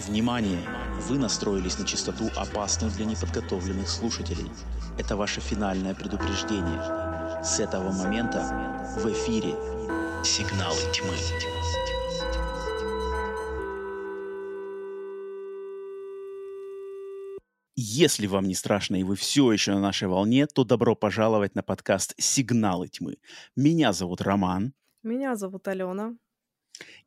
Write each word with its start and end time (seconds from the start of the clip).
Внимание! 0.00 0.60
Вы 1.08 1.18
настроились 1.18 1.78
на 1.78 1.86
частоту, 1.86 2.28
опасную 2.36 2.92
для 2.92 3.06
неподготовленных 3.06 3.88
слушателей. 3.88 4.50
Это 4.98 5.16
ваше 5.16 5.40
финальное 5.40 5.94
предупреждение. 5.94 7.42
С 7.42 7.60
этого 7.60 7.90
момента 7.92 8.94
в 8.98 9.06
эфире 9.10 9.54
«Сигналы 10.22 10.80
тьмы». 10.92 11.14
Если 17.74 18.26
вам 18.26 18.46
не 18.46 18.54
страшно 18.54 18.96
и 18.96 19.02
вы 19.02 19.16
все 19.16 19.50
еще 19.50 19.72
на 19.72 19.80
нашей 19.80 20.08
волне, 20.08 20.46
то 20.46 20.64
добро 20.64 20.94
пожаловать 20.94 21.54
на 21.54 21.62
подкаст 21.62 22.14
«Сигналы 22.18 22.88
тьмы». 22.88 23.16
Меня 23.56 23.92
зовут 23.92 24.20
Роман. 24.20 24.74
Меня 25.02 25.36
зовут 25.36 25.66
Алена. 25.68 26.14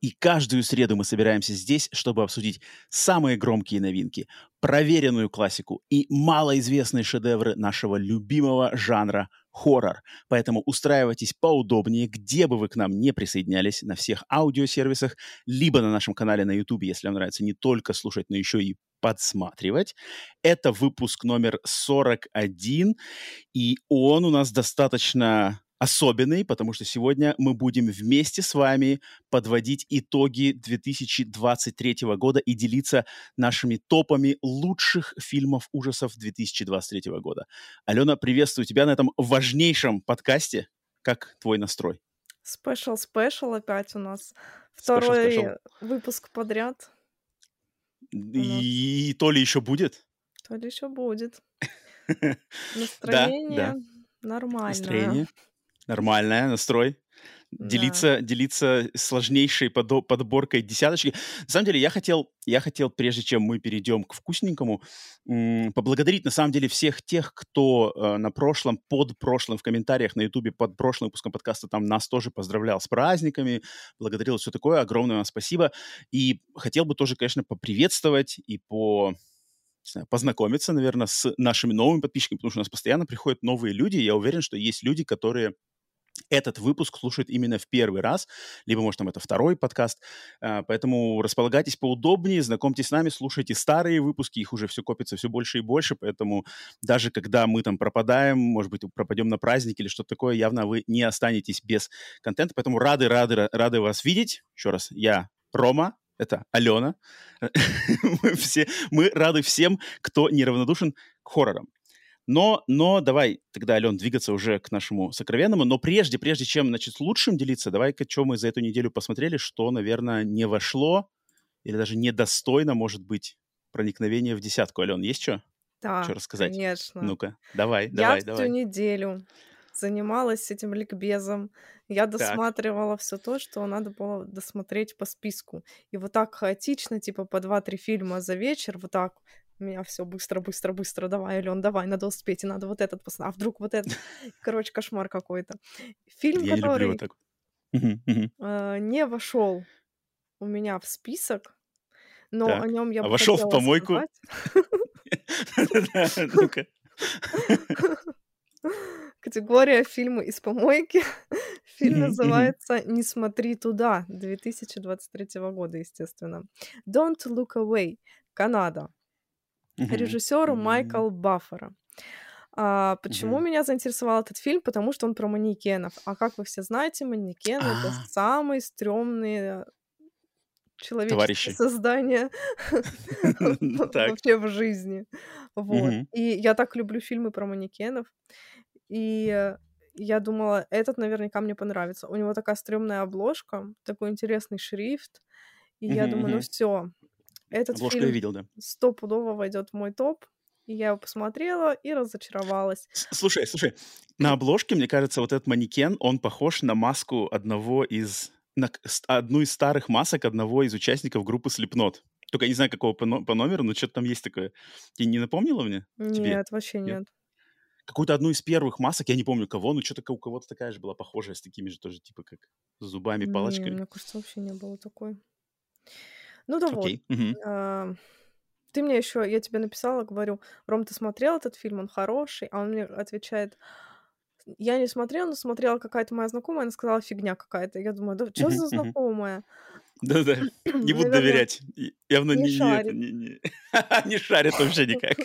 И 0.01 0.11
каждую 0.11 0.63
среду 0.63 0.95
мы 0.95 1.03
собираемся 1.03 1.53
здесь, 1.53 1.89
чтобы 1.91 2.23
обсудить 2.23 2.61
самые 2.89 3.37
громкие 3.37 3.81
новинки, 3.81 4.27
проверенную 4.59 5.29
классику 5.29 5.81
и 5.89 6.05
малоизвестные 6.09 7.03
шедевры 7.03 7.55
нашего 7.55 7.95
любимого 7.95 8.75
жанра 8.75 9.29
хоррор. 9.51 10.01
Поэтому 10.27 10.61
устраивайтесь 10.65 11.33
поудобнее, 11.39 12.07
где 12.07 12.47
бы 12.47 12.57
вы 12.57 12.69
к 12.69 12.75
нам 12.75 12.91
не 12.91 13.13
присоединялись, 13.13 13.81
на 13.81 13.95
всех 13.95 14.23
аудиосервисах, 14.31 15.15
либо 15.45 15.81
на 15.81 15.91
нашем 15.91 16.13
канале 16.13 16.45
на 16.45 16.51
YouTube, 16.51 16.83
если 16.83 17.07
вам 17.07 17.15
нравится 17.15 17.43
не 17.43 17.53
только 17.53 17.93
слушать, 17.93 18.25
но 18.29 18.37
еще 18.37 18.63
и 18.63 18.75
подсматривать. 19.01 19.95
Это 20.43 20.71
выпуск 20.71 21.23
номер 21.23 21.59
41, 21.65 22.95
и 23.53 23.77
он 23.87 24.25
у 24.25 24.29
нас 24.29 24.51
достаточно 24.51 25.61
особенный, 25.79 26.43
потому 26.43 26.73
что 26.73 26.83
сегодня 26.85 27.33
мы 27.37 27.53
будем 27.53 27.87
вместе 27.87 28.41
с 28.41 28.53
вами 28.53 28.99
подводить 29.29 29.85
итоги 29.89 30.51
2023 30.51 31.95
года 32.17 32.39
и 32.39 32.53
делиться 32.53 33.05
нашими 33.37 33.77
топами 33.77 34.37
лучших 34.41 35.13
фильмов 35.19 35.69
ужасов 35.71 36.15
2023 36.17 37.11
года. 37.19 37.47
Алена, 37.85 38.17
приветствую 38.17 38.65
тебя 38.65 38.85
на 38.85 38.91
этом 38.91 39.11
важнейшем 39.17 40.01
подкасте. 40.01 40.67
Как 41.01 41.37
твой 41.39 41.57
настрой? 41.57 42.01
Спешл, 42.43 42.97
спешл 42.97 43.53
опять 43.53 43.95
у 43.95 43.99
нас. 43.99 44.33
Второй 44.75 45.27
special, 45.27 45.43
special. 45.43 45.57
выпуск 45.81 46.29
подряд. 46.31 46.91
И, 48.11 49.09
и 49.09 49.13
то 49.13 49.31
ли 49.31 49.39
еще 49.39 49.61
будет? 49.61 50.05
То 50.47 50.55
ли 50.55 50.65
еще 50.65 50.89
будет. 50.89 51.41
Настроение 52.75 53.57
да, 53.57 53.73
да. 53.73 53.79
нормальное. 54.21 54.69
Настроение 54.69 55.27
нормальная, 55.89 56.47
настрой. 56.47 56.97
Да. 57.51 57.67
Делиться, 57.67 58.21
делиться 58.21 58.91
сложнейшей 58.95 59.69
подо- 59.69 60.03
подборкой 60.03 60.61
десяточки. 60.61 61.15
На 61.41 61.47
самом 61.47 61.65
деле, 61.65 61.79
я 61.79 61.89
хотел, 61.89 62.31
я 62.45 62.59
хотел, 62.59 62.91
прежде 62.91 63.23
чем 63.23 63.41
мы 63.41 63.57
перейдем 63.57 64.03
к 64.03 64.13
вкусненькому, 64.13 64.83
м- 65.27 65.73
поблагодарить, 65.73 66.25
на 66.25 66.31
самом 66.31 66.51
деле, 66.51 66.67
всех 66.67 67.01
тех, 67.01 67.33
кто 67.33 67.91
э, 67.95 68.17
на 68.17 68.29
прошлом, 68.29 68.79
под 68.87 69.17
прошлым, 69.17 69.57
в 69.57 69.63
комментариях 69.63 70.15
на 70.15 70.21
Ютубе 70.21 70.51
под 70.51 70.77
прошлым 70.77 71.07
выпуском 71.07 71.31
подкаста 71.31 71.67
там 71.67 71.85
нас 71.85 72.07
тоже 72.07 72.29
поздравлял 72.29 72.79
с 72.79 72.87
праздниками, 72.87 73.63
благодарил, 73.97 74.37
все 74.37 74.51
такое. 74.51 74.81
Огромное 74.81 75.15
вам 75.15 75.25
спасибо. 75.25 75.71
И 76.11 76.41
хотел 76.53 76.85
бы 76.85 76.93
тоже, 76.93 77.15
конечно, 77.15 77.43
поприветствовать 77.43 78.37
и 78.45 78.59
по 78.59 79.15
знаю, 79.83 80.07
познакомиться, 80.07 80.73
наверное, 80.73 81.07
с 81.07 81.33
нашими 81.37 81.73
новыми 81.73 82.01
подписчиками, 82.01 82.37
потому 82.37 82.51
что 82.51 82.59
у 82.59 82.61
нас 82.61 82.69
постоянно 82.69 83.07
приходят 83.07 83.41
новые 83.41 83.73
люди. 83.73 83.97
Я 83.97 84.15
уверен, 84.15 84.41
что 84.41 84.55
есть 84.57 84.83
люди, 84.83 85.03
которые 85.03 85.53
этот 86.29 86.59
выпуск 86.59 86.97
слушают 86.97 87.29
именно 87.29 87.57
в 87.57 87.67
первый 87.67 88.01
раз, 88.01 88.27
либо, 88.65 88.81
может, 88.81 88.99
там 88.99 89.09
это 89.09 89.19
второй 89.19 89.55
подкаст. 89.55 90.01
А, 90.41 90.63
поэтому 90.63 91.21
располагайтесь 91.21 91.75
поудобнее, 91.75 92.41
знакомьтесь 92.41 92.87
с 92.87 92.91
нами, 92.91 93.09
слушайте 93.09 93.55
старые 93.55 94.01
выпуски, 94.01 94.39
их 94.39 94.53
уже 94.53 94.67
все 94.67 94.83
копится 94.83 95.15
все 95.17 95.29
больше 95.29 95.59
и 95.59 95.61
больше, 95.61 95.95
поэтому 95.95 96.45
даже 96.81 97.11
когда 97.11 97.47
мы 97.47 97.63
там 97.63 97.77
пропадаем, 97.77 98.37
может 98.37 98.71
быть, 98.71 98.81
пропадем 98.93 99.27
на 99.27 99.37
праздник 99.37 99.79
или 99.79 99.87
что-то 99.87 100.09
такое, 100.09 100.35
явно 100.35 100.65
вы 100.65 100.83
не 100.87 101.03
останетесь 101.03 101.61
без 101.63 101.89
контента, 102.21 102.53
поэтому 102.55 102.79
рады, 102.79 103.07
рады, 103.07 103.49
рады 103.51 103.81
вас 103.81 104.03
видеть. 104.03 104.43
Еще 104.55 104.69
раз, 104.69 104.89
я 104.91 105.29
Рома, 105.53 105.95
это 106.17 106.43
Алена. 106.51 106.95
мы, 108.21 108.35
все, 108.35 108.67
мы 108.91 109.09
рады 109.15 109.41
всем, 109.41 109.79
кто 110.01 110.29
неравнодушен 110.29 110.93
к 111.23 111.29
хоррорам. 111.29 111.67
Но, 112.31 112.63
но 112.67 113.01
давай 113.01 113.41
тогда, 113.51 113.73
Ален, 113.73 113.97
двигаться 113.97 114.33
уже 114.33 114.59
к 114.59 114.71
нашему 114.71 115.11
сокровенному. 115.11 115.65
Но 115.65 115.79
прежде, 115.79 116.19
прежде 116.19 116.45
чем, 116.45 116.67
значит, 116.67 116.99
лучшим 116.99 117.37
делиться, 117.37 117.71
давай-ка, 117.71 118.05
что 118.07 118.23
мы 118.23 118.37
за 118.37 118.49
эту 118.49 118.59
неделю 118.59 118.91
посмотрели, 118.91 119.37
что, 119.37 119.71
наверное, 119.71 120.23
не 120.23 120.45
вошло 120.45 121.09
или 121.63 121.75
даже 121.75 121.97
недостойно, 121.97 122.75
может 122.75 123.01
быть, 123.01 123.35
проникновение 123.71 124.35
в 124.35 124.41
десятку. 124.41 124.83
Ален, 124.83 125.01
есть 125.01 125.23
что? 125.23 125.41
Да, 125.81 126.03
что 126.03 126.13
рассказать? 126.13 126.51
конечно. 126.51 127.01
Ну-ка, 127.01 127.35
давай, 127.55 127.85
Я 127.85 127.91
давай, 127.93 128.19
всю 128.19 128.27
давай. 128.27 128.49
неделю 128.49 129.25
занималась 129.73 130.51
этим 130.51 130.75
ликбезом. 130.75 131.49
Я 131.87 132.05
досматривала 132.05 132.95
все 132.95 133.17
то, 133.17 133.39
что 133.39 133.65
надо 133.65 133.89
было 133.89 134.23
досмотреть 134.25 134.95
по 134.97 135.05
списку. 135.05 135.63
И 135.89 135.97
вот 135.97 136.11
так 136.11 136.35
хаотично, 136.35 136.99
типа 136.99 137.25
по 137.25 137.37
2-3 137.37 137.77
фильма 137.77 138.21
за 138.21 138.35
вечер, 138.35 138.77
вот 138.77 138.91
так 138.91 139.13
у 139.59 139.63
меня 139.63 139.83
все 139.83 140.05
быстро, 140.05 140.39
быстро, 140.39 140.73
быстро, 140.73 141.07
давай, 141.07 141.37
Ален, 141.37 141.61
давай, 141.61 141.87
надо 141.87 142.07
успеть, 142.07 142.43
и 142.43 142.47
надо 142.47 142.67
вот 142.67 142.81
этот 142.81 143.01
а 143.19 143.31
вдруг 143.31 143.59
вот 143.59 143.73
этот, 143.73 143.93
короче, 144.41 144.71
кошмар 144.71 145.09
какой-то. 145.09 145.55
Фильм, 146.19 146.43
Я 146.43 146.55
который 146.55 146.87
вот 146.87 146.99
так. 146.99 147.15
э, 147.73 148.77
не 148.79 149.05
вошел 149.05 149.63
у 150.39 150.45
меня 150.45 150.79
в 150.79 150.87
список, 150.87 151.57
но 152.31 152.47
так. 152.47 152.63
о 152.63 152.67
нем 152.67 152.91
я 152.91 153.01
а 153.01 153.07
вошел 153.07 153.35
в 153.35 153.49
помойку. 153.49 153.95
Ну-ка. 156.33 156.65
Категория 159.19 159.83
фильмы 159.83 160.25
из 160.25 160.39
помойки. 160.39 161.01
Фильм 161.77 161.99
называется 161.99 162.81
«Не 162.85 163.03
смотри 163.03 163.55
туда» 163.55 164.05
2023 164.07 165.41
года, 165.51 165.77
естественно. 165.77 166.43
Don't 166.87 167.25
Look 167.27 167.55
Away, 167.55 167.97
Канада 168.33 168.89
mm-hmm. 169.79 169.95
режиссеру 169.95 170.53
mm-hmm. 170.53 170.63
Майкл 170.63 171.09
Баффера. 171.09 171.73
А, 172.55 172.97
почему 172.97 173.37
mm-hmm. 173.37 173.43
меня 173.43 173.63
заинтересовал 173.63 174.21
этот 174.21 174.37
фильм? 174.37 174.61
Потому 174.61 174.91
что 174.91 175.07
он 175.07 175.15
про 175.15 175.27
манекенов. 175.27 175.93
А 176.05 176.15
как 176.15 176.37
вы 176.37 176.43
все 176.43 176.61
знаете, 176.61 177.05
манекены 177.05 177.61
это 177.61 177.89
а. 177.89 178.07
самые 178.07 178.61
стрёмные 178.61 179.65
человеческие 180.77 181.17
Товарищи. 181.17 181.49
создания 181.51 182.29
вообще 183.93 184.37
в 184.37 184.47
жизни. 184.47 185.05
Вот. 185.55 185.93
И 186.13 186.21
я 186.21 186.53
так 186.53 186.75
люблю 186.75 186.99
фильмы 186.99 187.31
про 187.31 187.45
манекенов. 187.45 188.07
И 188.89 189.55
я 189.93 190.19
думала, 190.19 190.65
этот 190.69 190.97
наверняка 190.97 191.41
мне 191.41 191.55
понравится. 191.55 192.07
У 192.07 192.15
него 192.15 192.33
такая 192.33 192.55
стрёмная 192.55 193.01
обложка, 193.01 193.67
такой 193.83 194.09
интересный 194.09 194.57
шрифт. 194.57 195.21
И 195.79 195.87
я 195.87 196.07
думаю, 196.07 196.35
ну 196.35 196.39
все, 196.41 196.89
этот 197.49 197.75
Обложку 197.75 197.97
фильм 197.97 198.07
я 198.07 198.11
видел, 198.11 198.31
да. 198.31 198.45
стопудово 198.59 199.33
войдет 199.33 199.69
в 199.69 199.73
мой 199.73 199.91
топ. 199.91 200.25
И 200.65 200.75
я 200.75 200.89
его 200.89 200.97
посмотрела 200.97 201.73
и 201.73 201.93
разочаровалась. 201.93 202.87
Слушай, 202.93 203.47
слушай, 203.47 203.73
на 204.19 204.33
обложке, 204.33 204.75
мне 204.75 204.87
кажется, 204.87 205.19
вот 205.19 205.33
этот 205.33 205.47
манекен, 205.47 205.97
он 205.99 206.19
похож 206.19 206.61
на 206.61 206.75
маску 206.75 207.27
одного 207.31 207.83
из... 207.83 208.31
На 208.55 208.69
одну 209.07 209.41
из 209.41 209.51
старых 209.51 209.89
масок 209.89 210.25
одного 210.25 210.63
из 210.63 210.73
участников 210.73 211.23
группы 211.23 211.49
Slipknot. 211.49 211.95
Только 212.31 212.45
я 212.45 212.49
не 212.49 212.53
знаю, 212.53 212.69
какого 212.69 212.93
по, 212.93 213.05
по 213.23 213.33
номеру, 213.33 213.63
но 213.63 213.73
что-то 213.73 213.93
там 213.93 214.03
есть 214.03 214.23
такое. 214.23 214.51
Ты 214.95 215.05
не 215.05 215.17
напомнила 215.17 215.63
мне? 215.63 215.87
Нет, 215.97 216.15
Тебе? 216.15 216.43
вообще 216.51 216.79
нет. 216.79 216.99
нет. 216.99 217.07
Какую-то 217.85 218.13
одну 218.13 218.29
из 218.29 218.41
первых 218.43 218.77
масок, 218.77 219.09
я 219.09 219.15
не 219.15 219.23
помню 219.23 219.47
кого, 219.47 219.73
но 219.73 219.81
что-то 219.81 220.03
у 220.13 220.17
кого-то 220.19 220.47
такая 220.47 220.71
же 220.71 220.79
была 220.79 220.93
похожая, 220.93 221.33
с 221.33 221.41
такими 221.41 221.69
же 221.69 221.79
тоже, 221.79 221.99
типа, 221.99 222.21
как 222.21 222.39
с 222.79 222.85
зубами, 222.85 223.25
палочками. 223.25 223.69
Не, 223.69 223.77
мне 223.77 223.85
кажется, 223.87 224.17
вообще 224.17 224.41
не 224.41 224.53
было 224.53 224.77
такой. 224.77 225.17
Ну 226.49 226.59
да 226.59 226.67
okay. 226.67 226.99
вот. 227.07 227.19
Угу. 227.19 227.41
А, 227.45 227.93
ты 228.71 228.81
мне 228.81 228.97
еще, 228.97 229.23
я 229.29 229.39
тебе 229.39 229.59
написала, 229.59 230.03
говорю, 230.03 230.41
Ром, 230.65 230.83
ты 230.83 230.95
смотрел 230.95 231.37
этот 231.37 231.55
фильм, 231.55 231.79
он 231.79 231.87
хороший, 231.87 232.47
а 232.51 232.61
он 232.61 232.71
мне 232.71 232.85
отвечает, 232.85 233.55
я 234.57 234.79
не 234.79 234.87
смотрела, 234.87 235.27
но 235.27 235.35
смотрела 235.35 235.77
какая-то 235.77 236.15
моя 236.15 236.27
знакомая, 236.27 236.63
она 236.63 236.71
сказала, 236.71 237.01
фигня 237.01 237.35
какая-то. 237.35 237.79
Я 237.79 237.93
думаю, 237.93 238.17
да 238.17 238.25
что 238.33 238.49
за 238.49 238.67
знакомая? 238.67 239.43
Да-да, 240.01 240.37
не 240.73 240.93
буду 240.93 241.11
доверять. 241.11 241.61
Явно 242.09 242.31
не, 242.31 242.57
не, 242.93 243.39
не 244.05 244.17
шарит 244.17 244.57
вообще 244.57 244.87
никак. 244.87 245.17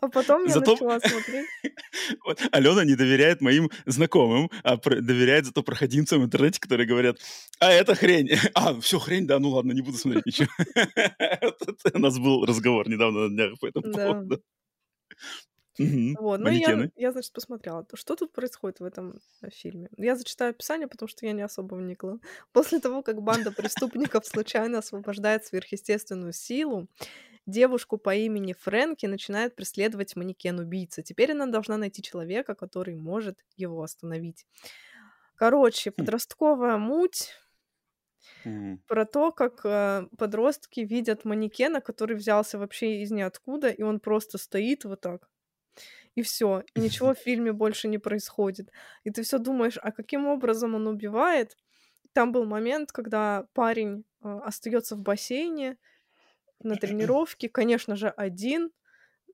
А 0.00 0.08
потом 0.08 0.44
я 0.44 0.54
зато... 0.54 0.72
начала 0.72 1.00
смотреть. 1.00 1.46
вот, 2.24 2.40
Алена 2.52 2.84
не 2.84 2.94
доверяет 2.94 3.40
моим 3.40 3.70
знакомым, 3.86 4.50
а 4.62 4.76
про... 4.76 5.00
доверяет 5.00 5.46
зато 5.46 5.62
проходимцам 5.62 6.22
в 6.22 6.24
интернете, 6.24 6.60
которые 6.60 6.86
говорят, 6.86 7.18
а 7.58 7.70
это 7.70 7.94
хрень. 7.94 8.30
а, 8.54 8.80
все, 8.80 8.98
хрень, 8.98 9.26
да, 9.26 9.38
ну 9.38 9.50
ладно, 9.50 9.72
не 9.72 9.82
буду 9.82 9.98
смотреть 9.98 10.26
ничего. 10.26 10.48
У 11.94 11.98
нас 11.98 12.18
был 12.18 12.46
разговор 12.46 12.88
недавно 12.88 13.28
на 13.28 13.28
днях 13.28 13.58
по 13.60 13.66
этому 13.66 13.92
поводу. 13.92 14.42
Мгм. 15.78 16.16
Вот, 16.20 16.40
ну 16.40 16.50
я, 16.50 16.90
я, 16.96 17.12
значит, 17.12 17.32
посмотрела, 17.32 17.86
что 17.94 18.14
тут 18.14 18.32
происходит 18.32 18.80
в 18.80 18.84
этом 18.84 19.20
э, 19.40 19.48
фильме. 19.50 19.88
Я 19.96 20.14
зачитаю 20.16 20.50
описание, 20.50 20.88
потому 20.88 21.08
что 21.08 21.24
я 21.24 21.32
не 21.32 21.40
особо 21.40 21.76
вникла. 21.76 22.18
После 22.52 22.80
того, 22.80 23.02
как 23.02 23.22
банда 23.22 23.50
преступников 23.50 24.26
случайно 24.26 24.78
освобождает 24.78 25.46
сверхъестественную 25.46 26.34
силу, 26.34 26.86
девушку 27.50 27.98
по 27.98 28.14
имени 28.14 28.52
Фрэнки 28.54 29.06
начинает 29.06 29.56
преследовать 29.56 30.16
манекен-убийца. 30.16 31.02
Теперь 31.02 31.32
она 31.32 31.46
должна 31.46 31.76
найти 31.76 32.02
человека, 32.02 32.54
который 32.54 32.96
может 32.96 33.38
его 33.56 33.82
остановить. 33.82 34.46
Короче, 35.36 35.90
Хм. 35.96 36.06
подростковая 36.06 36.78
муть 36.78 37.32
Мгм. 38.44 38.78
про 38.86 39.04
то, 39.06 39.30
как 39.32 39.60
э, 39.64 40.06
подростки 40.18 40.80
видят 40.80 41.24
манекена, 41.24 41.80
который 41.80 42.16
взялся 42.16 42.58
вообще 42.58 43.02
из 43.02 43.10
ниоткуда, 43.12 43.68
и 43.68 43.82
он 43.82 44.00
просто 44.00 44.36
стоит 44.38 44.84
вот 44.84 45.00
так. 45.00 45.28
И 46.16 46.22
все, 46.22 46.64
ничего 46.76 47.14
в 47.14 47.18
фильме 47.20 47.52
больше 47.52 47.88
не 47.88 47.98
происходит. 47.98 48.70
И 49.04 49.10
ты 49.10 49.22
все 49.22 49.38
думаешь, 49.38 49.78
а 49.82 49.92
каким 49.92 50.26
образом 50.26 50.74
он 50.76 50.88
убивает? 50.88 51.56
Там 52.14 52.32
был 52.32 52.46
момент, 52.46 52.92
когда 52.92 53.46
парень 53.54 54.04
э, 54.24 54.28
остается 54.44 54.96
в 54.96 55.02
бассейне 55.02 55.78
на 56.62 56.76
тренировке, 56.76 57.48
конечно 57.48 57.96
же, 57.96 58.08
один 58.08 58.70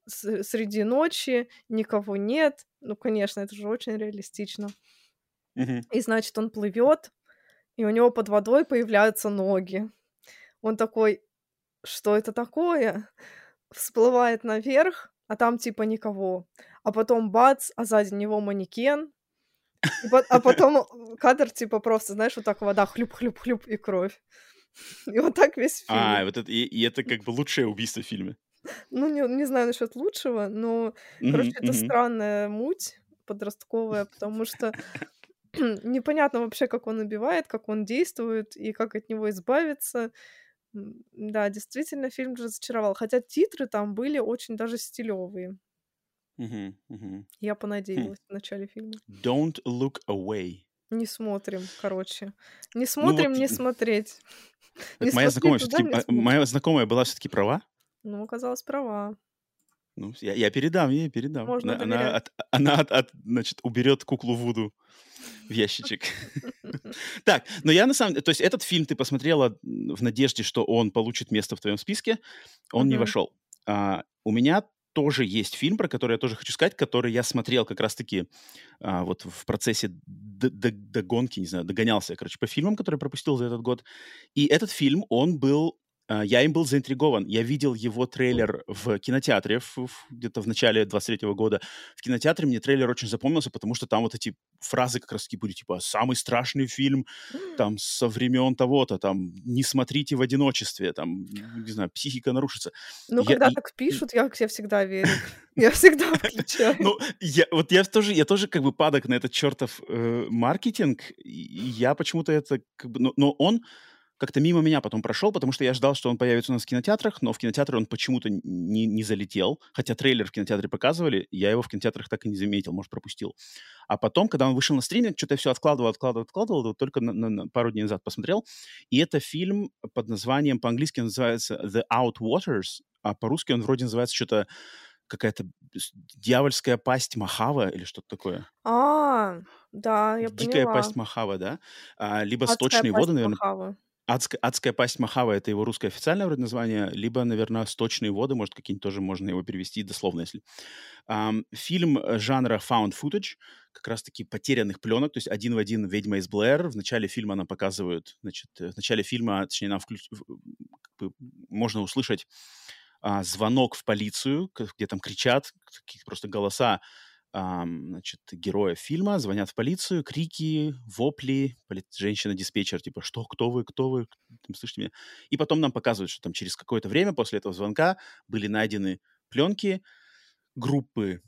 среди 0.08 0.84
ночи, 0.84 1.49
никого 1.69 2.17
нет. 2.17 2.67
Ну, 2.81 2.94
конечно, 2.96 3.40
это 3.40 3.55
же 3.55 3.67
очень 3.69 3.96
реалистично. 3.96 4.69
И 5.90 6.00
значит, 6.00 6.37
он 6.38 6.50
плывет, 6.50 7.11
и 7.76 7.84
у 7.84 7.90
него 7.90 8.11
под 8.11 8.28
водой 8.28 8.64
появляются 8.64 9.31
ноги. 9.31 9.90
Он 10.61 10.76
такой, 10.76 11.23
что 11.84 12.17
это 12.17 12.32
такое? 12.32 13.08
Всплывает 13.73 14.44
наверх, 14.44 15.12
а 15.28 15.37
там 15.37 15.58
типа 15.58 15.82
никого. 15.82 16.46
А 16.84 16.93
потом 16.93 17.31
бац, 17.31 17.70
а 17.76 17.84
сзади 17.84 18.14
него 18.14 18.40
манекен. 18.40 19.12
По- 20.11 20.25
а 20.28 20.40
потом 20.40 20.87
кадр 21.19 21.50
типа 21.50 21.81
просто, 21.81 22.12
знаешь, 22.12 22.37
вот 22.37 22.44
так 22.44 22.61
вода 22.61 22.87
хлюп-хлюп-хлюп 22.87 23.67
и 23.67 23.76
кровь. 23.76 24.20
И 25.06 25.19
вот 25.20 25.34
так 25.34 25.56
весь 25.56 25.78
фильм. 25.81 26.19
А, 26.19 26.25
вот 26.25 26.37
это, 26.37 26.50
и, 26.50 26.64
и 26.64 26.82
это 26.82 27.02
как 27.05 27.23
бы 27.25 27.31
лучшее 27.31 27.67
убийство 27.67 28.02
в 28.02 28.06
фильме. 28.06 28.37
Ну, 28.90 29.08
не, 29.08 29.20
не 29.37 29.44
знаю 29.46 29.67
насчет 29.69 29.94
лучшего, 29.96 30.49
но, 30.49 30.94
короче, 31.26 31.50
Мгм, 31.50 31.56
это 31.61 31.73
странная 31.73 32.49
муть 32.49 33.00
подростковая, 33.26 34.05
потому 34.06 34.44
что 34.44 34.75
непонятно 35.84 36.40
вообще, 36.40 36.67
как 36.69 36.87
он 36.87 37.00
убивает, 37.00 37.46
как 37.49 37.69
он 37.69 37.84
действует 37.84 38.56
и 38.56 38.73
как 38.73 38.94
от 38.96 39.08
него 39.11 39.31
избавиться. 39.31 40.12
Да, 40.75 41.50
действительно, 41.50 42.11
фильм 42.11 42.34
разочаровал. 42.34 42.94
Хотя 42.94 43.20
титры 43.20 43.67
там 43.69 43.94
были 43.94 44.19
очень 44.20 44.56
даже 44.56 44.78
стилевые. 44.78 45.58
Мгм, 46.38 46.78
мгм. 46.88 47.26
Я 47.40 47.55
понадеялась 47.55 48.19
в 48.28 48.32
начале 48.34 48.67
фильма. 48.67 49.00
Don't 49.08 49.58
look 49.67 50.00
away. 50.06 50.67
Не 50.90 51.06
смотрим, 51.06 51.69
короче. 51.76 52.32
Не 52.75 52.87
Ну 53.00 53.14
смотрим, 53.17 53.32
вот, 53.34 53.38
не 53.38 53.49
смотреть. 53.49 54.20
Моя 55.12 55.31
знакомая 55.31 55.58
туда, 55.58 55.78
смотрим. 55.78 56.23
моя 56.23 56.46
знакомая 56.46 56.87
была 56.87 57.05
все-таки 57.05 57.28
права. 57.28 57.62
Ну, 58.02 58.23
оказалась 58.23 58.62
права. 58.62 59.17
Ну, 59.96 60.12
я, 60.20 60.34
я 60.34 60.50
передам 60.50 60.90
ей, 60.90 61.08
передам. 61.08 61.46
Можно 61.46 61.75
Она, 61.75 61.84
она, 61.84 62.17
от, 62.17 62.32
она 62.50 62.75
от- 62.75 62.93
от, 62.93 63.11
значит, 63.25 63.61
уберет 63.62 64.05
куклу 64.05 64.34
Вуду 64.34 64.75
в 65.49 65.52
ящичек. 65.52 66.02
Так, 67.25 67.44
но 67.64 67.73
я 67.73 67.87
на 67.87 67.94
самом 67.94 68.12
деле... 68.12 68.23
То 68.23 68.28
есть 68.31 68.40
этот 68.40 68.62
фильм 68.62 68.84
ты 68.84 68.94
посмотрела 68.94 69.58
в 69.62 70.02
надежде, 70.02 70.43
что 70.43 70.64
он 70.64 70.90
получит 70.90 71.31
место 71.31 71.56
в 71.56 71.61
твоем 71.61 71.78
списке. 71.78 72.19
Он 72.73 72.88
не 72.88 72.96
вошел. 72.96 73.32
А, 73.67 74.05
у 74.25 74.31
меня 74.32 74.62
тоже 74.96 75.26
есть 75.26 75.54
фильм, 75.54 75.76
про 75.76 75.88
который 75.88 76.12
я 76.12 76.19
тоже 76.19 76.37
хочу 76.37 76.52
сказать, 76.52 76.75
который 76.75 77.12
я 77.12 77.22
смотрел 77.22 77.66
как 77.66 77.81
раз-таки 77.81 78.25
а, 78.81 79.04
вот 79.04 79.26
в 79.26 79.44
процессе 79.44 79.90
догонки, 79.93 81.38
не 81.38 81.46
знаю, 81.46 81.64
догонялся, 81.66 82.16
короче, 82.16 82.38
по 82.40 82.46
фильмам, 82.46 82.76
которые 82.76 82.98
пропустил 82.98 83.37
за 83.37 83.44
этот 83.44 83.60
год. 83.60 83.84
И 84.34 84.46
этот 84.46 84.70
фильм, 84.70 85.04
он 85.10 85.38
был... 85.38 85.78
а, 86.08 86.25
Я 86.25 86.43
им 86.43 86.53
был 86.53 86.64
заинтригован. 86.64 87.26
Я 87.26 87.43
видел 87.43 87.75
его 87.75 88.06
трейлер 88.06 88.62
в 88.67 88.99
кинотеатре 88.99 89.61
где-то 90.11 90.41
в 90.41 90.47
начале 90.47 90.85
23 90.85 91.32
года. 91.35 91.61
В 91.97 92.03
кинотеатре 92.03 92.47
мне 92.47 92.61
трейлер 92.61 92.88
очень 92.91 93.08
запомнился, 93.08 93.50
потому 93.50 93.75
что 93.75 93.87
там 93.87 94.03
вот 94.03 94.14
эти 94.14 94.35
фразы 94.61 95.00
как 95.00 95.12
раз-таки 95.12 95.37
были, 95.37 95.53
типа, 95.53 95.81
«самый 95.81 96.17
страшный 96.17 96.67
фильм 96.67 97.06
там 97.56 97.79
со 97.79 98.08
времен 98.08 98.55
того-то, 98.55 98.99
там, 98.99 99.35
не 99.44 99.62
смотрите 99.62 100.17
в 100.17 100.20
одиночестве, 100.20 100.93
там, 100.93 101.25
не 101.25 101.73
знаю, 101.73 101.91
психика 101.91 102.32
нарушится». 102.32 102.70
Ну, 103.09 103.23
Я- 103.23 103.26
когда 103.26 103.49
и- 103.49 103.55
так 103.55 103.75
пишут, 103.75 104.12
я, 104.14 104.31
я 104.38 104.49
всегда 104.49 104.85
верю. 104.85 105.09
Я 105.59 105.70
всегда 105.70 106.12
включаю. 106.12 106.76
Ну, 106.81 106.99
я, 107.19 107.47
вот 107.50 107.73
я 107.73 107.82
тоже, 107.85 108.12
я 108.12 108.26
тоже 108.26 108.47
как 108.47 108.62
бы 108.62 108.73
падок 108.75 109.09
на 109.09 109.14
этот 109.14 109.32
чертов 109.32 109.81
э, 109.88 110.26
маркетинг, 110.29 111.00
и 111.17 111.31
я 111.31 111.94
почему-то 111.94 112.31
это 112.31 112.61
как 112.76 112.91
бы, 112.91 113.00
но, 113.00 113.14
но 113.17 113.32
он 113.38 113.62
как-то 114.18 114.40
мимо 114.40 114.60
меня 114.62 114.80
потом 114.80 115.02
прошел, 115.02 115.32
потому 115.32 115.52
что 115.52 115.64
я 115.64 115.74
ждал, 115.74 115.94
что 115.94 116.10
он 116.10 116.18
появится 116.18 116.52
у 116.52 116.54
нас 116.54 116.62
в 116.62 116.66
кинотеатрах, 116.66 117.22
но 117.22 117.32
в 117.32 117.38
кинотеатры 117.38 117.76
он 117.76 117.86
почему-то 117.86 118.28
не, 118.30 118.86
не 118.86 119.02
залетел, 119.02 119.60
хотя 119.72 119.94
трейлер 119.94 120.26
в 120.26 120.32
кинотеатре 120.32 120.68
показывали, 120.68 121.28
я 121.30 121.50
его 121.50 121.62
в 121.62 121.68
кинотеатрах 121.68 122.08
так 122.08 122.24
и 122.26 122.28
не 122.28 122.36
заметил, 122.36 122.72
может, 122.72 122.90
пропустил. 122.90 123.34
А 123.88 123.96
потом, 123.96 124.28
когда 124.28 124.48
он 124.48 124.54
вышел 124.54 124.74
на 124.76 124.82
стриминг, 124.82 125.16
что-то 125.18 125.34
я 125.34 125.38
все 125.38 125.50
откладывал, 125.50 125.88
откладывал, 125.90 126.24
откладывал, 126.24 126.62
вот 126.64 126.78
только 126.78 127.00
на, 127.00 127.12
на- 127.12 127.28
на 127.30 127.48
пару 127.48 127.70
дней 127.70 127.82
назад 127.82 128.02
посмотрел, 128.04 128.44
и 128.90 128.98
это 128.98 129.20
фильм 129.20 129.70
под 129.94 130.08
названием, 130.08 130.60
по-английски 130.60 131.00
называется 131.00 131.60
The 131.64 131.82
Outwaters, 131.92 132.82
а 133.02 133.14
по-русски 133.14 133.52
он 133.52 133.62
вроде 133.62 133.84
называется 133.84 134.14
что-то 134.16 134.46
какая-то 135.08 135.46
дьявольская 136.16 136.76
пасть 136.78 137.16
Махава 137.16 137.68
или 137.68 137.84
что-то 137.84 138.08
такое. 138.08 138.48
А, 138.64 139.40
да, 139.72 140.18
я 140.18 140.30
Дикая 140.30 140.30
поняла. 140.30 140.66
пасть 140.66 140.94
Махава, 140.96 141.38
да? 141.38 141.58
А, 141.96 142.22
либо 142.24 142.46
Адская 142.52 142.82
сточные 142.82 142.92
воды, 142.92 143.12
наверное. 143.12 143.38
Махавы. 143.38 143.76
Адская, 144.08 144.38
адская 144.41 144.73
пасть 144.73 145.00
Махава 145.00 145.32
это 145.32 145.50
его 145.50 145.64
русское 145.64 145.88
официальное 145.88 146.26
вроде 146.26 146.41
название, 146.41 146.88
либо, 146.93 147.25
наверное, 147.25 147.67
сточные 147.67 148.12
воды, 148.12 148.37
может, 148.37 148.55
какие-нибудь 148.55 148.82
тоже 148.82 149.00
можно 149.00 149.29
его 149.31 149.43
перевести 149.43 149.82
дословно, 149.82 150.20
если. 150.20 150.43
Ам, 151.08 151.44
фильм 151.53 151.99
э, 151.99 152.19
жанра 152.20 152.58
found 152.58 152.94
footage, 152.94 153.37
как 153.73 153.88
раз-таки 153.88 154.23
потерянных 154.23 154.81
пленок, 154.81 155.12
то 155.12 155.19
есть 155.19 155.29
один 155.29 155.55
в 155.55 155.58
один 155.58 155.87
«Ведьма 155.87 156.19
из 156.19 156.29
Блэр». 156.29 156.69
В 156.69 156.76
начале 156.76 157.08
фильма 157.08 157.35
нам 157.35 157.49
показывают, 157.49 158.17
значит, 158.23 158.50
э, 158.61 158.70
в 158.70 158.76
начале 158.76 159.03
фильма, 159.03 159.43
точнее, 159.43 159.69
нам 159.69 159.81
включ- 159.81 160.09
можно 161.49 161.81
услышать 161.81 162.26
а, 163.02 163.23
звонок 163.23 163.75
в 163.75 163.85
полицию, 163.85 164.50
где 164.76 164.87
там 164.87 165.00
кричат, 165.00 165.52
какие 165.64 166.02
просто 166.05 166.29
голоса 166.29 166.81
значит, 167.43 168.21
героев 168.33 168.79
фильма, 168.79 169.19
звонят 169.19 169.50
в 169.50 169.55
полицию, 169.55 170.03
крики, 170.03 170.75
вопли, 170.87 171.59
поли- 171.69 171.85
женщина-диспетчер, 171.94 172.81
типа, 172.81 173.03
что, 173.03 173.25
кто 173.25 173.50
вы, 173.50 173.65
кто 173.65 173.91
вы, 173.91 174.06
там, 174.29 174.55
слышите 174.55 174.81
меня? 174.83 174.91
И 175.31 175.37
потом 175.37 175.61
нам 175.61 175.73
показывают, 175.73 176.11
что 176.11 176.23
там 176.23 176.33
через 176.33 176.56
какое-то 176.56 176.88
время 176.88 177.12
после 177.12 177.38
этого 177.38 177.55
звонка 177.55 177.99
были 178.28 178.47
найдены 178.47 179.00
пленки 179.28 179.83
группы 180.55 181.23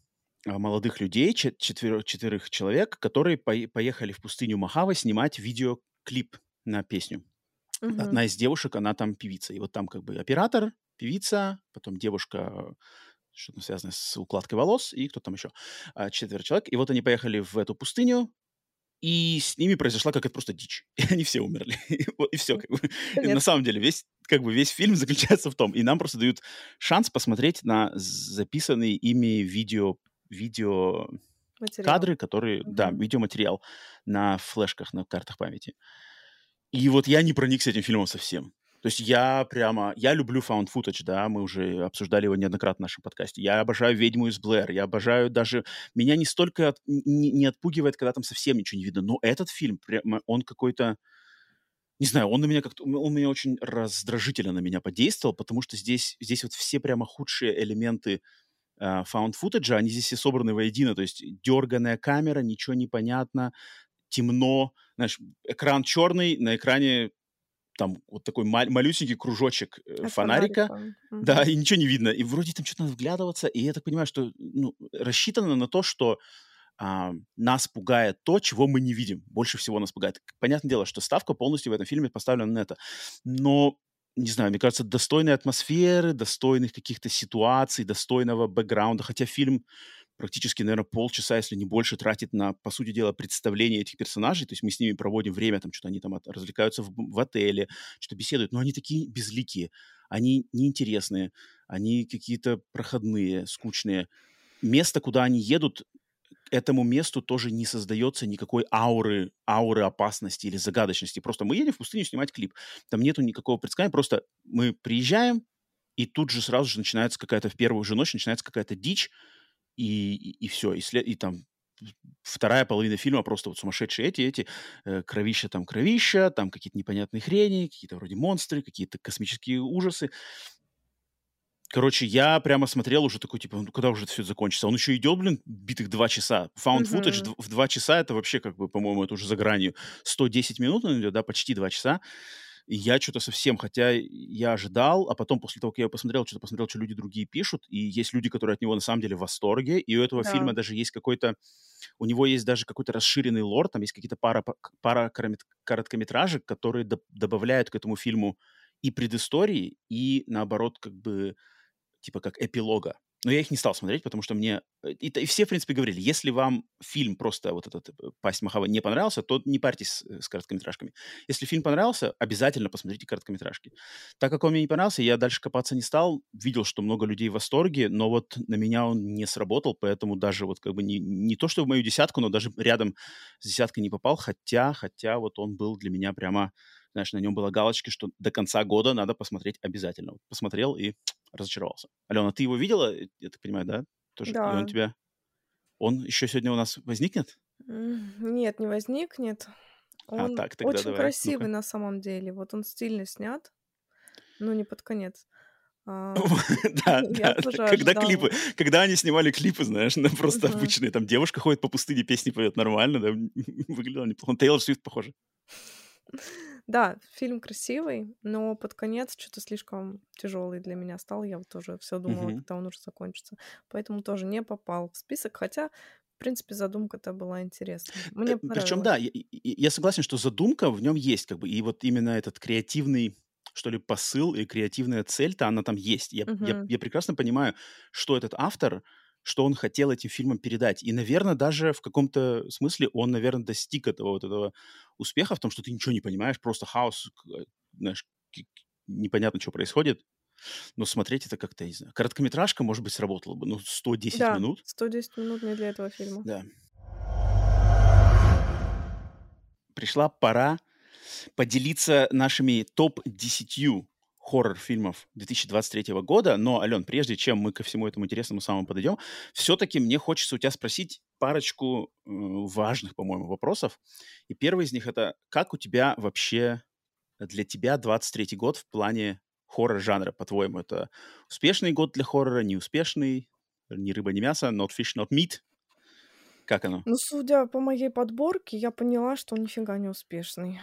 а, 0.47 0.59
молодых 0.59 1.01
людей, 1.01 1.33
чет- 1.35 1.59
четверо- 1.59 2.03
четверых 2.03 2.49
человек, 2.51 2.99
которые 2.99 3.37
пое- 3.37 3.69
поехали 3.69 4.13
в 4.13 4.21
пустыню 4.21 4.57
Махава 4.57 4.95
снимать 4.95 5.39
видеоклип 5.39 6.39
на 6.65 6.83
песню. 6.83 7.25
Мгм. 7.81 8.01
Одна 8.01 8.25
из 8.25 8.37
девушек, 8.37 8.77
она 8.77 8.95
там 8.95 9.15
певица. 9.15 9.53
И 9.53 9.59
вот 9.59 9.73
там 9.73 9.87
как 9.87 10.05
бы 10.05 10.17
оператор, 10.17 10.73
певица, 10.97 11.61
потом 11.73 11.97
девушка, 11.97 12.75
что-то 13.39 13.61
связанное 13.61 13.93
с 13.93 14.17
укладкой 14.17 14.57
волос, 14.59 14.93
и 14.93 15.09
кто 15.09 15.21
там 15.21 15.35
еще? 15.35 15.51
А, 15.95 16.11
Четверо 16.11 16.43
человек. 16.43 16.67
И 16.71 16.77
вот 16.77 16.91
они 16.91 17.03
поехали 17.03 17.41
в 17.41 17.57
эту 17.57 17.75
пустыню, 17.75 18.31
и 19.01 19.39
с 19.41 19.57
ними 19.57 19.77
произошла 19.77 20.11
какая-то 20.11 20.33
просто 20.33 20.53
дичь. 20.53 20.85
И 20.97 21.03
они 21.09 21.23
все 21.23 21.41
умерли. 21.41 21.79
И 22.33 22.37
все. 22.37 22.59
Как 22.59 22.69
бы. 22.69 22.81
На 23.17 23.39
самом 23.41 23.63
деле 23.63 23.81
весь, 23.81 24.05
как 24.23 24.43
бы 24.43 24.53
весь 24.53 24.71
фильм 24.71 24.97
заключается 24.97 25.51
в 25.51 25.55
том. 25.55 25.71
И 25.73 25.85
нам 25.85 25.99
просто 26.01 26.19
дают 26.19 26.41
шанс 26.79 27.09
посмотреть 27.09 27.63
на 27.63 27.93
записанные 27.95 28.97
ими 28.97 29.43
видео, 29.43 29.99
видео 30.31 31.09
Материал. 31.61 31.85
кадры, 31.85 32.17
которые, 32.17 32.63
да, 32.65 32.91
Мгм. 32.91 33.01
видеоматериал 33.01 33.63
на 34.05 34.37
флешках, 34.39 34.93
на 34.93 35.05
картах 35.05 35.39
памяти. 35.39 35.75
И 36.73 36.89
вот 36.89 37.07
я 37.07 37.23
не 37.23 37.33
проникся 37.33 37.71
этим 37.71 37.83
фильмом 37.83 38.07
совсем. 38.09 38.53
То 38.81 38.87
есть 38.87 39.01
я 39.01 39.45
прямо, 39.45 39.93
я 39.97 40.15
люблю 40.15 40.41
found 40.41 40.69
footage, 40.75 41.03
да, 41.05 41.29
мы 41.29 41.43
уже 41.43 41.85
обсуждали 41.85 42.25
его 42.25 42.37
неоднократно 42.37 42.85
в 42.85 42.87
нашем 42.87 43.03
подкасте. 43.03 43.43
Я 43.43 43.61
обожаю 43.61 43.97
«Ведьму 43.97 44.29
из 44.29 44.39
Блэр», 44.39 44.71
я 44.71 44.85
обожаю 44.85 45.31
даже... 45.31 45.65
Меня 45.95 46.17
не 46.17 46.25
столько 46.25 46.69
от- 46.69 46.81
не, 46.87 47.33
не 47.33 47.47
отпугивает, 47.47 47.97
когда 47.97 48.13
там 48.13 48.23
совсем 48.23 48.57
ничего 48.57 48.79
не 48.79 48.85
видно, 48.85 49.03
но 49.03 49.19
этот 49.23 49.51
фильм, 49.51 49.79
прямо, 49.79 50.21
он 50.27 50.43
какой-то... 50.43 50.97
Не 51.99 52.07
знаю, 52.07 52.29
он 52.29 52.41
на 52.41 52.47
меня 52.47 52.63
как-то... 52.63 52.85
Он 52.85 53.13
меня 53.13 53.29
очень 53.29 53.59
раздражительно 53.61 54.53
на 54.53 54.61
меня 54.61 54.81
подействовал, 54.81 55.35
потому 55.35 55.61
что 55.61 55.77
здесь, 55.77 56.17
здесь 56.21 56.45
вот 56.45 56.53
все 56.53 56.79
прямо 56.79 57.05
худшие 57.05 57.61
элементы 57.61 58.21
э, 58.79 58.85
found 58.85 59.33
footage, 59.43 59.75
они 59.75 59.89
здесь 59.89 60.07
все 60.07 60.17
собраны 60.17 60.55
воедино, 60.55 60.95
то 60.95 61.03
есть 61.03 61.25
дерганая 61.43 61.97
камера, 61.97 62.41
ничего 62.41 62.75
не 62.75 62.87
понятно, 62.87 63.53
темно, 64.09 64.73
знаешь, 64.97 65.19
экран 65.45 65.83
черный, 65.83 66.37
на 66.37 66.55
экране 66.55 67.11
там 67.79 68.03
вот 68.09 68.25
такой 68.25 68.45
мал- 68.45 68.69
малюсенький 68.69 69.17
кружочек 69.17 69.79
э, 69.87 70.05
От 70.05 70.13
фонарика, 70.13 70.67
фонарика. 70.67 70.97
Да, 71.11 71.43
и 71.45 71.55
ничего 71.55 71.79
не 71.79 71.87
видно. 71.87 72.09
И 72.09 72.25
вроде 72.25 72.53
там 72.53 72.67
что-то 72.67 72.83
надо 72.83 72.95
вглядываться, 72.95 73.47
и 73.47 73.61
я 73.61 73.73
так 73.73 73.85
понимаю, 73.85 74.07
что 74.07 74.33
ну, 74.37 74.75
рассчитано 74.93 75.55
на 75.55 75.69
то, 75.69 75.83
что 75.83 76.19
а, 76.77 77.13
нас 77.37 77.69
пугает 77.69 78.19
то, 78.25 78.41
чего 78.41 78.67
мы 78.67 78.81
не 78.81 78.93
видим. 78.93 79.23
Больше 79.27 79.59
всего 79.59 79.79
нас 79.79 79.93
пугает. 79.93 80.21
Понятное 80.41 80.69
дело, 80.69 80.87
что 80.87 81.01
ставка 81.01 81.35
полностью 81.35 81.73
в 81.73 81.75
этом 81.75 81.87
фильме 81.87 82.11
поставлена 82.11 82.53
на 82.53 82.59
это. 82.59 82.77
Но 83.25 83.79
не 84.17 84.31
знаю, 84.31 84.51
мне 84.51 84.59
кажется, 84.59 84.85
достойной 84.85 85.35
атмосферы, 85.35 86.13
достойных 86.13 86.73
каких-то 86.73 87.09
ситуаций, 87.09 87.85
достойного 87.85 88.49
бэкграунда, 88.49 89.05
хотя 89.05 89.27
фильм 89.27 89.65
практически, 90.19 90.63
наверное, 90.63 90.85
полчаса, 90.85 91.37
если 91.37 91.57
не 91.57 91.65
больше, 91.65 91.97
тратит 91.97 92.33
на, 92.33 92.53
по 92.53 92.71
сути 92.71 92.91
дела, 92.91 93.13
представление 93.13 93.81
этих 93.81 93.97
персонажей. 93.97 94.47
То 94.47 94.53
есть 94.53 94.63
мы 94.63 94.71
с 94.71 94.81
ними 94.81 94.93
проводим 94.93 95.33
время, 95.33 95.61
там 95.61 95.73
что-то 95.73 95.89
они 95.89 96.01
там 96.01 96.15
развлекаются 96.27 96.83
в, 96.83 96.93
в 96.97 97.19
отеле, 97.19 97.69
что-то 98.01 98.17
беседуют, 98.17 98.53
но 98.53 98.59
они 98.59 98.73
такие 98.73 99.09
безликие, 99.09 99.71
они 100.11 100.47
неинтересные, 100.53 101.31
они 101.69 102.05
какие-то 102.05 102.61
проходные, 102.73 103.47
скучные. 103.47 104.09
Место, 104.61 105.01
куда 105.01 105.23
они 105.23 105.41
едут, 105.41 105.85
этому 106.51 106.83
месту 106.83 107.23
тоже 107.23 107.51
не 107.51 107.65
создается 107.65 108.27
никакой 108.27 108.65
ауры, 108.73 109.31
ауры 109.49 109.83
опасности 109.83 110.47
или 110.47 110.57
загадочности. 110.57 111.21
Просто 111.21 111.45
мы 111.45 111.57
едем 111.57 111.73
в 111.73 111.79
пустыню 111.79 112.05
снимать 112.05 112.33
клип. 112.33 112.55
Там 112.91 113.01
нету 113.03 113.23
никакого 113.23 113.57
предсказания, 113.57 113.93
просто 113.93 114.23
мы 114.45 114.73
приезжаем, 114.73 115.43
и 115.97 116.07
тут 116.07 116.31
же 116.31 116.43
сразу 116.43 116.69
же 116.69 116.79
начинается 116.79 117.19
какая-то, 117.19 117.49
в 117.49 117.57
первую 117.57 117.85
же 117.85 117.95
ночь 117.95 118.15
начинается 118.15 118.45
какая-то 118.45 118.75
дичь, 118.75 119.11
и, 119.79 120.15
и, 120.15 120.31
и 120.45 120.49
все, 120.49 120.75
и, 120.75 120.81
след, 120.81 121.07
и 121.07 121.15
там 121.15 121.47
вторая 122.23 122.65
половина 122.65 122.97
фильма 122.97 123.23
просто 123.23 123.51
вот 123.51 123.59
сумасшедшие 123.59 124.09
эти, 124.09 124.23
эти, 124.23 124.47
э, 124.85 125.03
кровища 125.03 125.49
там 125.49 125.65
кровища, 125.65 126.31
там 126.31 126.51
какие-то 126.51 126.77
непонятные 126.77 127.21
хрени, 127.21 127.69
какие-то 127.69 127.97
вроде 127.97 128.17
монстры, 128.17 128.63
какие-то 128.63 128.99
космические 128.99 129.61
ужасы. 129.61 130.11
Короче, 131.71 132.07
я 132.07 132.41
прямо 132.41 132.67
смотрел 132.67 133.05
уже 133.05 133.19
такой, 133.19 133.39
типа, 133.39 133.59
ну 133.59 133.71
когда 133.71 133.91
уже 133.91 134.05
это 134.05 134.13
все 134.13 134.23
закончится? 134.23 134.67
Он 134.67 134.75
еще 134.75 134.97
идет, 134.97 135.19
блин, 135.19 135.41
битых 135.45 135.89
два 135.89 136.09
часа. 136.09 136.51
Found 136.65 136.83
mm-hmm. 136.83 137.03
footage 137.03 137.35
в 137.37 137.49
два 137.49 137.69
часа, 137.69 138.01
это 138.01 138.15
вообще, 138.15 138.41
как 138.41 138.57
бы, 138.57 138.69
по-моему, 138.69 139.05
это 139.05 139.15
уже 139.15 139.29
за 139.29 139.37
гранью. 139.37 139.75
110 140.03 140.59
минут 140.59 140.85
он 140.85 140.99
идет, 140.99 141.13
да, 141.13 141.23
почти 141.23 141.55
два 141.55 141.69
часа. 141.71 142.01
И 142.69 142.77
я 142.77 143.01
что-то 143.01 143.19
совсем, 143.19 143.57
хотя 143.57 143.93
я 143.93 144.53
ожидал, 144.53 145.09
а 145.09 145.15
потом 145.15 145.41
после 145.41 145.59
того, 145.59 145.73
как 145.73 145.79
я 145.79 145.83
его 145.85 145.91
посмотрел, 145.91 146.27
что-то 146.27 146.41
посмотрел, 146.41 146.69
что 146.69 146.79
люди 146.79 146.93
другие 146.93 147.27
пишут, 147.27 147.65
и 147.71 147.79
есть 147.79 148.13
люди, 148.13 148.29
которые 148.29 148.55
от 148.55 148.61
него 148.61 148.75
на 148.75 148.83
самом 148.83 149.01
деле 149.01 149.17
в 149.17 149.21
восторге, 149.21 149.81
и 149.81 149.97
у 149.97 150.03
этого 150.03 150.23
да. 150.23 150.31
фильма 150.31 150.53
даже 150.53 150.75
есть 150.75 150.91
какой-то, 150.91 151.35
у 151.99 152.05
него 152.05 152.27
есть 152.27 152.45
даже 152.45 152.67
какой-то 152.67 152.93
расширенный 152.93 153.41
лор, 153.41 153.69
там 153.69 153.81
есть 153.81 153.95
какие-то 153.95 154.17
пара, 154.21 154.45
пара 154.83 155.11
короткометражек, 155.65 156.45
которые 156.45 156.85
до, 156.85 157.01
добавляют 157.09 157.71
к 157.71 157.75
этому 157.75 157.97
фильму 157.97 158.37
и 158.83 158.91
предыстории, 158.91 159.79
и 159.89 160.25
наоборот, 160.27 160.79
как 160.79 160.93
бы, 160.93 161.37
типа 162.01 162.21
как 162.21 162.39
эпилога. 162.39 162.99
Но 163.25 163.33
я 163.33 163.41
их 163.41 163.51
не 163.51 163.57
стал 163.57 163.75
смотреть, 163.75 164.03
потому 164.05 164.23
что 164.23 164.35
мне... 164.35 164.63
Э, 164.85 164.91
и, 164.91 165.09
и 165.09 165.27
все, 165.27 165.45
в 165.45 165.49
принципе, 165.49 165.75
говорили, 165.75 166.01
если 166.01 166.31
вам 166.31 166.65
фильм 166.83 167.17
просто 167.17 167.53
вот 167.53 167.67
этот 167.67 167.89
э, 167.89 168.11
«Пасть 168.21 168.43
Махава» 168.43 168.67
не 168.67 168.81
понравился, 168.81 169.23
то 169.23 169.43
не 169.45 169.59
парьтесь 169.59 169.89
с, 169.91 170.03
э, 170.07 170.21
с 170.21 170.29
короткометражками. 170.29 170.93
Если 171.27 171.45
фильм 171.45 171.63
понравился, 171.63 172.15
обязательно 172.21 172.71
посмотрите 172.71 173.07
короткометражки. 173.07 173.73
Так 174.19 174.31
как 174.31 174.45
он 174.45 174.53
мне 174.53 174.61
не 174.61 174.69
понравился, 174.69 175.03
я 175.03 175.17
дальше 175.17 175.41
копаться 175.41 175.75
не 175.75 175.83
стал. 175.83 176.23
Видел, 176.33 176.65
что 176.65 176.81
много 176.83 177.07
людей 177.07 177.29
в 177.29 177.33
восторге, 177.33 177.89
но 177.89 178.09
вот 178.09 178.37
на 178.47 178.55
меня 178.55 178.87
он 178.87 179.15
не 179.15 179.27
сработал, 179.27 179.75
поэтому 179.75 180.15
даже 180.15 180.47
вот 180.47 180.61
как 180.61 180.75
бы 180.75 180.85
не, 180.85 181.01
не 181.01 181.35
то, 181.35 181.49
что 181.49 181.65
в 181.65 181.67
мою 181.67 181.83
десятку, 181.83 182.21
но 182.21 182.29
даже 182.29 182.53
рядом 182.57 182.95
с 183.41 183.49
десяткой 183.49 183.83
не 183.83 183.91
попал, 183.91 184.17
хотя, 184.17 184.73
хотя 184.73 185.19
вот 185.19 185.39
он 185.41 185.57
был 185.57 185.77
для 185.77 185.91
меня 185.91 186.13
прямо 186.13 186.53
знаешь, 186.99 187.13
на 187.13 187.19
нем 187.19 187.35
была 187.35 187.51
галочка, 187.51 187.93
что 187.93 188.11
до 188.19 188.33
конца 188.33 188.65
года 188.65 188.93
надо 188.93 189.15
посмотреть 189.15 189.59
обязательно. 189.63 190.15
Посмотрел 190.29 190.75
и 190.75 190.95
разочаровался. 191.33 191.89
Алена, 192.09 192.33
ты 192.33 192.43
его 192.43 192.57
видела, 192.57 192.93
я 193.21 193.31
так 193.31 193.41
понимаю, 193.41 193.67
да? 193.67 193.85
Тоже? 194.15 194.33
Да. 194.33 194.53
И 194.53 194.57
он 194.57 194.67
тебя... 194.67 194.95
Он 195.79 196.05
еще 196.05 196.27
сегодня 196.27 196.51
у 196.51 196.57
нас 196.57 196.79
возникнет? 196.79 197.39
Нет, 197.69 198.59
не 198.59 198.67
возникнет. 198.67 199.47
А, 200.09 200.15
он 200.15 200.35
а, 200.35 200.37
так, 200.37 200.57
тогда 200.57 200.71
очень 200.71 200.85
давай. 200.85 201.01
красивый 201.01 201.47
ну 201.47 201.53
на 201.53 201.63
самом 201.63 202.01
деле. 202.01 202.33
Вот 202.33 202.53
он 202.53 202.65
стильно 202.65 203.07
снят, 203.07 203.53
но 204.41 204.55
не 204.55 204.65
под 204.65 204.83
конец. 204.83 205.27
А, 205.91 206.15
да, 206.85 207.03
да. 207.09 207.35
Когда 207.71 207.95
клипы, 207.95 208.31
когда 208.57 208.83
они 208.83 208.95
снимали 208.95 209.31
клипы, 209.31 209.65
знаешь, 209.65 209.95
просто 210.19 210.49
обычные, 210.49 210.91
там 210.91 211.07
девушка 211.07 211.41
ходит 211.41 211.63
по 211.63 211.69
пустыне, 211.69 212.03
песни 212.03 212.31
поет 212.31 212.57
нормально, 212.57 213.01
да, 213.01 213.09
выглядело 213.69 214.05
неплохо. 214.05 214.37
Тейлор 214.39 214.61
Свифт 214.61 214.83
похоже. 214.83 215.15
Да, 216.69 216.99
фильм 217.13 217.41
красивый, 217.41 218.15
но 218.23 218.55
под 218.55 218.75
конец 218.75 219.15
что-то 219.17 219.41
слишком 219.41 220.03
тяжелый 220.19 220.61
для 220.61 220.75
меня 220.75 220.99
стал. 220.99 221.25
Я 221.25 221.39
вот 221.39 221.49
тоже 221.49 221.79
все 221.79 221.99
думала, 221.99 222.29
когда 222.29 222.57
он 222.57 222.67
уже 222.67 222.79
закончится. 222.79 223.37
Поэтому 223.71 224.03
тоже 224.03 224.27
не 224.27 224.43
попал 224.43 224.91
в 224.91 224.97
список, 224.97 225.39
хотя 225.39 225.71
в 226.17 226.19
принципе, 226.19 226.55
задумка-то 226.55 227.13
была 227.13 227.43
интересная. 227.43 227.95
Мне 228.11 228.33
э, 228.33 228.39
Причем, 228.39 228.83
да, 228.83 228.97
я, 228.97 229.09
я 229.31 229.71
согласен, 229.71 230.03
что 230.03 230.17
задумка 230.17 230.69
в 230.69 230.83
нем 230.83 230.97
есть, 230.97 231.27
как 231.27 231.39
бы, 231.39 231.49
и 231.49 231.63
вот 231.63 231.85
именно 231.85 232.11
этот 232.11 232.41
креативный, 232.41 233.17
что 233.55 233.71
ли, 233.71 233.79
посыл 233.79 234.35
и 234.35 234.45
креативная 234.45 235.05
цель-то, 235.05 235.47
она 235.47 235.63
там 235.63 235.77
есть. 235.77 236.13
Я, 236.13 236.25
угу. 236.25 236.45
я, 236.45 236.67
я 236.69 236.79
прекрасно 236.81 237.15
понимаю, 237.15 237.55
что 237.93 238.17
этот 238.17 238.35
автор 238.37 238.83
что 239.23 239.45
он 239.45 239.55
хотел 239.55 239.91
этим 239.91 240.11
фильмом 240.11 240.39
передать. 240.39 240.83
И, 240.83 240.93
наверное, 240.93 241.35
даже 241.35 241.73
в 241.73 241.81
каком-то 241.81 242.49
смысле 242.51 242.89
он, 242.93 243.11
наверное, 243.11 243.45
достиг 243.45 243.87
этого 243.87 244.11
вот 244.11 244.25
этого 244.25 244.53
успеха 244.97 245.35
в 245.35 245.41
том, 245.41 245.51
что 245.51 245.63
ты 245.63 245.71
ничего 245.71 245.93
не 245.93 246.01
понимаешь, 246.01 246.41
просто 246.41 246.67
хаос, 246.67 247.11
э, 247.27 247.45
знаешь, 247.79 248.07
непонятно, 248.87 249.41
что 249.41 249.51
происходит. 249.51 250.03
Но 250.77 250.85
смотреть 250.85 251.27
это 251.27 251.37
как-то, 251.37 251.65
не 251.65 251.73
знаю. 251.73 251.93
Короткометражка, 251.95 252.63
может 252.63 252.85
быть, 252.85 252.93
сработала 252.93 253.35
бы. 253.35 253.47
Ну, 253.47 253.59
110 253.59 254.19
да, 254.19 254.37
минут. 254.37 254.63
110 254.65 255.17
минут 255.17 255.43
не 255.43 255.55
для 255.55 255.71
этого 255.71 255.91
фильма. 255.91 256.23
Да. 256.25 256.45
Пришла 259.75 260.09
пора 260.09 260.59
поделиться 261.35 262.09
нашими 262.13 262.67
топ-10 262.75 263.85
хоррор-фильмов 264.29 265.09
2023 265.15 265.95
года. 266.03 266.37
Но, 266.37 266.61
Ален, 266.61 266.85
прежде 266.85 267.17
чем 267.17 267.39
мы 267.39 267.53
ко 267.53 267.63
всему 267.63 267.87
этому 267.87 268.05
интересному 268.05 268.41
самому 268.41 268.67
подойдем, 268.67 268.99
все-таки 269.33 269.81
мне 269.81 269.99
хочется 269.99 270.35
у 270.35 270.39
тебя 270.39 270.51
спросить 270.51 271.01
парочку 271.19 271.85
э, 271.85 272.11
важных, 272.11 272.95
по-моему, 272.95 273.27
вопросов. 273.27 273.81
И 274.29 274.35
первый 274.35 274.67
из 274.67 274.73
них 274.73 274.87
это, 274.87 275.15
как 275.31 275.55
у 275.55 275.57
тебя 275.57 275.95
вообще, 275.97 276.63
для 277.19 277.45
тебя 277.45 277.79
23 277.79 278.37
год 278.37 278.59
в 278.59 278.67
плане 278.69 279.21
хоррор-жанра, 279.47 280.13
по-твоему? 280.13 280.59
Это 280.61 280.91
успешный 281.31 281.73
год 281.73 281.93
для 281.93 282.05
хоррора, 282.05 282.43
неуспешный? 282.43 283.29
Ни 283.71 283.93
рыба, 283.93 284.13
ни 284.13 284.21
мясо, 284.21 284.49
not 284.49 284.69
fish, 284.79 284.95
not 284.97 285.09
meat? 285.11 285.41
Как 286.45 286.65
оно? 286.65 286.83
Ну, 286.85 286.97
судя 286.97 287.47
по 287.47 287.61
моей 287.61 287.91
подборке, 287.91 288.57
я 288.57 288.71
поняла, 288.71 289.17
что 289.17 289.35
он 289.35 289.43
нифига 289.43 289.79
не 289.79 289.89
успешный. 289.89 290.61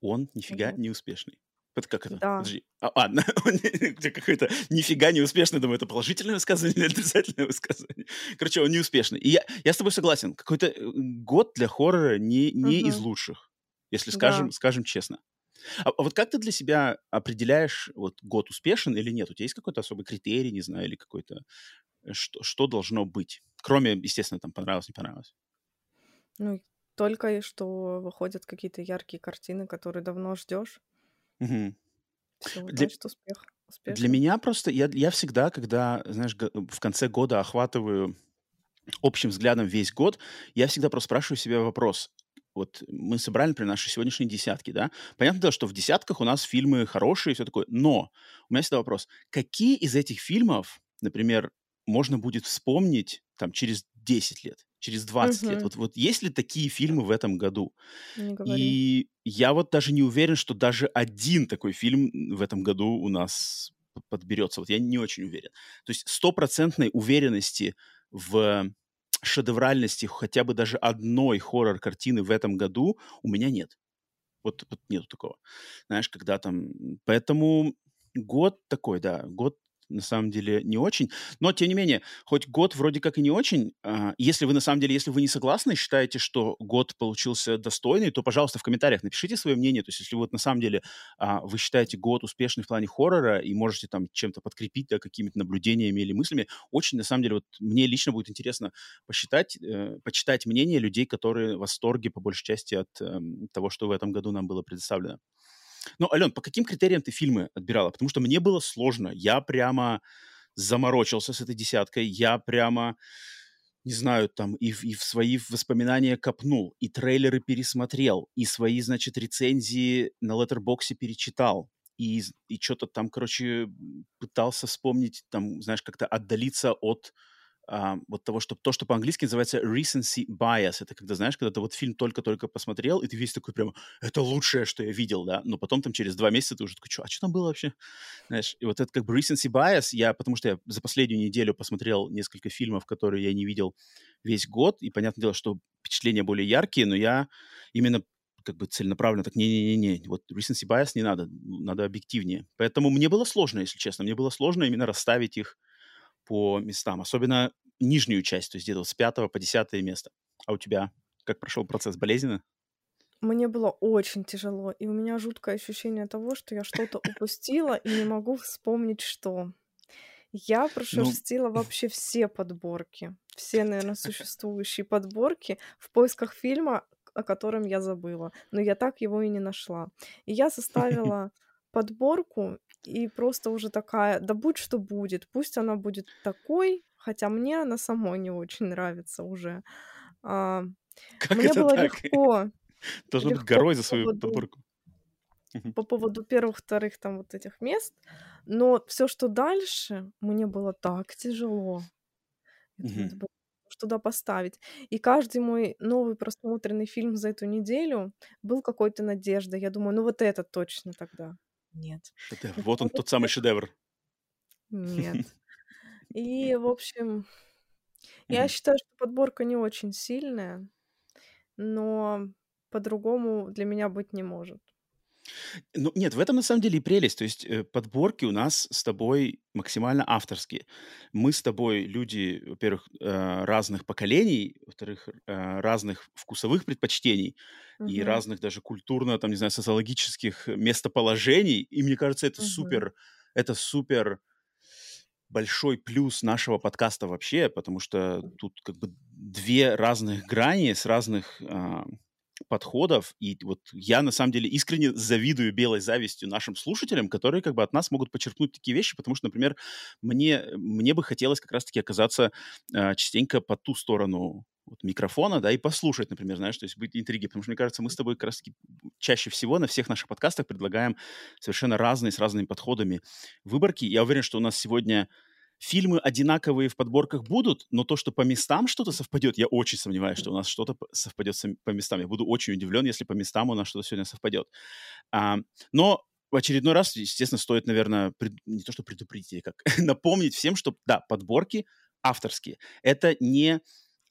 Он 0.00 0.28
нифига 0.34 0.72
не 0.72 0.90
успешный. 0.90 1.38
Это 1.74 1.88
как 1.88 2.06
это? 2.06 2.16
Да. 2.16 2.38
Подожди. 2.38 2.64
А, 2.80 2.88
а 2.88 3.08
где 3.08 4.10
какой-то 4.10 4.50
нифига 4.68 5.10
неуспешный, 5.12 5.60
думаю, 5.60 5.76
это 5.76 5.86
положительное 5.86 6.34
высказывание 6.34 6.76
или 6.76 6.92
отрицательное 6.92 7.46
высказывание. 7.48 8.06
Короче, 8.36 8.60
он 8.60 8.70
неуспешный. 8.70 9.18
И 9.18 9.30
я, 9.30 9.44
я 9.64 9.72
с 9.72 9.76
тобой 9.76 9.92
согласен. 9.92 10.34
Какой-то 10.34 10.66
э, 10.66 10.90
год 10.94 11.52
для 11.54 11.68
хоррора 11.68 12.18
не, 12.18 12.52
не 12.52 12.80
угу. 12.80 12.88
из 12.88 12.98
лучших, 12.98 13.50
если 13.90 14.10
скажем, 14.10 14.48
да. 14.48 14.52
скажем 14.52 14.84
честно. 14.84 15.18
А, 15.84 15.90
а 15.90 16.02
вот 16.02 16.12
как 16.14 16.30
ты 16.30 16.38
для 16.38 16.52
себя 16.52 16.98
определяешь, 17.10 17.90
вот 17.94 18.18
год 18.22 18.50
успешен 18.50 18.96
или 18.96 19.10
нет? 19.10 19.30
У 19.30 19.34
тебя 19.34 19.44
есть 19.44 19.54
какой-то 19.54 19.80
особый 19.80 20.04
критерий, 20.04 20.52
не 20.52 20.60
знаю, 20.60 20.86
или 20.86 20.96
какой-то, 20.96 21.42
э, 22.04 22.12
что, 22.12 22.42
что 22.42 22.66
должно 22.66 23.06
быть? 23.06 23.42
Кроме, 23.62 23.92
естественно, 23.92 24.40
там, 24.40 24.52
понравилось, 24.52 24.88
не 24.88 24.92
понравилось. 24.92 25.34
Ну, 26.38 26.62
только 26.96 27.40
что 27.40 28.00
выходят 28.00 28.44
какие-то 28.44 28.82
яркие 28.82 29.20
картины, 29.20 29.66
которые 29.66 30.02
давно 30.02 30.34
ждешь. 30.34 30.80
Угу. 31.42 31.74
Для, 32.72 32.86
успех. 32.86 33.44
Для 33.86 34.08
меня 34.08 34.38
просто, 34.38 34.70
я, 34.70 34.88
я 34.92 35.10
всегда, 35.10 35.50
когда, 35.50 36.02
знаешь, 36.06 36.36
в 36.36 36.80
конце 36.80 37.08
года 37.08 37.40
охватываю 37.40 38.16
общим 39.00 39.30
взглядом 39.30 39.66
весь 39.66 39.92
год, 39.92 40.18
я 40.54 40.66
всегда 40.66 40.88
просто 40.88 41.06
спрашиваю 41.06 41.38
себя 41.38 41.60
вопрос. 41.60 42.10
Вот 42.54 42.82
мы 42.88 43.18
собрали, 43.18 43.50
например, 43.50 43.70
наши 43.70 43.88
сегодняшние 43.88 44.28
десятки, 44.28 44.72
да? 44.72 44.90
Понятно, 45.16 45.40
да, 45.40 45.52
что 45.52 45.66
в 45.66 45.72
десятках 45.72 46.20
у 46.20 46.24
нас 46.24 46.42
фильмы 46.42 46.86
хорошие 46.86 47.32
и 47.32 47.34
все 47.34 47.44
такое, 47.44 47.64
но 47.68 48.10
у 48.48 48.54
меня 48.54 48.62
всегда 48.62 48.78
вопрос, 48.78 49.08
какие 49.30 49.76
из 49.76 49.94
этих 49.94 50.20
фильмов, 50.20 50.80
например, 51.00 51.50
можно 51.86 52.18
будет 52.18 52.44
вспомнить 52.44 53.22
там 53.36 53.52
через 53.52 53.86
10 53.94 54.44
лет? 54.44 54.66
Через 54.82 55.04
20 55.04 55.42
лет. 55.44 55.62
Вот, 55.62 55.76
вот 55.76 55.96
есть 55.96 56.22
ли 56.22 56.28
такие 56.28 56.68
фильмы 56.68 57.04
в 57.04 57.10
этом 57.10 57.38
году? 57.38 57.72
И 58.44 59.08
я 59.24 59.52
вот 59.52 59.70
даже 59.70 59.92
не 59.92 60.02
уверен, 60.02 60.36
что 60.36 60.54
даже 60.54 60.86
один 60.86 61.46
такой 61.46 61.72
фильм 61.72 62.10
в 62.34 62.42
этом 62.42 62.64
году 62.64 62.86
у 62.86 63.08
нас 63.08 63.72
подберется. 64.08 64.60
Вот 64.60 64.70
я 64.70 64.80
не 64.80 64.98
очень 64.98 65.24
уверен. 65.24 65.50
То 65.84 65.92
есть 65.92 66.08
стопроцентной 66.08 66.90
уверенности 66.92 67.76
в 68.10 68.70
шедевральности 69.22 70.06
хотя 70.06 70.42
бы 70.42 70.52
даже 70.52 70.78
одной 70.78 71.38
хоррор-картины 71.38 72.24
в 72.24 72.30
этом 72.32 72.56
году 72.56 72.98
у 73.22 73.28
меня 73.28 73.50
нет. 73.50 73.78
Вот, 74.42 74.66
вот 74.68 74.80
нету 74.88 75.06
такого. 75.06 75.36
Знаешь, 75.86 76.08
когда 76.08 76.38
там... 76.38 76.70
Поэтому 77.04 77.76
год 78.14 78.58
такой, 78.66 78.98
да, 78.98 79.22
год 79.26 79.56
на 79.92 80.00
самом 80.02 80.30
деле 80.30 80.62
не 80.62 80.78
очень. 80.78 81.10
Но, 81.40 81.52
тем 81.52 81.68
не 81.68 81.74
менее, 81.74 82.02
хоть 82.24 82.48
год 82.48 82.74
вроде 82.74 83.00
как 83.00 83.18
и 83.18 83.22
не 83.22 83.30
очень, 83.30 83.72
э, 83.84 84.12
если 84.18 84.44
вы 84.44 84.52
на 84.52 84.60
самом 84.60 84.80
деле, 84.80 84.94
если 84.94 85.10
вы 85.10 85.20
не 85.20 85.28
согласны, 85.28 85.74
считаете, 85.74 86.18
что 86.18 86.56
год 86.58 86.96
получился 86.96 87.58
достойный, 87.58 88.10
то, 88.10 88.22
пожалуйста, 88.22 88.58
в 88.58 88.62
комментариях 88.62 89.02
напишите 89.02 89.36
свое 89.36 89.56
мнение. 89.56 89.82
То 89.82 89.88
есть, 89.90 90.00
если 90.00 90.16
вот 90.16 90.32
на 90.32 90.38
самом 90.38 90.60
деле 90.60 90.82
э, 91.20 91.38
вы 91.42 91.58
считаете 91.58 91.96
год 91.96 92.24
успешный 92.24 92.64
в 92.64 92.68
плане 92.68 92.86
хоррора 92.86 93.38
и 93.38 93.54
можете 93.54 93.86
там 93.88 94.08
чем-то 94.12 94.40
подкрепить, 94.40 94.88
да, 94.88 94.98
какими-то 94.98 95.38
наблюдениями 95.38 96.00
или 96.00 96.12
мыслями, 96.12 96.48
очень, 96.70 96.98
на 96.98 97.04
самом 97.04 97.22
деле, 97.22 97.34
вот 97.36 97.44
мне 97.60 97.86
лично 97.86 98.12
будет 98.12 98.30
интересно 98.30 98.72
посчитать, 99.06 99.56
э, 99.62 99.98
почитать 100.04 100.46
мнение 100.46 100.78
людей, 100.78 101.06
которые 101.06 101.56
в 101.56 101.60
восторге, 101.60 102.10
по 102.10 102.20
большей 102.20 102.44
части, 102.44 102.74
от 102.74 102.88
э, 103.00 103.20
того, 103.52 103.70
что 103.70 103.88
в 103.88 103.90
этом 103.90 104.12
году 104.12 104.32
нам 104.32 104.46
было 104.46 104.62
предоставлено. 104.62 105.18
Ну, 105.98 106.08
Ален, 106.12 106.30
по 106.30 106.40
каким 106.40 106.64
критериям 106.64 107.02
ты 107.02 107.10
фильмы 107.10 107.48
отбирала? 107.54 107.90
Потому 107.90 108.08
что 108.08 108.20
мне 108.20 108.40
было 108.40 108.60
сложно. 108.60 109.08
Я 109.08 109.40
прямо 109.40 110.00
заморочился 110.54 111.32
с 111.32 111.40
этой 111.40 111.54
десяткой. 111.54 112.06
Я 112.06 112.38
прямо, 112.38 112.96
не 113.84 113.92
знаю, 113.92 114.28
там 114.28 114.54
и, 114.56 114.72
в- 114.72 114.84
и 114.84 114.94
в 114.94 115.02
свои 115.02 115.38
воспоминания 115.50 116.16
копнул, 116.16 116.74
и 116.80 116.88
трейлеры 116.88 117.40
пересмотрел, 117.40 118.28
и 118.36 118.44
свои, 118.44 118.80
значит, 118.80 119.18
рецензии 119.18 120.12
на 120.20 120.32
Letterboxd 120.34 120.94
перечитал. 120.94 121.70
И, 121.98 122.22
и 122.48 122.58
что-то 122.60 122.86
там, 122.86 123.08
короче, 123.08 123.68
пытался 124.18 124.66
вспомнить, 124.66 125.24
там, 125.30 125.62
знаешь, 125.62 125.82
как-то 125.82 126.06
отдалиться 126.06 126.72
от 126.72 127.12
а, 127.68 127.98
вот 128.08 128.24
того, 128.24 128.40
что 128.40 128.54
то, 128.54 128.72
что 128.72 128.86
по-английски 128.86 129.24
называется 129.24 129.60
recency 129.60 130.26
bias. 130.26 130.76
Это 130.80 130.94
когда, 130.94 131.14
знаешь, 131.14 131.36
когда 131.36 131.52
ты 131.52 131.60
вот 131.60 131.74
фильм 131.74 131.94
только-только 131.94 132.48
посмотрел, 132.48 133.00
и 133.00 133.06
ты 133.06 133.16
весь 133.16 133.32
такой 133.32 133.54
прямо, 133.54 133.74
это 134.00 134.20
лучшее, 134.20 134.64
что 134.64 134.82
я 134.82 134.92
видел, 134.92 135.24
да, 135.24 135.42
но 135.44 135.58
потом 135.58 135.82
там 135.82 135.92
через 135.92 136.16
два 136.16 136.30
месяца 136.30 136.56
ты 136.56 136.64
уже 136.64 136.74
такой, 136.74 136.90
что, 136.90 137.02
а 137.04 137.08
что 137.08 137.20
там 137.22 137.32
было 137.32 137.46
вообще? 137.46 137.72
Знаешь, 138.28 138.56
и 138.60 138.66
вот 138.66 138.80
это 138.80 138.92
как 138.92 139.04
бы 139.04 139.18
recency 139.18 139.50
bias, 139.50 139.90
я, 139.92 140.14
потому 140.14 140.36
что 140.36 140.48
я 140.48 140.58
за 140.66 140.80
последнюю 140.80 141.20
неделю 141.20 141.54
посмотрел 141.54 142.08
несколько 142.08 142.50
фильмов, 142.50 142.86
которые 142.86 143.24
я 143.24 143.32
не 143.32 143.44
видел 143.44 143.74
весь 144.24 144.46
год, 144.48 144.82
и 144.82 144.90
понятное 144.90 145.22
дело, 145.22 145.34
что 145.34 145.58
впечатления 145.80 146.22
более 146.22 146.48
яркие, 146.48 146.86
но 146.86 146.96
я 146.96 147.28
именно 147.72 148.02
как 148.44 148.56
бы 148.56 148.66
целенаправленно 148.66 149.24
так, 149.24 149.36
не-не-не, 149.36 150.02
вот 150.08 150.24
recency 150.32 150.66
bias 150.66 150.92
не 150.94 151.02
надо, 151.02 151.28
надо 151.42 151.84
объективнее. 151.84 152.46
Поэтому 152.56 152.90
мне 152.90 153.08
было 153.08 153.24
сложно, 153.24 153.60
если 153.60 153.78
честно, 153.78 154.04
мне 154.04 154.14
было 154.14 154.30
сложно 154.30 154.64
именно 154.64 154.86
расставить 154.86 155.36
их 155.36 155.58
по 156.32 156.60
местам, 156.60 157.02
особенно 157.02 157.52
нижнюю 157.78 158.22
часть, 158.22 158.52
то 158.52 158.56
есть 158.56 158.66
где-то 158.66 158.84
с 158.84 158.94
пятого 158.94 159.28
по 159.28 159.38
десятое 159.38 159.82
место. 159.82 160.10
А 160.46 160.52
у 160.54 160.56
тебя 160.56 160.90
как 161.24 161.38
прошел 161.40 161.66
процесс? 161.66 161.98
Болезненно? 161.98 162.42
Мне 163.20 163.46
было 163.46 163.70
очень 163.70 164.24
тяжело, 164.24 164.72
и 164.72 164.86
у 164.86 164.92
меня 164.92 165.18
жуткое 165.18 165.54
ощущение 165.54 166.06
того, 166.08 166.34
что 166.34 166.54
я 166.54 166.64
что-то 166.64 166.98
упустила 166.98 167.76
и 167.76 167.88
не 167.90 168.04
могу 168.04 168.36
вспомнить, 168.36 169.00
что. 169.00 169.52
Я 170.32 170.68
Ну, 170.90 171.16
прошерстила 171.16 171.50
вообще 171.50 171.88
все 171.88 172.28
подборки, 172.28 173.16
все, 173.36 173.64
наверное, 173.64 173.94
существующие 173.96 174.84
подборки 174.84 175.58
в 175.78 175.90
поисках 175.90 176.34
фильма, 176.34 176.86
о 177.14 177.22
котором 177.22 177.64
я 177.64 177.80
забыла, 177.82 178.32
но 178.50 178.60
я 178.60 178.74
так 178.74 179.00
его 179.02 179.22
и 179.22 179.28
не 179.28 179.40
нашла. 179.40 179.88
И 180.26 180.32
я 180.32 180.50
составила 180.50 181.32
подборку, 181.72 182.58
и 182.86 183.08
просто 183.08 183.50
уже 183.50 183.70
такая, 183.70 184.20
да 184.20 184.34
будь 184.34 184.58
что 184.58 184.78
будет, 184.78 185.28
пусть 185.30 185.58
она 185.58 185.76
будет 185.76 186.06
такой, 186.24 186.84
хотя 186.96 187.28
мне 187.28 187.62
она 187.62 187.78
самой 187.78 188.18
не 188.18 188.30
очень 188.30 188.66
нравится 188.66 189.22
уже. 189.22 189.62
А, 190.22 190.64
как 191.18 191.38
мне 191.38 191.46
это 191.46 191.60
было 191.60 191.70
так? 191.70 192.04
легко, 192.04 192.50
Должно 193.10 193.30
быть 193.30 193.40
легко 193.40 193.46
горой 193.46 193.74
за 193.74 193.82
по 193.82 193.86
свою 193.88 194.04
поводу 194.04 194.20
подборку. 194.20 194.60
По 195.74 195.82
поводу 195.84 196.24
первых, 196.24 196.58
вторых 196.58 196.98
там 196.98 197.18
вот 197.18 197.34
этих 197.34 197.60
мест, 197.60 197.94
но 198.46 198.82
все, 198.86 199.06
что 199.08 199.28
дальше, 199.28 200.10
мне 200.20 200.46
было 200.46 200.72
так 200.72 201.14
тяжело. 201.14 201.82
Это 202.78 203.16
уж 203.68 203.76
туда 203.76 203.98
поставить. 203.98 204.60
И 204.90 204.98
каждый 204.98 205.40
мой 205.40 205.76
новый 205.80 206.16
просмотренный 206.16 206.86
фильм 206.86 207.16
за 207.16 207.30
эту 207.30 207.46
неделю 207.46 208.12
был 208.42 208.62
какой-то 208.62 209.02
надеждой. 209.02 209.60
Я 209.60 209.70
думаю, 209.70 209.96
ну 209.96 210.02
вот 210.02 210.22
этот 210.22 210.50
точно 210.50 210.92
тогда. 210.92 211.36
Нет. 211.72 212.12
Шедевр. 212.14 212.62
Вот 212.62 212.82
он, 212.82 212.90
тот 212.90 213.08
самый 213.08 213.28
шедевр. 213.28 213.70
нет. 214.70 215.26
И, 216.14 216.54
в 216.56 216.66
общем, 216.66 217.26
я 218.28 218.48
считаю, 218.48 218.76
что 218.78 218.88
подборка 218.98 219.44
не 219.44 219.56
очень 219.56 219.92
сильная, 219.92 220.66
но 221.56 222.28
по-другому 222.70 223.50
для 223.50 223.64
меня 223.64 223.88
быть 223.88 224.12
не 224.12 224.22
может. 224.22 224.60
Ну, 225.74 225.92
нет, 225.94 226.14
в 226.14 226.20
этом 226.20 226.36
на 226.36 226.42
самом 226.42 226.60
деле 226.60 226.78
и 226.78 226.80
прелесть. 226.80 227.18
То 227.18 227.24
есть 227.24 227.44
э, 227.44 227.64
подборки 227.64 228.24
у 228.24 228.30
нас 228.30 228.68
с 228.70 228.82
тобой 228.82 229.40
максимально 229.54 230.04
авторские. 230.06 230.66
Мы 231.12 231.32
с 231.32 231.42
тобой 231.42 231.84
люди, 231.84 232.42
во-первых, 232.46 232.88
э, 233.00 233.44
разных 233.44 233.86
поколений, 233.86 234.56
во-вторых, 234.66 235.08
э, 235.08 235.60
разных 235.60 236.08
вкусовых 236.14 236.64
предпочтений 236.64 237.36
и 237.84 238.02
Мгм. 238.02 238.02
разных 238.02 238.40
даже 238.40 238.60
культурно, 238.60 239.18
там, 239.18 239.30
не 239.30 239.36
знаю, 239.36 239.50
социологических 239.50 240.46
местоположений. 240.48 241.60
И 241.62 241.82
мне 241.82 241.96
кажется, 241.96 242.26
это 242.26 242.40
Мгм. 242.40 242.82
супер, 242.82 242.94
это 243.34 243.54
супер 243.54 244.20
большой 245.28 245.78
плюс 245.78 246.22
нашего 246.22 246.58
подкаста 246.58 247.06
вообще, 247.06 247.48
потому 247.48 247.78
что 247.80 248.24
тут 248.36 248.60
как 248.62 248.76
бы 248.76 248.88
две 249.10 249.74
разных 249.76 250.26
грани 250.26 250.72
с 250.74 250.84
разных 250.84 251.40
а, 251.48 251.86
подходов, 252.52 253.14
и 253.18 253.38
вот 253.44 253.60
я 253.72 254.02
на 254.02 254.10
самом 254.10 254.30
деле 254.30 254.46
искренне 254.46 254.92
завидую 254.92 255.54
белой 255.54 255.80
завистью 255.80 256.28
нашим 256.28 256.54
слушателям, 256.54 257.08
которые 257.08 257.40
как 257.40 257.54
бы 257.54 257.62
от 257.62 257.72
нас 257.72 257.90
могут 257.90 258.10
почерпнуть 258.10 258.52
такие 258.52 258.76
вещи, 258.76 258.94
потому 258.94 259.14
что, 259.14 259.28
например, 259.28 259.56
мне, 260.02 260.44
мне 260.54 260.92
бы 260.92 261.02
хотелось 261.02 261.40
как 261.40 261.50
раз-таки 261.50 261.80
оказаться 261.80 262.30
а, 262.74 262.94
частенько 262.94 263.40
по 263.40 263.56
ту 263.56 263.74
сторону 263.74 264.44
вот, 264.66 264.82
микрофона, 264.82 265.40
да, 265.40 265.50
и 265.50 265.56
послушать, 265.56 266.10
например, 266.10 266.36
знаешь, 266.36 266.58
то 266.58 266.66
есть 266.66 266.76
быть 266.76 266.94
интриги, 266.94 267.26
потому 267.26 267.42
что, 267.42 267.52
мне 267.52 267.56
кажется, 267.56 267.82
мы 267.82 267.88
с 267.88 267.96
тобой 267.96 268.16
как 268.16 268.24
раз-таки 268.24 268.52
чаще 268.98 269.30
всего 269.30 269.58
на 269.58 269.66
всех 269.66 269.88
наших 269.88 270.08
подкастах 270.08 270.46
предлагаем 270.46 270.98
совершенно 271.40 271.78
разные, 271.78 272.12
с 272.12 272.18
разными 272.18 272.44
подходами 272.44 273.00
выборки. 273.44 273.86
Я 273.86 274.02
уверен, 274.02 274.22
что 274.22 274.36
у 274.36 274.42
нас 274.42 274.58
сегодня 274.58 275.08
фильмы 275.62 275.98
одинаковые 275.98 276.68
в 276.68 276.74
подборках 276.74 277.22
будут, 277.22 277.66
но 277.70 277.84
то, 277.84 277.96
что 277.96 278.10
по 278.10 278.22
местам 278.22 278.66
что-то 278.66 278.90
совпадет, 278.90 279.38
я 279.38 279.46
очень 279.46 279.78
сомневаюсь, 279.78 280.18
что 280.18 280.32
у 280.32 280.34
нас 280.34 280.48
что-то 280.48 280.76
совпадет 280.90 281.36
по 281.64 281.70
местам. 281.70 282.00
Я 282.00 282.08
буду 282.08 282.26
очень 282.26 282.54
удивлен, 282.54 282.84
если 282.84 283.04
по 283.04 283.12
местам 283.12 283.48
у 283.50 283.54
нас 283.54 283.68
что-то 283.68 283.86
сегодня 283.86 284.04
совпадет. 284.04 284.48
А, 285.12 285.36
но 285.72 286.02
в 286.32 286.36
очередной 286.36 286.72
раз, 286.72 286.96
естественно, 286.96 287.38
стоит, 287.38 287.66
наверное, 287.66 288.12
пред- 288.18 288.38
не 288.44 288.62
то 288.62 288.72
что 288.72 288.82
предупредить, 288.82 289.46
а 289.46 289.52
как 289.52 289.62
напомнить 289.78 290.34
всем, 290.34 290.56
что, 290.56 290.74
да, 290.84 291.00
подборки 291.08 291.64
авторские. 292.02 292.58
Это 292.82 293.16
не 293.20 293.60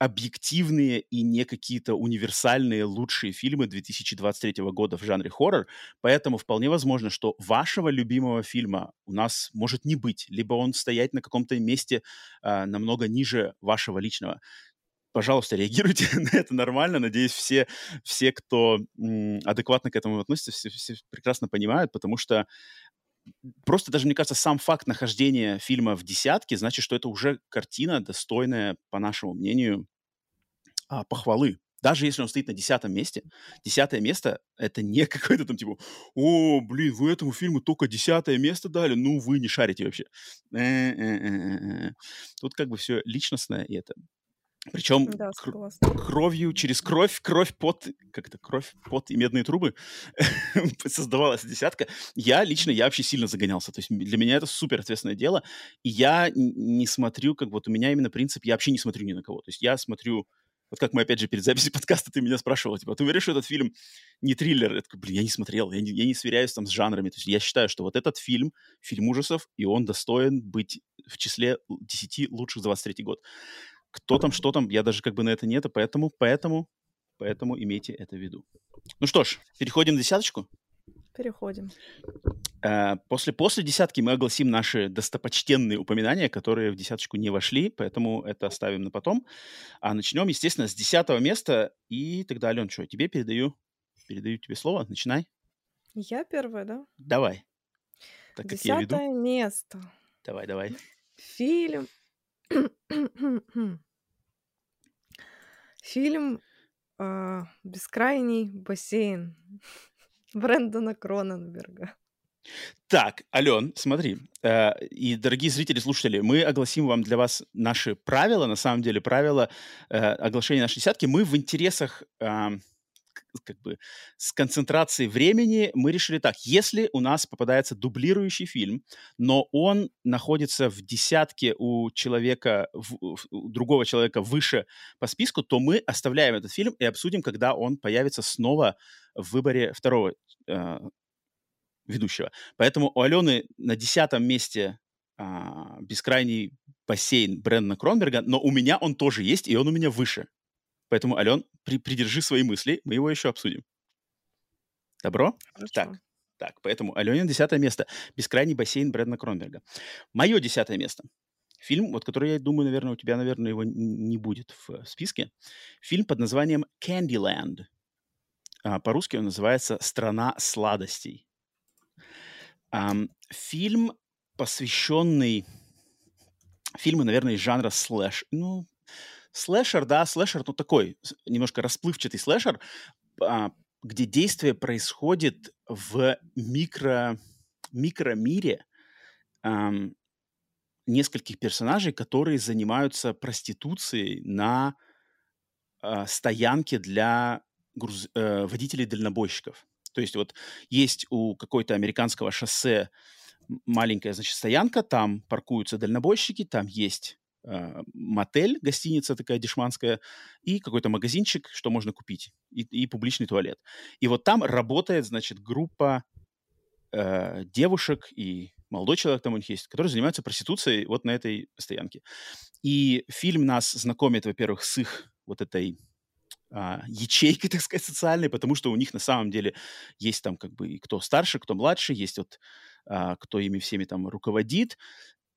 объективные 0.01 1.01
и 1.01 1.21
не 1.21 1.45
какие-то 1.45 1.93
универсальные 1.93 2.85
лучшие 2.85 3.31
фильмы 3.33 3.67
2023 3.67 4.63
года 4.71 4.97
в 4.97 5.03
жанре 5.03 5.29
хоррор, 5.29 5.67
поэтому 6.01 6.39
вполне 6.39 6.71
возможно, 6.71 7.11
что 7.11 7.35
вашего 7.37 7.87
любимого 7.89 8.41
фильма 8.41 8.93
у 9.05 9.13
нас 9.13 9.51
может 9.53 9.85
не 9.85 9.95
быть, 9.95 10.25
либо 10.29 10.55
он 10.55 10.73
стоять 10.73 11.13
на 11.13 11.21
каком-то 11.21 11.59
месте 11.59 12.01
а, 12.41 12.65
намного 12.65 13.07
ниже 13.07 13.53
вашего 13.61 13.99
личного. 13.99 14.41
Пожалуйста, 15.13 15.55
реагируйте 15.57 16.07
на 16.19 16.29
это 16.37 16.53
нормально. 16.55 16.99
Надеюсь, 16.99 17.33
все, 17.33 17.67
все 18.03 18.31
кто 18.31 18.79
адекватно 19.45 19.91
к 19.91 19.95
этому 19.95 20.19
относится, 20.19 20.51
все, 20.51 20.69
все 20.69 20.95
прекрасно 21.11 21.47
понимают, 21.47 21.91
потому 21.91 22.17
что 22.17 22.47
просто 23.65 23.91
даже, 23.91 24.05
мне 24.05 24.15
кажется, 24.15 24.35
сам 24.35 24.57
факт 24.57 24.87
нахождения 24.87 25.59
фильма 25.59 25.95
в 25.95 26.03
десятке 26.03 26.57
значит, 26.57 26.83
что 26.83 26.95
это 26.95 27.07
уже 27.09 27.39
картина, 27.49 28.03
достойная, 28.03 28.77
по 28.89 28.99
нашему 28.99 29.33
мнению, 29.33 29.87
а, 30.87 31.03
похвалы. 31.03 31.59
Даже 31.81 32.05
если 32.05 32.21
он 32.21 32.27
стоит 32.27 32.47
на 32.47 32.53
десятом 32.53 32.93
месте, 32.93 33.23
десятое 33.65 34.01
место— 34.01 34.39
это 34.57 34.83
не 34.83 35.05
какое-то 35.07 35.45
там 35.45 35.57
типа, 35.57 35.77
о, 36.13 36.61
блин, 36.61 36.93
вы 36.93 37.11
этому 37.11 37.31
фильму 37.33 37.61
только 37.61 37.87
десятое 37.87 38.37
место 38.37 38.69
дали, 38.69 38.93
ну 38.93 39.19
вы 39.19 39.39
не 39.39 39.47
шарите 39.47 39.85
вообще. 39.85 40.05
Э-э-э-э-э. 40.53 41.93
Тут 42.39 42.53
как 42.53 42.69
бы 42.69 42.77
все 42.77 43.01
личностное 43.05 43.63
и 43.63 43.75
это. 43.75 43.93
Причем 44.71 45.05
Да, 45.05 45.31
кр- 45.31 45.55
кровью, 45.97 46.53
через 46.53 46.81
кровь, 46.81 47.19
кровь, 47.21 47.55
пот, 47.57 47.87
как 48.11 48.27
это, 48.27 48.37
кровь, 48.37 48.73
пот 48.85 49.09
и 49.09 49.15
медные 49.15 49.43
трубы 49.43 49.73
создавалась 50.85 51.43
десятка. 51.43 51.87
Я 52.13 52.43
лично, 52.43 52.69
я 52.69 52.85
вообще 52.85 53.01
сильно 53.01 53.25
загонялся. 53.25 53.71
То 53.71 53.79
есть 53.79 53.89
для 53.89 54.17
меня 54.17 54.35
это 54.35 54.45
супер 54.45 54.79
ответственное 54.81 55.15
дело. 55.15 55.41
И 55.81 55.89
я 55.89 56.29
не 56.35 56.85
смотрю, 56.85 57.33
как 57.33 57.49
вот 57.49 57.67
у 57.67 57.71
меня 57.71 57.91
именно 57.91 58.11
принцип, 58.11 58.45
я 58.45 58.53
вообще 58.53 58.71
не 58.71 58.77
смотрю 58.77 59.05
ни 59.05 59.13
на 59.13 59.23
кого. 59.23 59.41
То 59.41 59.49
есть 59.49 59.63
я 59.63 59.77
смотрю, 59.77 60.27
вот 60.69 60.79
как 60.79 60.93
мы 60.93 61.01
опять 61.01 61.19
же 61.19 61.27
перед 61.27 61.43
записью 61.43 61.71
подкаста 61.73 62.11
ты 62.11 62.21
меня 62.21 62.37
спрашивал, 62.37 62.77
типа, 62.77 62.93
«А 62.93 62.95
ты 62.95 63.03
уверен, 63.03 63.19
что 63.19 63.31
этот 63.31 63.45
фильм 63.45 63.73
не 64.21 64.35
триллер? 64.35 64.75
Я 64.75 64.81
такой, 64.81 64.99
блин, 64.99 65.15
я 65.15 65.23
не 65.23 65.29
смотрел, 65.29 65.71
я 65.71 65.81
не, 65.81 65.91
я 65.91 66.05
не 66.05 66.13
сверяюсь 66.13 66.53
там 66.53 66.67
с 66.67 66.69
жанрами. 66.69 67.09
То 67.09 67.17
есть 67.17 67.27
я 67.27 67.39
считаю, 67.39 67.67
что 67.67 67.83
вот 67.83 67.95
этот 67.95 68.17
фильм, 68.17 68.53
фильм 68.79 69.09
ужасов, 69.09 69.49
и 69.57 69.65
он 69.65 69.85
достоин 69.85 70.39
быть 70.39 70.81
в 71.07 71.17
числе 71.17 71.57
10 71.67 72.31
лучших 72.31 72.61
за 72.61 72.69
23 72.69 73.03
год. 73.03 73.19
Кто 73.91 74.17
там, 74.17 74.31
что 74.31 74.51
там, 74.51 74.69
я 74.69 74.83
даже 74.83 75.01
как 75.01 75.13
бы 75.13 75.23
на 75.23 75.29
это 75.29 75.45
нет, 75.45 75.65
поэтому, 75.73 76.09
поэтому 76.17 76.69
поэтому 77.21 77.55
имейте 77.55 77.93
это 77.93 78.15
в 78.15 78.19
виду. 78.19 78.43
Ну 78.99 79.05
что 79.05 79.23
ж, 79.23 79.39
переходим 79.59 79.93
на 79.93 79.99
десяточку. 79.99 80.49
Переходим. 81.15 81.69
Э, 82.63 82.95
после, 83.09 83.31
после 83.31 83.63
десятки 83.63 84.01
мы 84.01 84.13
огласим 84.13 84.49
наши 84.49 84.89
достопочтенные 84.89 85.77
упоминания, 85.77 86.29
которые 86.29 86.71
в 86.71 86.75
десяточку 86.75 87.17
не 87.17 87.29
вошли, 87.29 87.69
поэтому 87.69 88.23
это 88.23 88.47
оставим 88.47 88.81
на 88.81 88.89
потом. 88.89 89.23
А 89.81 89.93
начнем, 89.93 90.27
естественно, 90.29 90.67
с 90.67 90.73
десятого 90.73 91.19
места. 91.19 91.75
И 91.89 92.23
тогда, 92.23 92.47
Ален, 92.47 92.69
что, 92.69 92.87
тебе 92.87 93.07
передаю, 93.07 93.55
передаю 94.07 94.39
тебе 94.39 94.55
слово. 94.55 94.83
Начинай. 94.89 95.27
Я 95.93 96.23
первая, 96.23 96.65
да? 96.65 96.85
Давай. 96.97 97.45
Так, 98.35 98.47
Десятое 98.47 99.09
место. 99.13 99.79
Давай, 100.23 100.47
давай. 100.47 100.75
Фильм. 101.17 101.87
Фильм 105.83 106.41
э, 106.99 107.41
«Бескрайний 107.63 108.45
бассейн» 108.45 109.35
Брэндона 110.33 110.95
Кроненберга. 110.95 111.95
Так, 112.87 113.23
Ален, 113.33 113.73
смотри, 113.75 114.17
э, 114.43 114.85
и 114.87 115.15
дорогие 115.15 115.51
зрители, 115.51 115.79
слушатели, 115.79 116.19
мы 116.19 116.43
огласим 116.43 116.87
вам 116.87 117.03
для 117.03 117.17
вас 117.17 117.43
наши 117.53 117.95
правила, 117.95 118.47
на 118.47 118.55
самом 118.55 118.81
деле 118.81 118.99
правила 118.99 119.49
э, 119.89 119.97
оглашения 119.97 120.61
нашей 120.61 120.75
десятки. 120.75 121.05
Мы 121.05 121.23
в 121.23 121.35
интересах 121.35 122.03
э, 122.19 122.49
как 123.43 123.59
бы 123.61 123.77
с 124.17 124.31
концентрацией 124.31 125.09
времени 125.09 125.71
мы 125.73 125.91
решили 125.91 126.19
так, 126.19 126.37
если 126.39 126.89
у 126.93 126.99
нас 126.99 127.25
попадается 127.25 127.75
дублирующий 127.75 128.45
фильм, 128.45 128.83
но 129.17 129.47
он 129.51 129.89
находится 130.03 130.69
в 130.69 130.81
десятке 130.81 131.55
у 131.57 131.91
человека, 131.91 132.69
у 133.31 133.49
другого 133.49 133.85
человека 133.85 134.21
выше 134.21 134.65
по 134.99 135.07
списку, 135.07 135.43
то 135.43 135.59
мы 135.59 135.77
оставляем 135.77 136.35
этот 136.35 136.51
фильм 136.51 136.73
и 136.79 136.85
обсудим, 136.85 137.21
когда 137.21 137.53
он 137.53 137.77
появится 137.77 138.21
снова 138.21 138.75
в 139.15 139.31
выборе 139.31 139.73
второго 139.73 140.13
э, 140.47 140.79
ведущего. 141.87 142.31
Поэтому 142.57 142.91
у 142.93 143.01
Алены 143.01 143.45
на 143.57 143.75
десятом 143.75 144.23
месте 144.23 144.79
э, 145.17 145.23
бескрайний 145.81 146.53
бассейн 146.87 147.41
Брэндона 147.41 147.77
Кронберга, 147.77 148.21
но 148.21 148.39
у 148.39 148.51
меня 148.51 148.77
он 148.77 148.95
тоже 148.95 149.23
есть, 149.23 149.47
и 149.47 149.55
он 149.55 149.67
у 149.67 149.71
меня 149.71 149.89
выше. 149.89 150.27
Поэтому, 150.91 151.15
Ален, 151.15 151.45
при, 151.63 151.77
придержи 151.77 152.21
свои 152.21 152.43
мысли, 152.43 152.81
мы 152.83 152.95
его 152.95 153.09
еще 153.09 153.29
обсудим. 153.29 153.63
Добро? 155.01 155.37
Хорошо. 155.53 155.71
Так, 155.73 155.89
так, 156.35 156.61
поэтому 156.61 156.97
Аленин 156.97 157.27
десятое 157.27 157.59
место. 157.59 157.87
«Бескрайний 158.17 158.55
бассейн» 158.55 158.91
Брэдна 158.91 159.17
Кронберга. 159.17 159.61
Мое 160.11 160.41
десятое 160.41 160.77
место. 160.77 161.05
Фильм, 161.59 161.93
вот 161.93 162.03
который, 162.03 162.31
я 162.31 162.39
думаю, 162.39 162.65
наверное, 162.65 162.91
у 162.91 162.95
тебя, 162.97 163.15
наверное, 163.15 163.51
его 163.51 163.63
не 163.63 164.17
будет 164.17 164.53
в 164.67 164.83
списке. 164.83 165.31
Фильм 165.79 166.03
под 166.03 166.19
названием 166.19 166.65
«Candyland». 166.85 167.67
А, 168.65 168.81
по-русски 168.81 169.15
он 169.15 169.23
называется 169.23 169.77
«Страна 169.79 170.35
сладостей». 170.39 171.25
Фильм, 173.29 173.93
посвященный... 174.35 175.45
Фильмы, 176.77 177.05
наверное, 177.05 177.35
из 177.35 177.39
жанра 177.39 177.69
слэш. 177.69 178.25
Ну, 178.29 178.67
Слэшер, 179.31 179.85
да, 179.85 180.05
слэшер, 180.05 180.43
ну 180.45 180.53
такой 180.53 180.97
немножко 181.25 181.61
расплывчатый 181.61 182.19
слэшер, 182.19 182.59
а, 183.21 183.51
где 183.83 184.05
действие 184.05 184.53
происходит 184.53 185.53
в 185.67 186.17
микро, 186.35 187.17
микромире 187.71 188.65
эм, 189.43 189.95
нескольких 190.87 191.39
персонажей, 191.39 191.93
которые 191.93 192.39
занимаются 192.39 193.13
проституцией 193.13 194.21
на 194.23 194.75
э, 195.81 196.05
стоянке 196.07 196.79
для 196.79 197.41
груз, 197.75 198.09
э, 198.15 198.45
водителей-дальнобойщиков. 198.45 199.65
То 199.93 200.01
есть 200.01 200.15
вот 200.15 200.33
есть 200.69 201.05
у 201.09 201.35
какой-то 201.35 201.73
американского 201.75 202.31
шоссе 202.31 202.89
маленькая, 203.65 204.13
значит, 204.13 204.35
стоянка, 204.35 204.83
там 204.83 205.21
паркуются 205.21 205.77
дальнобойщики, 205.77 206.45
там 206.45 206.67
есть 206.67 207.17
э, 207.43 207.83
мотель, 207.93 208.59
гостиница 208.61 209.15
такая 209.15 209.39
дешманская, 209.39 209.99
и 210.43 210.59
какой-то 210.59 210.89
магазинчик, 210.89 211.49
что 211.51 211.69
можно 211.69 211.91
купить, 211.93 212.31
и, 212.51 212.61
и 212.61 212.87
публичный 212.87 213.27
туалет. 213.27 213.57
И 213.99 214.07
вот 214.07 214.23
там 214.23 214.43
работает, 214.43 215.05
значит, 215.05 215.39
группа 215.39 216.03
э, 216.91 217.43
девушек 217.45 218.07
и 218.15 218.53
молодой 218.69 218.97
человек 218.97 219.21
там 219.21 219.33
у 219.33 219.37
них 219.37 219.49
есть, 219.49 219.67
которые 219.67 219.91
занимаются 219.91 220.23
проституцией 220.23 220.85
вот 220.85 221.05
на 221.05 221.11
этой 221.11 221.49
стоянке. 221.57 222.01
И 222.63 223.05
фильм 223.09 223.45
нас 223.45 223.71
знакомит, 223.73 224.25
во-первых, 224.25 224.63
с 224.63 224.77
их 224.77 225.11
вот 225.25 225.41
этой 225.41 225.77
а, 226.51 226.83
ячейкой, 226.87 227.49
так 227.49 227.61
сказать, 227.61 227.85
социальной, 227.85 228.29
потому 228.29 228.55
что 228.55 228.71
у 228.71 228.75
них 228.75 228.93
на 228.93 228.99
самом 228.99 229.31
деле 229.31 229.53
есть 229.99 230.23
там 230.23 230.37
как 230.37 230.53
бы 230.53 230.69
и 230.69 230.79
кто 230.79 230.99
старше, 230.99 231.39
кто 231.39 231.55
младше, 231.55 231.93
есть 231.93 232.17
вот 232.17 232.39
а, 232.85 233.15
кто 233.17 233.39
ими 233.39 233.59
всеми 233.59 233.85
там 233.85 234.07
руководит, 234.07 234.77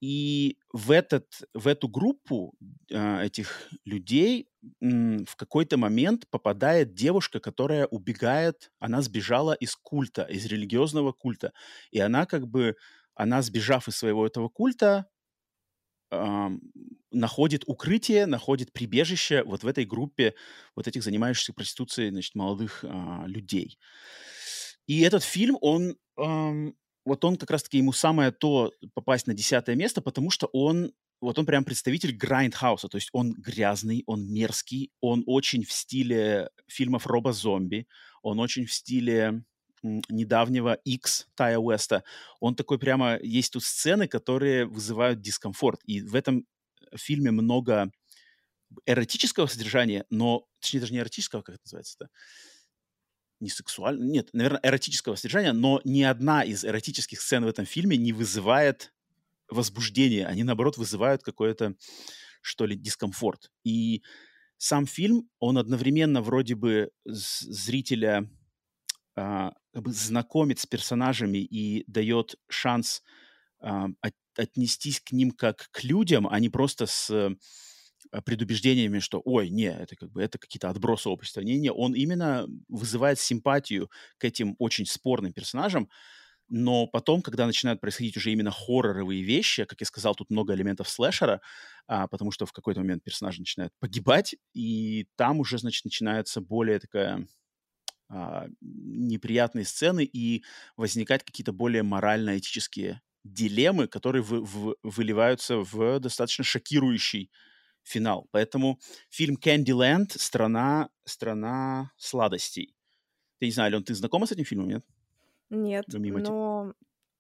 и 0.05 0.59
в, 0.71 0.91
этот, 0.91 1.25
в 1.55 1.67
эту 1.67 1.89
группу 1.89 2.53
э, 2.91 3.25
этих 3.25 3.69
людей 3.87 4.51
м, 4.83 5.25
в 5.25 5.35
какой-то 5.37 5.79
момент 5.79 6.29
попадает 6.29 6.93
девушка, 6.95 7.41
которая 7.41 7.87
убегает, 7.87 8.71
она 8.81 9.01
сбежала 9.01 9.55
из 9.55 9.75
культа, 9.77 10.25
из 10.25 10.45
религиозного 10.45 11.13
культа. 11.13 11.55
И 11.91 12.01
она 12.01 12.27
как 12.27 12.47
бы, 12.49 12.77
она 13.15 13.41
сбежав 13.41 13.89
из 13.89 13.97
своего 13.97 14.27
этого 14.27 14.51
культа, 14.51 15.07
э, 16.11 16.49
находит 17.11 17.63
укрытие, 17.67 18.27
находит 18.27 18.73
прибежище 18.73 19.43
вот 19.45 19.63
в 19.63 19.67
этой 19.67 19.85
группе 19.85 20.35
вот 20.77 20.87
этих 20.89 21.03
занимающихся 21.03 21.53
проституцией, 21.53 22.11
значит, 22.11 22.35
молодых 22.35 22.85
э, 22.85 22.89
людей. 23.27 23.79
И 24.87 25.01
этот 25.01 25.23
фильм, 25.25 25.57
он 25.61 25.97
э, 26.19 26.73
вот 27.05 27.25
он 27.25 27.37
как 27.37 27.51
раз-таки 27.51 27.79
ему 27.79 27.93
самое 27.93 28.31
то 28.31 28.73
попасть 28.95 29.27
на 29.27 29.35
десятое 29.35 29.77
место, 29.77 30.01
потому 30.01 30.31
что 30.31 30.49
он 30.53 30.93
вот 31.21 31.39
он 31.39 31.47
прям 31.47 31.65
представитель 31.65 32.15
грайндхауса, 32.15 32.89
то 32.89 32.97
есть 32.97 33.09
он 33.13 33.33
грязный, 33.33 34.03
он 34.07 34.27
мерзкий, 34.31 34.93
он 35.01 35.23
очень 35.27 35.65
в 35.65 35.73
стиле 35.73 36.51
фильмов 36.67 37.07
Роба 37.07 37.33
Зомби, 37.33 37.87
он 38.23 38.41
очень 38.41 38.67
в 38.67 38.73
стиле 38.73 39.43
недавнего 39.85 40.75
X 40.85 41.29
Тая 41.35 41.59
Уэста. 41.59 42.05
Он 42.41 42.55
такой 42.55 42.79
прямо... 42.79 43.19
Есть 43.23 43.53
тут 43.53 43.65
сцены, 43.65 44.09
которые 44.09 44.65
вызывают 44.65 45.21
дискомфорт. 45.21 45.81
И 45.85 46.01
в 46.01 46.15
этом 46.15 46.47
фильме 46.95 47.31
много 47.31 47.91
эротического 48.87 49.47
содержания, 49.47 50.07
но... 50.11 50.47
Точнее, 50.61 50.81
даже 50.81 50.93
не 50.95 51.01
эротического, 51.01 51.43
как 51.43 51.57
это 51.57 51.65
называется-то 51.67 52.09
не 53.41 53.51
сексуального, 53.51 54.05
нет, 54.05 54.31
наверное, 54.33 54.61
эротического 54.63 55.17
содержания, 55.17 55.53
но 55.53 55.81
ни 55.85 56.03
одна 56.03 56.43
из 56.43 56.65
эротических 56.65 57.21
сцен 57.21 57.45
в 57.45 57.49
этом 57.49 57.67
фильме 57.67 57.97
не 57.97 58.13
вызывает 58.13 58.93
возбуждения, 59.51 60.27
они, 60.27 60.45
наоборот, 60.45 60.77
вызывают 60.77 61.23
какой-то, 61.23 61.75
что 62.41 62.67
ли, 62.67 62.77
дискомфорт. 62.77 63.51
И 63.65 64.03
сам 64.57 64.87
фильм, 64.87 65.29
он 65.39 65.59
одновременно 65.59 66.23
вроде 66.23 66.55
бы 66.55 66.91
зрителя 67.05 68.29
а, 69.17 69.53
как 69.73 69.83
бы 69.83 69.93
знакомит 69.93 70.59
с 70.59 70.67
персонажами 70.67 71.39
и 71.39 71.85
дает 71.87 72.37
шанс 72.49 73.03
а, 73.61 73.89
от, 74.01 74.15
отнестись 74.37 75.01
к 75.01 75.13
ним 75.13 75.31
как 75.31 75.69
к 75.71 75.85
людям, 75.85 76.27
а 76.29 76.41
не 76.41 76.49
просто 76.49 76.87
с 76.87 77.37
предубеждениями, 78.23 78.99
что, 78.99 79.21
ой, 79.25 79.49
не, 79.51 79.73
это 79.73 79.97
как 79.97 80.11
бы 80.11 80.23
это 80.23 80.39
какие-то 80.39 80.71
отбросы 80.71 81.09
общества. 81.09 81.41
Не, 81.41 81.59
не, 81.59 81.73
он 81.73 81.95
именно 81.95 82.47
вызывает 82.69 83.19
симпатию 83.19 83.91
к 84.19 84.25
этим 84.25 84.57
очень 84.59 84.87
спорным 84.87 85.33
персонажам, 85.33 85.89
но 86.49 86.87
потом, 86.87 87.23
когда 87.23 87.47
начинают 87.47 87.81
происходить 87.81 88.17
уже 88.17 88.31
именно 88.31 88.51
хорроровые 88.51 89.23
вещи, 89.23 89.65
как 89.65 89.81
я 89.81 89.87
сказал, 89.87 90.15
тут 90.15 90.31
много 90.31 90.55
элементов 90.55 90.89
слэшера, 90.89 91.41
а, 91.87 92.07
потому 92.07 92.31
что 92.31 92.47
в 92.47 92.53
какой-то 92.53 92.81
момент 92.81 93.03
персонажи 93.03 93.41
начинают 93.41 93.73
погибать, 93.81 94.35
и 94.53 95.07
там 95.17 95.41
уже, 95.41 95.59
значит, 95.59 95.85
начинается 95.85 96.41
более 96.41 96.79
такая 96.79 97.27
а, 98.11 98.47
неприятные 98.61 99.65
сцены 99.65 100.05
и 100.05 100.45
возникать 100.77 101.25
какие-то 101.25 101.53
более 101.53 101.83
морально-этические 101.83 103.01
дилеммы, 103.25 103.89
которые 103.89 104.23
вы, 104.23 104.45
в, 104.45 104.77
выливаются 104.83 105.57
в 105.59 105.99
достаточно 105.99 106.45
шокирующий 106.45 107.31
финал. 107.85 108.29
Поэтому 108.33 108.81
фильм 109.11 109.37
«Candyland»— 109.37 110.07
страна, 110.19 110.91
страна 111.05 111.93
сладостей. 111.97 112.75
Ты 113.39 113.47
не 113.47 113.53
знаю, 113.53 113.73
Лен, 113.73 113.85
ты 113.85 113.95
знакома 113.95 114.27
с 114.27 114.33
этим 114.33 114.45
фильмом, 114.45 114.69
нет? 114.69 114.85
Нет, 115.51 115.85
Мимо 115.93 116.19
но 116.19 116.75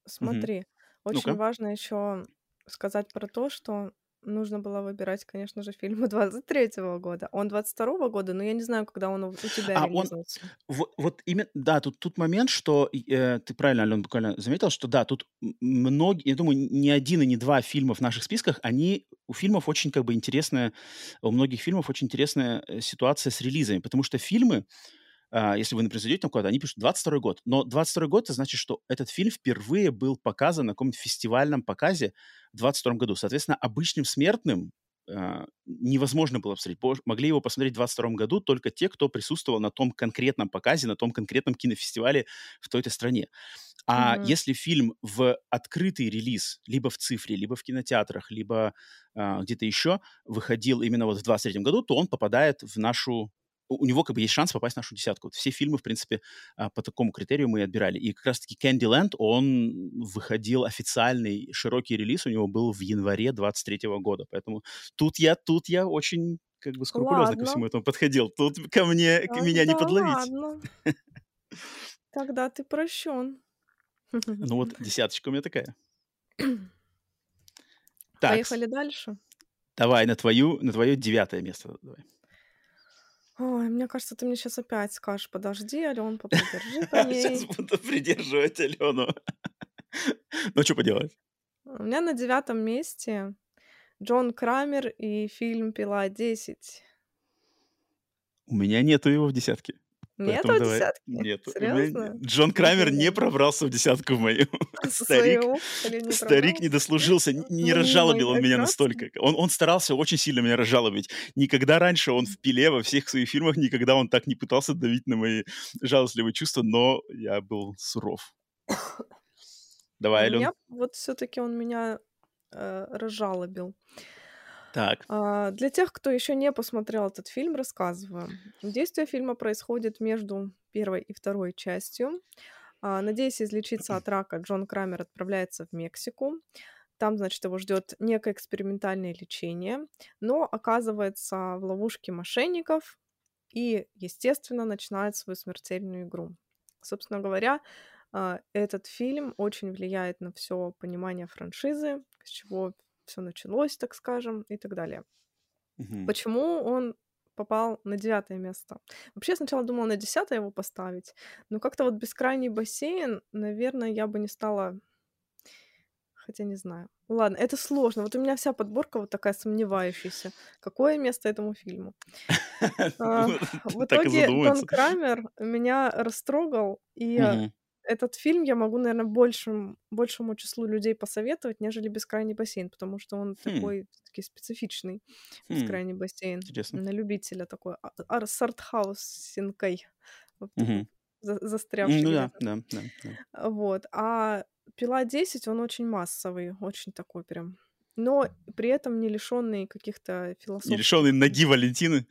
смотри, 0.07 0.61
угу. 1.05 1.16
очень 1.16 1.31
ну 1.33 1.37
важно 1.37 1.68
еще 1.68 2.24
сказать 2.66 3.12
про 3.12 3.29
то, 3.29 3.50
что 3.50 3.92
нужно 4.26 4.58
было 4.58 4.80
выбирать, 4.82 5.24
конечно 5.24 5.62
же, 5.62 5.72
фильмы 5.72 6.08
23 6.08 6.70
года. 6.98 7.28
Он 7.32 7.48
22 7.48 8.08
года, 8.08 8.34
но 8.34 8.42
я 8.42 8.52
не 8.52 8.62
знаю, 8.62 8.87
когда 8.87 9.08
он 9.08 9.24
у 9.24 9.34
тебя 9.34 9.78
А 9.78 9.87
он, 9.87 10.06
вот, 10.68 10.92
вот 10.96 11.22
именно, 11.26 11.48
да, 11.54 11.80
тут, 11.80 11.98
тут 11.98 12.18
момент, 12.18 12.50
что 12.50 12.90
э, 12.92 13.40
ты 13.40 13.54
правильно, 13.54 13.82
Ален, 13.82 14.02
буквально 14.02 14.34
заметил, 14.37 14.70
что 14.70 14.88
да, 14.88 15.04
тут 15.04 15.26
многие, 15.60 16.28
я 16.28 16.37
думаю, 16.37 16.56
ни 16.58 16.88
один 16.88 17.22
и 17.22 17.26
не 17.26 17.37
два 17.37 17.62
фильма 17.62 17.94
в 17.94 18.00
наших 18.00 18.22
списках, 18.24 18.60
они, 18.62 19.06
у 19.28 19.34
фильмов 19.34 19.68
очень 19.68 19.90
как 19.90 20.04
бы 20.04 20.14
интересная, 20.14 20.72
у 21.22 21.30
многих 21.30 21.60
фильмов 21.60 21.90
очень 21.90 22.06
интересная 22.06 22.62
э, 22.66 22.80
ситуация 22.80 23.30
с 23.30 23.40
релизами, 23.40 23.78
потому 23.78 24.02
что 24.02 24.18
фильмы, 24.18 24.64
если 25.56 25.74
вы, 25.74 25.82
например, 25.82 26.00
зайдете 26.02 26.22
там 26.22 26.30
куда-то, 26.30 26.48
они 26.48 26.58
пишут 26.58 26.78
22 26.78 27.18
год. 27.18 27.40
Но 27.44 27.64
22 27.64 28.06
год, 28.08 28.24
это 28.24 28.32
значит, 28.34 28.60
что 28.60 28.80
этот 28.88 29.10
фильм 29.10 29.30
впервые 29.30 29.90
был 29.90 30.16
показан 30.16 30.66
на 30.66 30.72
каком-то 30.72 30.96
фестивальном 30.98 31.62
показе 31.62 32.12
в 32.52 32.56
22 32.58 32.94
году. 32.94 33.16
Соответственно, 33.16 33.56
обычным 33.56 34.04
смертным 34.04 34.72
а, 35.10 35.46
невозможно 35.66 36.40
было 36.40 36.54
посмотреть. 36.54 36.78
Могли 37.04 37.28
его 37.28 37.40
посмотреть 37.40 37.72
в 37.72 37.76
22 37.76 38.10
году 38.10 38.40
только 38.40 38.70
те, 38.70 38.88
кто 38.88 39.08
присутствовал 39.08 39.60
на 39.60 39.70
том 39.70 39.90
конкретном 39.90 40.48
показе, 40.48 40.86
на 40.86 40.96
том 40.96 41.10
конкретном 41.10 41.54
кинофестивале 41.54 42.26
в 42.60 42.68
той-то 42.68 42.90
стране. 42.90 43.28
А 43.86 44.18
Мгм. 44.18 44.18
если 44.22 44.52
фильм 44.54 44.94
в 45.02 45.38
открытый 45.50 46.08
релиз, 46.08 46.60
либо 46.66 46.88
в 46.90 46.96
цифре, 46.98 47.36
либо 47.36 47.54
в 47.56 47.62
кинотеатрах, 47.62 48.30
либо 48.30 48.72
а, 49.14 49.42
где-то 49.42 49.66
еще 49.66 50.00
выходил 50.24 50.82
именно 50.82 51.06
вот 51.06 51.18
в 51.18 51.22
23 51.22 51.60
году, 51.62 51.82
то 51.82 51.96
он 51.96 52.06
попадает 52.08 52.62
в 52.62 52.76
нашу 52.78 53.30
у 53.68 53.87
него 53.87 54.05
как 54.05 54.14
бы 54.14 54.20
есть 54.20 54.33
шанс 54.33 54.53
попасть 54.53 54.74
в 54.74 54.77
нашу 54.77 54.94
десятку. 54.94 55.29
Вот 55.29 55.35
все 55.35 55.50
фильмы, 55.50 55.79
в 55.79 55.83
принципе, 55.83 56.20
а, 56.57 56.70
по 56.70 56.83
такому 56.83 57.12
критерию 57.12 57.48
мы 57.48 57.61
и 57.61 57.62
отбирали. 57.62 57.98
И 57.98 58.12
как 58.12 58.27
раз-таки 58.27 58.57
Candyland, 58.61 59.14
он 59.18 59.90
выходил 60.03 60.64
официальный 60.64 61.48
широкий 61.53 61.96
релиз, 61.96 62.27
у 62.27 62.31
него 62.31 62.46
был 62.46 62.72
в 62.72 62.81
январе 62.81 63.33
23 63.33 63.81
года. 64.00 64.27
Поэтому 64.31 64.62
тут 64.96 65.18
я, 65.18 65.35
тут 65.35 65.68
я 65.68 65.87
очень 65.87 66.38
как 66.59 66.77
бы 66.77 66.87
скрупулезно 66.87 67.35
ко 67.35 67.40
Ладно, 67.40 67.44
всему 67.46 67.66
этому 67.66 67.83
подходил. 67.83 68.31
Тут 68.31 68.57
ко 68.70 68.85
мне, 68.87 69.20
к 69.20 69.40
меня 69.42 69.64
не 69.64 69.72
тогда 69.72 69.85
подловить. 69.85 70.31
ладно. 70.31 70.61
Тогда 72.12 72.48
ты 72.48 72.64
прощен. 72.64 73.40
Ну 74.12 74.57
вот 74.57 74.74
десяточка 74.81 75.29
у 75.29 75.33
меня 75.33 75.42
такая. 75.42 75.74
Так, 78.20 78.31
Поехали 78.31 78.66
дальше. 78.66 79.18
давай 79.77 80.07
на 80.07 80.14
твою, 80.14 80.59
на 80.62 80.72
твое 80.72 80.96
девятое 80.96 81.42
место. 81.42 81.77
Давай. 81.83 82.05
Ой, 83.38 83.68
мне 83.68 83.88
кажется, 83.88 84.14
ты 84.14 84.26
мне 84.26 84.36
сейчас 84.36 84.58
опять 84.58 84.92
скажешь, 84.92 85.28
подожди, 85.30 85.82
Ален, 85.82 86.18
попридержи 86.18 86.82
Сейчас 86.82 86.88
коней. 86.90 87.46
буду 87.56 87.78
придерживать 87.78 88.60
Алену. 88.60 89.08
Ну, 90.54 90.62
что 90.62 90.74
поделать? 90.74 91.16
У 91.64 91.82
меня 91.84 92.00
на 92.00 92.12
девятом 92.14 92.58
месте 92.58 93.34
Джон 94.02 94.32
Крамер 94.32 94.88
и 94.88 95.28
фильм 95.28 95.72
«Пила 95.72 96.08
10». 96.08 96.82
У 98.46 98.56
меня 98.56 98.82
нету 98.82 99.08
его 99.08 99.26
в 99.26 99.32
десятке. 99.32 99.74
Нету 100.16 100.46
Поэтому 100.48 100.55
в 100.55 100.79
давай. 100.79 100.92
меня 101.07 101.38
Серьезно? 101.44 102.14
не- 102.14 102.27
Джон 102.27 102.53
Крамер 102.53 102.92
не 102.92 103.11
пробрался 103.11 103.66
в 103.66 103.70
десятку 103.70 104.14
мою. 104.14 104.46
Старик. 104.88 105.42
не 105.90 106.12
Старик 106.12 106.61
не 106.61 106.68
дослужился, 106.68 107.33
не 107.33 107.72
Ну, 107.72 107.79
разжалобил 107.79 108.29
он 108.31 108.40
меня 108.40 108.57
настолько. 108.59 109.11
Он, 109.18 109.35
он 109.37 109.50
старался 109.50 109.94
очень 109.96 110.16
сильно 110.16 110.38
меня 110.40 110.57
разжалобить. 110.57 111.11
Никогда 111.35 111.81
раньше 111.81 112.12
он 112.12 112.27
в 112.27 112.38
пиле 112.40 112.70
во 112.70 112.83
всех 112.85 113.09
своих 113.09 113.29
фильмах, 113.29 113.57
никогда 113.57 113.96
он 113.96 114.09
так 114.09 114.27
не 114.29 114.37
пытался 114.37 114.74
давить 114.74 115.07
на 115.09 115.16
мои 115.16 115.42
жалостливые 115.83 116.33
чувства, 116.33 116.62
но 116.62 117.00
я 117.09 117.40
был 117.40 117.74
суров. 117.77 118.35
Давай, 119.98 120.31
У 120.31 120.35
Ален. 120.37 120.53
вот 120.68 120.94
все-таки 120.94 121.40
он 121.40 121.57
меня 121.59 121.98
э, 122.53 122.87
разжалобил. 122.90 123.74
Так. 124.74 125.08
А, 125.08 125.50
Для 125.50 125.70
тех, 125.70 125.92
кто 125.92 126.10
еще 126.10 126.34
не 126.34 126.50
посмотрел 126.52 127.06
этот 127.06 127.28
фильм, 127.28 127.56
рассказываю. 127.56 128.28
Действие 128.62 129.06
фильма 129.06 129.34
происходит 129.34 130.00
между 130.00 130.52
первой 130.72 131.02
и 131.02 131.12
второй 131.12 131.52
частью. 131.52 132.22
А, 132.80 133.02
Надеясь 133.02 133.42
излечиться 133.42 133.96
от 133.96 134.08
рака, 134.08 134.38
Джон 134.38 134.66
Крамер 134.66 135.02
отправляется 135.02 135.66
в 135.66 135.72
Мексику. 135.72 136.40
Там, 136.98 137.18
значит, 137.18 137.44
его 137.44 137.58
ждет 137.58 137.94
некое 137.98 138.32
экспериментальное 138.32 139.14
лечение, 139.14 139.87
но 140.20 140.44
оказывается 140.50 141.56
в 141.58 141.64
ловушке 141.64 142.12
мошенников 142.12 142.98
и, 143.50 143.88
естественно, 143.96 144.64
начинает 144.64 145.16
свою 145.16 145.37
смертельную 145.37 146.06
игру. 146.06 146.37
Собственно 146.82 147.20
говоря, 147.20 147.60
а, 148.12 148.40
этот 148.52 148.87
фильм 148.87 149.34
очень 149.38 149.72
влияет 149.72 150.20
на 150.20 150.32
все 150.32 150.72
понимание 150.78 151.26
франшизы, 151.26 152.04
с 152.24 152.30
чего 152.30 152.74
все 153.06 153.20
началось, 153.20 153.76
так 153.76 153.94
скажем, 153.94 154.42
и 154.48 154.56
так 154.56 154.74
далее. 154.74 155.04
Мгм. 155.78 156.06
Почему 156.06 156.62
он 156.64 156.94
попал 157.34 157.80
на 157.84 157.96
девятое 157.96 158.38
место? 158.38 158.78
Вообще, 159.14 159.32
я 159.32 159.36
сначала 159.36 159.62
думала 159.62 159.86
на 159.86 159.96
десятое 159.96 160.38
его 160.38 160.50
поставить, 160.50 161.14
но 161.50 161.60
как-то 161.60 161.84
вот 161.84 161.94
«Бескрайний 161.94 162.48
бассейн», 162.48 163.22
наверное, 163.32 163.90
я 163.90 164.06
бы 164.06 164.18
не 164.18 164.28
стала... 164.28 164.78
Хотя 166.14 166.44
не 166.44 166.56
знаю. 166.56 166.88
Ладно, 167.08 167.36
это 167.36 167.56
сложно. 167.58 168.02
Вот 168.02 168.14
у 168.14 168.20
меня 168.20 168.34
вся 168.34 168.54
подборка 168.54 168.98
вот 168.98 169.10
такая 169.10 169.34
сомневающаяся. 169.34 170.32
Какое 170.60 170.96
место 170.96 171.28
этому 171.28 171.54
фильму? 171.54 171.92
А, 172.98 173.26
В 173.64 173.86
Так 173.86 174.06
и 174.06 174.08
итоге 174.08 174.20
задумается. 174.20 174.66
Крамер 174.66 175.28
меня 175.38 175.90
растрогал, 175.90 176.80
и. 176.94 177.50
Этот 177.84 178.14
фильм 178.16 178.42
я 178.44 178.54
могу, 178.56 178.78
наверное, 178.78 179.04
большим, 179.06 179.78
большему 179.90 180.34
числу 180.36 180.66
людей 180.66 180.94
посоветовать, 180.94 181.60
нежели 181.60 181.88
«Бескрайний 181.88 182.34
бассейн», 182.34 182.70
потому 182.70 182.98
что 182.98 183.16
он 183.16 183.36
Хм. 183.44 183.70
такой 183.70 183.86
таки 184.04 184.22
специфичный, 184.22 185.02
Хм. 185.48 185.78
«Бескрайний 185.78 185.94
бассейн», 185.94 186.48
Интересно. 186.48 186.80
на 186.80 186.90
любителя 186.90 187.46
такой, 187.46 187.76
а- 187.82 187.92
ар- 188.08 188.26
с 188.26 188.42
артхаусинкой, 188.42 189.86
вот 190.40 190.52
Мгм. 190.56 190.86
за- 191.22 191.38
застрявший 191.46 192.00
Ну 192.00 192.12
да, 192.12 192.30
да, 192.40 192.56
да. 192.70 192.82
да. 193.02 193.16
А, 193.32 193.50
Вот. 193.50 193.86
А 193.92 194.44
«Пила 194.76 195.04
10», 195.04 195.48
он 195.48 195.60
очень 195.60 195.86
массовый, 195.86 196.52
очень 196.60 196.92
такой 196.92 197.24
прям, 197.24 197.58
но 197.96 198.26
при 198.56 198.70
этом 198.70 199.00
не 199.00 199.08
лишенный 199.08 199.66
каких-то 199.66 200.36
Не 200.64 200.76
философских 200.76 200.78
лишенный 200.78 201.12
ноги 201.12 201.44
Валентины. 201.44 202.06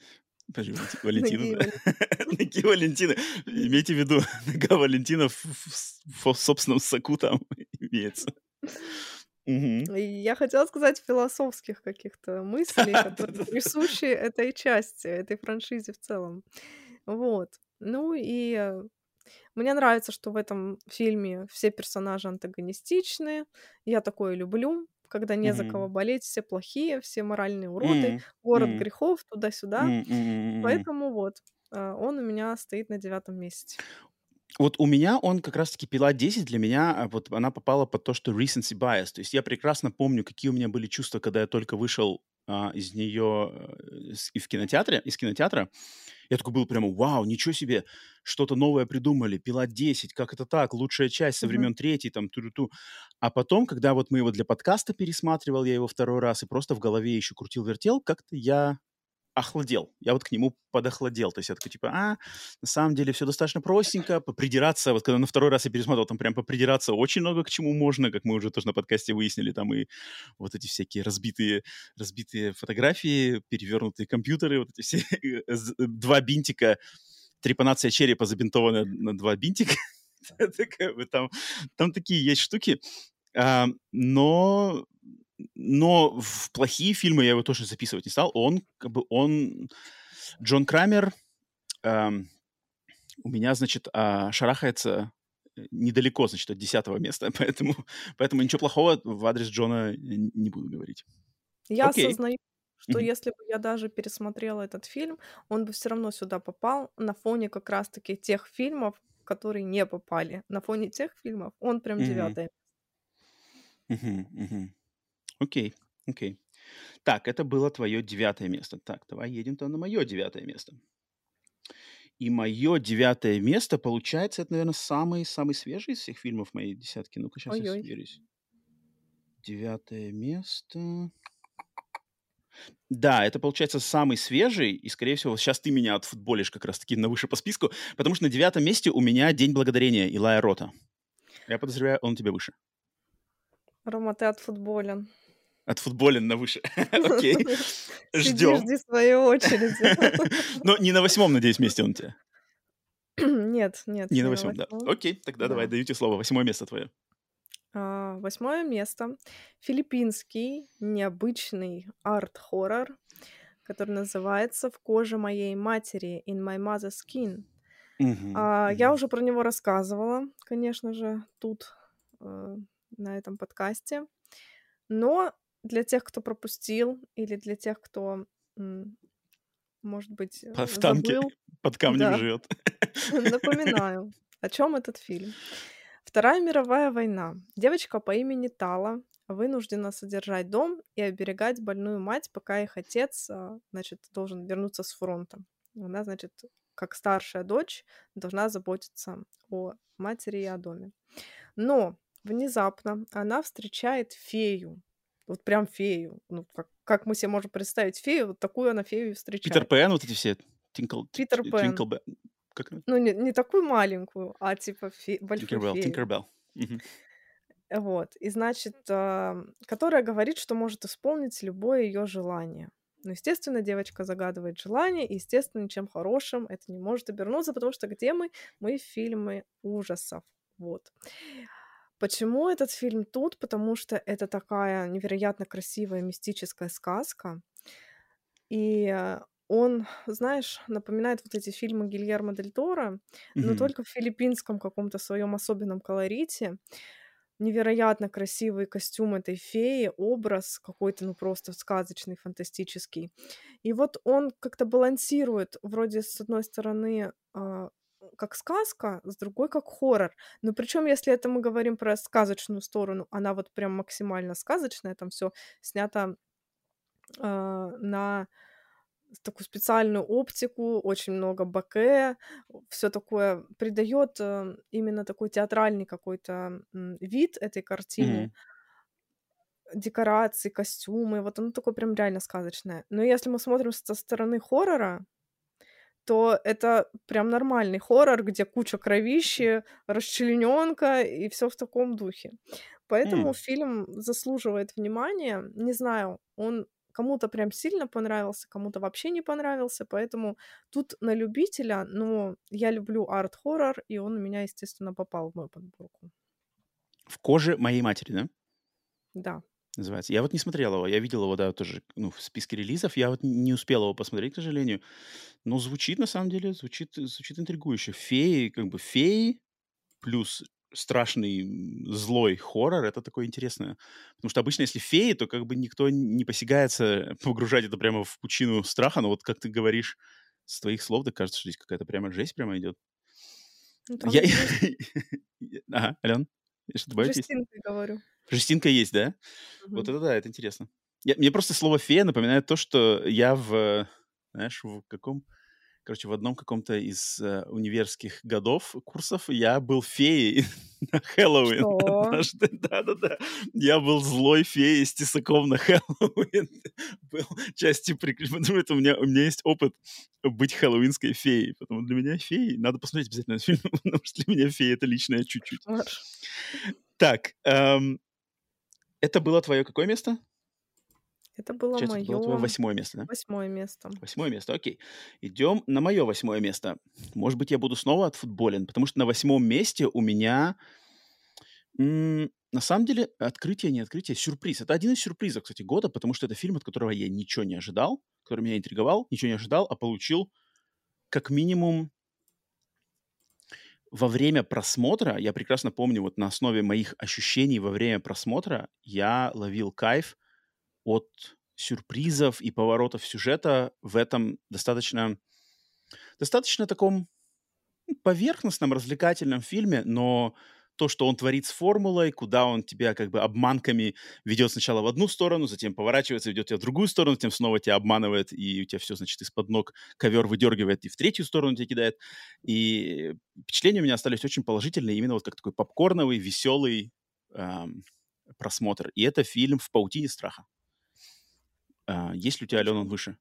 Подожди, 0.47 0.73
Валентина, 1.03 1.43
Валентина, 1.43 1.57
да. 1.57 2.25
Ноги 2.25 2.65
Валентины. 2.65 3.15
Имейте 3.45 3.93
в 3.93 3.97
виду, 3.97 4.21
нога 4.47 4.77
Валентина 4.77 5.27
в, 5.29 6.33
собственном 6.33 6.79
соку 6.79 7.17
там 7.17 7.39
имеется. 7.79 8.33
Я 9.45 10.35
хотела 10.35 10.65
сказать 10.65 11.03
философских 11.05 11.81
каких-то 11.81 12.43
мыслей, 12.43 12.93
которые 12.93 13.45
присущи 13.45 14.05
этой 14.05 14.53
части, 14.53 15.07
этой 15.07 15.37
франшизе 15.37 15.91
в 15.91 15.99
целом. 15.99 16.43
Вот. 17.05 17.49
Ну 17.79 18.13
и 18.13 18.53
э, 18.53 18.83
мне 19.55 19.73
нравится, 19.73 20.13
что 20.13 20.31
в 20.31 20.37
этом 20.37 20.79
фильме 20.89 21.45
все 21.51 21.71
персонажи 21.71 22.29
антагонистичные. 22.29 23.43
Я 23.83 23.99
такое 23.99 24.35
люблю, 24.35 24.87
когда 25.13 25.35
не 25.35 25.53
за 25.53 25.63
кого 25.63 25.87
болеть, 25.89 26.23
все 26.23 26.41
плохие, 26.41 26.99
все 26.99 27.23
моральные 27.23 27.69
уроды, 27.69 28.15
город 28.43 28.71
грехов, 28.71 29.23
туда-сюда. 29.29 29.93
Поэтому 30.59 31.11
вот, 31.13 31.35
э, 31.71 31.91
он 31.93 32.17
у 32.17 32.21
меня 32.21 32.57
стоит 32.57 32.89
на 32.89 32.97
девятом 32.97 33.37
месте. 33.37 33.77
Вот 34.59 34.75
у 34.79 34.85
меня 34.87 35.19
он 35.19 35.39
как 35.39 35.55
раз-таки 35.55 35.87
пила 35.87 36.13
10 36.13 36.45
для 36.45 36.59
меня, 36.59 36.93
а, 36.95 37.07
вот 37.07 37.31
она 37.31 37.51
попала 37.51 37.85
под 37.85 38.03
то, 38.03 38.13
что 38.13 38.31
recency 38.31 38.77
bias. 38.77 39.13
То 39.13 39.21
есть 39.21 39.33
я 39.33 39.43
прекрасно 39.43 39.91
помню, 39.91 40.23
какие 40.23 40.49
у 40.49 40.53
меня 40.53 40.69
были 40.69 40.87
чувства, 40.87 41.19
когда 41.19 41.41
я 41.41 41.47
только 41.47 41.77
вышел 41.77 42.21
а, 42.47 42.71
из 42.73 42.93
нее 42.93 43.51
э, 43.53 44.13
и 44.33 44.39
в 44.39 44.47
кинотеатре, 44.47 45.01
из 45.05 45.17
кинотеатра. 45.17 45.69
Я 46.29 46.37
такой 46.37 46.53
был 46.53 46.65
прямо, 46.65 46.93
вау, 46.93 47.25
ничего 47.25 47.53
себе, 47.53 47.85
что-то 48.23 48.55
новое 48.55 48.85
придумали, 48.85 49.37
пила 49.37 49.67
10, 49.67 50.13
как 50.13 50.33
это 50.33 50.45
так, 50.45 50.73
лучшая 50.73 51.09
часть 51.09 51.37
со 51.37 51.47
времен 51.47 51.75
третьей, 51.75 52.09
там, 52.11 52.29
ту-ту-ту. 52.29 52.71
А 53.19 53.29
потом, 53.29 53.65
когда 53.65 53.93
вот 53.93 54.09
мы 54.09 54.19
его 54.19 54.31
для 54.31 54.45
подкаста 54.45 54.93
пересматривал, 54.93 55.63
я 55.63 55.73
его 55.73 55.87
второй 55.87 56.19
раз 56.19 56.43
и 56.43 56.47
просто 56.47 56.75
в 56.75 56.79
голове 56.79 57.15
еще 57.15 57.35
крутил-вертел, 57.35 58.01
как-то 58.01 58.35
я 58.35 58.79
охладел. 59.33 59.91
Я 59.99 60.13
вот 60.13 60.23
к 60.23 60.31
нему 60.31 60.55
подохладел. 60.71 61.31
То 61.31 61.39
есть 61.39 61.49
я 61.49 61.55
такой, 61.55 61.71
типа, 61.71 61.89
а, 61.89 62.17
на 62.61 62.67
самом 62.67 62.95
деле 62.95 63.13
все 63.13 63.25
достаточно 63.25 63.61
простенько, 63.61 64.19
попридираться. 64.21 64.93
Вот 64.93 65.03
когда 65.03 65.17
на 65.17 65.25
второй 65.27 65.49
раз 65.49 65.65
я 65.65 65.71
пересмотрел, 65.71 66.05
там 66.05 66.17
прям 66.17 66.33
попридираться 66.33 66.93
очень 66.93 67.21
много 67.21 67.43
к 67.43 67.49
чему 67.49 67.73
можно, 67.73 68.11
как 68.11 68.25
мы 68.25 68.35
уже 68.35 68.51
тоже 68.51 68.67
на 68.67 68.73
подкасте 68.73 69.13
выяснили, 69.13 69.51
там 69.51 69.73
и 69.73 69.85
вот 70.37 70.55
эти 70.55 70.67
всякие 70.67 71.03
разбитые, 71.03 71.63
разбитые 71.97 72.53
фотографии, 72.53 73.41
перевернутые 73.49 74.07
компьютеры, 74.07 74.59
вот 74.59 74.69
эти 74.77 74.81
все 74.81 74.97
э, 75.21 75.41
з- 75.47 75.75
два 75.77 76.21
бинтика, 76.21 76.77
трепанация 77.41 77.91
черепа 77.91 78.25
забинтована 78.25 78.85
на 78.85 79.17
два 79.17 79.35
бинтика. 79.35 79.75
Там 81.11 81.29
там 81.75 81.91
такие 81.91 82.23
есть 82.23 82.41
штуки. 82.41 82.79
А, 83.35 83.67
Но 83.91 84.85
но 85.55 86.19
в 86.19 86.51
плохие 86.51 86.93
фильмы 86.93 87.23
я 87.23 87.31
его 87.31 87.43
тоже 87.43 87.65
записывать 87.65 88.05
не 88.05 88.11
стал. 88.11 88.31
Он, 88.33 88.63
как 88.77 88.91
бы, 88.91 89.05
он... 89.09 89.69
Джон 90.41 90.65
Крамер 90.65 91.13
ам, 91.83 92.29
у 93.23 93.29
меня, 93.29 93.53
значит, 93.55 93.87
а, 93.93 94.31
шарахается 94.31 95.11
э, 95.55 95.63
недалеко, 95.71 96.27
значит, 96.27 96.49
от 96.49 96.57
десятого 96.57 96.97
места, 96.97 97.29
поэтому, 97.37 97.75
поэтому 98.17 98.41
ничего 98.41 98.59
плохого 98.59 98.99
в 99.03 99.25
адрес 99.25 99.47
Джона 99.47 99.95
не 99.97 100.49
буду 100.49 100.69
говорить. 100.69 101.05
Я 101.69 101.89
Окей. 101.89 102.05
осознаю, 102.05 102.37
что 102.77 102.99
Мгм. 102.99 103.07
если 103.07 103.29
бы 103.31 103.37
я 103.47 103.57
даже 103.57 103.89
пересмотрела 103.89 104.61
этот 104.61 104.85
фильм, 104.85 105.17
он 105.49 105.65
бы 105.65 105.71
все 105.71 105.89
равно 105.89 106.11
сюда 106.11 106.39
попал 106.39 106.91
на 106.97 107.13
фоне 107.13 107.49
как 107.49 107.69
раз-таки 107.69 108.17
тех 108.17 108.47
фильмов, 108.47 109.01
которые 109.23 109.63
не 109.63 109.85
попали. 109.85 110.43
На 110.49 110.59
фоне 110.59 110.89
тех 110.89 111.11
фильмов 111.23 111.53
он 111.59 111.79
прям 111.79 111.99
Мгм. 111.99 112.03
девятое. 112.03 112.49
Мгм. 113.89 114.27
Мгм. 114.31 114.73
Окей. 115.43 115.73
Окей. 116.07 116.39
Так, 117.03 117.27
это 117.27 117.43
было 117.43 117.69
твое 117.69 118.01
девятое 118.01 118.47
место. 118.47 118.79
Так, 118.79 119.03
давай 119.09 119.29
едем-то 119.29 119.67
на 119.67 119.77
мое 119.77 120.05
девятое 120.05 120.43
место. 120.43 120.73
И 122.19 122.29
мое 122.29 122.79
девятое 122.79 123.41
место, 123.41 123.77
получается, 123.77 124.43
это, 124.43 124.53
наверное, 124.53 124.73
самый-самый 124.73 125.53
свежий 125.53 125.93
из 125.93 125.99
всех 125.99 126.17
фильмов 126.17 126.53
моей 126.53 126.75
десятки. 126.75 127.19
Ну-ка, 127.19 127.39
сейчас 127.39 127.57
я 127.57 127.71
Ой-ой. 127.71 127.83
сверюсь. 127.83 128.21
Девятое 129.41 130.11
место. 130.11 131.11
Да, 132.89 133.25
это, 133.25 133.39
получается, 133.39 133.79
самый 133.79 134.15
свежий, 134.15 134.71
и, 134.71 134.87
скорее 134.87 135.15
всего, 135.15 135.35
сейчас 135.35 135.59
ты 135.59 135.71
меня 135.71 135.95
отфутболишь 135.95 136.51
как 136.51 136.63
раз-таки 136.63 136.95
на 136.95 137.09
выше 137.09 137.27
по 137.27 137.35
списку, 137.35 137.71
потому 137.97 138.15
что 138.15 138.25
на 138.25 138.29
девятом 138.29 138.63
месте 138.63 138.91
у 138.91 139.01
меня 139.01 139.33
День 139.33 139.51
Благодарения 139.51 140.07
Илая 140.07 140.39
Рота. 140.39 140.71
Я 141.47 141.57
подозреваю, 141.57 141.99
он 142.01 142.13
у 142.13 142.15
тебя 142.15 142.31
выше. 142.31 142.53
Рома, 143.83 144.13
ты 144.13 144.25
отфутболен. 144.25 145.09
Отфутболен 145.65 146.27
на 146.27 146.35
выше. 146.35 146.61
Окей. 146.91 147.35
Ждем. 148.13 148.57
жди 148.57 148.77
своей 148.77 149.15
очереди. 149.15 150.59
Но 150.63 150.77
не 150.77 150.91
на 150.91 151.01
восьмом, 151.01 151.31
надеюсь, 151.33 151.59
месте 151.59 151.83
он 151.83 151.91
у 151.91 151.93
тебя. 151.93 152.15
Нет, 153.17 153.83
нет, 153.85 154.09
Не 154.11 154.23
на 154.23 154.29
восьмом, 154.29 154.55
да. 154.55 154.67
Окей, 154.87 155.15
тогда 155.23 155.47
давай, 155.47 155.67
Да. 155.67 155.71
даю 155.71 155.83
тебе 155.83 155.95
слово. 155.95 156.17
Восьмое 156.17 156.43
место 156.43 156.65
твое. 156.65 156.89
А, 157.73 158.17
Восьмое 158.19 158.63
место. 158.63 159.17
Филиппинский 159.61 160.69
необычный 160.79 161.87
арт-хоррор, 162.03 162.97
который 163.63 163.91
называется 163.91 164.69
«В 164.69 164.79
коже 164.79 165.17
моей 165.17 165.55
матери» 165.55 166.23
«In 166.27 166.39
my 166.43 166.57
mother's 166.57 166.97
skin». 167.07 167.43
А, 168.35 168.69
Я 168.73 168.91
уже 168.93 169.07
про 169.07 169.21
него 169.21 169.43
рассказывала, 169.43 170.25
конечно 170.45 170.93
же, 170.93 171.23
тут, 171.39 171.73
э, 172.19 172.57
на 172.97 173.17
этом 173.17 173.37
подкасте. 173.37 174.05
Но 174.89 175.33
для 175.63 175.83
тех, 175.83 176.03
кто 176.03 176.21
пропустил, 176.21 176.99
или 177.15 177.35
для 177.35 177.55
тех, 177.55 177.81
кто, 177.81 178.25
может 179.81 180.11
быть, 180.11 180.43
э, 180.43 180.65
В 180.65 180.79
танке 180.79 181.15
забыл, 181.15 181.31
под 181.61 181.77
камнем 181.77 181.99
да, 181.99 182.17
живет. 182.17 182.47
напоминаю, 183.11 184.11
о 184.41 184.49
чем 184.49 184.75
этот 184.75 184.97
фильм. 184.97 185.33
Вторая 186.03 186.41
мировая 186.41 186.91
война. 186.91 187.35
Девочка 187.55 187.99
по 187.99 188.11
имени 188.11 188.49
Тала 188.49 189.01
вынуждена 189.27 189.91
содержать 189.91 190.49
дом 190.49 190.81
и 190.95 191.01
оберегать 191.01 191.61
больную 191.61 191.99
мать, 191.99 192.29
пока 192.31 192.61
их 192.61 192.77
отец, 192.77 193.29
а, 193.29 193.59
значит, 193.71 194.01
должен 194.13 194.45
вернуться 194.45 194.83
с 194.83 194.93
фронта. 194.93 195.39
Она, 195.75 196.03
значит, 196.03 196.33
как 196.75 196.93
старшая 196.93 197.43
дочь, 197.43 197.85
должна 198.15 198.49
заботиться 198.49 199.23
о 199.49 199.73
матери 199.97 200.39
и 200.39 200.45
о 200.45 200.57
доме. 200.57 200.91
Но 201.55 201.95
внезапно 202.23 203.05
она 203.11 203.41
встречает 203.41 204.13
фею. 204.13 204.81
Вот 205.27 205.43
прям 205.43 205.67
фею. 205.67 206.19
Ну, 206.29 206.45
как, 206.53 206.67
как 206.83 207.05
мы 207.05 207.15
себе 207.15 207.29
можем 207.29 207.49
представить 207.49 207.97
фею, 207.97 208.27
вот 208.27 208.39
такую 208.39 208.71
она 208.71 208.83
фею 208.83 209.07
и 209.07 209.09
Питер 209.09 209.17
встречает. 209.17 209.69
Пен, 209.69 209.91
вот 209.91 210.03
эти 210.03 210.13
все. 210.13 210.37
Тинкл, 210.73 211.03
Питер 211.11 211.43
Пен. 211.43 211.51
Твинкл, 211.51 211.85
как? 212.53 212.67
Ну, 212.85 212.97
не, 212.97 213.13
не 213.13 213.31
такую 213.31 213.63
маленькую, 213.63 214.35
а 214.39 214.55
типа 214.55 214.87
фе- 214.87 215.19
большую 215.21 215.47
Тинкербелл, 215.47 215.73
фею. 215.73 215.83
Тинкербелл. 215.83 216.29
Мгм. 216.55 216.81
Вот. 217.71 218.15
И, 218.17 218.29
значит, 218.29 218.75
а, 218.89 219.43
которая 219.65 220.03
говорит, 220.03 220.37
что 220.37 220.55
может 220.55 220.85
исполнить 220.85 221.41
любое 221.41 221.83
ее 221.83 222.05
желание. 222.05 222.69
Ну, 223.03 223.11
естественно, 223.11 223.61
девочка 223.61 224.03
загадывает 224.03 224.59
желание, 224.59 225.05
и, 225.05 225.15
естественно, 225.15 225.63
ничем 225.63 225.87
хорошим 225.87 226.45
это 226.47 226.63
не 226.67 226.79
может 226.79 227.09
обернуться, 227.09 227.53
потому 227.53 227.71
что 227.73 227.87
где 227.87 228.13
мы? 228.13 228.31
Мы 228.59 228.77
в 228.77 228.81
фильме 228.81 229.43
ужасов. 229.61 230.23
Вот. 230.57 230.91
Почему 232.03 232.49
этот 232.49 232.69
фильм 232.71 233.05
тут? 233.05 233.39
Потому 233.39 233.75
что 233.77 233.95
это 233.95 234.27
такая 234.27 234.89
невероятно 234.89 235.45
красивая 235.45 236.01
мистическая 236.01 236.67
сказка. 236.69 237.41
И 238.49 238.85
э, 238.87 239.19
он, 239.47 239.85
знаешь, 240.07 240.61
напоминает 240.67 241.21
вот 241.23 241.35
эти 241.35 241.49
фильмы 241.51 241.87
Гильермо 241.87 242.33
Дель 242.33 242.51
Торо, 242.51 242.99
но 243.41 243.55
Мгм. 243.55 243.55
только 243.55 243.83
в 243.83 243.87
филиппинском 243.89 244.59
каком-то 244.59 244.97
своем 244.97 245.35
особенном 245.35 245.79
колорите. 245.81 246.57
Невероятно 247.39 248.09
красивый 248.09 248.67
костюм 248.67 249.15
этой 249.15 249.35
феи, 249.35 249.91
образ 249.97 250.59
какой-то, 250.59 251.05
ну 251.05 251.15
просто 251.15 251.53
сказочный, 251.53 252.17
фантастический. 252.17 253.11
И 253.63 253.73
вот 253.73 253.97
он 254.05 254.31
как-то 254.39 254.65
балансирует, 254.65 255.57
вроде 255.63 256.01
с 256.03 256.21
одной 256.21 256.43
стороны 256.43 257.13
а, 257.33 257.69
как 258.17 258.35
сказка, 258.35 259.01
с 259.03 259.15
другой 259.17 259.49
как 259.49 259.65
хоррор. 259.67 260.13
Но 260.41 260.53
причем, 260.53 260.85
если 260.85 261.13
это 261.13 261.29
мы 261.29 261.41
говорим 261.41 261.77
про 261.77 261.95
сказочную 261.97 262.61
сторону, 262.61 263.07
она 263.11 263.33
вот 263.33 263.51
прям 263.53 263.73
максимально 263.73 264.35
сказочная, 264.35 264.95
там 264.95 265.09
все 265.09 265.31
снято 265.61 266.15
а, 267.19 267.71
на 267.79 268.27
такую 269.23 269.45
специальную 269.45 270.03
оптику, 270.05 270.79
очень 270.79 271.13
много 271.13 271.45
боке, 271.45 272.17
все 272.69 272.89
такое 272.89 273.45
придает 273.59 274.19
э, 274.19 274.55
именно 274.71 275.05
такой 275.05 275.29
театральный 275.29 275.85
какой-то 275.85 276.61
м, 276.73 276.97
вид 276.99 277.37
этой 277.39 277.61
картине, 277.61 278.29
Мгм. 278.29 278.33
декорации, 279.75 280.49
костюмы, 280.49 281.21
вот 281.21 281.39
оно 281.39 281.51
такое 281.51 281.73
прям 281.73 281.95
реально 281.95 282.19
сказочное. 282.19 282.85
Но 282.89 283.01
если 283.03 283.29
мы 283.29 283.39
смотрим 283.39 283.71
со 283.71 283.95
стороны 283.95 284.39
хоррора, 284.39 285.05
то 286.05 286.39
это 286.43 286.89
прям 287.07 287.29
нормальный 287.29 287.79
хоррор, 287.79 288.23
где 288.23 288.45
куча 288.45 288.77
кровищи, 288.77 289.63
расчлененка 289.87 291.01
и 291.01 291.29
все 291.29 291.49
в 291.49 291.55
таком 291.55 291.95
духе. 291.95 292.31
Поэтому 292.87 293.33
М. 293.33 293.35
фильм 293.35 293.85
заслуживает 293.87 294.75
внимания. 294.75 295.43
Не 295.55 295.73
знаю, 295.73 296.19
он 296.35 296.67
кому-то 296.91 297.27
прям 297.27 297.51
сильно 297.51 297.87
понравился, 297.87 298.47
кому-то 298.49 298.79
вообще 298.79 299.09
не 299.09 299.21
понравился, 299.21 299.85
поэтому 299.85 300.37
тут 300.69 300.93
на 301.01 301.15
любителя, 301.15 301.85
но 301.85 302.35
я 302.51 302.69
люблю 302.71 303.05
арт-хоррор, 303.09 303.83
и 303.87 303.97
он 303.97 304.17
у 304.17 304.19
меня, 304.19 304.41
естественно, 304.43 304.93
попал 304.93 305.31
в 305.31 305.35
мою 305.35 305.49
подборку. 305.49 306.11
В 307.07 307.17
коже 307.19 307.55
моей 307.55 307.81
матери, 307.81 308.11
да? 308.11 308.27
Да. 309.13 309.41
Называется. 309.75 310.13
Я 310.13 310.21
вот 310.21 310.33
не 310.33 310.39
смотрел 310.39 310.75
его. 310.75 310.87
Я 310.87 310.99
видел 310.99 311.23
его, 311.23 311.35
да, 311.35 311.51
тоже 311.51 311.81
ну, 311.95 312.11
в 312.11 312.21
списке 312.21 312.55
релизов. 312.55 312.95
Я 312.95 313.09
вот 313.09 313.23
не 313.23 313.53
успел 313.53 313.81
его 313.81 313.93
посмотреть, 313.95 314.33
к 314.33 314.35
сожалению. 314.35 314.81
Но 315.45 315.57
звучит, 315.57 315.97
на 315.97 316.05
самом 316.05 316.29
деле, 316.29 316.53
звучит, 316.53 316.91
звучит 316.95 317.39
интригующе. 317.39 317.91
Феи, 317.91 318.49
как 318.49 318.67
бы 318.67 318.77
феи 318.77 319.39
плюс 319.99 320.43
страшный 320.73 321.87
злой 321.87 322.35
хоррор, 322.35 322.85
это 322.85 323.01
такое 323.01 323.25
интересное. 323.25 323.77
Потому 324.17 324.29
что 324.29 324.39
обычно, 324.41 324.61
если 324.63 324.79
феи, 324.79 325.13
то 325.13 325.27
как 325.27 325.45
бы 325.45 325.55
никто 325.55 325.89
не 325.89 326.25
посягается 326.25 327.15
погружать 327.23 327.65
это 327.65 327.77
прямо 327.77 328.03
в 328.03 328.19
пучину 328.19 328.63
страха, 328.63 329.01
но 329.01 329.09
вот 329.09 329.23
как 329.23 329.39
ты 329.39 329.49
говоришь 329.49 329.97
с 330.45 330.59
твоих 330.59 330.81
слов, 330.81 331.05
так 331.05 331.15
кажется, 331.15 331.39
что 331.39 331.49
здесь 331.49 331.57
какая-то 331.57 331.85
прямо 331.85 332.11
жесть 332.11 332.35
прямо 332.35 332.57
идет. 332.57 332.77
Ну, 333.89 333.97
Я... 334.11 334.23
Ага, 335.71 335.97
Ален, 336.03 336.27
что 336.75 336.89
добавить 336.91 337.15
есть? 337.15 337.29
жестинка, 337.29 337.57
говорю. 337.63 338.01
Жестинка 338.29 338.69
есть, 338.69 338.93
да? 338.93 339.13
Вот 339.67 339.87
Мгм. 339.87 339.95
это 339.97 339.99
да, 339.99 340.15
это 340.15 340.29
интересно. 340.29 340.67
Я- 341.05 341.15
мне 341.17 341.31
просто 341.31 341.53
слово 341.53 341.79
«фея» 341.79 342.03
напоминает 342.05 342.45
то, 342.45 342.55
что 342.55 343.01
я 343.05 343.35
в, 343.35 343.87
знаешь, 344.33 344.61
в 344.63 344.81
каком... 344.87 345.25
Короче, 345.85 346.07
в 346.07 346.13
одном 346.13 346.33
каком-то 346.33 346.77
из 346.77 347.19
э, 347.19 347.43
универских 347.49 348.21
годов, 348.23 348.73
курсов, 348.85 349.25
я 349.27 349.59
был 349.59 349.83
феей 349.83 350.45
на 350.93 351.01
Хэллоуин 351.01 351.57
Что? 351.79 352.03
однажды. 352.05 352.47
Да-да-да. 352.53 353.17
Я 353.53 353.81
был 353.81 353.99
злой 354.01 354.43
феей 354.43 354.85
с 354.85 354.93
тесаком 354.93 355.49
на 355.49 355.57
Хэллоуин. 355.59 356.47
Был 357.11 357.27
частью 357.55 357.97
приключений. 357.97 358.39
Потому 358.41 358.61
что 358.61 358.73
у 358.75 358.77
меня, 358.77 358.95
у 358.97 359.03
меня 359.03 359.25
есть 359.25 359.41
опыт 359.43 359.73
быть 360.23 360.53
хэллоуинской 360.53 361.11
феей. 361.11 361.53
Потому 361.59 361.81
для 361.85 361.97
меня 361.97 362.17
феи... 362.17 362.55
Надо 362.55 362.79
посмотреть 362.79 363.09
обязательно 363.09 363.33
этот 363.33 363.45
фильм, 363.45 363.59
потому 363.83 363.99
что 364.05 364.23
для 364.23 364.35
меня 364.35 364.49
фея— 364.49 364.73
это 364.75 364.85
личное 364.85 365.25
чуть-чуть. 365.25 365.59
Так, 366.95 367.33
эм, 367.43 367.99
это 369.03 369.19
было 369.21 369.41
твое 369.41 369.63
какое 369.63 369.85
место? 369.85 370.17
Это 371.35 371.53
было 371.53 371.79
Получается, 371.79 371.97
это 371.97 372.05
было 372.05 372.19
твое 372.19 372.37
мое 372.37 372.39
восьмое 372.39 372.73
место, 372.73 372.97
да? 372.99 373.07
восьмое 373.07 373.47
место. 373.47 373.91
Восьмое 374.01 374.29
место, 374.29 374.53
окей. 374.53 374.79
Идем 375.21 375.63
на 375.67 375.81
мое 375.81 376.05
восьмое 376.05 376.39
место. 376.39 376.77
Может 377.15 377.39
быть, 377.39 377.51
я 377.51 377.57
буду 377.59 377.75
снова 377.75 378.07
отфутболен, 378.07 378.67
потому 378.67 378.85
что 378.87 378.99
на 378.99 379.05
восьмом 379.05 379.45
месте 379.45 379.87
у 379.91 380.01
меня, 380.01 380.57
м, 381.79 382.29
на 382.51 382.61
самом 382.61 382.85
деле, 382.85 383.09
открытие, 383.19 383.71
не 383.71 383.79
открытие, 383.81 384.15
сюрприз. 384.15 384.61
Это 384.61 384.73
один 384.73 384.93
из 384.93 384.99
сюрпризов, 385.01 385.43
кстати, 385.43 385.63
года, 385.63 385.89
потому 385.89 386.13
что 386.13 386.25
это 386.27 386.35
фильм, 386.35 386.55
от 386.57 386.63
которого 386.63 386.91
я 386.91 387.09
ничего 387.09 387.43
не 387.43 387.55
ожидал, 387.55 388.01
который 388.23 388.41
меня 388.41 388.57
интриговал, 388.57 389.07
ничего 389.09 389.29
не 389.29 389.35
ожидал, 389.35 389.65
а 389.69 389.75
получил 389.75 390.31
как 391.09 391.29
минимум 391.29 391.91
во 393.93 394.07
время 394.07 394.41
просмотра, 394.41 395.19
я 395.19 395.33
прекрасно 395.33 395.71
помню, 395.71 396.01
вот 396.01 396.17
на 396.17 396.25
основе 396.25 396.63
моих 396.63 396.95
ощущений 396.97 397.59
во 397.59 397.69
время 397.69 397.99
просмотра 397.99 398.67
я 398.81 399.31
ловил 399.35 399.71
кайф 399.71 400.17
от 400.83 401.07
сюрпризов 401.53 402.41
и 402.41 402.49
поворотов 402.49 403.05
сюжета 403.05 403.71
в 403.83 403.95
этом 403.95 404.39
достаточно, 404.49 405.19
достаточно 406.17 406.65
таком 406.65 407.07
поверхностном, 408.01 408.73
развлекательном 408.73 409.41
фильме, 409.41 409.83
но 409.85 410.33
то, 410.75 410.87
что 410.87 411.07
он 411.07 411.15
творит 411.15 411.45
с 411.45 411.51
формулой, 411.51 412.11
куда 412.11 412.45
он 412.45 412.63
тебя 412.63 412.93
как 412.93 413.11
бы 413.11 413.21
обманками 413.21 413.95
ведет 414.25 414.51
сначала 414.51 414.81
в 414.81 414.87
одну 414.87 415.07
сторону, 415.07 415.47
затем 415.47 415.73
поворачивается, 415.73 416.29
ведет 416.29 416.47
тебя 416.47 416.57
в 416.57 416.61
другую 416.61 416.87
сторону, 416.87 417.15
затем 417.15 417.31
снова 417.31 417.59
тебя 417.59 417.75
обманывает, 417.75 418.33
и 418.33 418.61
у 418.61 418.65
тебя 418.65 418.79
все, 418.79 418.95
значит, 418.95 419.21
из-под 419.21 419.49
ног 419.49 419.73
ковер 419.97 420.27
выдергивает 420.27 420.85
и 420.85 420.89
в 420.89 420.95
третью 420.95 421.25
сторону 421.25 421.55
тебя 421.55 421.67
кидает. 421.67 421.97
И 422.43 423.13
впечатления 423.43 423.81
у 423.81 423.83
меня 423.83 423.95
остались 423.95 424.25
очень 424.25 424.43
положительные, 424.43 424.97
именно 424.97 425.13
вот 425.13 425.23
как 425.23 425.35
такой 425.35 425.53
попкорновый, 425.53 426.17
веселый 426.17 426.91
эм, 427.33 427.83
просмотр. 428.37 428.89
И 428.95 429.03
это 429.03 429.23
фильм 429.23 429.59
«В 429.59 429.69
паутине 429.71 430.09
страха». 430.09 430.45
Э, 431.87 432.11
есть 432.15 432.41
ли 432.41 432.45
у 432.45 432.47
тебя, 432.47 432.59
Алена, 432.59 432.81
он 432.81 432.89
выше? 432.89 433.17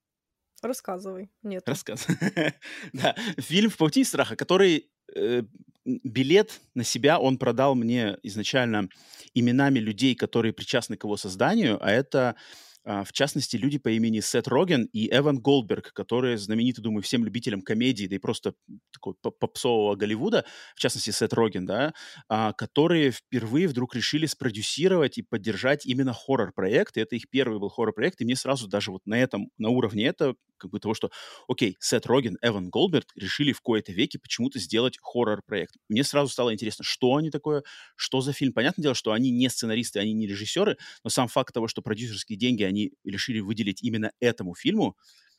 Рассказывай. 0.63 1.31
Нет. 1.43 1.69
Рассказывай. 1.69 2.55
да, 2.93 3.17
фильм 3.39 3.71
«В 3.71 3.77
паутине 3.77 4.05
страха», 4.05 4.37
который 4.37 4.91
э, 5.15 5.43
билет 5.85 6.61
на 6.75 6.85
себя 6.85 7.19
он 7.19 7.39
продал 7.39 7.75
мне 7.75 8.19
изначально 8.23 8.89
именами 9.35 9.79
людей, 9.79 10.15
которые 10.15 10.53
причастны 10.53 10.97
к 10.97 11.05
его 11.05 11.17
созданию, 11.17 11.79
а 11.85 11.91
это 11.91 12.37
а, 12.85 13.05
в 13.05 13.13
частности, 13.13 13.57
люди 13.57 13.79
по 13.79 13.89
имени 13.91 14.21
Сет 14.21 14.49
Роген 14.49 14.89
и 14.93 15.09
Эван 15.15 15.39
Голдберг, 15.39 15.93
которые 15.93 16.37
знамениты, 16.37 16.83
думаю, 16.83 17.03
всем 17.03 17.25
любителям 17.25 17.63
комедии, 17.63 18.07
да 18.07 18.17
и 18.17 18.19
просто 18.19 18.55
такого 18.93 19.15
попсового 19.15 19.95
Голливуда, 19.95 20.45
в 20.75 20.81
частности, 20.81 21.11
Сет 21.11 21.33
Роген, 21.33 21.65
да, 21.65 21.95
а, 22.29 22.53
которые 22.53 23.13
впервые 23.13 23.69
вдруг 23.69 23.95
решили 23.95 24.27
спродюсировать 24.27 25.19
и 25.19 25.23
поддержать 25.23 25.87
именно 25.87 26.13
хоррор-проект, 26.13 26.97
и 26.97 27.01
это 27.01 27.15
их 27.15 27.29
первый 27.31 27.61
был 27.61 27.69
хоррор-проект, 27.69 28.21
и 28.21 28.25
мне 28.25 28.35
сразу 28.35 28.67
даже 28.67 28.91
вот 28.91 29.03
на 29.07 29.15
этом, 29.21 29.51
на 29.59 29.69
уровне 29.69 30.07
это 30.07 30.35
как 30.63 30.71
бы 30.71 30.81
того, 30.81 30.95
что, 30.95 31.11
окей, 31.49 31.77
Сет 31.81 32.07
Роген, 32.07 32.39
Эван 32.41 32.71
Голдберг 32.71 33.07
решили 33.17 33.53
в 33.53 33.61
кои-то 33.61 33.93
веке 33.93 34.19
почему-то 34.19 34.59
сделать 34.59 34.99
хоррор-проект. 35.03 35.75
Мне 35.89 36.05
сразу 36.05 36.31
стало 36.33 36.53
интересно, 36.53 36.85
что 36.85 37.17
они 37.17 37.31
такое, 37.31 37.65
что 37.97 38.21
за 38.21 38.33
фильм. 38.33 38.53
Понятное 38.53 38.83
дело, 38.83 38.95
что 38.95 39.13
они 39.13 39.31
не 39.31 39.49
сценаристы, 39.49 39.99
они 39.99 40.13
не 40.13 40.27
режиссеры, 40.27 40.79
но 41.05 41.11
сам 41.11 41.29
факт 41.29 41.53
того, 41.53 41.69
что 41.69 41.83
продюсерские 41.83 42.39
деньги 42.39 42.63
они 42.63 42.93
решили 43.05 43.41
выделить 43.41 43.83
именно 43.83 44.13
этому 44.21 44.55
фильму, 44.55 44.97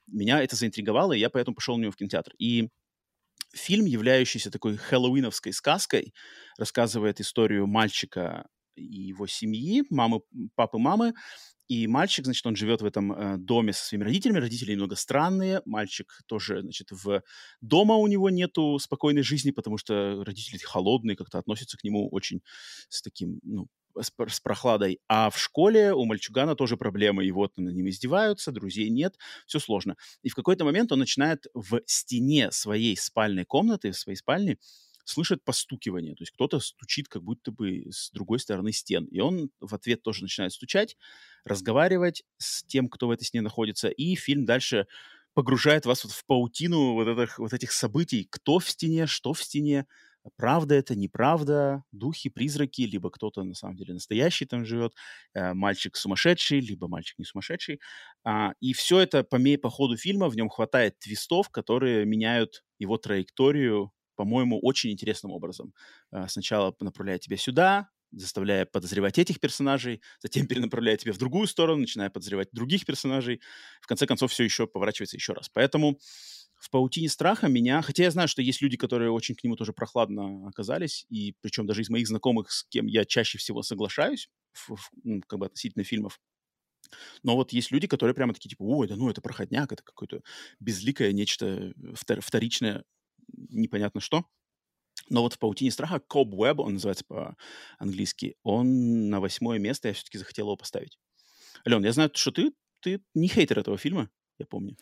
меня 0.07 0.43
это 0.43 0.55
заинтриговало, 0.55 1.13
и 1.13 1.19
я 1.19 1.29
поэтому 1.29 1.55
пошел 1.55 1.77
на 1.77 1.83
него 1.83 1.91
в 1.91 1.95
кинотеатр. 1.95 2.33
И 2.37 2.69
фильм, 3.53 3.85
являющийся 3.85 4.51
такой 4.51 4.77
хэллоуиновской 4.77 5.53
сказкой, 5.53 6.13
рассказывает 6.57 7.21
историю 7.21 7.67
мальчика 7.67 8.47
и 8.75 8.83
его 8.83 9.27
семьи, 9.27 9.83
мамы, 9.89 10.21
папы, 10.55 10.77
мамы, 10.77 11.13
и 11.69 11.87
мальчик, 11.87 12.25
значит, 12.25 12.45
он 12.45 12.55
живет 12.55 12.81
в 12.81 12.85
этом 12.85 13.13
э, 13.13 13.37
доме 13.37 13.73
со 13.73 13.85
своими 13.85 14.03
родителями. 14.03 14.39
Родители 14.39 14.73
немного 14.73 14.95
странные. 14.95 15.61
Мальчик 15.65 16.19
тоже, 16.27 16.61
значит, 16.61 16.91
в 16.91 17.23
дома 17.61 17.95
у 17.95 18.07
него 18.07 18.29
нету 18.29 18.77
спокойной 18.79 19.23
жизни, 19.23 19.51
потому 19.51 19.77
что 19.77 20.23
родители 20.23 20.57
холодные, 20.57 21.15
как-то 21.15 21.39
относятся 21.39 21.77
к 21.77 21.83
нему 21.83 22.09
очень 22.09 22.41
с 22.89 23.01
таким, 23.01 23.39
ну, 23.43 23.67
с, 23.99 24.11
с 24.27 24.39
прохладой. 24.41 24.99
А 25.07 25.29
в 25.29 25.39
школе 25.39 25.93
у 25.93 26.03
мальчугана 26.05 26.55
тоже 26.55 26.75
проблемы. 26.75 27.25
И 27.25 27.31
вот 27.31 27.57
над 27.57 27.73
ним 27.73 27.87
издеваются, 27.87 28.51
друзей 28.51 28.89
нет, 28.89 29.15
все 29.45 29.59
сложно. 29.59 29.95
И 30.21 30.29
в 30.29 30.35
какой-то 30.35 30.65
момент 30.65 30.91
он 30.91 30.99
начинает 30.99 31.45
в 31.53 31.81
стене 31.85 32.51
своей 32.51 32.97
спальной 32.97 33.45
комнаты, 33.45 33.91
в 33.91 33.97
своей 33.97 34.17
спальне, 34.17 34.57
слышит 35.03 35.43
постукивание. 35.43 36.15
То 36.15 36.23
есть 36.23 36.31
кто-то 36.31 36.59
стучит 36.59 37.07
как 37.07 37.23
будто 37.23 37.51
бы 37.51 37.85
с 37.91 38.11
другой 38.11 38.39
стороны 38.39 38.71
стен. 38.71 39.05
И 39.05 39.19
он 39.19 39.49
в 39.59 39.73
ответ 39.75 40.03
тоже 40.03 40.23
начинает 40.23 40.53
стучать, 40.53 40.97
разговаривать 41.45 42.23
с 42.37 42.63
тем, 42.63 42.89
кто 42.89 43.07
в 43.07 43.11
этой 43.11 43.23
стене 43.25 43.41
находится. 43.41 43.89
И 43.89 44.15
фильм 44.15 44.45
дальше 44.45 44.87
погружает 45.33 45.85
вас 45.85 46.03
вот 46.03 46.13
в 46.13 46.25
паутину 46.25 46.93
вот 46.93 47.07
этих, 47.07 47.39
вот 47.39 47.53
этих 47.53 47.71
событий. 47.71 48.27
Кто 48.29 48.59
в 48.59 48.69
стене, 48.69 49.07
что 49.07 49.33
в 49.33 49.43
стене, 49.43 49.87
правда 50.37 50.75
это, 50.75 50.95
неправда, 50.95 51.83
духи, 51.91 52.29
призраки, 52.29 52.81
либо 52.81 53.09
кто-то 53.09 53.43
на 53.43 53.55
самом 53.55 53.75
деле 53.75 53.93
настоящий 53.95 54.45
там 54.45 54.65
живет, 54.65 54.93
э, 55.33 55.53
мальчик 55.53 55.95
сумасшедший, 55.95 56.59
либо 56.59 56.87
мальчик 56.87 57.17
не 57.19 57.25
сумасшедший. 57.25 57.81
А, 58.23 58.53
и 58.59 58.73
все 58.73 58.99
это 58.99 59.23
по, 59.23 59.39
по 59.61 59.69
ходу 59.69 59.97
фильма, 59.97 60.29
в 60.29 60.35
нем 60.35 60.49
хватает 60.49 60.99
твистов, 60.99 61.49
которые 61.49 62.05
меняют 62.05 62.63
его 62.79 62.97
траекторию 62.97 63.91
по-моему, 64.15 64.59
очень 64.59 64.91
интересным 64.91 65.31
образом. 65.31 65.73
А, 66.11 66.27
сначала 66.27 66.75
направляя 66.79 67.17
тебя 67.17 67.37
сюда, 67.37 67.89
заставляя 68.11 68.65
подозревать 68.65 69.17
этих 69.17 69.39
персонажей, 69.39 70.01
затем 70.21 70.47
перенаправляя 70.47 70.97
тебя 70.97 71.13
в 71.13 71.17
другую 71.17 71.47
сторону, 71.47 71.81
начиная 71.81 72.09
подозревать 72.09 72.49
других 72.51 72.85
персонажей. 72.85 73.41
В 73.81 73.87
конце 73.87 74.05
концов, 74.05 74.31
все 74.31 74.43
еще 74.43 74.67
поворачивается 74.67 75.17
еще 75.17 75.33
раз. 75.33 75.49
Поэтому 75.49 75.99
в 76.59 76.69
паутине 76.69 77.09
страха 77.09 77.49
меня, 77.49 77.81
хотя 77.81 78.03
я 78.03 78.11
знаю, 78.11 78.27
что 78.27 78.41
есть 78.41 78.61
люди, 78.61 78.77
которые 78.77 79.11
очень 79.11 79.35
к 79.35 79.43
нему 79.43 79.55
тоже 79.55 79.73
прохладно 79.73 80.47
оказались, 80.47 81.05
и 81.09 81.35
причем 81.41 81.67
даже 81.67 81.81
из 81.81 81.89
моих 81.89 82.07
знакомых, 82.07 82.51
с 82.51 82.63
кем 82.63 82.85
я 82.85 83.03
чаще 83.03 83.37
всего 83.37 83.63
соглашаюсь, 83.63 84.29
в, 84.53 84.75
в, 84.75 85.21
как 85.27 85.39
бы 85.39 85.47
относительно 85.47 85.83
фильмов, 85.83 86.19
но 87.23 87.35
вот 87.35 87.51
есть 87.53 87.71
люди, 87.71 87.87
которые 87.87 88.15
прямо 88.15 88.33
такие, 88.33 88.49
типа, 88.49 88.63
ой, 88.63 88.87
да 88.87 88.95
ну, 88.95 89.09
это 89.09 89.21
проходняк, 89.21 89.71
это 89.71 89.83
какое-то 89.83 90.21
безликое 90.59 91.11
нечто 91.11 91.73
вторичное 91.95 92.83
непонятно 93.27 94.01
что. 94.01 94.25
Но 95.09 95.21
вот 95.21 95.33
в 95.33 95.39
«Паутине 95.39 95.71
страха» 95.71 96.01
Cobweb, 96.07 96.55
он 96.57 96.73
называется 96.73 97.03
по-английски, 97.05 98.35
он 98.43 99.09
на 99.09 99.19
восьмое 99.19 99.59
место, 99.59 99.89
я 99.89 99.93
все-таки 99.93 100.17
захотел 100.17 100.47
его 100.47 100.55
поставить. 100.55 100.97
Ален, 101.67 101.83
я 101.83 101.91
знаю, 101.91 102.11
что 102.13 102.31
ты, 102.31 102.53
ты 102.79 103.01
не 103.13 103.27
хейтер 103.27 103.59
этого 103.59 103.77
фильма, 103.77 104.09
я 104.37 104.45
помню. 104.45 104.77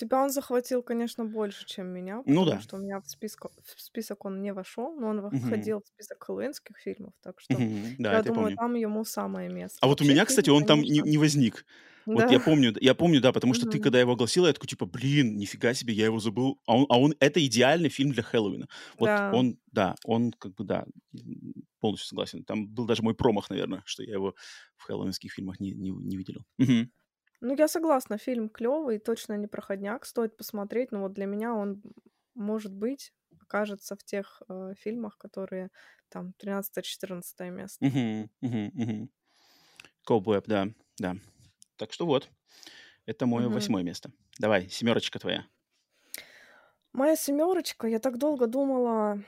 Тебя 0.00 0.22
он 0.22 0.30
захватил, 0.30 0.82
конечно, 0.82 1.26
больше, 1.26 1.66
чем 1.66 1.88
меня, 1.88 2.22
Ну 2.24 2.44
потому 2.46 2.46
да. 2.46 2.58
что 2.58 2.76
у 2.76 2.80
меня 2.80 3.00
в 3.02 3.06
список, 3.08 3.52
в 3.62 3.78
список 3.82 4.24
он 4.24 4.40
не 4.40 4.52
вошел, 4.54 4.98
но 4.98 5.08
он 5.08 5.30
Мгм. 5.30 5.72
входил 5.72 5.82
в 5.82 5.86
список 5.88 6.24
хэллоуинских 6.24 6.78
фильмов, 6.78 7.12
так 7.20 7.38
что 7.40 7.64
Мгм. 7.64 7.96
Да, 7.98 8.14
я 8.14 8.18
это 8.18 8.28
я 8.28 8.32
думаю, 8.32 8.32
помню. 8.32 8.58
там 8.58 8.74
ему 8.76 9.04
самое 9.04 9.50
место. 9.50 9.80
А 9.80 9.86
вот 9.86 10.00
у 10.02 10.04
Вообще 10.04 10.04
меня, 10.04 10.24
фильм, 10.26 10.26
кстати, 10.26 10.50
он 10.50 10.66
там 10.66 10.82
не, 10.82 11.00
конечно, 11.00 11.02
не 11.02 11.18
возник. 11.18 11.64
Вот 12.12 12.28
я 12.30 12.40
да. 12.40 12.40
помню, 12.40 12.74
я 12.80 12.94
помню, 12.94 13.20
да, 13.20 13.32
потому 13.32 13.54
что 13.54 13.66
ты, 13.66 13.78
Мгм. 13.78 13.78
когда 13.78 14.00
его 14.00 14.12
огласила, 14.12 14.48
я 14.48 14.52
такой, 14.52 14.66
типа, 14.68 14.84
блин, 14.84 15.36
нифига 15.36 15.74
себе, 15.74 15.94
я 15.94 16.06
его 16.06 16.18
забыл. 16.18 16.60
А 16.66 16.76
он, 16.76 16.86
а 16.88 16.98
он 16.98 17.14
это 17.20 17.44
идеальный 17.46 17.88
фильм 17.88 18.10
для 18.12 18.22
Хэллоуина. 18.24 18.66
Вот 18.98 19.12
Да. 19.12 19.30
он, 19.30 19.58
да, 19.70 19.94
он 20.04 20.32
как 20.32 20.54
бы, 20.54 20.64
да, 20.64 20.86
м, 21.14 21.54
полностью 21.78 22.08
согласен. 22.08 22.44
Там 22.44 22.66
был 22.68 22.84
даже 22.86 23.02
мой 23.02 23.14
промах, 23.14 23.48
наверное, 23.48 23.82
что 23.86 24.02
я 24.02 24.14
его 24.14 24.34
в 24.76 24.82
хэллоуинских 24.84 25.32
фильмах 25.32 25.60
не, 25.60 25.70
не, 25.72 25.90
не 25.90 26.16
выделил. 26.16 26.44
Мгм. 26.58 26.90
Ну, 27.40 27.54
я 27.56 27.68
согласна, 27.68 28.18
фильм 28.18 28.48
клевый, 28.48 28.98
точно 28.98 29.36
не 29.36 29.46
проходняк, 29.46 30.04
стоит 30.04 30.36
посмотреть, 30.36 30.92
но 30.92 31.00
вот 31.00 31.14
для 31.14 31.26
меня 31.26 31.54
он, 31.54 31.82
может 32.34 32.72
быть, 32.72 33.12
окажется 33.40 33.96
в 33.96 34.04
тех 34.04 34.42
э, 34.48 34.74
фильмах, 34.78 35.16
которые 35.16 35.70
там 36.10 36.34
13-14 36.38 37.50
место. 37.50 37.84
Cobweb, 40.08 40.44
да, 40.46 40.68
да. 40.98 41.16
Так 41.76 41.92
что 41.92 42.06
вот, 42.06 42.28
это 43.06 43.26
мое 43.26 43.48
восьмое 43.48 43.82
место. 43.82 44.10
Давай, 44.38 44.68
семерочка 44.68 45.18
твоя. 45.18 45.46
Моя 46.92 47.16
семерочка, 47.16 47.86
я 47.86 48.00
так 48.00 48.18
долго 48.18 48.46
думала, 48.46 49.22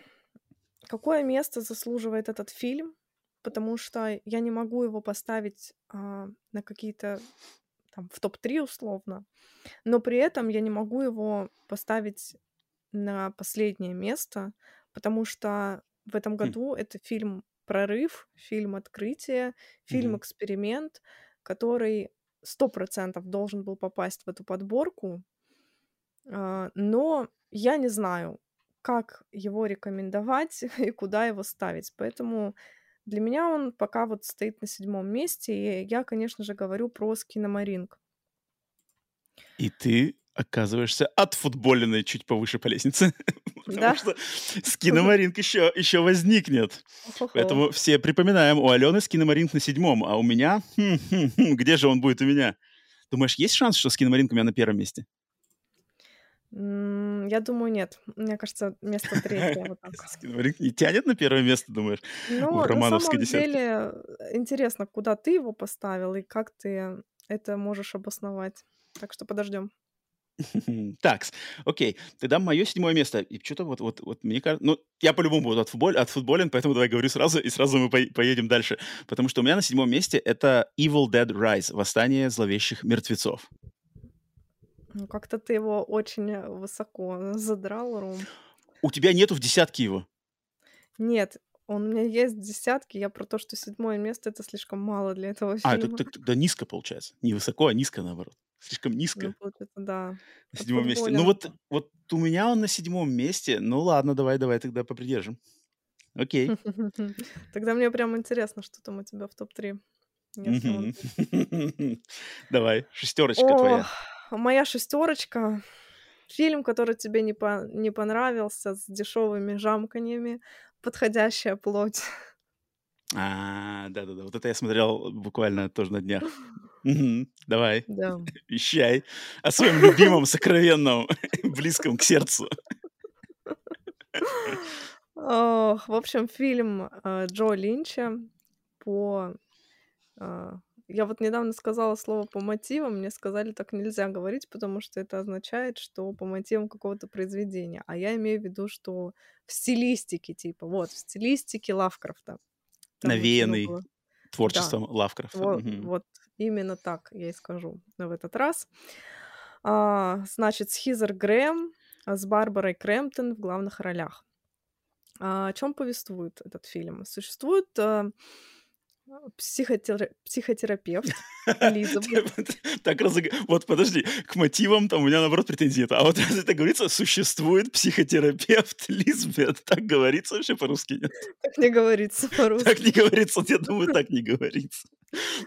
какое 0.86 1.22
место 1.22 1.60
заслуживает 1.60 2.28
этот 2.28 2.50
фильм, 2.50 2.94
потому 3.42 3.76
что 3.76 4.20
я 4.24 4.40
не 4.40 4.50
могу 4.50 4.82
его 4.84 5.00
поставить 5.00 5.72
а, 5.88 6.28
на 6.52 6.62
какие-то 6.62 7.20
там 7.94 8.08
в 8.12 8.20
топ-3 8.20 8.60
условно, 8.62 9.24
но 9.84 10.00
при 10.00 10.18
этом 10.18 10.48
я 10.48 10.60
не 10.60 10.70
могу 10.70 11.02
его 11.02 11.50
поставить 11.68 12.36
на 12.92 13.30
последнее 13.32 13.94
место, 13.94 14.52
потому 14.92 15.24
что 15.24 15.82
в 16.06 16.16
этом 16.16 16.36
Хм. 16.42 16.52
году 16.52 16.74
это 16.74 16.98
фильм 16.98 17.44
«Прорыв», 17.66 18.28
фильм 18.36 18.76
«Открытие», 18.76 19.54
фильм. 19.84 20.16
«Эксперимент», 20.16 21.02
который 21.42 22.10
сто 22.42 22.68
процентов 22.68 23.26
должен 23.28 23.64
был 23.64 23.76
попасть 23.76 24.24
в 24.26 24.30
эту 24.30 24.44
подборку, 24.44 25.22
а, 26.30 26.70
но 26.74 27.28
я 27.50 27.76
не 27.76 27.88
знаю, 27.88 28.40
как 28.82 29.22
его 29.32 29.66
рекомендовать 29.66 30.62
и 30.78 30.90
куда 30.90 31.26
его 31.26 31.42
ставить. 31.42 31.92
Поэтому 31.96 32.54
для 33.06 33.20
меня 33.20 33.48
он 33.48 33.72
пока 33.72 34.06
вот 34.06 34.24
стоит 34.24 34.60
на 34.60 34.66
седьмом 34.66 35.08
месте, 35.08 35.82
и 35.82 35.86
я, 35.86 36.04
конечно 36.04 36.44
же, 36.44 36.54
говорю 36.54 36.88
про 36.88 37.14
«Скиномаринг». 37.14 37.98
И 39.58 39.70
ты 39.70 40.16
оказываешься 40.34 41.06
отфутболенной 41.06 42.04
чуть 42.04 42.24
повыше 42.24 42.58
по 42.58 42.68
лестнице, 42.68 43.12
потому 43.66 43.96
что 43.96 44.14
скиномаринг 44.64 45.36
еще, 45.36 45.72
еще 45.74 46.00
возникнет. 46.00 46.84
Поэтому 47.34 47.70
все 47.70 47.98
припоминаем, 47.98 48.58
у 48.58 48.70
Алены 48.70 49.00
скиномаринг 49.00 49.52
на 49.52 49.60
седьмом, 49.60 50.04
а 50.04 50.16
у 50.16 50.22
меня... 50.22 50.62
где 51.36 51.76
же 51.76 51.88
он 51.88 52.00
будет 52.00 52.20
у 52.22 52.24
меня? 52.24 52.56
Думаешь, 53.10 53.34
есть 53.34 53.54
шанс, 53.54 53.76
что 53.76 53.90
скиномаринг 53.90 54.32
у 54.32 54.34
меня 54.34 54.44
на 54.44 54.52
первом 54.52 54.78
месте? 54.78 55.06
М, 56.54 57.28
Я 57.28 57.40
думаю, 57.40 57.72
нет. 57.72 57.98
Мне 58.16 58.36
кажется, 58.36 58.76
место 58.82 59.20
третье 59.22 59.64
вот 59.68 59.80
так. 59.80 59.94
Скиномаринг 60.08 60.60
не 60.60 60.70
тянет 60.70 61.06
на 61.06 61.14
первое 61.14 61.42
место, 61.42 61.72
думаешь, 61.72 62.00
в 62.28 62.30
Но 62.40 62.60
на 62.60 62.66
романовской 62.66 63.12
самом 63.12 63.24
десятке? 63.24 63.46
деле 63.46 63.92
э, 64.18 64.36
интересно, 64.36 64.86
куда 64.86 65.16
ты 65.16 65.32
его 65.32 65.52
поставил 65.52 66.14
и 66.14 66.22
как 66.22 66.50
ты 66.62 67.02
это 67.28 67.56
можешь 67.56 67.94
обосновать. 67.94 68.64
Так 69.00 69.12
что 69.12 69.24
подождем. 69.24 69.70
Так, 71.00 71.26
окей. 71.64 71.96
Тогда 72.18 72.38
мое 72.38 72.64
седьмое 72.64 72.94
место. 72.94 73.20
И 73.20 73.38
что-то 73.42 73.64
вот, 73.64 73.80
вот, 73.80 74.00
вот 74.00 74.24
мне 74.24 74.40
кажется... 74.40 74.64
Ну, 74.64 74.78
я 75.00 75.12
по-любому 75.12 75.42
буду 75.48 75.60
от, 75.60 75.68
футбол, 75.68 75.96
от 75.96 76.10
футболен, 76.10 76.50
поэтому 76.50 76.74
давай 76.74 76.88
говорю 76.88 77.08
сразу, 77.08 77.38
и 77.40 77.48
сразу 77.50 77.78
мы 77.78 77.90
по- 77.90 78.12
поедем 78.14 78.48
дальше. 78.48 78.78
Потому 79.06 79.28
что 79.28 79.40
у 79.40 79.44
меня 79.44 79.56
на 79.56 79.62
седьмом 79.62 79.90
месте 79.90 80.18
это 80.18 80.70
Evil 80.80 81.06
Dead 81.10 81.28
Rise, 81.28 81.72
Восстание 81.72 82.30
зловещих 82.30 82.82
мертвецов. 82.84 83.48
Ну, 84.94 85.06
как-то 85.06 85.38
ты 85.38 85.54
его 85.54 85.82
очень 85.82 86.30
э, 86.30 86.48
высоко 86.48 87.32
задрал, 87.34 87.98
Ром. 88.00 88.18
У 88.82 88.90
тебя 88.90 89.12
нету 89.12 89.34
в 89.34 89.40
десятке 89.40 89.84
его? 89.84 90.06
Нет, 90.98 91.38
он 91.66 91.84
у 91.84 91.88
меня 91.88 92.02
есть 92.02 92.34
в 92.34 92.40
десятке. 92.40 92.98
Я 92.98 93.08
про 93.08 93.24
то, 93.24 93.38
что 93.38 93.56
седьмое 93.56 93.98
место— 93.98 94.28
это 94.30 94.42
слишком 94.42 94.80
мало 94.80 95.14
для 95.14 95.30
этого 95.30 95.56
А, 95.62 95.74
это 95.74 95.86
фильма. 95.86 95.98
тогда 95.98 96.34
низко 96.34 96.66
получается. 96.66 97.14
Не 97.22 97.34
высоко, 97.34 97.68
а 97.68 97.74
низко 97.74 98.02
наоборот. 98.02 98.34
Слишком 98.58 98.92
Ну, 98.92 98.98
низко 98.98 99.34
получается, 99.38 99.80
да. 99.80 100.18
на 100.52 100.58
седьмом 100.58 100.86
месте. 100.86 101.10
Ну 101.10 101.24
вот, 101.24 101.50
вот 101.70 101.90
у 102.12 102.16
меня 102.18 102.48
он 102.48 102.60
на 102.60 102.68
седьмом 102.68 103.10
месте. 103.10 103.58
Ну 103.60 103.80
ладно, 103.80 104.14
давай, 104.14 104.38
давай 104.38 104.58
тогда 104.60 104.84
попридержим. 104.84 105.38
Окей. 106.14 106.50
Тогда 107.54 107.74
мне 107.74 107.90
прям 107.90 108.16
интересно, 108.16 108.62
что 108.62 108.82
там 108.82 108.98
у 108.98 109.02
тебя 109.02 109.26
в 109.26 109.34
топ-3. 109.34 109.78
Если 110.36 110.68
он... 110.68 110.94
Мгм. 111.16 112.02
Давай, 112.50 112.86
шестерочка 112.92 113.46
твоя. 113.46 113.86
Моя 114.36 114.64
шестерочка. 114.64 115.62
Фильм, 116.28 116.64
который 116.64 116.94
тебе 116.94 117.20
не, 117.22 117.34
по- 117.34 117.66
не 117.68 117.90
понравился, 117.90 118.74
с 118.74 118.86
дешевыми 118.86 119.56
жамканьями, 119.56 120.40
подходящая 120.80 121.56
плоть. 121.56 122.00
А, 123.14 123.88
да-да-да, 123.90 124.22
вот 124.22 124.34
это 124.34 124.48
я 124.48 124.54
смотрел 124.54 125.12
буквально 125.12 125.68
тоже 125.68 125.92
на 125.92 126.00
днях. 126.00 126.22
Давай, 127.46 127.84
Да. 127.86 128.18
вещай 128.48 129.04
о 129.42 129.50
своем 129.50 129.80
любимом, 129.82 130.24
сокровенном, 130.24 131.06
близком 131.42 131.98
к 131.98 132.02
сердцу. 132.02 132.48
Ох, 135.14 135.88
в 135.88 135.94
общем, 135.94 136.26
фильм 136.28 136.88
э, 137.04 137.26
Джо 137.30 137.52
Линча 137.52 138.18
по... 138.78 139.34
Я 140.92 141.06
вот 141.06 141.20
недавно 141.20 141.52
сказала 141.52 141.94
слово 141.96 142.24
по 142.26 142.40
мотивам, 142.40 142.98
мне 142.98 143.10
сказали, 143.10 143.52
так 143.52 143.72
нельзя 143.72 144.08
говорить, 144.08 144.48
потому 144.50 144.80
что 144.80 145.00
это 145.00 145.18
означает, 145.20 145.78
что 145.78 146.12
по 146.12 146.26
мотивам 146.26 146.68
какого-то 146.68 147.08
произведения. 147.08 147.82
А 147.86 147.96
я 147.96 148.14
имею 148.16 148.40
в 148.40 148.44
виду, 148.44 148.68
что 148.68 149.12
в 149.46 149.52
стилистике, 149.52 150.34
типа, 150.34 150.66
вот, 150.66 150.90
в 150.92 150.98
стилистике 150.98 151.72
Лавкрафта. 151.74 152.38
Навеянный 153.02 153.76
творчеством 154.30 154.84
Лавкрафта. 154.84 155.44
Вот, 155.44 155.62
Мгм. 155.62 155.82
вот 155.82 156.04
именно 156.38 156.76
так 156.76 157.08
я 157.12 157.30
и 157.30 157.32
скажу 157.32 157.80
в 157.98 158.10
этот 158.10 158.36
раз. 158.36 158.68
А, 159.62 160.24
значит, 160.26 160.70
с 160.70 160.76
Хизер 160.76 161.12
Грэм, 161.14 161.72
а, 162.06 162.16
с 162.16 162.26
Барбарой 162.26 162.74
Крэмптон 162.74 163.34
в 163.34 163.40
главных 163.40 163.80
ролях. 163.80 164.24
А, 165.20 165.48
о 165.48 165.52
чем 165.52 165.74
повествует 165.74 166.40
этот 166.44 166.66
фильм? 166.66 167.04
Существует 167.04 167.68
а, 167.78 168.10
психотера- 169.36 170.10
психотерапевт 170.24 171.12
Элизабет. 171.60 172.32
Так 172.82 173.00
разог... 173.00 173.24
Вот, 173.48 173.66
подожди, 173.66 174.04
к 174.26 174.36
мотивам 174.36 174.88
там 174.88 175.02
у 175.02 175.06
меня, 175.06 175.20
наоборот, 175.20 175.46
претензий 175.46 175.82
нет. 175.82 175.92
А 175.92 176.02
вот 176.02 176.18
раз 176.30 176.38
это 176.38 176.54
говорится, 176.54 176.88
существует 176.88 177.72
психотерапевт 177.72 178.84
Лизбет. 178.88 179.64
Так 179.64 179.86
говорится 179.86 180.34
вообще 180.34 180.56
по-русски? 180.56 180.94
Нет? 180.94 181.12
Так 181.42 181.58
не 181.58 181.70
говорится 181.70 182.28
по-русски. 182.28 182.64
Так 182.64 182.80
не 182.80 182.90
говорится, 182.90 183.44
я 183.48 183.58
думаю, 183.58 183.92
так 183.92 184.10
не 184.10 184.22
говорится. 184.22 184.88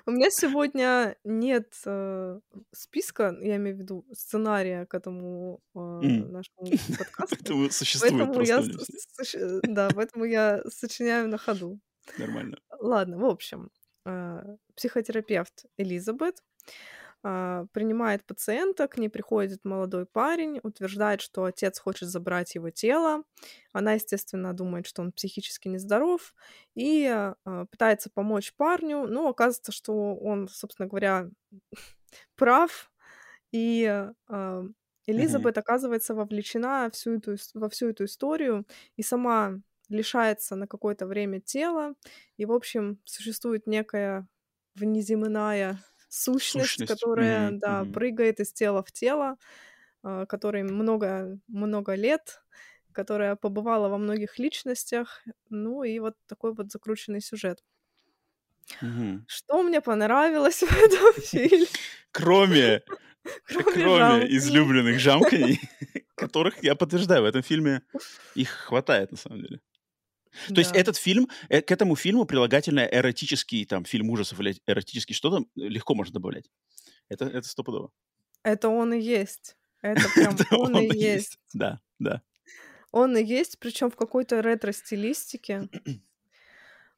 У 0.06 0.12
меня 0.12 0.30
сегодня 0.30 1.16
нет 1.24 1.74
э, 1.86 2.40
списка, 2.72 3.36
я 3.42 3.56
имею 3.56 3.76
в 3.76 3.80
виду 3.80 4.06
сценария 4.14 4.86
к 4.86 4.94
этому 4.94 5.60
э, 5.74 5.80
нашему 5.80 6.72
подкасту. 6.98 7.36
Поэтому 7.36 7.72
существует 7.72 8.14
Поэтому 8.14 8.42
я, 8.44 8.64
да, 9.64 9.90
поэтому 9.96 10.26
я 10.26 10.62
сочиняю 10.70 11.28
на 11.28 11.40
ходу. 11.40 11.80
Нормально. 12.18 12.58
Ладно, 12.80 13.18
в 13.18 13.26
общем, 13.26 13.70
э, 14.06 14.56
психотерапевт 14.76 15.66
Элизабет 15.78 16.42
а, 17.28 17.66
принимает 17.74 18.24
пациента, 18.24 18.88
к 18.88 19.00
ней 19.00 19.10
приходит 19.10 19.66
молодой 19.66 20.06
парень, 20.06 20.60
утверждает, 20.62 21.22
что 21.22 21.46
отец 21.46 21.80
хочет 21.80 22.08
забрать 22.08 22.54
его 22.54 22.70
тело. 22.70 23.24
Она, 23.74 23.94
естественно, 23.94 24.54
думает, 24.54 24.86
что 24.86 25.02
он 25.02 25.12
психически 25.12 25.68
нездоров 25.68 26.36
и 26.76 27.08
а, 27.08 27.66
пытается 27.72 28.12
помочь 28.14 28.54
парню, 28.56 29.08
но 29.08 29.28
оказывается, 29.28 29.72
что 29.72 30.16
он, 30.16 30.48
собственно 30.48 30.88
говоря, 30.88 31.32
прав, 32.36 32.92
и 33.52 34.12
Элизабет 35.08 35.58
оказывается 35.58 36.14
вовлечена 36.14 36.90
всю 36.92 37.14
эту, 37.18 37.38
во 37.56 37.70
всю 37.70 37.90
эту 37.90 38.06
историю 38.06 38.68
и 38.98 39.02
сама 39.02 39.62
лишается 39.90 40.56
на 40.56 40.68
какое-то 40.68 41.08
время 41.08 41.40
тела, 41.42 41.96
и, 42.38 42.46
в 42.46 42.52
общем, 42.52 43.00
существует 43.06 43.68
некая 43.68 44.28
внеземная 44.76 45.80
сущность, 46.10 46.84
Сущность. 46.84 46.84
которая, 46.84 47.52
Мгм, 47.54 47.54
да, 47.54 47.86
прыгает 47.86 48.40
из 48.40 48.54
тела 48.54 48.84
в 48.84 48.92
тело, 48.92 49.38
а, 50.04 50.26
которой 50.26 50.64
много, 50.64 51.40
много 51.48 51.96
лет, 51.96 52.44
которая 52.94 53.36
побывала 53.36 53.90
во 53.90 53.98
многих 53.98 54.40
личностях, 54.40 55.24
ну 55.50 55.84
и 55.84 56.00
вот 56.00 56.16
такой 56.28 56.54
вот 56.54 56.72
закрученный 56.72 57.22
сюжет. 57.22 57.64
Мгм. 58.82 59.26
Что 59.28 59.62
мне 59.64 59.82
понравилось 59.82 60.62
в 60.64 60.72
этом 60.84 61.14
фильме? 61.22 61.68
Кроме, 62.12 62.82
Кроме 63.46 63.82
кроме 63.82 63.96
жамканий. 63.96 64.38
излюбленных 64.38 65.00
жамканий, 65.00 65.60
которых, 66.18 66.64
я 66.64 66.76
подтверждаю, 66.76 67.24
в 67.24 67.26
этом 67.26 67.44
фильме 67.44 67.84
их 68.36 68.50
хватает, 68.50 69.12
на 69.12 69.18
самом 69.18 69.42
деле. 69.42 69.62
То 70.54 70.60
есть 70.62 70.72
Да. 70.72 70.76
этот 70.76 70.98
фильм, 70.98 71.30
э, 71.50 71.62
к 71.62 71.72
этому 71.72 71.96
фильму 71.96 72.26
прилагательное 72.26 72.88
эротический, 72.88 73.66
там, 73.66 73.86
фильм 73.86 74.10
ужасов 74.10 74.40
или 74.40 74.56
эротический 74.68 75.16
что-то 75.16 75.44
э, 75.44 75.44
легко 75.56 75.96
можно 75.96 76.14
добавлять. 76.14 76.50
Это, 77.10 77.26
это 77.26 77.48
стопудово. 77.48 77.92
Это 78.44 78.70
он 78.70 78.94
и 78.94 79.00
есть. 79.00 79.58
Это 79.82 80.10
прям 80.10 80.36
Это 80.40 80.58
он 80.58 80.78
и 80.80 80.88
есть. 80.88 81.40
Да, 81.54 81.80
да. 82.00 82.22
Он 82.92 83.18
и 83.18 83.24
есть, 83.24 83.60
причем 83.60 83.92
в 83.92 83.96
какой-то 83.96 84.40
ретро-стилистике. 84.42 85.70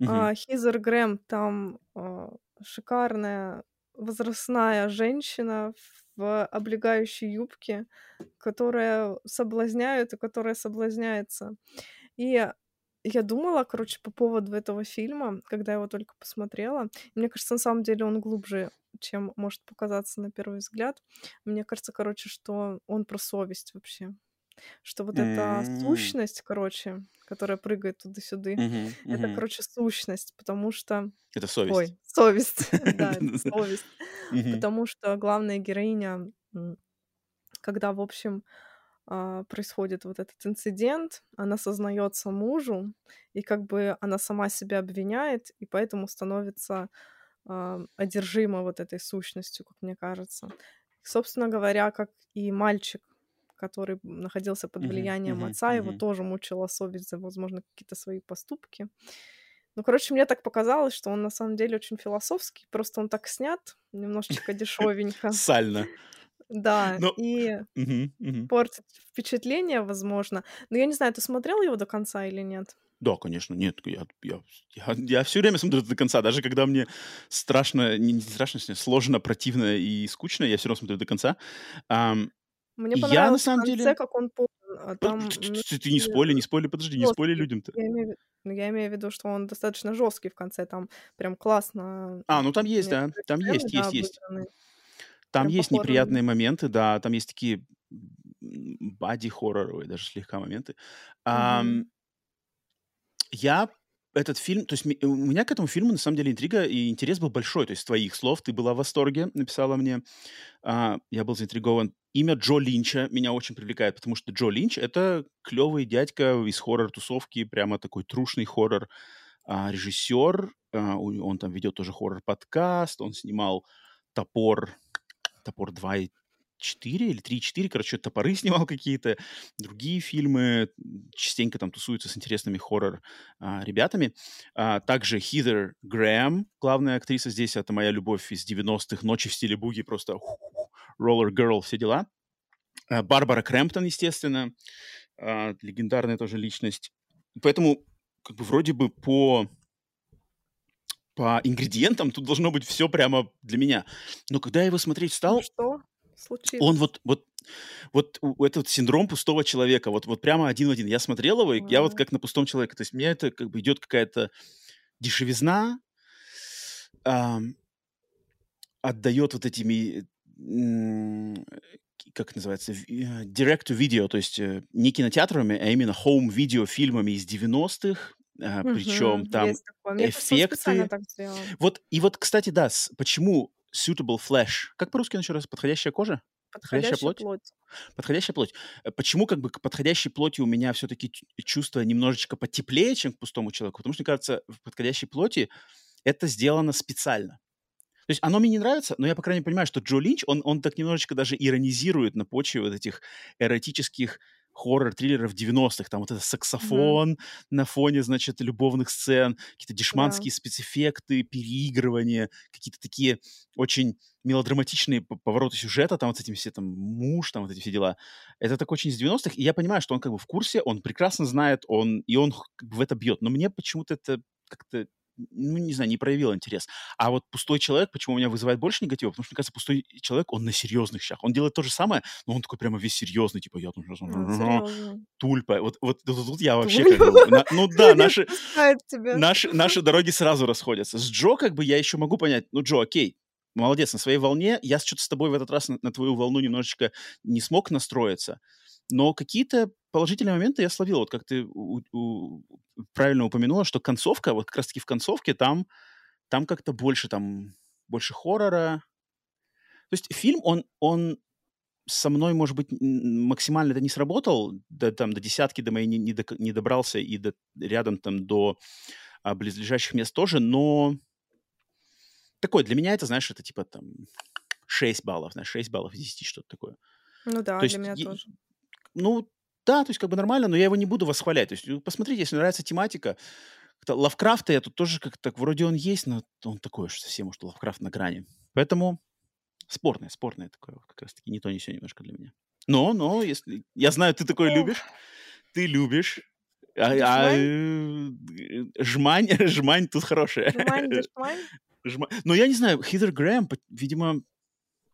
А, 0.05 0.33
Хизер 0.35 0.79
Грэм 0.79 1.17
там 1.17 1.79
а, 1.95 2.29
шикарная 2.63 3.63
возрастная 3.93 4.89
женщина 4.89 5.73
в 6.15 6.45
облегающей 6.45 7.31
юбке, 7.31 7.85
которая 8.37 9.17
соблазняет 9.25 10.13
и 10.13 10.17
которая 10.17 10.55
соблазняется. 10.55 11.55
И 12.17 12.47
я 13.03 13.21
думала, 13.23 13.63
короче, 13.63 13.99
по 14.01 14.11
поводу 14.11 14.55
этого 14.55 14.83
фильма, 14.83 15.41
когда 15.45 15.73
я 15.73 15.77
его 15.77 15.87
только 15.87 16.15
посмотрела. 16.19 16.89
Мне 17.15 17.29
кажется, 17.29 17.55
на 17.55 17.59
самом 17.59 17.83
деле 17.83 18.05
он 18.05 18.19
глубже, 18.19 18.71
чем 18.99 19.33
может 19.35 19.61
показаться 19.65 20.21
на 20.21 20.31
первый 20.31 20.59
взгляд. 20.59 21.01
Мне 21.45 21.63
кажется, 21.63 21.91
короче, 21.91 22.29
что 22.29 22.79
он 22.87 23.05
про 23.05 23.17
совесть 23.17 23.73
вообще. 23.73 24.13
Что 24.81 25.03
вот 25.03 25.19
эта 25.19 25.63
сущность, 25.81 26.41
короче, 26.41 27.03
которая 27.19 27.57
прыгает 27.57 27.99
туда-сюда, 27.99 28.51
это, 29.05 29.27
короче, 29.35 29.61
сущность, 29.63 30.33
потому 30.35 30.71
что... 30.71 31.11
Это 31.35 31.45
совесть. 31.45 31.75
Ой, 31.77 31.97
совесть. 32.03 32.69
Да, 32.97 33.11
это 33.11 33.37
совесть. 33.49 33.85
Потому 34.51 34.87
что 34.87 35.15
главная 35.17 35.59
героиня, 35.59 36.31
когда, 37.61 37.93
в 37.93 38.01
общем, 38.01 38.43
происходит 39.49 40.05
вот 40.05 40.19
этот 40.19 40.35
инцидент, 40.45 41.23
она 41.37 41.57
сознается 41.57 42.29
мужу, 42.31 42.93
и 43.33 43.41
как 43.41 43.63
бы 43.65 43.97
она 44.01 44.17
сама 44.17 44.49
себя 44.49 44.79
обвиняет, 44.79 45.51
и 45.59 45.65
поэтому 45.65 46.07
становится 46.07 46.89
а, 47.47 47.81
одержима 47.97 48.63
вот 48.63 48.79
этой 48.79 48.99
сущностью, 48.99 49.65
как 49.65 49.77
мне 49.81 49.95
кажется. 49.95 50.49
Собственно 51.03 51.47
говоря, 51.49 51.91
как 51.91 52.11
и 52.33 52.51
мальчик, 52.51 53.01
который 53.55 53.99
находился 54.03 54.67
под 54.69 54.85
влиянием 54.85 55.43
мгм, 55.43 55.45
отца, 55.45 55.73
его 55.73 55.91
мгм. 55.91 55.93
тоже 55.93 56.23
мучила 56.23 56.67
совесть 56.67 57.09
за, 57.09 57.17
возможно, 57.17 57.61
какие-то 57.63 57.95
свои 57.95 58.19
поступки. 58.21 58.87
Ну, 59.75 59.83
короче, 59.83 60.13
мне 60.13 60.25
так 60.25 60.43
показалось, 60.43 60.93
что 60.93 61.11
он 61.11 61.21
на 61.21 61.29
самом 61.29 61.55
деле 61.55 61.75
очень 61.77 61.97
философский, 61.97 62.67
просто 62.71 63.01
он 63.01 63.09
так 63.09 63.27
снят, 63.27 63.77
немножечко 63.93 64.53
дешевенько. 64.53 65.39
Сально. 65.45 65.87
Да, 66.49 66.99
Ну, 66.99 67.13
и 67.17 67.59
Мгм, 67.75 68.13
мгм. 68.19 68.49
портит 68.49 68.85
впечатление, 69.11 69.81
возможно. 69.81 70.43
Но 70.69 70.77
я 70.77 70.85
не 70.85 70.93
знаю, 70.93 71.13
ты 71.13 71.21
смотрел 71.21 71.61
его 71.61 71.75
до 71.77 71.85
конца 71.85 72.25
или 72.27 72.41
нет? 72.41 72.77
Да, 72.99 73.15
конечно, 73.15 73.53
нет, 73.53 73.79
я, 73.85 74.07
я, 74.23 74.41
я, 74.75 74.95
я 74.97 75.23
все 75.23 75.39
время 75.41 75.59
смотрю 75.59 75.83
до 75.83 75.95
конца, 75.95 76.23
даже 76.23 76.41
когда 76.41 76.65
мне 76.65 76.87
страшно, 77.29 77.95
не, 77.99 78.11
не 78.13 78.21
страшно, 78.21 78.59
сложно, 78.75 79.19
противно 79.19 79.75
и 79.77 80.07
скучно, 80.07 80.45
я 80.45 80.57
все 80.57 80.69
равно 80.69 80.79
смотрю 80.79 80.97
до 80.97 81.05
конца. 81.05 81.37
Ам, 81.89 82.31
Мне 82.77 82.95
Я, 82.95 83.31
на 83.31 83.37
понравилось 83.37 83.41
в 83.43 83.45
самом 83.45 83.59
конце, 83.59 83.93
деле- 83.93 83.95
как 83.95 84.15
он 84.15 84.29
а 84.79 84.95
там... 84.95 85.29
ты 85.79 85.91
не 85.91 85.99
спойли, 85.99 86.33
не 86.33 86.41
спойли, 86.41 86.67
подожди, 86.67 86.97
не 86.97 87.05
спойли 87.07 87.33
людям-то. 87.35 87.73
Я 87.75 87.87
имею, 87.87 88.15
ну, 88.43 88.51
я 88.53 88.69
имею 88.69 88.89
в 88.89 88.93
виду, 88.93 89.11
что 89.11 89.27
он 89.29 89.47
достаточно 89.47 89.93
жесткий 89.93 90.29
в 90.29 90.35
конце, 90.35 90.65
там 90.65 90.89
прям 91.15 91.35
классно. 91.35 92.23
А, 92.27 92.41
ну 92.41 92.51
там 92.51 92.65
есть, 92.65 92.89
да, 92.89 93.09
там 93.25 93.39
есть, 93.39 93.73
есть, 93.73 93.93
есть. 93.93 94.19
Там 95.31 95.47
Прям 95.47 95.51
есть 95.51 95.71
неприятные 95.71 96.23
моменты, 96.23 96.67
да, 96.69 96.99
там 96.99 97.11
есть 97.13 97.29
такие 97.29 97.63
бади-хорроровые 98.41 99.87
даже 99.87 100.05
слегка 100.05 100.39
моменты. 100.39 100.75
Ам, 101.25 101.83
Мгм. 101.83 101.89
я 103.31 103.69
этот 104.13 104.39
фильм, 104.39 104.65
то 104.65 104.73
есть 104.73 104.85
у 105.03 105.15
меня 105.15 105.45
к 105.45 105.51
этому 105.51 105.67
фильму 105.67 105.91
на 105.91 105.97
самом 105.99 106.17
деле 106.17 106.31
интрига 106.31 106.63
и 106.65 106.89
интерес 106.89 107.19
был 107.19 107.29
большой. 107.29 107.67
То 107.67 107.71
есть 107.71 107.85
твоих 107.85 108.15
слов 108.15 108.41
ты 108.41 108.51
была 108.51 108.73
в 108.73 108.77
восторге, 108.77 109.29
написала 109.35 109.75
мне. 109.75 110.01
А, 110.63 110.97
я 111.11 111.23
был 111.25 111.35
заинтригован. 111.35 111.93
Имя 112.13 112.35
Джо 112.35 112.59
Линча 112.59 113.07
меня 113.11 113.33
очень 113.33 113.55
привлекает, 113.55 113.95
потому 113.95 114.15
что 114.15 114.31
Джо 114.31 114.49
Линч— 114.49 114.77
это 114.79 115.25
клевый 115.43 115.85
дядька 115.85 116.43
из 116.47 116.59
хоррор-тусовки, 116.59 117.45
прямо 117.45 117.79
такой 117.79 118.05
трушный 118.05 118.45
хоррор 118.45 118.89
а, 119.45 119.71
режиссер. 119.71 120.51
А, 120.73 120.97
он 120.97 121.39
там 121.39 121.51
ведет 121.51 121.75
тоже 121.75 121.93
хоррор-подкаст, 121.93 123.01
он 123.01 123.13
снимал 123.13 123.65
«Топор», 124.13 124.71
«Топор 125.47 125.71
2 125.71 125.97
и 125.97 126.09
4 126.57 127.07
или 127.07 127.19
3 127.19 127.37
и 127.37 127.41
4, 127.41 127.69
короче, 127.69 127.97
топоры 127.97 128.35
снимал 128.35 128.65
какие-то, 128.65 129.15
другие 129.57 129.99
фильмы, 129.99 130.69
частенько 131.15 131.57
там 131.59 131.71
тусуется 131.71 132.09
с 132.09 132.17
интересными 132.17 132.57
хоррор 132.57 133.01
а. 133.39 133.63
А, 134.55 134.79
также 134.81 135.19
Хизер 135.19 135.75
Грэм, 135.81 136.47
главная 136.59 136.97
актриса 136.97 137.29
здесь, 137.29 137.55
это 137.55 137.73
моя 137.73 137.91
любовь 137.91 138.31
из 138.31 138.49
90-х, 138.49 139.05
«Ночи 139.05 139.29
в 139.29 139.33
стиле 139.33 139.55
буги», 139.55 139.83
просто 139.83 140.17
Roller 140.99 141.29
Girl, 141.29 141.61
все 141.61 141.77
дела. 141.77 142.07
А, 142.89 143.03
Барбара 143.03 143.41
Крэмптон, 143.41 143.85
естественно, 143.85 144.51
а, 145.19 145.55
легендарная 145.61 146.17
тоже 146.17 146.37
личность. 146.37 146.91
Поэтому 147.41 147.85
как 148.23 148.35
бы 148.35 148.43
вроде 148.43 148.73
бы 148.73 148.89
по 148.89 149.47
по 151.17 151.41
ингредиентам 151.43 152.11
тут 152.11 152.25
должно 152.25 152.51
быть 152.51 152.63
все 152.65 152.87
прямо 152.87 153.29
для 153.41 153.57
меня. 153.57 153.85
Но 154.29 154.39
когда 154.39 154.59
я 154.61 154.67
его 154.67 154.77
смотреть 154.77 155.11
Ну 155.11 155.15
стал, 155.15 155.41
что 155.41 155.63
он 155.71 155.83
случилось? 156.15 156.77
вот, 156.79 157.01
вот, 157.03 157.25
вот 157.91 158.17
у- 158.21 158.45
этот 158.45 158.69
синдром 158.69 159.07
пустого 159.07 159.43
человека, 159.43 159.89
вот, 159.91 160.05
вот 160.05 160.21
прямо 160.21 160.47
один 160.47 160.67
в 160.67 160.71
один. 160.71 160.85
Я 160.87 160.99
смотрел 160.99 161.41
его, 161.41 161.53
и 161.55 161.63
я 161.69 161.81
вот 161.81 161.95
как 161.95 162.11
на 162.11 162.19
пустом 162.19 162.45
человеке. 162.45 162.75
То 162.75 162.81
есть 162.81 162.93
мне 162.93 163.05
это 163.07 163.31
как 163.31 163.49
бы 163.49 163.59
идет 163.59 163.79
какая-то 163.79 164.29
дешевизна, 164.99 165.79
ам, 167.03 167.55
отдает 168.81 169.33
вот 169.33 169.45
этими, 169.45 170.05
к- 171.97 172.13
как 172.13 172.35
называется, 172.35 172.73
э, 172.73 173.23
direct-to-video, 173.25 174.07
то 174.07 174.17
есть 174.17 174.39
э, 174.39 174.63
не 174.73 174.91
кинотеатрами, 174.91 175.57
а 175.57 175.69
именно 175.71 175.95
home-видео 176.05 176.65
фильмами 176.67 177.11
из 177.11 177.25
90-х, 177.25 178.13
причем 178.39 179.25
там. 179.25 179.53
Мне 179.85 180.11
кажется, 180.11 180.35
он 180.35 180.41
специально 180.41 180.83
эффекты. 180.83 181.29
Вот, 181.59 181.81
и 181.89 181.99
вот, 181.99 182.17
кстати, 182.17 182.49
да, 182.49 182.69
с- 182.69 182.91
почему 182.97 183.51
suitable 183.73 184.17
flesh? 184.17 184.71
Как 184.77 184.91
по-русски 184.91 185.17
еще 185.17 185.33
раз? 185.33 185.47
Подходящая 185.47 185.91
кожа? 185.91 186.21
Подходящая 186.51 186.97
Подходящая 186.97 186.97
плоть? 186.97 187.17
плоть. 187.17 187.53
Подходящая 187.95 188.33
плоть. 188.33 188.53
Э, 188.83 188.91
Почему 188.91 189.25
как 189.25 189.39
бы 189.39 189.49
к 189.49 189.61
подходящей 189.61 190.09
плоти 190.09 190.41
у 190.41 190.45
меня 190.45 190.73
все-таки 190.73 191.11
чувство 191.43 191.81
немножечко 191.81 192.35
потеплее, 192.37 192.95
чем 192.95 193.13
к 193.13 193.19
пустому 193.19 193.51
человеку? 193.51 193.77
Потому 193.77 193.93
что, 193.93 194.01
мне 194.01 194.05
кажется, 194.05 194.41
в 194.47 194.61
подходящей 194.61 195.07
плоти 195.07 195.49
это 196.03 196.27
сделано 196.27 196.71
специально. 196.71 197.39
То 198.07 198.11
есть 198.11 198.19
оно 198.23 198.39
мне 198.39 198.49
не 198.49 198.59
нравится, 198.59 198.95
но 198.97 199.05
я, 199.05 199.15
по 199.15 199.21
крайней 199.21 199.39
мере, 199.39 199.45
понимаю, 199.45 199.67
что 199.67 199.81
Джо 199.81 199.99
Линч, 199.99 200.23
он, 200.27 200.41
он 200.45 200.61
так 200.61 200.77
немножечко 200.77 201.13
даже 201.13 201.35
иронизирует 201.37 202.15
на 202.15 202.23
почве 202.25 202.61
вот 202.61 202.73
этих 202.73 203.01
эротических 203.39 204.19
хоррор-триллеров 204.57 205.33
90-х. 205.33 205.89
Там 205.89 206.01
вот 206.01 206.11
этот 206.11 206.23
Мгм. 206.61 206.99
саксофон 207.03 207.17
на 207.51 207.65
фоне, 207.65 208.03
значит, 208.03 208.41
любовных 208.41 208.89
сцен, 208.89 209.37
какие-то 209.53 209.73
дешманские 209.73 210.31
спецэффекты, 210.31 211.23
переигрывания, 211.23 212.29
какие-то 212.51 212.79
такие 212.79 213.19
очень 213.55 213.97
мелодраматичные 214.23 215.01
повороты 215.01 215.55
сюжета, 215.57 215.97
там 215.97 216.09
вот 216.09 216.17
с 216.17 216.21
этими 216.21 216.35
все 216.35 216.51
там 216.51 216.65
муж, 216.65 217.31
там 217.31 217.43
вот 217.43 217.51
эти 217.51 217.59
все 217.59 217.71
дела. 217.71 217.97
Это 218.39 218.57
так 218.57 218.71
очень 218.71 218.89
из 218.89 218.97
90-х, 218.97 219.35
и 219.35 219.43
я 219.43 219.53
понимаю, 219.53 219.81
что 219.81 219.93
он 219.95 220.01
как 220.01 220.11
бы 220.11 220.17
в 220.17 220.25
курсе, 220.25 220.61
он 220.61 220.81
прекрасно 220.81 221.25
знает, 221.25 221.63
он, 221.67 221.99
и 222.01 222.15
он 222.15 222.33
как 222.55 222.69
бы 222.69 222.77
в 222.77 222.81
это 222.81 222.95
бьет. 222.95 223.21
Но 223.21 223.29
мне 223.29 223.49
почему-то 223.49 223.93
это 223.95 224.21
как-то 224.49 224.87
ну, 225.17 225.57
не 225.57 225.73
знаю, 225.73 225.89
не 225.89 225.97
проявил 225.97 226.33
интерес. 226.33 226.67
А 226.97 227.09
вот 227.11 227.23
пустой 227.29 227.59
человек, 227.59 227.91
почему 227.91 228.15
у 228.15 228.17
меня 228.17 228.29
вызывает 228.29 228.59
больше 228.59 228.85
негатива? 228.85 229.09
Потому 229.11 229.23
что, 229.25 229.31
мне 229.33 229.35
кажется, 229.37 229.53
пустой 229.53 229.85
человек, 230.01 230.31
он 230.33 230.43
на 230.45 230.51
серьезных 230.51 231.01
щах. 231.01 231.23
Он 231.23 231.33
делает 231.33 231.53
то 231.53 231.63
же 231.63 231.71
самое, 231.71 232.01
но 232.25 232.35
он 232.35 232.41
такой 232.41 232.57
прямо 232.59 232.77
весь 232.77 232.95
серьезный, 232.95 233.41
типа, 233.41 233.57
я 233.57 233.71
там 233.71 233.83
тульпа. 235.17 235.59
Вот, 235.61 235.77
вот 235.81 236.03
тут, 236.03 236.25
тут 236.25 236.41
я 236.41 236.55
вообще 236.57 236.83
как 236.97 237.29
на- 237.29 237.45
ну 237.51 237.67
да, 237.77 237.95
наши, 237.95 238.27
наши, 239.17 239.51
наши 239.53 239.81
дороги 239.81 240.11
сразу 240.11 240.45
расходятся. 240.45 240.97
С 240.97 241.09
Джо 241.09 241.35
как 241.35 241.53
бы 241.53 241.63
я 241.65 241.77
еще 241.77 241.97
могу 241.97 242.17
понять, 242.17 242.45
ну, 242.51 242.61
Джо, 242.61 242.81
окей, 242.81 243.17
молодец, 243.55 243.93
на 243.93 243.99
своей 243.99 244.17
волне. 244.19 244.59
Я 244.61 244.79
что-то 244.79 245.01
с 245.01 245.07
тобой 245.07 245.29
в 245.29 245.33
этот 245.33 245.49
раз 245.49 245.67
на, 245.67 245.79
на 245.81 245.91
твою 245.91 246.15
волну 246.15 246.39
немножечко 246.39 246.91
не 247.23 247.41
смог 247.41 247.71
настроиться. 247.71 248.39
Но 248.89 249.13
какие-то 249.13 249.71
положительные 249.91 250.33
моменты 250.35 250.61
я 250.61 250.69
словил. 250.69 250.99
Вот 250.99 251.09
как 251.09 251.23
ты 251.25 251.43
у- 251.43 251.81
у- 251.91 252.43
правильно 252.93 253.25
упомянула, 253.25 253.65
что 253.65 253.79
концовка, 253.79 254.33
вот 254.33 254.45
как 254.47 254.57
раз-таки 254.57 254.79
в 254.79 254.85
концовке 254.85 255.33
там, 255.33 255.67
там 256.29 256.45
как-то 256.45 256.73
больше, 256.73 257.07
там, 257.09 257.55
больше 257.87 258.13
хоррора. 258.13 258.83
То 259.89 259.93
есть 259.93 260.13
фильм, 260.13 260.39
он, 260.43 260.65
он 260.79 261.17
со 261.89 262.09
мной, 262.09 262.33
может 262.33 262.55
быть, 262.55 262.67
максимально 262.81 263.71
это 263.71 263.81
не 263.81 263.89
сработал, 263.89 264.53
до, 264.69 264.91
там, 264.91 265.13
до 265.13 265.21
десятки 265.21 265.61
до 265.61 265.71
моей 265.71 265.87
не, 265.87 265.97
не, 265.97 266.13
док- 266.13 266.37
не 266.39 266.51
добрался, 266.51 266.99
и 266.99 267.17
до, 267.17 267.33
рядом 267.59 267.97
там 267.97 268.27
до 268.27 268.57
а, 269.23 269.35
близлежащих 269.35 269.93
мест 269.93 270.13
тоже, 270.13 270.39
но 270.39 270.95
такой, 272.39 272.63
для 272.63 272.75
меня 272.75 272.93
это, 272.93 273.05
знаешь, 273.05 273.31
это 273.31 273.43
типа 273.43 273.63
там 273.63 273.93
6 274.67 275.03
баллов, 275.05 275.33
знаешь, 275.33 275.49
6 275.49 275.69
баллов 275.69 275.93
из 275.93 275.99
10, 275.99 276.25
что-то 276.25 276.47
такое. 276.49 276.75
Ну 277.25 277.41
да, 277.41 277.59
То 277.59 277.67
для 277.67 277.77
меня 277.77 277.95
тоже. 277.95 278.27
Ну, 278.97 279.29
да, 279.65 279.83
то 279.83 279.89
есть 279.89 279.99
как 279.99 280.09
бы 280.09 280.15
нормально, 280.15 280.47
но 280.47 280.55
я 280.55 280.65
его 280.65 280.75
не 280.75 280.85
буду 280.85 281.05
восхвалять. 281.05 281.49
То 281.49 281.53
есть 281.53 281.67
ну, 281.67 281.81
посмотрите, 281.81 282.21
если 282.21 282.35
нравится 282.35 282.63
тематика. 282.63 283.17
Лавкрафта 283.87 284.53
я 284.53 284.61
тут 284.61 284.75
тоже 284.75 284.99
как-то 284.99 285.19
так, 285.21 285.39
вроде 285.39 285.65
он 285.65 285.75
есть, 285.75 286.07
но 286.07 286.23
он 286.43 286.57
такой 286.59 286.87
уж 286.87 286.99
совсем, 286.99 287.31
что 287.31 287.47
Лавкрафт 287.47 287.81
на 287.81 287.89
грани. 287.89 288.25
Поэтому 288.53 288.99
спорное, 289.67 290.09
спорное 290.09 290.49
такое 290.49 290.77
как 290.87 291.01
раз-таки 291.03 291.31
не 291.31 291.39
то, 291.39 291.51
не 291.51 291.59
все 291.59 291.73
немножко 291.73 292.03
для 292.03 292.13
меня. 292.13 292.33
Но, 292.67 292.93
но, 292.93 293.21
если... 293.23 293.63
Я 293.75 293.91
знаю, 293.91 294.13
ты 294.13 294.25
такое 294.25 294.51
Ох, 294.51 294.57
любишь, 294.57 294.83
ты 295.53 295.67
любишь. 295.67 296.19
А, 296.75 296.91
а, 296.91 297.31
дешмань, 297.33 298.67
э, 298.77 298.83
жмань, 298.83 299.27
жмань 299.47 299.87
тут 299.87 300.03
хорошая. 300.03 300.51
жмань, 300.51 300.89
дешмань. 300.91 301.39
Жма- 301.85 302.21
Но 302.25 302.33
я 302.35 302.47
не 302.47 302.53
знаю, 302.53 302.81
Хидер 302.83 303.11
Грэм, 303.11 303.49
видимо, 303.69 304.21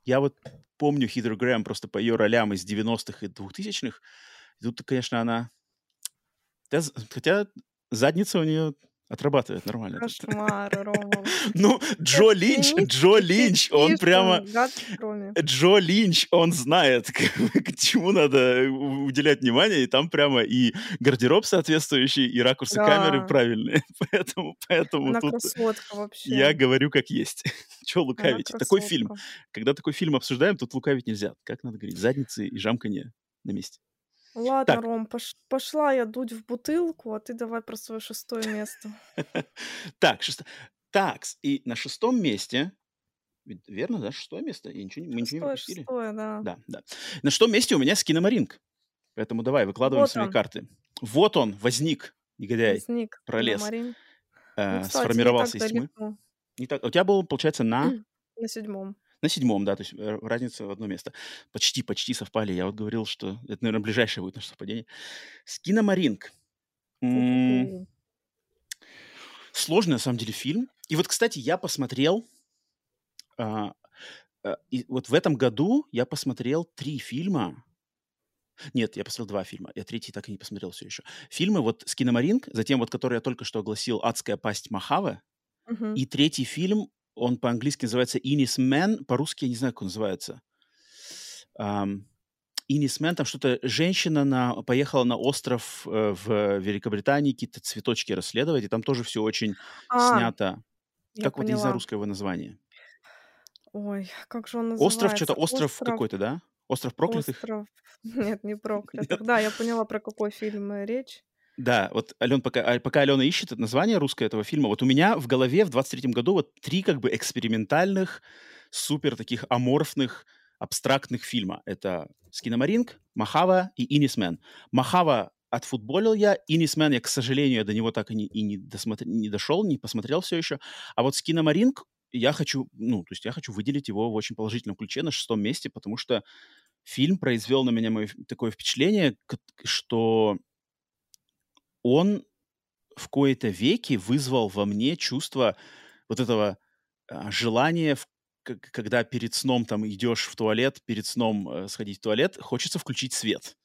я 0.06 0.20
вот 0.20 0.38
помню 0.78 1.08
Хидер 1.08 1.36
Грэм 1.36 1.64
просто 1.64 1.88
по 1.88 1.98
ее 1.98 2.16
ролям 2.16 2.54
из 2.54 2.66
90-х 2.66 3.26
и 3.26 3.30
2000-х. 3.30 4.00
И 4.60 4.64
тут, 4.64 4.84
конечно, 4.84 5.22
она... 5.22 5.50
Хотя 7.10 7.48
задница 7.92 8.40
у 8.40 8.44
нее 8.44 8.74
отрабатывает 9.10 9.66
нормально. 9.66 10.00
Кошмар, 10.02 10.72
Рома. 10.84 11.24
Ну, 11.54 11.80
Джо 12.02 12.32
Линч, 12.32 12.74
Джо 12.88 13.18
Линч, 13.18 13.72
он 13.72 13.98
прямо... 13.98 14.44
Джо 15.40 15.78
Линч, 15.78 16.28
он 16.32 16.52
знает, 16.52 17.08
к, 17.12 17.76
чему 17.76 18.12
надо 18.12 18.70
уделять 18.70 19.42
внимание, 19.42 19.84
и 19.84 19.88
там 19.88 20.10
прямо 20.10 20.42
и 20.42 20.74
гардероб 21.00 21.46
соответствующий, 21.46 22.28
и 22.28 22.42
ракурсы 22.42 22.76
камеры 22.76 23.26
правильные. 23.28 23.84
Поэтому, 24.12 24.56
поэтому 24.68 25.20
тут 25.20 25.42
я 26.26 26.54
говорю 26.54 26.90
как 26.90 27.10
есть. 27.10 27.44
Че 27.86 28.00
Она 28.00 28.08
лукавить? 28.08 28.48
Такой 28.48 28.82
фильм. 28.82 29.10
Когда 29.52 29.74
такой 29.74 29.94
фильм 29.94 30.16
обсуждаем, 30.16 30.58
тут 30.58 30.74
лукавить 30.74 31.08
нельзя. 31.08 31.34
Как 31.44 31.64
надо 31.64 31.78
говорить? 31.78 31.98
Задницы 31.98 32.48
и 32.48 32.58
жамканье 32.58 33.12
на 33.44 33.52
месте. 33.52 33.80
Ладно, 34.36 34.66
Так, 34.76 34.84
Ром, 34.84 35.06
пош- 35.06 35.36
пошла 35.48 35.94
я 35.94 36.06
дуть 36.06 36.32
в 36.34 36.46
бутылку, 36.46 37.14
а 37.14 37.20
ты 37.20 37.34
давай 37.34 37.62
про 37.62 37.76
свое 37.76 38.00
шестое 38.02 38.48
место. 38.48 38.90
так, 40.00 40.24
шесто... 40.24 40.46
так, 40.90 41.24
и 41.44 41.62
на 41.66 41.76
шестом 41.76 42.20
месте, 42.22 42.72
ведь 43.46 43.68
верно, 43.68 44.00
да, 44.00 44.12
шестое 44.12 44.42
место? 44.44 44.72
Я 44.72 44.84
ничего, 44.84 45.06
не- 45.06 45.14
мы 45.14 45.22
ничего 45.22 45.50
не 45.50 45.56
Шестое, 45.56 45.76
пропустили? 45.80 45.80
шестое, 45.82 46.14
да. 46.14 46.42
Да, 46.42 46.58
да. 46.68 46.82
На 47.22 47.30
шестом 47.30 47.52
месте 47.52 47.76
у 47.76 47.80
меня 47.80 47.96
скиномаринг. 47.96 48.60
Поэтому 49.16 49.44
давай, 49.44 49.66
выкладываем 49.68 50.04
Вот 50.06 50.12
свои 50.12 50.26
он, 50.26 50.32
карты. 50.32 50.68
Вот 51.02 51.38
он, 51.38 51.54
возник, 51.54 52.16
негодяй, 52.40 52.74
возник 52.76 53.22
пролез, 53.26 53.58
Киномарин. 53.62 53.96
э, 54.58 54.78
Ну, 54.78 54.82
кстати, 54.82 54.82
не 54.82 54.82
так 54.82 54.90
сформировался 55.04 55.58
из 55.58 55.64
тьмы. 55.70 55.80
далеко. 55.96 56.18
Не 56.58 56.68
так... 56.68 56.84
У 56.84 56.90
тебя 56.90 57.04
был, 57.04 57.24
получается, 57.24 57.64
на, 57.64 57.92
На 58.38 58.48
седьмом. 58.48 58.96
На 59.24 59.30
седьмом, 59.30 59.66
да, 59.66 59.76
то 59.76 59.82
есть 59.82 59.94
э, 59.94 60.20
разница 60.22 60.66
в 60.66 60.72
одно 60.72 60.86
место. 60.88 61.14
Почти, 61.52 61.82
почти 61.82 62.14
совпали. 62.14 62.54
Я 62.54 62.66
вот 62.66 62.76
говорил, 62.76 63.06
что 63.06 63.40
это, 63.48 63.64
наверное, 63.64 63.82
ближайшее 63.84 64.24
будет 64.24 64.36
наше 64.36 64.50
совпадение. 64.50 64.86
Скиномаринг. 65.46 66.32
Сложный, 69.52 69.94
на 69.94 70.00
самом 70.00 70.18
деле, 70.18 70.34
фильм. 70.34 70.70
И 70.90 70.96
вот, 70.96 71.08
кстати, 71.08 71.40
я 71.40 71.58
посмотрел... 71.58 72.26
а, 73.38 73.74
а, 74.44 74.58
и 74.70 74.86
вот 74.88 75.10
в 75.10 75.14
этом 75.14 75.36
году 75.36 75.88
я 75.92 76.06
посмотрел 76.06 76.66
три 76.66 76.98
фильма. 77.00 77.64
Нет, 78.74 78.96
я 78.98 79.04
посмотрел 79.04 79.28
два 79.28 79.44
фильма. 79.44 79.72
Я 79.76 79.84
третий 79.84 80.12
так 80.12 80.28
и 80.30 80.32
не 80.32 80.38
посмотрел 80.38 80.72
все 80.72 80.86
еще. 80.86 81.04
Фильмы 81.30 81.62
вот 81.62 81.84
с 81.86 81.96
Киномаринг, 81.96 82.48
затем 82.52 82.80
вот, 82.80 82.90
который 82.90 83.16
я 83.16 83.22
только 83.22 83.46
что 83.46 83.60
огласил 83.60 84.00
«Адская 84.04 84.38
пасть 84.38 84.70
Махавы», 84.72 85.22
Мгм. 85.66 85.94
и 85.96 86.06
третий 86.06 86.44
фильм 86.44 86.90
он 87.16 87.38
по-английски 87.38 87.86
называется 87.86 88.18
Inis 88.18 88.58
Man, 88.60 89.04
по-русски 89.06 89.46
я 89.46 89.50
не 89.50 89.56
знаю, 89.56 89.74
как 89.74 89.82
он 89.84 89.88
называется. 89.88 90.42
Um, 91.60 92.06
Inis 92.72 93.00
Man, 93.02 93.16
там 93.16 93.26
что-то, 93.26 93.60
женщина 93.62 94.24
на, 94.24 94.54
поехала 94.64 95.04
на 95.04 95.18
остров 95.18 95.86
э, 95.86 96.14
в 96.14 96.60
Великобритании 96.60 97.34
какие-то 97.34 97.60
цветочки 97.60 98.14
расследовать, 98.14 98.64
и 98.64 98.68
там 98.68 98.84
тоже 98.84 99.04
все 99.04 99.22
очень 99.22 99.56
А, 99.90 100.18
снято. 100.18 100.64
Как 101.22 101.38
вот, 101.38 101.48
я 101.48 101.54
не 101.54 101.60
знаю 101.60 101.74
русское 101.74 101.96
его 101.96 102.06
название. 102.06 102.58
Ой, 103.74 104.10
как 104.28 104.48
же 104.48 104.60
он 104.60 104.74
Остров, 104.80 105.16
что-то, 105.16 105.34
называется? 105.34 105.34
остров 105.34 105.72
Остров, 105.72 105.92
какой-то, 105.92 106.18
да? 106.18 106.42
Остров 106.68 106.96
проклятых? 106.96 107.36
остров. 107.36 107.68
Нет, 108.04 108.44
не 108.44 108.56
проклятых. 108.56 109.22
Да, 109.22 109.40
я 109.40 109.52
поняла, 109.52 109.86
про 109.86 110.00
какой 110.00 110.32
фильм 110.32 110.72
э, 110.72 110.86
речь. 110.86 111.24
Да, 111.58 111.90
вот 111.94 112.16
Ален, 112.22 112.42
пока, 112.42 112.62
а, 112.62 112.80
пока 112.80 113.02
Алена 113.02 113.24
ищет 113.24 113.52
название 113.58 113.98
русское 113.98 114.26
этого 114.26 114.44
фильма, 114.44 114.70
вот 114.70 114.82
у 114.82 114.86
меня 114.86 115.18
в 115.18 115.28
голове 115.28 115.66
в 115.66 115.70
23-м 115.70 116.12
году 116.12 116.34
вот 116.34 116.54
три 116.62 116.82
как 116.82 117.00
бы 117.00 117.14
экспериментальных, 117.14 118.22
супер 118.72 119.16
таких 119.16 119.46
аморфных, 119.50 120.26
абстрактных 120.58 121.24
фильма. 121.24 121.62
Это 121.66 122.08
«Скиномаринг», 122.32 123.00
«Махава» 123.14 123.72
и 123.76 123.96
«Инисмен». 123.96 124.40
«Махава» 124.72 125.32
отфутболил 125.52 126.16
я, 126.16 126.38
«Инисмен» 126.48 126.92
я, 126.92 127.00
к 127.00 127.08
сожалению, 127.08 127.60
я 127.60 127.64
до 127.64 127.74
него 127.76 127.92
так 127.92 128.10
и 128.10 128.16
не, 128.16 128.26
и 128.26 128.42
не, 128.42 128.58
досмотр... 128.58 129.06
не 129.06 129.30
дошел, 129.30 129.64
не 129.64 129.78
посмотрел 129.78 130.22
все 130.22 130.38
еще. 130.38 130.60
А 130.96 131.04
вот 131.04 131.16
«Скиномаринг» 131.16 131.84
я 132.12 132.34
хочу, 132.34 132.68
ну, 132.74 133.04
то 133.04 133.12
есть 133.12 133.26
я 133.26 133.32
хочу 133.32 133.52
выделить 133.52 133.90
его 133.90 134.10
в 134.10 134.16
очень 134.16 134.36
положительном 134.36 134.76
ключе 134.76 135.04
на 135.04 135.12
шестом 135.12 135.42
месте, 135.42 135.70
потому 135.70 135.98
что 135.98 136.24
фильм 136.84 137.18
произвел 137.20 137.64
на 137.64 137.70
меня 137.72 137.92
мое, 137.92 138.08
такое 138.28 138.52
впечатление, 138.52 139.18
что 139.64 140.38
он 141.84 142.26
в 142.96 143.08
кои-то 143.10 143.50
веки 143.50 143.96
вызвал 143.96 144.50
во 144.50 144.66
мне 144.66 144.96
чувство 144.98 145.56
вот 146.10 146.20
этого 146.20 146.58
а, 147.10 147.32
желания, 147.32 147.96
в, 147.96 148.08
к- 148.44 148.60
когда 148.72 149.04
перед 149.04 149.34
сном 149.34 149.66
там 149.66 149.88
идешь 149.88 150.26
в 150.28 150.36
туалет, 150.36 150.82
перед 150.86 151.06
сном 151.06 151.50
э, 151.50 151.68
сходить 151.68 151.98
в 152.00 152.02
туалет, 152.02 152.38
хочется 152.42 152.80
включить 152.80 153.14
свет. 153.14 153.58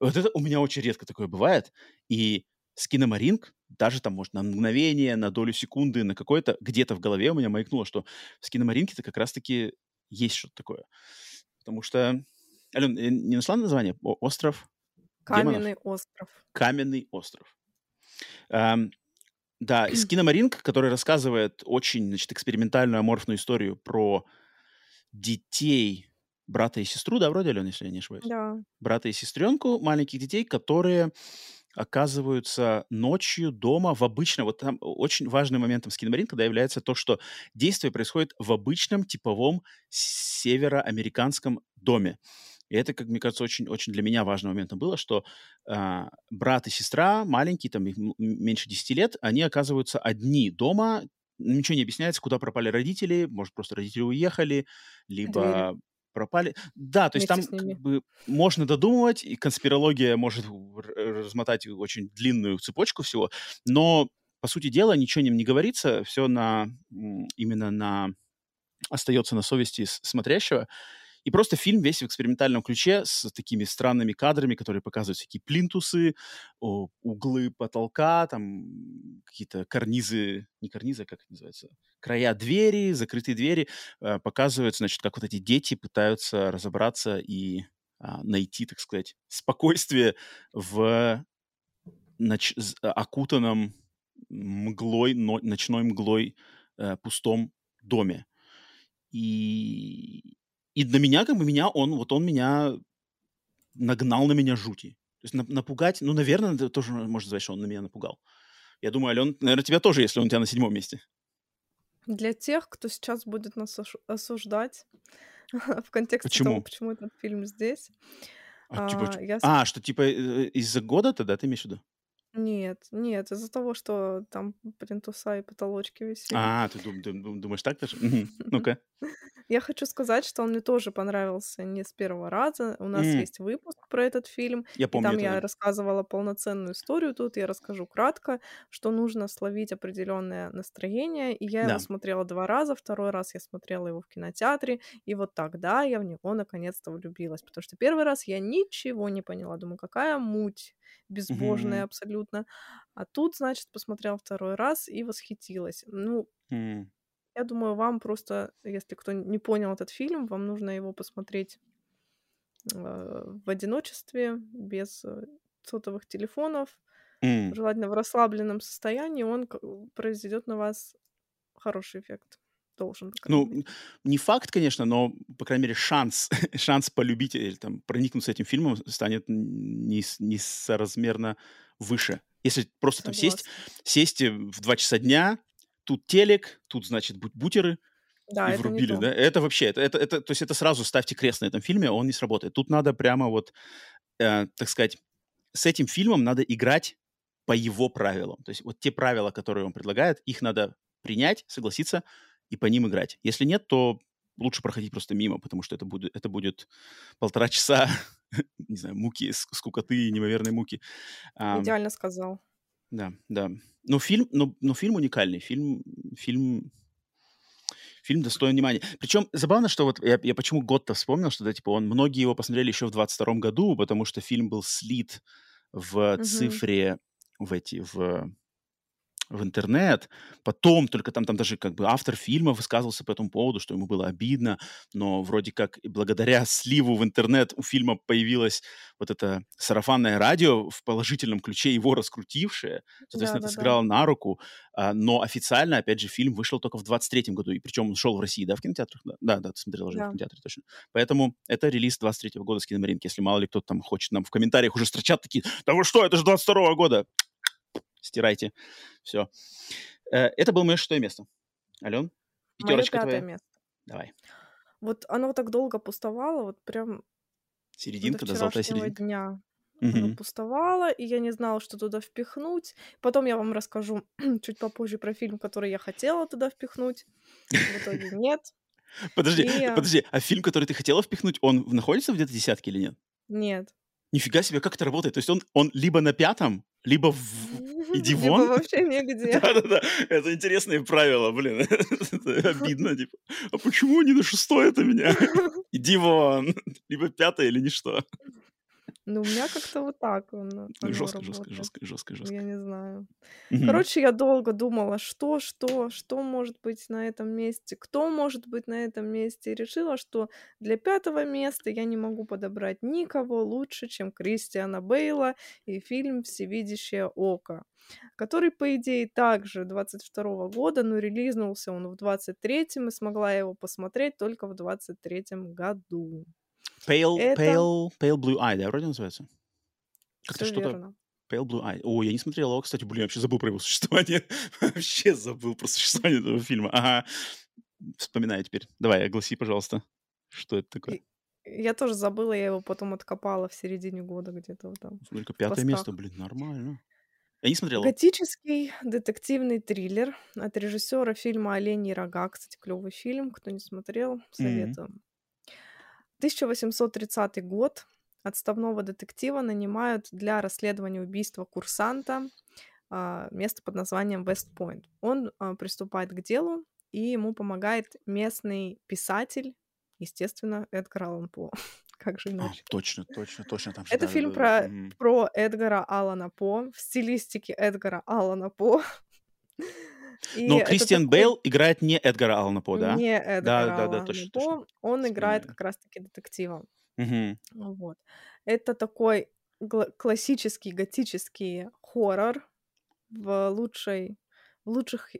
Вот 0.00 0.16
это 0.16 0.30
у 0.34 0.40
меня 0.40 0.60
очень 0.60 0.82
редко 0.82 1.06
такое 1.06 1.28
бывает. 1.28 1.72
И 2.08 2.44
скиномаринг, 2.74 3.54
даже 3.68 4.00
там, 4.00 4.14
может, 4.14 4.32
на 4.34 4.42
мгновение, 4.42 5.16
на 5.16 5.30
долю 5.30 5.52
секунды, 5.52 6.02
на 6.04 6.14
какое-то, 6.14 6.56
где-то 6.60 6.94
в 6.96 7.00
голове 7.00 7.30
у 7.30 7.34
меня 7.34 7.48
маякнуло, 7.50 7.84
что 7.86 8.04
в 8.40 8.46
скиномаринге-то 8.46 9.02
как 9.02 9.16
раз-таки 9.16 9.74
есть 10.10 10.34
что-то 10.34 10.54
такое. 10.56 10.84
Потому 11.58 11.82
что... 11.82 12.24
Ален, 12.74 12.98
э, 12.98 13.10
не 13.10 13.36
нашла 13.36 13.56
название? 13.56 13.94
О- 14.02 14.16
Остров 14.20 14.68
демонов? 15.28 15.52
Каменный 15.54 15.74
остров. 15.74 16.28
Каменный 16.52 17.08
остров. 17.12 17.56
Ам, 18.50 18.90
да, 19.60 19.86
из 19.86 20.04
киномаринг, 20.06 20.62
который 20.62 20.90
рассказывает 20.90 21.62
очень, 21.64 22.08
значит, 22.08 22.32
экспериментальную 22.32 23.00
аморфную 23.00 23.38
историю 23.38 23.76
про 23.76 24.24
детей, 25.12 26.08
брата 26.46 26.80
и 26.80 26.84
сестру, 26.84 27.18
да, 27.18 27.30
вроде, 27.30 27.50
Алена, 27.50 27.68
если 27.68 27.86
я 27.86 27.90
не 27.90 27.98
ошибаюсь? 27.98 28.24
Да. 28.26 28.56
Брата 28.80 29.08
и 29.08 29.12
сестренку, 29.12 29.78
маленьких 29.78 30.18
детей, 30.18 30.44
которые 30.44 31.12
оказываются 31.74 32.86
ночью 32.90 33.50
дома 33.52 33.94
в 33.94 34.02
обычном... 34.02 34.46
Вот 34.46 34.58
там 34.58 34.78
очень 34.80 35.28
важным 35.28 35.62
моментом 35.62 35.90
с 35.90 35.96
киномарин, 35.96 36.26
когда 36.26 36.44
является 36.44 36.80
то, 36.80 36.94
что 36.94 37.18
действие 37.54 37.90
происходит 37.92 38.34
в 38.38 38.52
обычном 38.52 39.04
типовом 39.04 39.62
североамериканском 39.88 41.60
доме. 41.76 42.18
И 42.72 42.74
это, 42.74 42.94
как 42.94 43.06
мне 43.08 43.20
кажется, 43.20 43.44
очень-очень 43.44 43.92
для 43.92 44.02
меня 44.02 44.24
важным 44.24 44.52
моментом 44.52 44.78
было, 44.78 44.96
что 44.96 45.24
а, 45.68 46.08
брат 46.30 46.66
и 46.66 46.70
сестра, 46.70 47.22
маленькие, 47.26 47.70
там 47.70 47.86
их 47.86 47.96
меньше 48.16 48.66
10 48.66 48.90
лет, 48.96 49.16
они 49.20 49.42
оказываются 49.42 49.98
одни 49.98 50.50
дома, 50.50 51.02
ничего 51.38 51.76
не 51.76 51.82
объясняется, 51.82 52.22
куда 52.22 52.38
пропали 52.38 52.70
родители, 52.70 53.26
может, 53.30 53.52
просто 53.52 53.74
родители 53.74 54.00
уехали, 54.00 54.64
либо 55.06 55.76
пропали. 56.14 56.54
Да, 56.74 57.10
то 57.10 57.16
есть 57.16 57.28
там 57.28 57.42
как 57.42 57.78
бы 57.78 58.00
можно 58.26 58.66
додумывать, 58.66 59.22
и 59.22 59.36
конспирология 59.36 60.16
может 60.16 60.46
размотать 60.96 61.66
очень 61.66 62.08
длинную 62.08 62.56
цепочку 62.56 63.02
всего, 63.02 63.30
но, 63.66 64.08
по 64.40 64.48
сути 64.48 64.68
дела, 64.68 64.96
ничего 64.96 65.22
не, 65.22 65.28
не 65.28 65.44
говорится, 65.44 66.04
все 66.04 66.26
на, 66.26 66.68
именно 67.36 67.70
на 67.70 68.14
остается 68.88 69.34
на 69.34 69.42
совести 69.42 69.84
смотрящего. 69.84 70.68
И 71.24 71.30
просто 71.30 71.56
фильм 71.56 71.82
весь 71.82 72.02
в 72.02 72.06
экспериментальном 72.06 72.62
ключе 72.62 73.04
с 73.04 73.30
такими 73.32 73.64
странными 73.64 74.12
кадрами, 74.12 74.54
которые 74.54 74.82
показывают 74.82 75.18
всякие 75.18 75.40
плинтусы, 75.44 76.14
углы 76.60 77.50
потолка, 77.50 78.26
там 78.26 79.22
какие-то 79.24 79.64
карнизы, 79.66 80.46
не 80.60 80.68
карнизы, 80.68 81.02
а 81.02 81.06
как 81.06 81.20
это 81.20 81.30
называется, 81.30 81.68
края 82.00 82.34
двери, 82.34 82.92
закрытые 82.92 83.34
двери, 83.34 83.68
э, 84.00 84.18
показывают, 84.18 84.76
значит, 84.76 85.00
как 85.00 85.16
вот 85.16 85.24
эти 85.24 85.38
дети 85.38 85.74
пытаются 85.74 86.50
разобраться 86.50 87.18
и 87.18 87.64
а, 88.04 88.20
найти, 88.24 88.66
так 88.66 88.80
сказать, 88.80 89.14
спокойствие 89.28 90.16
в 90.52 91.24
ноч- 92.18 92.54
з- 92.56 92.74
окутанном 92.82 93.74
мглой, 94.28 95.14
но- 95.14 95.40
ночной 95.42 95.82
мглой 95.84 96.36
э, 96.78 96.96
пустом 96.96 97.52
доме. 97.82 98.26
И, 99.12 100.36
и 100.74 100.84
для 100.84 100.98
меня, 101.00 101.24
как 101.24 101.36
бы, 101.36 101.44
меня 101.44 101.68
он, 101.68 101.94
вот 101.96 102.12
он 102.12 102.24
меня 102.24 102.74
нагнал 103.74 104.26
на 104.26 104.32
меня 104.32 104.56
жути. 104.56 104.90
То 105.22 105.26
есть 105.26 105.34
на- 105.34 105.44
напугать, 105.48 106.00
ну, 106.00 106.12
наверное, 106.14 106.54
это 106.54 106.68
тоже 106.70 106.92
можно 106.92 107.28
сказать, 107.28 107.42
что 107.42 107.54
он 107.54 107.60
на 107.60 107.66
меня 107.66 107.82
напугал. 107.82 108.20
Я 108.82 108.90
думаю, 108.92 109.10
Ален, 109.12 109.36
наверное, 109.40 109.64
тебя 109.64 109.80
тоже, 109.80 110.02
если 110.02 110.20
он 110.20 110.26
у 110.26 110.28
тебя 110.28 110.40
на 110.40 110.46
седьмом 110.46 110.74
месте. 110.74 111.02
Для 112.06 112.32
тех, 112.32 112.68
кто 112.68 112.88
сейчас 112.88 113.24
будет 113.26 113.54
нас 113.56 113.78
осуждать 114.06 114.86
в 115.52 115.90
контексте 115.90 116.30
Почему? 116.30 116.40
того, 116.40 116.60
почему 116.62 116.92
этот 116.92 117.10
фильм 117.20 117.46
здесь, 117.46 117.90
А, 118.68 118.80
типа, 118.80 119.06
а, 119.06 119.08
чё- 119.08 119.20
я 119.20 119.38
а, 119.42 119.64
что 119.64 119.80
типа 119.80 120.02
э, 120.02 120.44
из-за 120.54 120.80
года 120.80 121.12
тогда 121.12 121.36
ты 121.36 121.46
имеешь 121.46 121.62
в 121.62 121.64
виду? 121.66 121.80
Нет, 122.34 122.86
нет, 122.90 123.30
из-за 123.30 123.50
того, 123.50 123.74
что 123.74 124.24
там 124.30 124.54
плинтуса 124.78 125.38
и 125.38 125.42
потолочки 125.42 126.02
висели. 126.04 126.56
А, 126.60 126.68
ты 126.68 126.78
дум- 126.78 127.02
дум- 127.02 127.22
дум- 127.22 127.40
думаешь 127.40 127.62
так 127.62 127.78
даже? 127.78 127.96
Мгм. 128.00 128.28
Ну-ка. 128.50 128.78
Я 129.48 129.60
хочу 129.60 129.86
сказать, 129.86 130.24
что 130.24 130.42
он 130.42 130.50
мне 130.50 130.60
тоже 130.60 130.92
понравился 130.92 131.64
не 131.64 131.82
с 131.84 131.92
первого 131.92 132.30
раза. 132.30 132.76
У 132.78 132.88
нас 132.88 133.14
М. 133.14 133.14
есть 133.14 133.38
выпуск 133.40 133.88
про 133.88 134.04
этот 134.04 134.26
фильм, 134.26 134.64
Я 134.74 134.88
и 134.92 134.98
помню 134.98 134.98
там 134.98 135.16
это, 135.16 135.26
я 135.26 135.40
да. 135.40 135.40
рассказывала 135.40 136.02
полноценную 136.04 136.72
историю. 136.72 137.14
Тут 137.14 137.36
я 137.36 137.46
расскажу 137.46 137.86
кратко, 137.86 138.40
что 138.70 138.90
нужно 138.90 139.28
словить 139.28 139.72
определенное 139.72 140.50
настроение. 140.50 141.36
И 141.36 141.46
я 141.46 141.62
Да. 141.62 141.66
его 141.66 141.78
смотрела 141.78 142.24
два 142.24 142.46
раза. 142.46 142.74
Второй 142.74 143.10
раз 143.10 143.34
я 143.34 143.40
смотрела 143.40 143.88
его 143.88 144.00
в 144.00 144.06
кинотеатре. 144.08 144.80
И 145.06 145.14
вот 145.14 145.34
тогда 145.34 145.82
я 145.82 145.98
в 146.00 146.04
него 146.04 146.34
наконец-то 146.34 146.90
влюбилась. 146.92 147.42
Потому 147.42 147.62
что 147.62 147.76
первый 147.76 148.04
раз 148.04 148.24
я 148.28 148.38
ничего 148.40 149.08
не 149.08 149.22
поняла. 149.22 149.56
Думаю, 149.56 149.76
какая 149.78 150.18
муть 150.18 150.74
безбожная 151.08 151.82
Мгм. 151.82 151.84
абсолютно. 151.84 152.21
А 152.94 153.04
тут, 153.06 153.36
значит, 153.36 153.68
посмотрела 153.72 154.18
второй 154.18 154.54
раз 154.56 154.88
и 154.88 155.04
восхитилась. 155.04 155.84
Ну, 155.86 156.28
М. 156.50 156.92
я 157.34 157.44
думаю, 157.44 157.74
вам 157.74 158.00
просто, 158.00 158.52
если 158.64 158.94
кто 158.94 159.12
не 159.12 159.38
понял 159.38 159.72
этот 159.72 159.90
фильм, 159.90 160.26
вам 160.26 160.46
нужно 160.46 160.70
его 160.70 160.92
посмотреть 160.92 161.58
э, 162.74 163.24
в 163.44 163.50
одиночестве, 163.50 164.36
без 164.36 165.04
э, 165.04 165.26
сотовых 165.62 166.06
телефонов, 166.06 166.78
М. 167.22 167.52
желательно 167.52 167.88
в 167.88 167.94
расслабленном 167.94 168.60
состоянии, 168.60 169.24
он 169.24 169.48
произведет 169.94 170.46
на 170.46 170.56
вас 170.56 170.96
хороший 171.54 172.00
эффект. 172.02 172.40
Должен, 172.78 173.12
Ну, 173.28 173.48
мере. 173.50 173.64
не 174.04 174.18
факт, 174.18 174.50
конечно, 174.50 174.84
но, 174.84 175.12
по 175.38 175.44
крайней 175.44 175.62
мере, 175.62 175.74
шанс, 175.74 176.28
шанс 176.56 176.90
полюбить 176.90 177.34
или 177.36 177.54
там 177.54 177.80
проникнуться 177.80 178.32
этим 178.32 178.44
фильмом 178.44 178.76
станет 178.86 179.24
нес- 179.28 180.16
несоразмерно 180.18 181.36
выше. 181.82 182.20
Если 182.44 182.68
просто 182.80 183.02
там 183.02 183.14
сесть, 183.14 183.40
Согласна. 183.44 183.72
сесть 183.84 184.20
э, 184.22 184.30
в 184.30 184.60
2 184.60 184.76
часа 184.76 184.98
дня, 184.98 185.38
тут 185.84 186.06
телек, 186.06 186.60
тут, 186.68 186.86
значит, 186.86 187.16
бу- 187.16 187.30
бутеры, 187.34 187.78
Да, 188.32 188.52
и 188.54 188.56
врубили, 188.56 188.96
да? 188.96 189.12
Это 189.12 189.40
вообще, 189.40 189.66
это, 189.66 189.80
это, 189.80 189.98
это- 189.98 190.20
то 190.20 190.30
есть 190.30 190.42
это 190.42 190.54
сразу 190.54 190.84
ставьте 190.84 191.14
крест 191.14 191.40
на 191.42 191.46
этом 191.46 191.60
фильме, 191.60 191.90
он 191.90 192.06
не 192.06 192.12
сработает. 192.12 192.54
Тут 192.54 192.70
надо 192.70 192.94
прямо 192.94 193.28
вот, 193.28 193.52
э, 194.18 194.46
так 194.56 194.68
сказать, 194.68 194.98
с 195.52 195.66
этим 195.66 195.86
фильмом 195.86 196.24
надо 196.24 196.42
играть 196.42 196.96
по 197.44 197.52
его 197.52 197.88
правилам. 197.88 198.42
То 198.44 198.50
есть 198.50 198.62
вот 198.64 198.78
те 198.80 198.90
правила, 198.90 199.30
которые 199.30 199.64
он 199.66 199.72
предлагает, 199.72 200.20
их 200.24 200.40
надо 200.42 200.74
принять, 201.02 201.44
согласиться 201.48 202.02
и 202.48 202.56
по 202.56 202.66
ним 202.66 202.86
играть. 202.86 203.18
Если 203.22 203.44
нет, 203.44 203.66
то 203.66 204.00
лучше 204.38 204.62
проходить 204.62 204.92
просто 204.92 205.14
мимо, 205.14 205.38
потому 205.38 205.62
что 205.62 205.74
это 205.74 205.84
будет, 205.84 206.16
это 206.16 206.28
будет 206.28 206.68
полтора 207.18 207.48
часа, 207.48 207.88
не 208.68 208.76
знаю, 208.76 208.96
муки, 208.96 209.30
скукоты 209.32 210.10
неимоверной 210.10 210.52
муки. 210.52 210.80
Идеально 211.38 211.90
сказал. 211.90 212.40
да, 212.90 213.12
да. 213.28 213.50
Но 213.84 213.98
фильм, 213.98 214.28
но, 214.32 214.54
но 214.60 214.74
фильм 214.74 214.94
уникальный. 214.94 215.40
Фильм, 215.40 215.82
фильм, 216.16 216.70
фильм 218.02 218.22
достоин 218.22 218.52
внимания. 218.52 218.80
Причем 218.98 219.28
забавно, 219.32 219.68
что 219.68 219.84
вот 219.84 220.02
я, 220.02 220.18
я 220.22 220.34
почему 220.34 220.62
год-то 220.62 220.94
вспомнил, 220.94 221.30
что 221.30 221.44
да, 221.44 221.52
типа 221.52 221.70
он 221.70 221.86
многие 221.86 222.20
его 222.20 222.34
посмотрели 222.34 222.68
еще 222.68 222.86
в 222.86 222.90
22 222.90 223.34
году, 223.34 223.76
потому 223.76 224.04
что 224.04 224.20
фильм 224.20 224.48
был 224.48 224.62
слит 224.62 225.22
в 225.72 226.18
Мгм. 226.18 226.22
цифре 226.22 226.98
в 227.38 227.52
эти 227.52 227.80
в 227.92 228.30
в 229.32 229.42
интернет, 229.42 230.08
потом 230.44 230.88
только 230.88 231.10
там, 231.10 231.24
там 231.24 231.36
даже 231.36 231.56
как 231.56 231.74
бы 231.74 231.86
автор 231.86 232.14
фильма 232.14 232.52
высказывался 232.52 233.04
по 233.04 233.12
этому 233.12 233.30
поводу, 233.30 233.60
что 233.60 233.74
ему 233.74 233.86
было 233.86 234.06
обидно, 234.06 234.58
но 234.92 235.22
вроде 235.22 235.52
как 235.52 235.78
благодаря 235.82 236.44
сливу 236.46 236.94
в 236.96 237.02
интернет 237.02 237.52
у 237.56 237.62
фильма 237.62 237.96
появилось 237.96 238.62
вот 238.98 239.10
это 239.10 239.42
сарафанное 239.56 240.18
радио 240.18 240.68
в 240.68 240.84
положительном 240.84 241.40
ключе, 241.40 241.72
его 241.72 241.94
раскрутившее, 241.94 242.82
соответственно, 243.08 243.40
да, 243.40 243.46
это 243.46 243.54
да, 243.54 243.60
сыграло 243.60 243.82
да. 243.82 243.88
на 243.88 244.06
руку, 244.06 244.40
а, 244.74 244.92
но 244.92 245.22
официально, 245.22 245.78
опять 245.78 246.00
же, 246.00 246.08
фильм 246.08 246.34
вышел 246.34 246.60
только 246.60 246.76
в 246.78 246.84
23-м 246.84 247.34
году, 247.34 247.52
и 247.52 247.58
причем 247.58 247.88
он 247.88 247.96
шел 247.96 248.16
в 248.16 248.20
России, 248.20 248.44
да, 248.44 248.54
в 248.54 248.60
кинотеатрах? 248.60 249.00
Да, 249.04 249.14
да, 249.20 249.40
да 249.40 249.52
ты 249.52 249.60
смотрела 249.60 249.88
уже 249.88 249.98
да. 249.98 250.08
в 250.08 250.10
кинотеатре, 250.10 250.40
точно. 250.42 250.62
Поэтому 250.92 251.34
это 251.48 251.68
релиз 251.68 251.98
23-го 252.00 252.44
года 252.44 252.60
с 252.60 252.66
киномаринки, 252.66 253.06
если 253.06 253.22
мало 253.22 253.38
ли 253.38 253.46
кто-то 253.46 253.66
там 253.66 253.80
хочет 253.80 254.12
нам 254.12 254.24
в 254.24 254.30
комментариях 254.30 254.76
уже 254.76 254.84
строчат 254.84 255.22
такие, 255.22 255.42
да 255.66 255.72
вы 255.72 255.84
что, 255.84 256.04
это 256.04 256.16
же 256.16 256.22
22-го 256.22 256.76
года! 256.76 257.06
Стирайте. 258.02 258.52
Все. 259.02 259.30
Э, 260.12 260.26
это 260.36 260.52
было 260.52 260.64
мое 260.64 260.76
шестое 260.76 261.00
место. 261.00 261.24
Ален, 261.82 262.10
пятерочка 262.58 262.98
Мое 262.98 263.06
твоя. 263.06 263.20
место. 263.20 263.46
Давай. 263.86 264.12
Вот 264.80 265.04
оно 265.08 265.32
так 265.32 265.50
долго 265.50 265.78
пустовало, 265.78 266.42
вот 266.42 266.62
прям 266.64 267.02
Серединка, 267.76 268.26
да, 268.26 268.34
золотая 268.34 268.62
серединка. 268.62 269.02
дня. 269.02 269.40
Оно 269.80 270.14
пустовало, 270.14 270.92
и 270.92 271.04
я 271.04 271.18
не 271.18 271.32
знала, 271.32 271.60
что 271.60 271.76
туда 271.76 272.00
впихнуть. 272.00 272.76
Потом 273.00 273.26
я 273.26 273.36
вам 273.36 273.52
расскажу 273.52 274.04
чуть 274.42 274.58
попозже 274.58 274.96
про 274.98 275.12
фильм, 275.12 275.38
который 275.38 275.70
я 275.70 275.78
хотела 275.78 276.28
туда 276.28 276.50
впихнуть. 276.50 277.04
В 277.50 277.82
итоге 277.82 278.10
нет. 278.12 278.54
Подожди, 279.16 279.42
и... 279.42 279.68
подожди, 279.74 280.04
а 280.12 280.20
фильм, 280.20 280.42
который 280.42 280.66
ты 280.66 280.74
хотела 280.74 281.02
впихнуть, 281.02 281.38
он 281.40 281.64
находится 281.68 282.12
в 282.12 282.14
где-то 282.14 282.32
десятке 282.32 282.70
или 282.70 282.78
нет? 282.78 282.94
Нет. 283.28 283.74
Нифига 284.12 284.42
себе, 284.42 284.60
как 284.60 284.74
это 284.74 284.84
работает? 284.84 285.14
То 285.14 285.18
есть 285.18 285.30
он, 285.30 285.42
он 285.54 285.70
либо 285.74 286.00
на 286.00 286.12
пятом, 286.12 286.64
либо 286.84 287.10
в... 287.10 287.18
иди 287.94 288.14
вон. 288.14 288.42
Либо 288.42 288.52
вообще 288.52 288.82
нигде. 288.82 289.40
Да-да-да, 289.40 289.82
это 290.08 290.32
интересные 290.32 290.84
правила, 290.84 291.30
блин. 291.32 291.60
это 291.70 292.50
обидно, 292.50 292.96
типа. 292.96 293.16
А 293.50 293.58
почему 293.58 294.02
не 294.02 294.12
на 294.12 294.22
шестое 294.22 294.70
это 294.70 294.84
меня? 294.84 295.16
Иди 295.72 295.96
вон. 295.96 296.54
Либо 296.88 297.08
пятое 297.08 297.48
или 297.48 297.60
ничто. 297.60 298.04
Ну, 299.06 299.22
у 299.22 299.24
меня 299.24 299.48
как-то 299.48 299.82
вот 299.82 299.98
так 299.98 300.32
он, 300.32 300.74
Жестко, 300.82 301.24
жестко, 301.24 301.50
жестко, 301.54 301.86
жестко, 301.86 302.14
жестко. 302.14 302.34
Я 302.34 302.42
не 302.42 302.58
знаю. 302.58 303.06
Мгм. 303.50 303.66
Короче, 303.66 304.00
я 304.00 304.12
долго 304.12 304.52
думала, 304.52 304.98
что, 304.98 305.40
что, 305.40 305.90
что 305.90 306.22
может 306.22 306.56
быть 306.62 306.86
на 306.88 307.08
этом 307.08 307.28
месте, 307.30 307.76
кто 307.76 308.10
может 308.10 308.46
быть 308.48 308.66
на 308.68 308.84
этом 308.84 309.06
месте, 309.06 309.52
и 309.52 309.54
решила, 309.54 309.96
что 309.96 310.28
для 310.60 310.76
пятого 310.76 311.24
места 311.24 311.70
я 311.70 311.84
не 311.84 311.96
могу 311.96 312.24
подобрать 312.24 312.78
никого 312.82 313.42
лучше, 313.44 313.88
чем 313.88 314.12
Кристиана 314.12 314.80
Бейла 314.82 315.34
и 315.66 315.80
фильм 315.80 316.22
«Всевидящее 316.22 317.06
око», 317.08 317.64
который, 318.16 318.50
по 318.50 318.74
идее, 318.76 319.08
также 319.08 319.64
22 319.64 320.48
года, 320.48 320.82
но 320.82 320.98
релизнулся 320.98 321.72
он 321.72 321.88
в 321.88 321.96
23-м, 321.96 322.88
и 322.88 322.90
смогла 322.92 323.32
я 323.32 323.40
его 323.40 323.54
посмотреть 323.54 324.16
только 324.16 324.46
в 324.48 324.54
23-м 324.54 325.54
году. 325.54 326.24
Pale, 326.86 327.18
Это 327.18 327.42
pale, 327.42 327.90
pale 328.00 328.16
Blue 328.16 328.36
Eye, 328.38 328.56
да, 328.58 328.68
вроде 328.68 328.86
называется? 328.86 329.26
Как-то 330.26 330.44
что-то... 330.44 330.94
Pale 331.30 331.44
Blue 331.44 331.62
Eye. 331.62 331.80
О, 331.82 332.02
я 332.02 332.12
не 332.12 332.18
смотрел 332.18 332.50
его, 332.50 332.60
кстати, 332.60 332.84
блин, 332.84 332.98
я 333.00 333.04
вообще 333.04 333.20
забыл 333.20 333.38
про 333.38 333.48
его 333.48 333.58
существование. 333.60 334.24
вообще 334.60 335.14
забыл 335.14 335.54
про 335.54 335.66
существование 335.66 336.20
этого 336.20 336.40
фильма. 336.40 336.70
Ага. 336.72 337.06
Вспоминаю 337.96 338.44
теперь. 338.44 338.68
Давай, 338.78 339.04
огласи, 339.06 339.34
пожалуйста, 339.36 339.82
что 340.28 340.58
это 340.58 340.68
такое. 340.70 340.96
И- 340.96 341.04
Я 341.44 341.74
тоже 341.74 341.94
забыла, 341.94 342.32
я 342.32 342.46
его 342.46 342.60
потом 342.60 342.94
откопала 342.94 343.48
в 343.48 343.54
середине 343.54 344.02
года 344.02 344.30
где-то 344.30 344.68
вот 344.68 344.78
там 344.80 345.00
в 345.10 345.32
пятое 345.34 345.64
место, 345.64 345.90
блин, 345.92 346.12
нормально. 346.16 346.80
Я 347.42 347.48
не 347.48 347.56
смотрел 347.56 347.80
его. 347.82 347.90
Готический 347.90 348.70
детективный 348.84 349.58
триллер 349.58 350.16
от 350.36 350.56
режиссера 350.56 351.12
фильма 351.14 351.54
«Оленьи 351.54 351.92
рога». 351.92 352.28
Кстати, 352.28 352.56
клевый 352.60 352.92
фильм. 352.92 353.32
Кто 353.32 353.50
не 353.50 353.58
смотрел, 353.58 354.20
советую. 354.30 354.90
1830 356.22 357.44
год. 357.44 357.84
Отставного 358.22 358.84
детектива 358.84 359.40
нанимают 359.40 360.06
для 360.12 360.40
расследования 360.40 361.00
убийства 361.00 361.44
курсанта 361.44 362.28
а, 362.90 363.26
место 363.32 363.60
под 363.62 363.74
названием 363.74 364.22
Вестпойнт. 364.22 364.84
Он 365.00 365.32
а, 365.40 365.56
приступает 365.56 366.10
к 366.10 366.22
делу, 366.22 366.64
и 366.92 367.00
ему 367.00 367.34
помогает 367.34 367.96
местный 368.06 368.78
писатель, 368.86 369.56
естественно, 369.98 370.68
Эдгар 370.70 371.02
Аллан 371.02 371.28
По. 371.28 371.50
Как 371.98 372.20
же 372.20 372.28
А, 372.28 372.32
иначе? 372.32 372.62
точно, 372.70 373.04
точно, 373.04 373.42
точно, 373.42 373.72
там 373.72 373.84
Это 373.90 374.06
фильм 374.06 374.32
про, 374.32 374.70
про 374.98 375.28
Эдгара 375.34 375.82
Аллана 375.82 376.30
По 376.30 376.70
в 376.70 376.78
стилистике 376.78 377.52
Эдгара 377.54 378.04
Аллана 378.06 378.48
По. 378.48 378.80
И 380.30 380.48
Но 380.48 380.60
Кристиан 380.60 381.08
такой 381.08 381.08
Бейл 381.08 381.40
играет 381.44 381.82
не 381.82 381.98
Эдгара 381.98 382.38
Аллана 382.38 382.60
По, 382.62 382.78
да? 382.78 382.96
не 382.96 383.18
Да, 383.40 383.66
Эдгара 383.66 383.70
да, 383.70 383.88
да, 383.88 384.00
Аллана 384.00 384.00
точно, 384.00 384.30
точно. 384.32 384.58
По, 384.60 384.66
он 384.80 385.06
играет 385.06 385.46
как 385.46 385.60
раз-таки 385.60 386.00
детектива. 386.00 386.64
Мгм. 386.96 387.38
Вот. 387.54 387.98
Это 388.44 388.74
такой 388.74 389.28
классический 389.98 390.72
готический 390.72 391.68
хоррор 391.82 392.48
в 393.10 393.50
лучшей, 393.50 394.18
в 394.64 394.70
лучших 394.70 395.10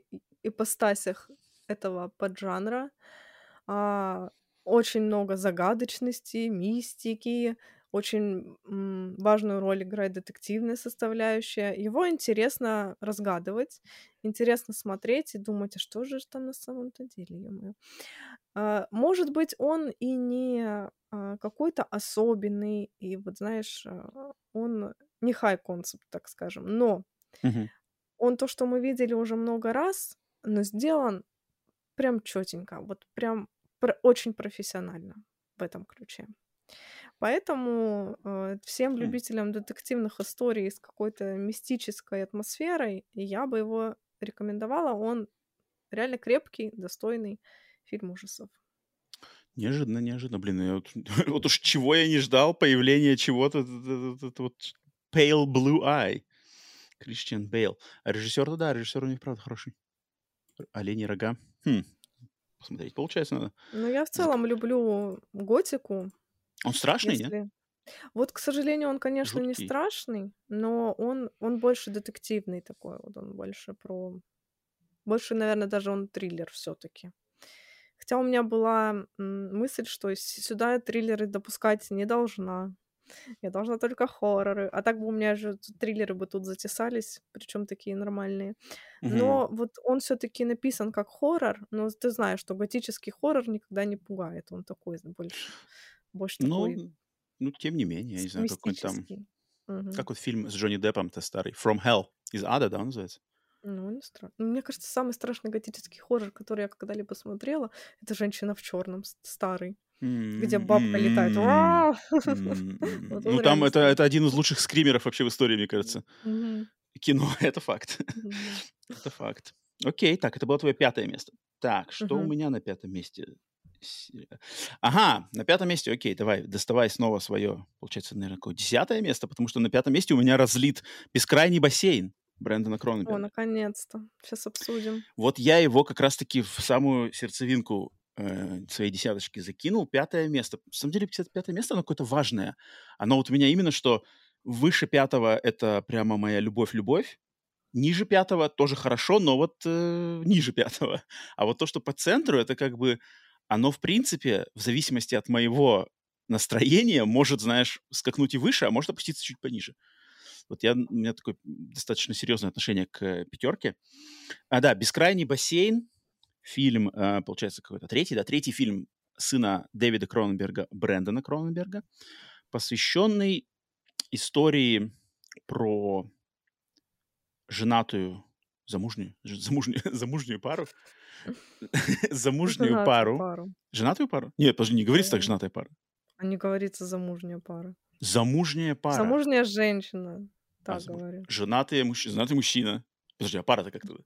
ипостасях 0.43 1.31
этого 1.67 2.09
поджанра. 2.09 2.91
А, 3.67 4.31
очень 4.65 5.03
много 5.03 5.37
загадочности, 5.37 6.47
мистики, 6.47 7.57
очень 7.93 8.57
важную 9.19 9.61
роль 9.61 9.83
играет 9.83 10.13
детективная 10.13 10.77
составляющая. 10.77 11.73
Его 11.73 12.09
интересно 12.09 12.97
разгадывать, 13.01 13.81
интересно 14.23 14.73
смотреть 14.75 15.35
и 15.35 15.39
думать, 15.39 15.77
а 15.77 15.79
что 15.79 16.05
же 16.05 16.19
там 16.29 16.47
на 16.47 16.53
самом-то 16.53 17.05
деле, 17.05 17.37
ё-моё. 17.41 17.73
А, 18.55 18.87
Может 18.91 19.31
быть, 19.31 19.55
он 19.59 19.89
и 19.89 20.15
не 20.15 20.89
а, 21.11 21.37
какой-то 21.39 21.83
особенный, 21.83 22.91
и 22.99 23.17
вот 23.17 23.37
знаешь, 23.39 23.85
а, 23.87 24.33
он 24.53 24.93
не 25.21 25.33
concept, 25.33 26.01
так 26.11 26.27
скажем, 26.29 26.65
но 26.77 27.03
Мгм. 27.43 27.69
он 28.19 28.37
то, 28.37 28.47
что 28.47 28.65
мы 28.65 28.79
видели 28.79 29.13
уже 29.13 29.35
много 29.35 29.73
раз, 29.73 30.17
но 30.43 30.63
сделан 30.63 31.23
прям 31.95 32.21
четенько, 32.21 32.81
вот 32.81 33.07
прям 33.15 33.49
пр- 33.79 33.99
очень 34.03 34.33
профессионально 34.33 35.15
в 35.57 35.63
этом 35.63 35.85
ключе. 35.85 36.27
Поэтому 37.19 38.17
э, 38.23 38.57
всем 38.65 38.97
любителям 38.97 39.51
детективных 39.51 40.19
историй 40.19 40.69
с 40.69 40.79
какой-то 40.79 41.35
мистической 41.37 42.23
атмосферой 42.23 43.05
я 43.13 43.47
бы 43.47 43.59
его 43.59 43.95
рекомендовала. 44.19 44.93
Он 44.93 45.27
реально 45.91 46.17
крепкий, 46.17 46.71
достойный 46.73 47.39
фильм 47.85 48.11
ужасов. 48.11 48.49
Неожиданно, 49.55 49.99
неожиданно. 49.99 50.39
Блин, 50.39 50.61
я 50.61 50.73
вот, 50.75 50.91
вот 51.27 51.45
уж 51.45 51.59
чего 51.59 51.95
я 51.95 52.07
не 52.07 52.17
ждал, 52.17 52.53
появление 52.53 53.15
чего-то, 53.15 53.63
вот 53.63 54.73
Pale 55.13 55.45
Blue 55.45 55.81
Eye. 55.83 56.23
Кристиан 57.03 57.47
Бейл. 57.47 57.77
А 58.03 58.11
режиссер-то, 58.11 58.55
да, 58.55 58.73
режиссер 58.73 59.03
у 59.03 59.07
них, 59.07 59.19
правда, 59.19 59.41
хороший. 59.41 59.73
Олени 60.71 61.03
рога. 61.03 61.35
Хм, 61.65 61.83
посмотреть, 62.57 62.93
получается, 62.93 63.35
надо. 63.35 63.53
Но 63.73 63.89
я 63.89 64.05
в 64.05 64.09
целом 64.09 64.45
люблю 64.45 65.19
готику. 65.33 66.11
Он 66.63 66.73
страшный, 66.73 67.17
нет? 67.17 67.31
Если... 67.31 67.49
Вот, 68.13 68.31
к 68.31 68.39
сожалению, 68.39 68.89
он, 68.89 68.99
конечно, 68.99 69.39
не 69.39 69.49
Жуткий. 69.49 69.65
страшный, 69.65 70.33
но 70.47 70.93
он, 70.93 71.29
он 71.39 71.59
больше 71.59 71.91
детективный 71.91 72.61
такой. 72.61 72.97
Вот 73.03 73.17
он 73.17 73.33
больше 73.33 73.73
про... 73.73 74.19
Больше, 75.05 75.35
наверное, 75.35 75.67
даже 75.67 75.91
он 75.91 76.07
триллер 76.07 76.49
все-таки. 76.51 77.11
Хотя 77.97 78.17
у 78.17 78.23
меня 78.23 78.43
была 78.43 79.05
мысль, 79.17 79.85
что 79.85 80.15
сюда 80.15 80.79
триллеры 80.79 81.27
допускать 81.27 81.91
не 81.91 82.05
должна. 82.05 82.73
Я 83.41 83.49
должна 83.49 83.77
только 83.77 84.07
хорроры. 84.07 84.67
А 84.71 84.81
так 84.81 84.99
бы 84.99 85.07
у 85.07 85.11
меня 85.11 85.35
же 85.35 85.57
триллеры 85.79 86.13
бы 86.13 86.25
тут 86.25 86.45
затесались, 86.45 87.21
причем 87.31 87.65
такие 87.65 87.95
нормальные. 87.95 88.55
Мгм. 89.01 89.17
Но 89.17 89.47
вот 89.51 89.75
он 89.83 89.99
все-таки 89.99 90.45
написан 90.45 90.91
как 90.91 91.09
хоррор, 91.09 91.67
но 91.71 91.89
ты 91.89 92.09
знаешь, 92.09 92.39
что 92.39 92.55
готический 92.55 93.11
хоррор 93.11 93.47
никогда 93.49 93.85
не 93.85 93.97
пугает. 93.97 94.51
Он 94.51 94.63
такой 94.63 94.99
больше, 95.03 95.51
больше 96.13 96.37
такой 96.39 96.75
Ну, 96.75 96.93
ну, 97.39 97.51
тем 97.51 97.75
не 97.75 97.83
менее, 97.85 98.17
я 98.17 98.23
не 98.23 98.29
знаю, 98.29 98.47
какой 98.47 98.73
там... 98.73 99.05
Мгм. 99.67 99.93
Как 99.93 100.09
вот 100.09 100.17
фильм 100.17 100.49
с 100.49 100.53
Джонни 100.55 100.77
Деппом-то 100.77 101.21
старый. 101.21 101.53
From 101.53 101.79
Hell. 101.83 102.05
Из 102.31 102.43
ада, 102.43 102.69
да, 102.69 102.79
он 102.79 102.85
называется? 102.87 103.19
Ну, 103.63 103.91
не 103.91 104.01
страшно. 104.01 104.33
Мне 104.37 104.61
кажется, 104.61 104.91
самый 104.91 105.13
страшный 105.13 105.49
готический 105.49 105.99
хоррор, 105.99 106.31
который 106.31 106.63
я 106.63 106.67
когда-либо 106.67 107.13
смотрела, 107.13 107.71
это 108.01 108.13
«Женщина 108.13 108.55
в 108.55 108.61
черном 108.61 109.03
старый, 109.21 109.77
где 110.01 110.59
бабка 110.59 110.97
летает. 110.97 111.33
Ну, 113.25 113.41
там 113.41 113.63
это, 113.63 113.79
это 113.79 114.03
один 114.03 114.25
из 114.27 114.33
лучших 114.33 114.59
скримеров 114.59 115.05
вообще 115.05 115.23
в 115.23 115.29
истории, 115.29 115.55
мне 115.55 115.67
кажется. 115.67 116.03
Кино, 116.99 117.29
это 117.39 117.61
факт. 117.61 118.01
Это 118.89 119.09
факт. 119.09 119.53
Окей, 119.85 120.17
так, 120.17 120.35
это 120.35 120.45
было 120.45 120.59
твое 120.59 120.75
пятое 120.75 121.07
место. 121.07 121.31
Так, 121.59 121.91
что 121.91 122.17
у 122.17 122.23
меня 122.23 122.49
на 122.49 122.59
пятом 122.59 122.91
месте? 122.91 123.35
С- 123.83 124.11
Ага, 124.81 125.29
на 125.33 125.43
пятом 125.45 125.69
месте, 125.69 125.91
окей, 125.91 126.15
давай, 126.15 126.41
доставай 126.43 126.89
снова 126.89 127.19
свое, 127.19 127.65
получается, 127.79 128.15
наверное, 128.15 128.37
какое 128.37 128.53
десятое 128.55 129.01
место, 129.01 129.27
потому 129.27 129.47
что 129.47 129.59
на 129.59 129.69
пятом 129.69 129.93
месте 129.93 130.13
у 130.13 130.17
меня 130.21 130.37
разлит 130.37 130.83
бескрайний 131.13 131.59
бассейн. 131.59 132.13
Брэндона 132.39 132.75
О, 132.75 132.79
Кроненберга. 132.79 133.17
наконец-то. 133.19 134.07
Сейчас 134.21 134.47
обсудим. 134.47 135.05
Вот 135.15 135.39
я 135.39 135.59
его 135.59 135.83
как 135.83 135.99
раз-таки 135.99 136.41
в 136.41 136.49
самую 136.59 137.13
сердцевинку 137.13 137.93
э, 138.17 138.61
своей 138.69 138.91
десяточки 138.91 139.39
закинул. 139.39 139.87
Пятое 139.87 140.27
место. 140.27 140.57
На 140.65 140.73
самом 140.73 140.91
деле, 140.91 141.07
пятое 141.07 141.55
место, 141.55 141.73
оно 141.73 141.83
какое-то 141.83 142.03
важное. 142.03 142.55
Оно 142.97 143.15
вот 143.17 143.29
у 143.29 143.33
меня 143.33 143.47
именно, 143.47 143.71
что 143.71 144.03
выше 144.43 144.87
пятого— 144.87 145.37
это 145.43 145.81
прямо 145.87 146.17
моя 146.17 146.39
любовь-любовь. 146.39 147.19
Ниже 147.73 148.05
пятого 148.05 148.49
тоже 148.49 148.75
хорошо, 148.75 149.19
но 149.19 149.37
вот 149.37 149.55
э, 149.65 150.21
ниже 150.25 150.51
пятого. 150.53 151.03
А 151.37 151.45
вот 151.45 151.57
то, 151.57 151.65
что 151.65 151.79
по 151.79 151.91
центру, 151.93 152.37
это 152.39 152.55
как 152.55 152.77
бы 152.77 152.99
оно, 153.53 153.71
в 153.71 153.79
принципе, 153.79 154.47
в 154.55 154.61
зависимости 154.61 155.13
от 155.13 155.29
моего 155.29 155.87
настроения, 156.27 157.05
может, 157.05 157.39
знаешь, 157.39 157.81
скакнуть 157.91 158.33
и 158.33 158.39
выше, 158.39 158.65
а 158.65 158.71
может 158.71 158.89
опуститься 158.89 159.23
чуть 159.23 159.39
пониже. 159.39 159.75
Вот 160.49 160.63
я, 160.63 160.73
у 160.73 160.93
меня 160.93 161.13
такое 161.13 161.35
достаточно 161.43 162.13
серьезное 162.15 162.49
отношение 162.49 162.87
к 162.87 163.25
пятерке. 163.25 163.75
А, 164.49 164.59
да, 164.59 164.73
«Бескрайний 164.73 165.25
бассейн», 165.25 165.87
фильм, 166.41 166.89
а, 166.93 167.21
получается, 167.21 167.61
какой-то 167.61 167.87
третий, 167.87 168.15
да, 168.15 168.23
третий 168.23 168.51
фильм 168.51 168.87
сына 169.17 169.67
Дэвида 169.73 170.07
Кроненберга, 170.07 170.67
Брэндона 170.71 171.21
Кроненберга, 171.21 171.83
посвященный 172.49 173.47
истории 174.09 174.91
про 175.45 176.09
женатую, 177.47 178.25
замужнюю, 178.73 179.13
замужнюю, 179.23 179.81
замужнюю 179.85 180.39
пару, 180.39 180.67
замужнюю 182.11 182.85
пару. 182.85 183.53
Женатую 183.71 184.07
пару? 184.07 184.31
Нет, 184.37 184.57
подожди, 184.57 184.75
не 184.75 184.83
говорится 184.83 185.11
так 185.11 185.19
Мгм. 185.19 185.25
женатая 185.25 185.49
пара. 185.49 185.69
А 186.17 186.25
не 186.25 186.37
говорится 186.37 186.85
замужняя 186.85 187.39
пара. 187.39 187.73
Замужняя 187.99 188.75
пара. 188.75 188.95
Замужняя 188.95 189.43
женщина. 189.43 190.27
А, 190.65 190.79
Так 190.79 190.83
говорю. 190.83 191.23
Женатый, 191.27 191.83
мужч... 191.83 192.05
женатый 192.07 192.35
мужчина. 192.35 192.83
Подожди, 193.17 193.37
а 193.37 193.43
пара-то 193.43 193.71
как 193.71 193.81
туда? 193.81 194.03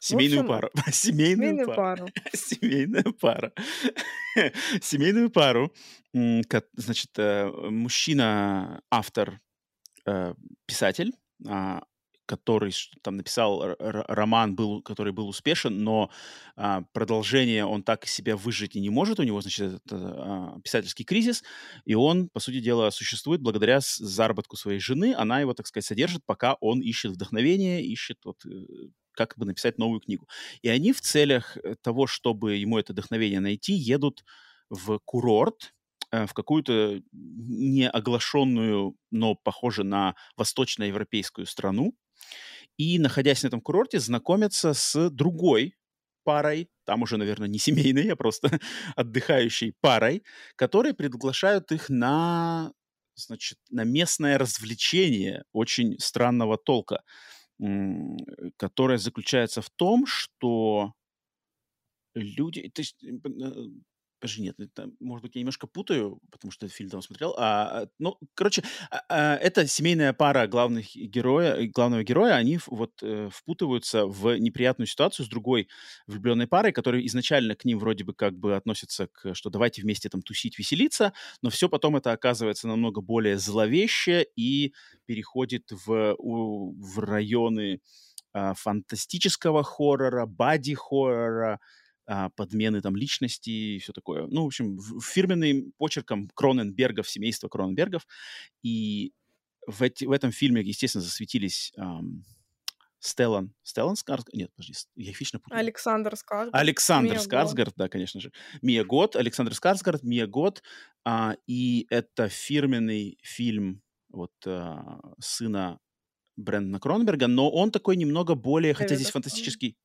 Семейную 0.00 0.40
общем, 0.40 0.48
пару. 0.48 0.70
Семейную 0.92 1.36
Семейную 1.54 1.76
пару. 1.76 2.08
Семейная 2.32 3.12
пара. 3.20 3.52
Семейную 4.80 5.30
пару. 5.30 5.72
Значит, 6.74 7.10
э, 7.18 7.50
мужчина, 7.70 8.82
автор, 8.90 9.40
э, 10.06 10.34
писатель, 10.66 11.12
а, 11.46 11.82
который 12.26 12.72
там 13.02 13.16
написал 13.16 13.76
роман, 13.78 14.54
был, 14.54 14.82
который 14.82 15.12
был 15.12 15.28
успешен, 15.28 15.82
но 15.84 16.10
а, 16.56 16.82
продолжение 16.92 17.64
он 17.66 17.82
так 17.82 18.04
из 18.04 18.12
себя 18.12 18.36
выжить 18.36 18.76
и 18.76 18.80
не 18.80 18.90
может. 18.90 19.20
У 19.20 19.22
него, 19.22 19.40
значит, 19.40 19.80
это, 19.86 19.96
а, 19.96 20.60
писательский 20.62 21.04
кризис, 21.04 21.42
и 21.84 21.94
он, 21.94 22.28
по 22.28 22.40
сути 22.40 22.60
дела, 22.60 22.90
существует 22.90 23.40
благодаря 23.42 23.80
заработку 23.80 24.56
своей 24.56 24.78
жены. 24.80 25.14
Она 25.14 25.40
его, 25.40 25.54
так 25.54 25.66
сказать, 25.66 25.84
содержит, 25.86 26.24
пока 26.24 26.54
он 26.60 26.80
ищет 26.80 27.12
вдохновение, 27.12 27.84
ищет 27.84 28.18
вот, 28.24 28.44
э, 28.46 28.50
как 29.12 29.34
бы 29.36 29.46
написать 29.46 29.78
новую 29.78 30.00
книгу. 30.00 30.28
И 30.62 30.68
они 30.68 30.92
в 30.92 31.00
целях 31.00 31.56
э, 31.56 31.74
того, 31.82 32.06
чтобы 32.06 32.56
ему 32.56 32.78
это 32.78 32.92
вдохновение 32.92 33.40
найти, 33.40 33.72
едут 33.74 34.24
в 34.70 34.98
курорт, 35.04 35.74
э, 36.10 36.26
в 36.26 36.34
какую-то 36.34 37.00
неоглашенную, 37.12 38.96
но 39.10 39.34
похоже 39.34 39.84
на 39.84 40.14
восточноевропейскую 40.36 41.46
страну. 41.46 41.94
И, 42.76 42.98
находясь 42.98 43.42
на 43.42 43.48
этом 43.48 43.60
курорте, 43.60 44.00
знакомятся 44.00 44.74
с 44.74 45.10
другой 45.10 45.76
парой, 46.24 46.68
там 46.84 47.02
уже, 47.02 47.16
наверное, 47.16 47.48
не 47.48 47.58
семейной, 47.58 48.12
а 48.12 48.16
просто 48.16 48.48
отдыхающей 48.96 49.74
парой, 49.80 50.24
которые 50.56 50.94
приглашают 50.94 51.70
их 51.70 51.88
на, 51.88 52.72
значит, 53.14 53.58
на 53.70 53.84
местное 53.84 54.38
развлечение 54.38 55.44
очень 55.52 55.98
странного 55.98 56.58
толка, 56.58 57.02
которое 58.56 58.98
заключается 58.98 59.62
в 59.62 59.70
том, 59.70 60.06
что 60.06 60.94
люди... 62.14 62.68
То 62.70 62.80
есть, 62.80 63.04
подожди, 64.24 64.42
нет, 64.42 64.58
это, 64.58 64.90
может 65.00 65.22
быть, 65.22 65.34
я 65.34 65.40
немножко 65.40 65.66
путаю, 65.66 66.18
потому 66.30 66.50
что 66.50 66.64
этот 66.64 66.74
фильм 66.74 66.88
давно 66.88 67.02
смотрел. 67.02 67.34
А, 67.36 67.82
а, 67.82 67.88
ну, 67.98 68.18
короче, 68.32 68.62
а, 68.90 69.02
а, 69.10 69.36
это 69.36 69.66
семейная 69.66 70.14
пара 70.14 70.46
главных 70.46 70.96
героя, 70.96 71.56
э, 71.56 71.66
главного 71.66 72.02
героя, 72.02 72.36
они 72.36 72.58
вот 72.66 73.02
э, 73.02 73.28
впутываются 73.30 74.06
в 74.06 74.38
неприятную 74.38 74.86
ситуацию 74.86 75.26
с 75.26 75.28
другой 75.28 75.68
влюбленной 76.06 76.46
парой, 76.46 76.72
которая 76.72 77.04
изначально 77.04 77.54
к 77.54 77.66
ним 77.66 77.78
вроде 77.78 78.04
бы 78.04 78.14
как 78.14 78.38
бы 78.38 78.56
относится 78.56 79.08
к, 79.08 79.34
что 79.34 79.50
давайте 79.50 79.82
вместе 79.82 80.08
там 80.08 80.22
тусить, 80.22 80.58
веселиться, 80.58 81.12
но 81.42 81.50
все 81.50 81.68
потом 81.68 81.96
это 81.96 82.12
оказывается 82.12 82.66
намного 82.66 83.02
более 83.02 83.36
зловеще 83.36 84.26
и 84.36 84.72
переходит 85.04 85.70
в, 85.70 86.16
в 86.18 86.98
районы 86.98 87.82
а, 88.32 88.54
фантастического 88.54 89.62
хоррора, 89.62 90.24
бади-хоррора, 90.24 91.60
а, 92.06 92.30
подмены 92.30 92.80
там 92.82 92.96
личности 92.96 93.50
и 93.50 93.78
все 93.78 93.92
такое. 93.92 94.26
Ну, 94.26 94.42
в 94.44 94.46
общем, 94.46 94.78
фирменным 95.00 95.72
почерком 95.78 96.28
Кроненбергов, 96.34 97.08
семейства 97.08 97.48
Кроненбергов. 97.48 98.06
И 98.62 99.12
в, 99.66 99.82
эти- 99.82 100.04
в 100.04 100.12
этом 100.12 100.30
фильме, 100.32 100.60
естественно, 100.62 101.02
засветились 101.02 101.72
Стеллан, 103.00 103.52
Стеллан 103.62 103.96
Скарсгард? 103.96 104.34
Нет, 104.34 104.50
подожди, 104.56 104.74
я 104.96 105.10
их 105.10 105.20
вечно 105.20 105.38
путаю. 105.38 105.60
Александр 105.60 106.16
Скарсгард. 106.16 106.54
Александр 106.54 107.12
Мия. 107.12 107.20
Скарсгард, 107.20 107.74
да, 107.76 107.88
конечно 107.88 108.18
же. 108.20 108.32
Мия 108.62 108.82
Гот, 108.84 109.14
Александр 109.16 109.54
Скарсгард, 109.54 110.02
Мия 110.02 110.26
Гот. 110.26 110.62
а, 111.04 111.36
и 111.46 111.86
это 111.90 112.28
фирменный 112.30 113.18
фильм 113.22 113.82
вот 114.08 114.32
а, 114.46 115.00
сына 115.20 115.78
Брэндона 116.36 116.80
Кроненберга, 116.80 117.26
но 117.26 117.50
он 117.50 117.70
такой 117.70 117.96
немного 117.96 118.34
более, 118.34 118.72
хотя 118.72 118.88
Дэвида 118.88 119.02
здесь 119.02 119.12
Кроненберга. 119.12 119.30
фантастический... 119.30 119.76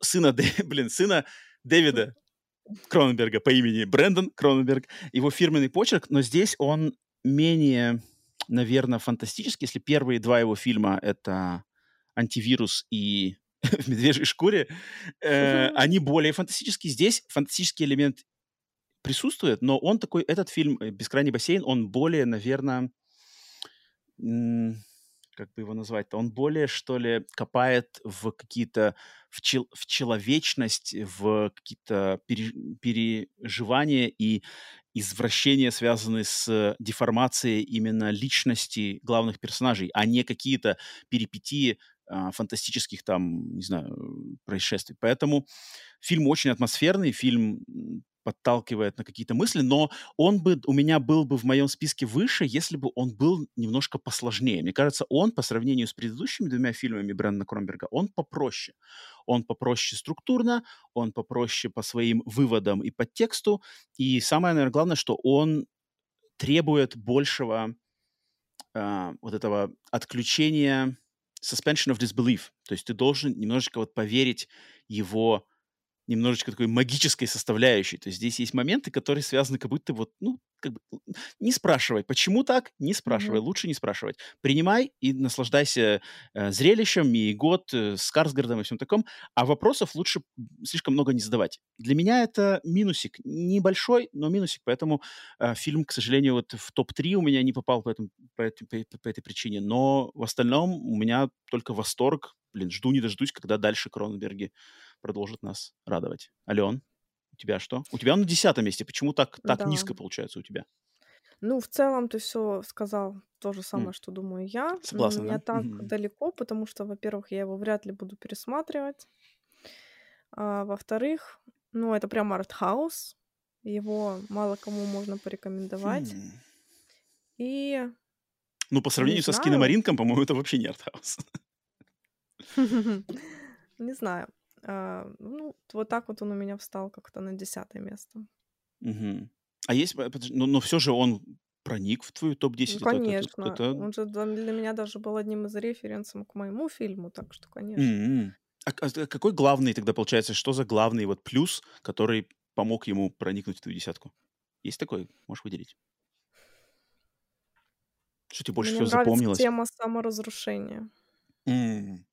Сына, 0.00 0.32
блин, 0.64 0.90
сына 0.90 1.24
Дэвида 1.64 2.14
Кроненберга 2.88 3.40
по 3.40 3.50
имени 3.50 3.84
Брэндон 3.84 4.30
Кроненберг. 4.34 4.88
Его 5.12 5.30
фирменный 5.30 5.70
почерк, 5.70 6.06
но 6.10 6.22
здесь 6.22 6.56
он 6.58 6.94
менее, 7.24 8.02
наверное, 8.48 8.98
фантастический. 8.98 9.66
Если 9.66 9.78
первые 9.78 10.20
два 10.20 10.40
его 10.40 10.56
фильма— 10.56 10.98
это 11.02 11.64
«Антивирус» 12.14 12.86
и 12.90 13.36
«В 13.62 13.88
медвежьей 13.88 14.24
шкуре», 14.24 14.68
э, 15.20 15.68
они 15.74 15.98
более 15.98 16.32
фантастические. 16.32 16.92
Здесь 16.92 17.24
фантастический 17.28 17.84
элемент 17.84 18.24
присутствует, 19.02 19.62
но 19.62 19.78
он 19.78 19.98
такой, 19.98 20.22
этот 20.22 20.48
фильм 20.48 20.78
«Бескрайний 20.78 21.30
бассейн», 21.30 21.62
он 21.64 21.88
более, 21.88 22.24
наверное, 22.24 22.90
как 25.36 25.52
бы 25.54 25.62
его 25.62 25.74
назвать-то, 25.74 26.16
он 26.16 26.30
более, 26.32 26.66
что 26.66 26.98
ли, 26.98 27.24
копает 27.32 28.00
в 28.04 28.32
какие-то, 28.32 28.94
в, 29.30 29.40
чел- 29.40 29.68
в 29.74 29.86
человечность, 29.86 30.94
в 31.18 31.50
какие-то 31.54 32.20
пере- 32.26 32.52
переживания 32.80 34.08
и 34.08 34.42
извращения, 34.94 35.70
связанные 35.70 36.24
с 36.24 36.74
деформацией 36.78 37.62
именно 37.62 38.10
личности 38.10 38.98
главных 39.02 39.38
персонажей, 39.40 39.90
а 39.94 40.06
не 40.06 40.24
какие-то 40.24 40.78
перипетии 41.10 41.78
а, 42.08 42.30
фантастических 42.30 43.02
там, 43.02 43.56
не 43.56 43.62
знаю, 43.62 44.38
происшествий. 44.44 44.96
Поэтому 44.98 45.46
фильм 46.00 46.26
очень 46.28 46.50
атмосферный, 46.50 47.12
фильм 47.12 47.60
подталкивает 48.26 48.98
на 48.98 49.04
какие-то 49.04 49.34
мысли, 49.34 49.60
но 49.60 49.88
он 50.16 50.42
бы 50.42 50.60
у 50.66 50.72
меня 50.72 50.98
был 50.98 51.24
бы 51.24 51.38
в 51.38 51.44
моем 51.44 51.68
списке 51.68 52.06
выше, 52.06 52.44
если 52.44 52.76
бы 52.76 52.90
он 52.96 53.14
был 53.14 53.46
немножко 53.54 53.98
посложнее. 53.98 54.62
Мне 54.62 54.72
кажется, 54.72 55.06
он 55.08 55.30
по 55.30 55.42
сравнению 55.42 55.86
с 55.86 55.94
предыдущими 55.94 56.48
двумя 56.48 56.72
фильмами 56.72 57.12
Брэндона 57.12 57.46
Кронберга, 57.46 57.86
он 57.92 58.08
попроще. 58.08 58.76
Он 59.26 59.44
попроще 59.44 59.96
структурно, 59.96 60.64
он 60.92 61.12
попроще 61.12 61.72
по 61.72 61.82
своим 61.82 62.24
выводам 62.26 62.82
и 62.82 62.90
подтексту. 62.90 63.62
И 63.96 64.18
самое, 64.18 64.54
наверное, 64.54 64.72
главное, 64.72 64.96
что 64.96 65.20
он 65.22 65.66
требует 66.36 66.96
большего 66.96 67.76
а, 68.74 69.14
вот 69.22 69.34
этого 69.34 69.72
отключения 69.92 70.98
suspension 71.40 71.92
of 71.92 71.98
disbelief. 71.98 72.50
То 72.66 72.72
есть 72.72 72.86
ты 72.86 72.92
должен 72.92 73.38
немножечко 73.38 73.78
вот 73.78 73.94
поверить 73.94 74.48
его 74.88 75.46
немножечко 76.06 76.50
такой 76.52 76.66
магической 76.66 77.28
составляющей. 77.28 77.98
То 77.98 78.08
есть 78.08 78.18
здесь 78.18 78.38
есть 78.40 78.54
моменты, 78.54 78.90
которые 78.90 79.22
связаны 79.22 79.58
как 79.58 79.70
будто 79.70 79.92
вот, 79.94 80.10
ну, 80.20 80.40
как 80.60 80.72
бы, 80.72 80.80
не 81.40 81.52
спрашивай, 81.52 82.02
почему 82.04 82.44
так, 82.44 82.72
не 82.78 82.94
спрашивай, 82.94 83.38
Мгм. 83.38 83.40
лучше 83.40 83.68
не 83.68 83.74
спрашивать. 83.74 84.16
Принимай 84.40 84.92
и 85.00 85.12
наслаждайся 85.12 86.00
э, 86.34 86.50
зрелищем, 86.50 87.12
и 87.14 87.32
год 87.34 87.72
э, 87.74 87.96
с 87.96 88.10
Карсгардом 88.10 88.60
и 88.60 88.62
всем 88.64 88.78
таком, 88.78 89.04
а 89.34 89.44
вопросов 89.44 89.94
лучше 89.94 90.22
слишком 90.64 90.94
много 90.94 91.12
не 91.12 91.20
задавать. 91.20 91.60
Для 91.78 91.94
меня 91.94 92.22
это 92.22 92.60
минусик, 92.64 93.18
небольшой, 93.24 94.08
но 94.12 94.28
минусик, 94.28 94.62
поэтому 94.64 95.02
э, 95.38 95.54
фильм, 95.54 95.84
к 95.84 95.92
сожалению, 95.92 96.34
вот 96.34 96.52
в 96.52 96.72
топ-3 96.72 97.14
у 97.14 97.22
меня 97.22 97.42
не 97.42 97.52
попал 97.52 97.82
по, 97.82 97.90
этому, 97.90 98.08
по, 98.34 98.42
этой, 98.42 98.66
по- 98.66 98.98
по 98.98 99.08
этой 99.08 99.22
причине, 99.22 99.60
но 99.60 100.10
в 100.14 100.22
остальном 100.22 100.72
у 100.72 100.96
меня 100.96 101.28
только 101.50 101.74
восторг, 101.74 102.34
блин, 102.52 102.70
жду 102.70 102.90
не 102.92 103.00
дождусь, 103.00 103.32
когда 103.32 103.58
дальше 103.58 103.90
Кроненберги 103.90 104.52
продолжит 105.00 105.42
нас 105.42 105.74
радовать. 105.86 106.32
Ален, 106.48 106.82
у 107.32 107.36
тебя 107.36 107.58
что? 107.60 107.84
У 107.92 107.98
тебя 107.98 108.16
на 108.16 108.24
десятом 108.24 108.64
месте. 108.64 108.84
Почему 108.84 109.12
так, 109.12 109.40
так 109.44 109.60
Да. 109.60 109.66
низко 109.66 109.94
получается 109.94 110.38
у 110.38 110.42
тебя? 110.42 110.64
Ну, 111.40 111.60
в 111.60 111.68
целом 111.68 112.08
ты 112.08 112.18
все 112.18 112.62
сказал 112.62 113.20
то 113.38 113.52
же 113.52 113.62
самое, 113.62 113.92
что 113.92 114.10
думаю 114.12 114.46
я. 114.48 114.78
Согласна, 114.82 115.24
Не 115.24 115.38
да? 115.38 115.40
так 115.44 115.66
Мгм. 115.66 115.86
далеко, 115.86 116.32
потому 116.32 116.66
что, 116.66 116.84
во-первых, 116.84 117.30
я 117.30 117.40
его 117.40 117.56
вряд 117.56 117.84
ли 117.86 117.92
буду 117.92 118.16
пересматривать. 118.16 119.06
А 120.32 120.64
во-вторых, 120.64 121.40
ну, 121.72 121.94
это 121.94 122.08
прям 122.08 122.32
артхаус. 122.32 123.16
Его 123.62 124.20
мало 124.28 124.56
кому 124.56 124.84
можно 124.86 125.18
порекомендовать. 125.18 126.16
Хм. 126.16 126.30
И 127.38 127.80
Ну, 128.70 128.82
по 128.82 128.90
не 128.98 129.16
сравнению 129.16 129.22
со 129.22 129.32
знаю. 129.32 129.32
Скиномаринком, 129.32 129.96
по-моему, 129.96 130.22
это 130.22 130.34
вообще 130.34 130.58
не 130.58 130.66
артхаус. 130.66 131.18
Не 133.78 133.94
знаю. 133.94 134.28
А, 134.66 135.12
Ну, 135.18 135.56
вот 135.72 135.88
так 135.88 136.08
вот 136.08 136.22
он 136.22 136.32
у 136.32 136.34
меня 136.34 136.56
встал 136.56 136.90
как-то 136.90 137.20
на 137.20 137.32
десятое 137.34 137.80
место. 137.82 138.26
Мгм. 138.80 139.30
А 139.68 139.74
есть, 139.74 139.94
э, 139.94 140.10
подожди, 140.10 140.34
но, 140.34 140.46
но 140.46 140.60
все 140.60 140.78
же 140.78 140.92
он 140.92 141.22
проник 141.62 142.02
в 142.04 142.12
твою 142.12 142.36
Ну, 142.66 142.78
топ-10. 142.78 142.82
Это, 142.82 142.96
это, 143.10 143.24
это, 143.24 143.48
конечно. 143.48 143.60
это- 143.62 143.76
Он 143.76 143.92
же 143.92 144.04
для 144.06 144.24
меня 144.52 144.72
даже 144.72 144.98
был 145.00 145.16
одним 145.16 145.46
из 145.46 145.54
референсов 145.56 146.26
к 146.28 146.34
моему 146.36 146.68
фильму, 146.68 147.10
так 147.10 147.32
что, 147.32 147.48
конечно. 147.48 148.04
М-м. 148.04 148.34
А, 148.64 148.70
а 148.70 149.06
какой 149.06 149.32
главный 149.32 149.72
тогда 149.74 149.92
получается? 149.92 150.34
Что 150.34 150.52
за 150.52 150.64
главный 150.64 151.04
вот 151.06 151.22
плюс, 151.22 151.62
который 151.82 152.28
помог 152.54 152.86
ему 152.86 153.10
проникнуть 153.10 153.58
в 153.58 153.60
твою 153.60 153.78
десятку? 153.78 154.12
Есть 154.62 154.80
такой? 154.80 155.08
Можешь 155.28 155.44
выделить? 155.44 155.76
Что 158.32 158.44
тебе 158.44 158.54
больше 158.54 158.72
Мне 158.72 158.84
всего 158.84 158.86
запомнилось? 158.86 159.48
тема 159.48 159.64
саморазрушения. 159.64 160.90
М. 161.46 162.04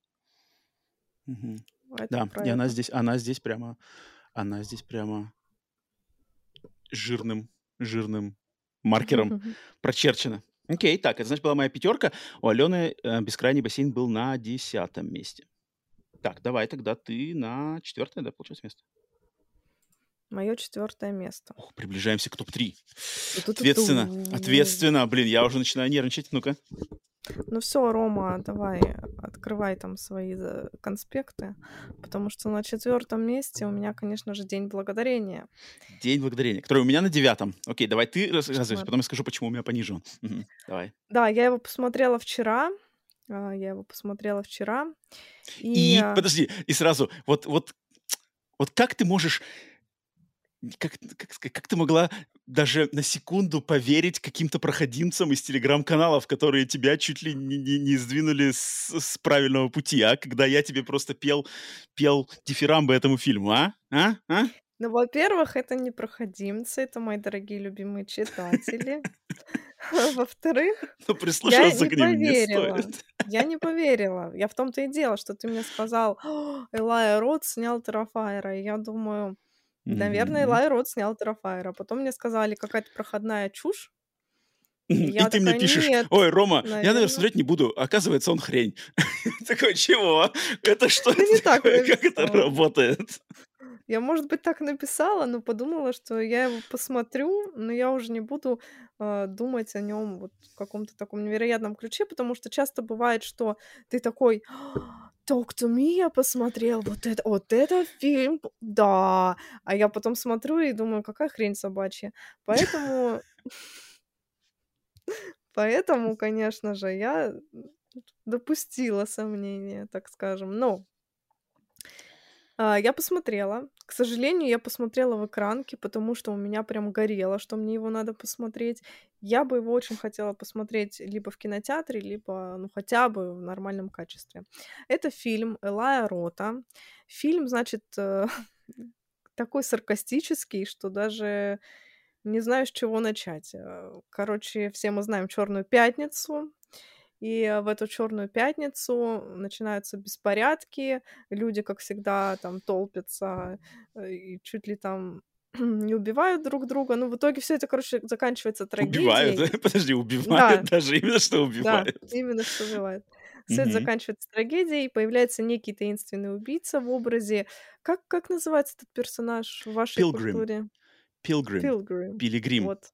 Мгм. 1.27 1.57
Это 1.97 2.27
Да, 2.35 2.43
и 2.43 2.49
она 2.49 2.67
здесь, 2.67 2.89
она 2.91 3.17
здесь 3.17 3.39
прямо, 3.39 3.77
она 4.33 4.63
здесь 4.63 4.81
прямо 4.81 5.33
жирным, 6.91 7.49
жирным 7.79 8.37
маркером 8.83 9.41
прочерчена. 9.81 10.43
Окей, 10.67 10.97
так, 10.97 11.19
это 11.19 11.27
значит 11.27 11.43
была 11.43 11.55
моя 11.55 11.69
пятерка. 11.69 12.11
У 12.41 12.47
Алены 12.47 12.95
э, 13.03 13.21
бескрайний 13.21 13.61
бассейн 13.61 13.91
был 13.91 14.09
на 14.09 14.37
десятом 14.37 15.11
месте. 15.11 15.45
Так, 16.21 16.41
давай 16.41 16.67
тогда 16.67 16.95
ты 16.95 17.35
на 17.35 17.79
четвертое, 17.81 18.21
да, 18.21 18.31
получается, 18.31 18.65
место. 18.65 18.81
Мое 20.29 20.55
четвертое 20.55 21.11
место. 21.11 21.53
Ох, 21.57 21.75
приближаемся 21.75 22.29
к 22.29 22.37
топ-3. 22.37 22.75
Ту-ту-ту-ту. 23.35 23.51
Ответственно, 23.51 24.23
ответственно. 24.33 25.05
Блин, 25.05 25.27
я 25.27 25.45
уже 25.45 25.59
начинаю 25.59 25.91
нервничать. 25.91 26.31
Ну-ка. 26.31 26.55
Ну 27.47 27.59
все, 27.61 27.91
Рома, 27.91 28.39
давай, 28.39 28.81
открывай 29.17 29.75
там 29.77 29.95
свои 29.97 30.35
э, 30.37 30.67
конспекты, 30.81 31.55
потому 32.01 32.29
что 32.29 32.49
на 32.49 32.63
четвертом 32.63 33.21
месте 33.21 33.65
у 33.65 33.71
меня, 33.71 33.93
конечно 33.93 34.33
же, 34.33 34.43
День 34.43 34.67
Благодарения. 34.67 35.47
День 36.01 36.19
благодарения, 36.19 36.61
который 36.61 36.79
у 36.79 36.85
меня 36.85 37.01
на 37.01 37.09
девятом. 37.09 37.55
Окей, 37.65 37.87
давай 37.87 38.07
ты 38.07 38.29
рассказывай, 38.31 38.79
потом 38.83 38.99
я 38.99 39.03
скажу, 39.03 39.23
почему 39.23 39.47
у 39.47 39.51
меня 39.51 39.63
пониже 39.63 39.93
он. 39.93 40.03
Мгм, 40.21 40.45
Давай. 40.67 40.93
Да, 41.09 41.27
я 41.29 41.45
его 41.45 41.59
посмотрела 41.59 42.19
вчера. 42.19 42.71
а, 43.29 43.51
Я 43.51 43.69
его 43.69 43.83
посмотрела 43.83 44.43
вчера. 44.43 44.87
И, 45.59 45.95
И 45.95 45.99
а, 46.03 46.13
подожди, 46.15 46.49
и 46.67 46.73
сразу, 46.73 47.09
вот, 47.25 47.45
вот, 47.45 47.73
вот 48.59 48.69
как 48.71 48.95
ты 48.95 49.05
можешь, 49.05 49.41
как, 50.77 50.93
как, 51.17 51.51
как 51.51 51.67
ты 51.67 51.75
могла 51.75 52.09
даже 52.47 52.89
на 52.91 53.03
секунду 53.03 53.61
поверить 53.61 54.19
каким-то 54.19 54.59
проходимцам 54.59 55.31
из 55.31 55.41
телеграм-каналов, 55.41 56.27
которые 56.27 56.65
тебя 56.65 56.97
чуть 56.97 57.21
ли 57.21 57.33
не, 57.33 57.57
не, 57.57 57.79
не 57.79 57.97
сдвинули 57.97 58.51
с, 58.51 58.89
с 58.99 59.17
правильного 59.17 59.69
пути, 59.69 60.01
а? 60.01 60.17
Когда 60.17 60.45
я 60.45 60.61
тебе 60.63 60.83
просто 60.83 61.13
пел, 61.13 61.47
пел 61.95 62.29
дифирамбы 62.45 62.93
этому 62.93 63.17
фильму, 63.17 63.51
а? 63.51 63.73
А? 63.91 64.15
А? 64.29 64.43
Ну, 64.79 64.89
во-первых, 64.89 65.55
это 65.55 65.75
не 65.75 65.91
проходимцы, 65.91 66.81
это 66.81 66.99
мои 66.99 67.17
дорогие 67.17 67.59
любимые 67.59 68.05
читатели. 68.05 69.01
Во-вторых, 70.15 70.83
Ну, 71.07 71.15
я 71.49 71.71
не 71.71 71.89
к 71.89 71.93
ним 71.93 72.17
не 72.17 72.25
поверила. 72.27 72.77
стоит. 72.77 73.05
Я 73.27 73.43
не 73.43 73.57
поверила. 73.57 74.31
Я 74.35 74.47
в 74.47 74.53
том-то 74.55 74.81
и 74.81 74.87
дело, 74.91 75.17
что 75.17 75.35
ты 75.35 75.47
мне 75.47 75.63
сказал, 75.63 76.19
«О, 76.23 76.65
Элай 76.71 77.19
Рот 77.19 77.43
снял 77.45 77.81
Террафайра. 77.81 78.57
И 78.57 78.63
я 78.63 78.77
думаю, 78.77 79.35
наверное. 79.85 80.43
Элай 80.45 80.67
Рот 80.67 80.87
снял 80.87 81.15
Террафайра. 81.15 81.73
Потом 81.73 81.99
мне 81.99 82.11
сказали, 82.11 82.55
какая-то 82.55 82.91
проходная 82.93 83.49
чушь. 83.49 83.91
И 84.89 84.95
И 85.07 85.11
я 85.11 85.29
ты 85.29 85.39
мне 85.39 85.53
пишешь, 85.53 85.87
нет, 85.87 86.07
ой, 86.09 86.29
Рома, 86.29 86.61
я, 86.81 86.83
наверное, 86.83 86.83
наверное. 86.93 87.07
смотреть 87.07 87.35
не 87.35 87.43
буду. 87.43 87.69
Оказывается, 87.77 88.31
он 88.31 88.39
хрень. 88.39 88.75
Такой, 89.47 89.75
чего? 89.75 90.31
Это 90.61 90.89
что 90.89 91.11
не 91.13 91.39
так? 91.39 91.63
Как 91.63 92.03
это 92.03 92.27
работает? 92.27 93.21
Я, 93.87 93.99
может 93.99 94.27
быть, 94.27 94.41
так 94.41 94.61
написала, 94.61 95.25
но 95.25 95.41
подумала, 95.41 95.93
что 95.93 96.19
я 96.21 96.45
его 96.45 96.61
посмотрю, 96.69 97.51
но 97.55 97.71
я 97.71 97.91
уже 97.91 98.11
не 98.11 98.21
буду 98.21 98.61
а, 98.99 99.27
думать 99.27 99.75
о 99.75 99.81
нем 99.81 100.19
вот 100.19 100.31
в 100.53 100.55
каком-то 100.55 100.95
таком 100.95 101.23
невероятном 101.23 101.75
ключе, 101.75 102.05
потому 102.05 102.35
что 102.35 102.49
часто 102.49 102.81
бывает, 102.81 103.23
что 103.23 103.57
ты 103.89 103.99
такой 103.99 104.43
Talk 105.25 105.53
to 105.55 105.67
me 105.69 105.95
я 105.95 106.09
посмотрел, 106.09 106.81
вот 106.81 107.05
это, 107.05 107.21
вот 107.25 107.53
это 107.53 107.85
фильм, 107.85 108.41
да. 108.61 109.37
А 109.63 109.75
я 109.75 109.87
потом 109.89 110.15
смотрю 110.15 110.59
и 110.59 110.73
думаю, 110.73 111.01
какая 111.03 111.29
хрень 111.29 111.55
собачья. 111.55 112.11
Поэтому, 112.45 113.21
поэтому, 115.53 116.17
конечно 116.17 116.73
же, 116.75 116.91
я 116.93 117.33
допустила 118.25 119.05
сомнения, 119.05 119.87
так 119.91 120.09
скажем. 120.09 120.57
Но 120.59 120.77
а, 120.77 120.83
я 122.57 122.93
посмотрела. 122.93 123.69
К 123.85 123.91
сожалению, 123.91 124.49
я 124.49 124.59
посмотрела 124.59 125.15
в 125.15 125.25
экранке, 125.25 125.77
потому 125.77 126.15
что 126.15 126.31
у 126.31 126.37
меня 126.37 126.63
прям 126.63 126.91
горело, 126.91 127.39
что 127.39 127.55
мне 127.57 127.73
его 127.73 127.89
надо 127.89 128.13
посмотреть. 128.13 128.81
Я 129.21 129.43
бы 129.43 129.57
его 129.57 129.71
очень 129.73 129.95
хотела 129.97 130.33
посмотреть 130.33 130.99
либо 130.99 131.31
в 131.31 131.37
кинотеатре, 131.37 131.99
либо, 131.99 132.57
ну, 132.57 132.69
хотя 132.73 133.09
бы 133.09 133.33
в 133.33 133.41
нормальном 133.41 133.89
качестве. 133.89 134.43
Это 134.87 135.09
фильм 135.09 135.57
Элая 135.61 136.07
Рота. 136.07 136.61
Фильм, 137.07 137.47
значит, 137.47 137.83
э, 137.97 138.27
такой 139.35 139.63
саркастический, 139.63 140.65
что 140.65 140.89
даже 140.89 141.59
не 142.23 142.39
знаю, 142.39 142.65
с 142.65 142.71
чего 142.71 142.99
начать. 142.99 143.53
Э, 143.55 143.99
Короче, 144.09 144.69
все 144.71 144.91
мы 144.91 145.03
знаем 145.03 145.27
Черную 145.27 145.65
пятницу. 145.65 146.51
И 147.23 147.43
э, 147.43 147.61
в 147.61 147.67
эту 147.69 147.87
черную 147.87 148.27
пятницу 148.29 149.21
начинаются 149.35 149.97
беспорядки, 149.97 151.01
люди, 151.29 151.61
как 151.61 151.79
всегда, 151.79 152.37
там 152.41 152.59
толпятся 152.61 153.59
э, 153.95 154.11
и 154.13 154.41
чуть 154.43 154.67
ли 154.67 154.75
там 154.75 155.21
не 155.59 155.95
убивают 155.95 156.43
друг 156.43 156.67
друга. 156.67 156.95
Ну, 156.97 157.09
в 157.09 157.15
итоге 157.15 157.39
все 157.41 157.55
это, 157.55 157.67
короче, 157.67 157.99
заканчивается 158.03 158.65
Убивают, 158.79 159.35
трагедией. 159.35 159.37
да? 159.37 159.57
Подожди, 159.61 159.93
убивают 159.93 160.63
Да, 160.63 160.63
даже, 160.63 160.97
именно 160.97 161.19
что 161.19 161.43
да, 161.59 161.85
убивают. 161.85 161.97
именно 162.09 162.43
что 162.43 162.65
убивают. 162.65 163.05
Все 163.47 163.63
это 163.63 163.71
Мгм. 163.71 163.73
заканчивается 163.73 164.29
трагедией, 164.31 164.89
появляется 164.89 165.43
некий 165.43 165.73
таинственный 165.73 166.35
убийца 166.35 166.79
в 166.79 166.89
образе... 166.89 167.47
Как, 167.81 168.07
как 168.07 168.29
называется 168.29 168.75
этот 168.77 168.89
персонаж 168.93 169.63
в 169.65 169.73
вашей 169.73 170.03
Пилгрим, 170.03 170.35
культуре? 170.35 170.67
Пилгрим, 171.23 171.61
Пилгрим. 171.61 172.17
Пилигрим. 172.19 172.63
Вот. 172.65 172.93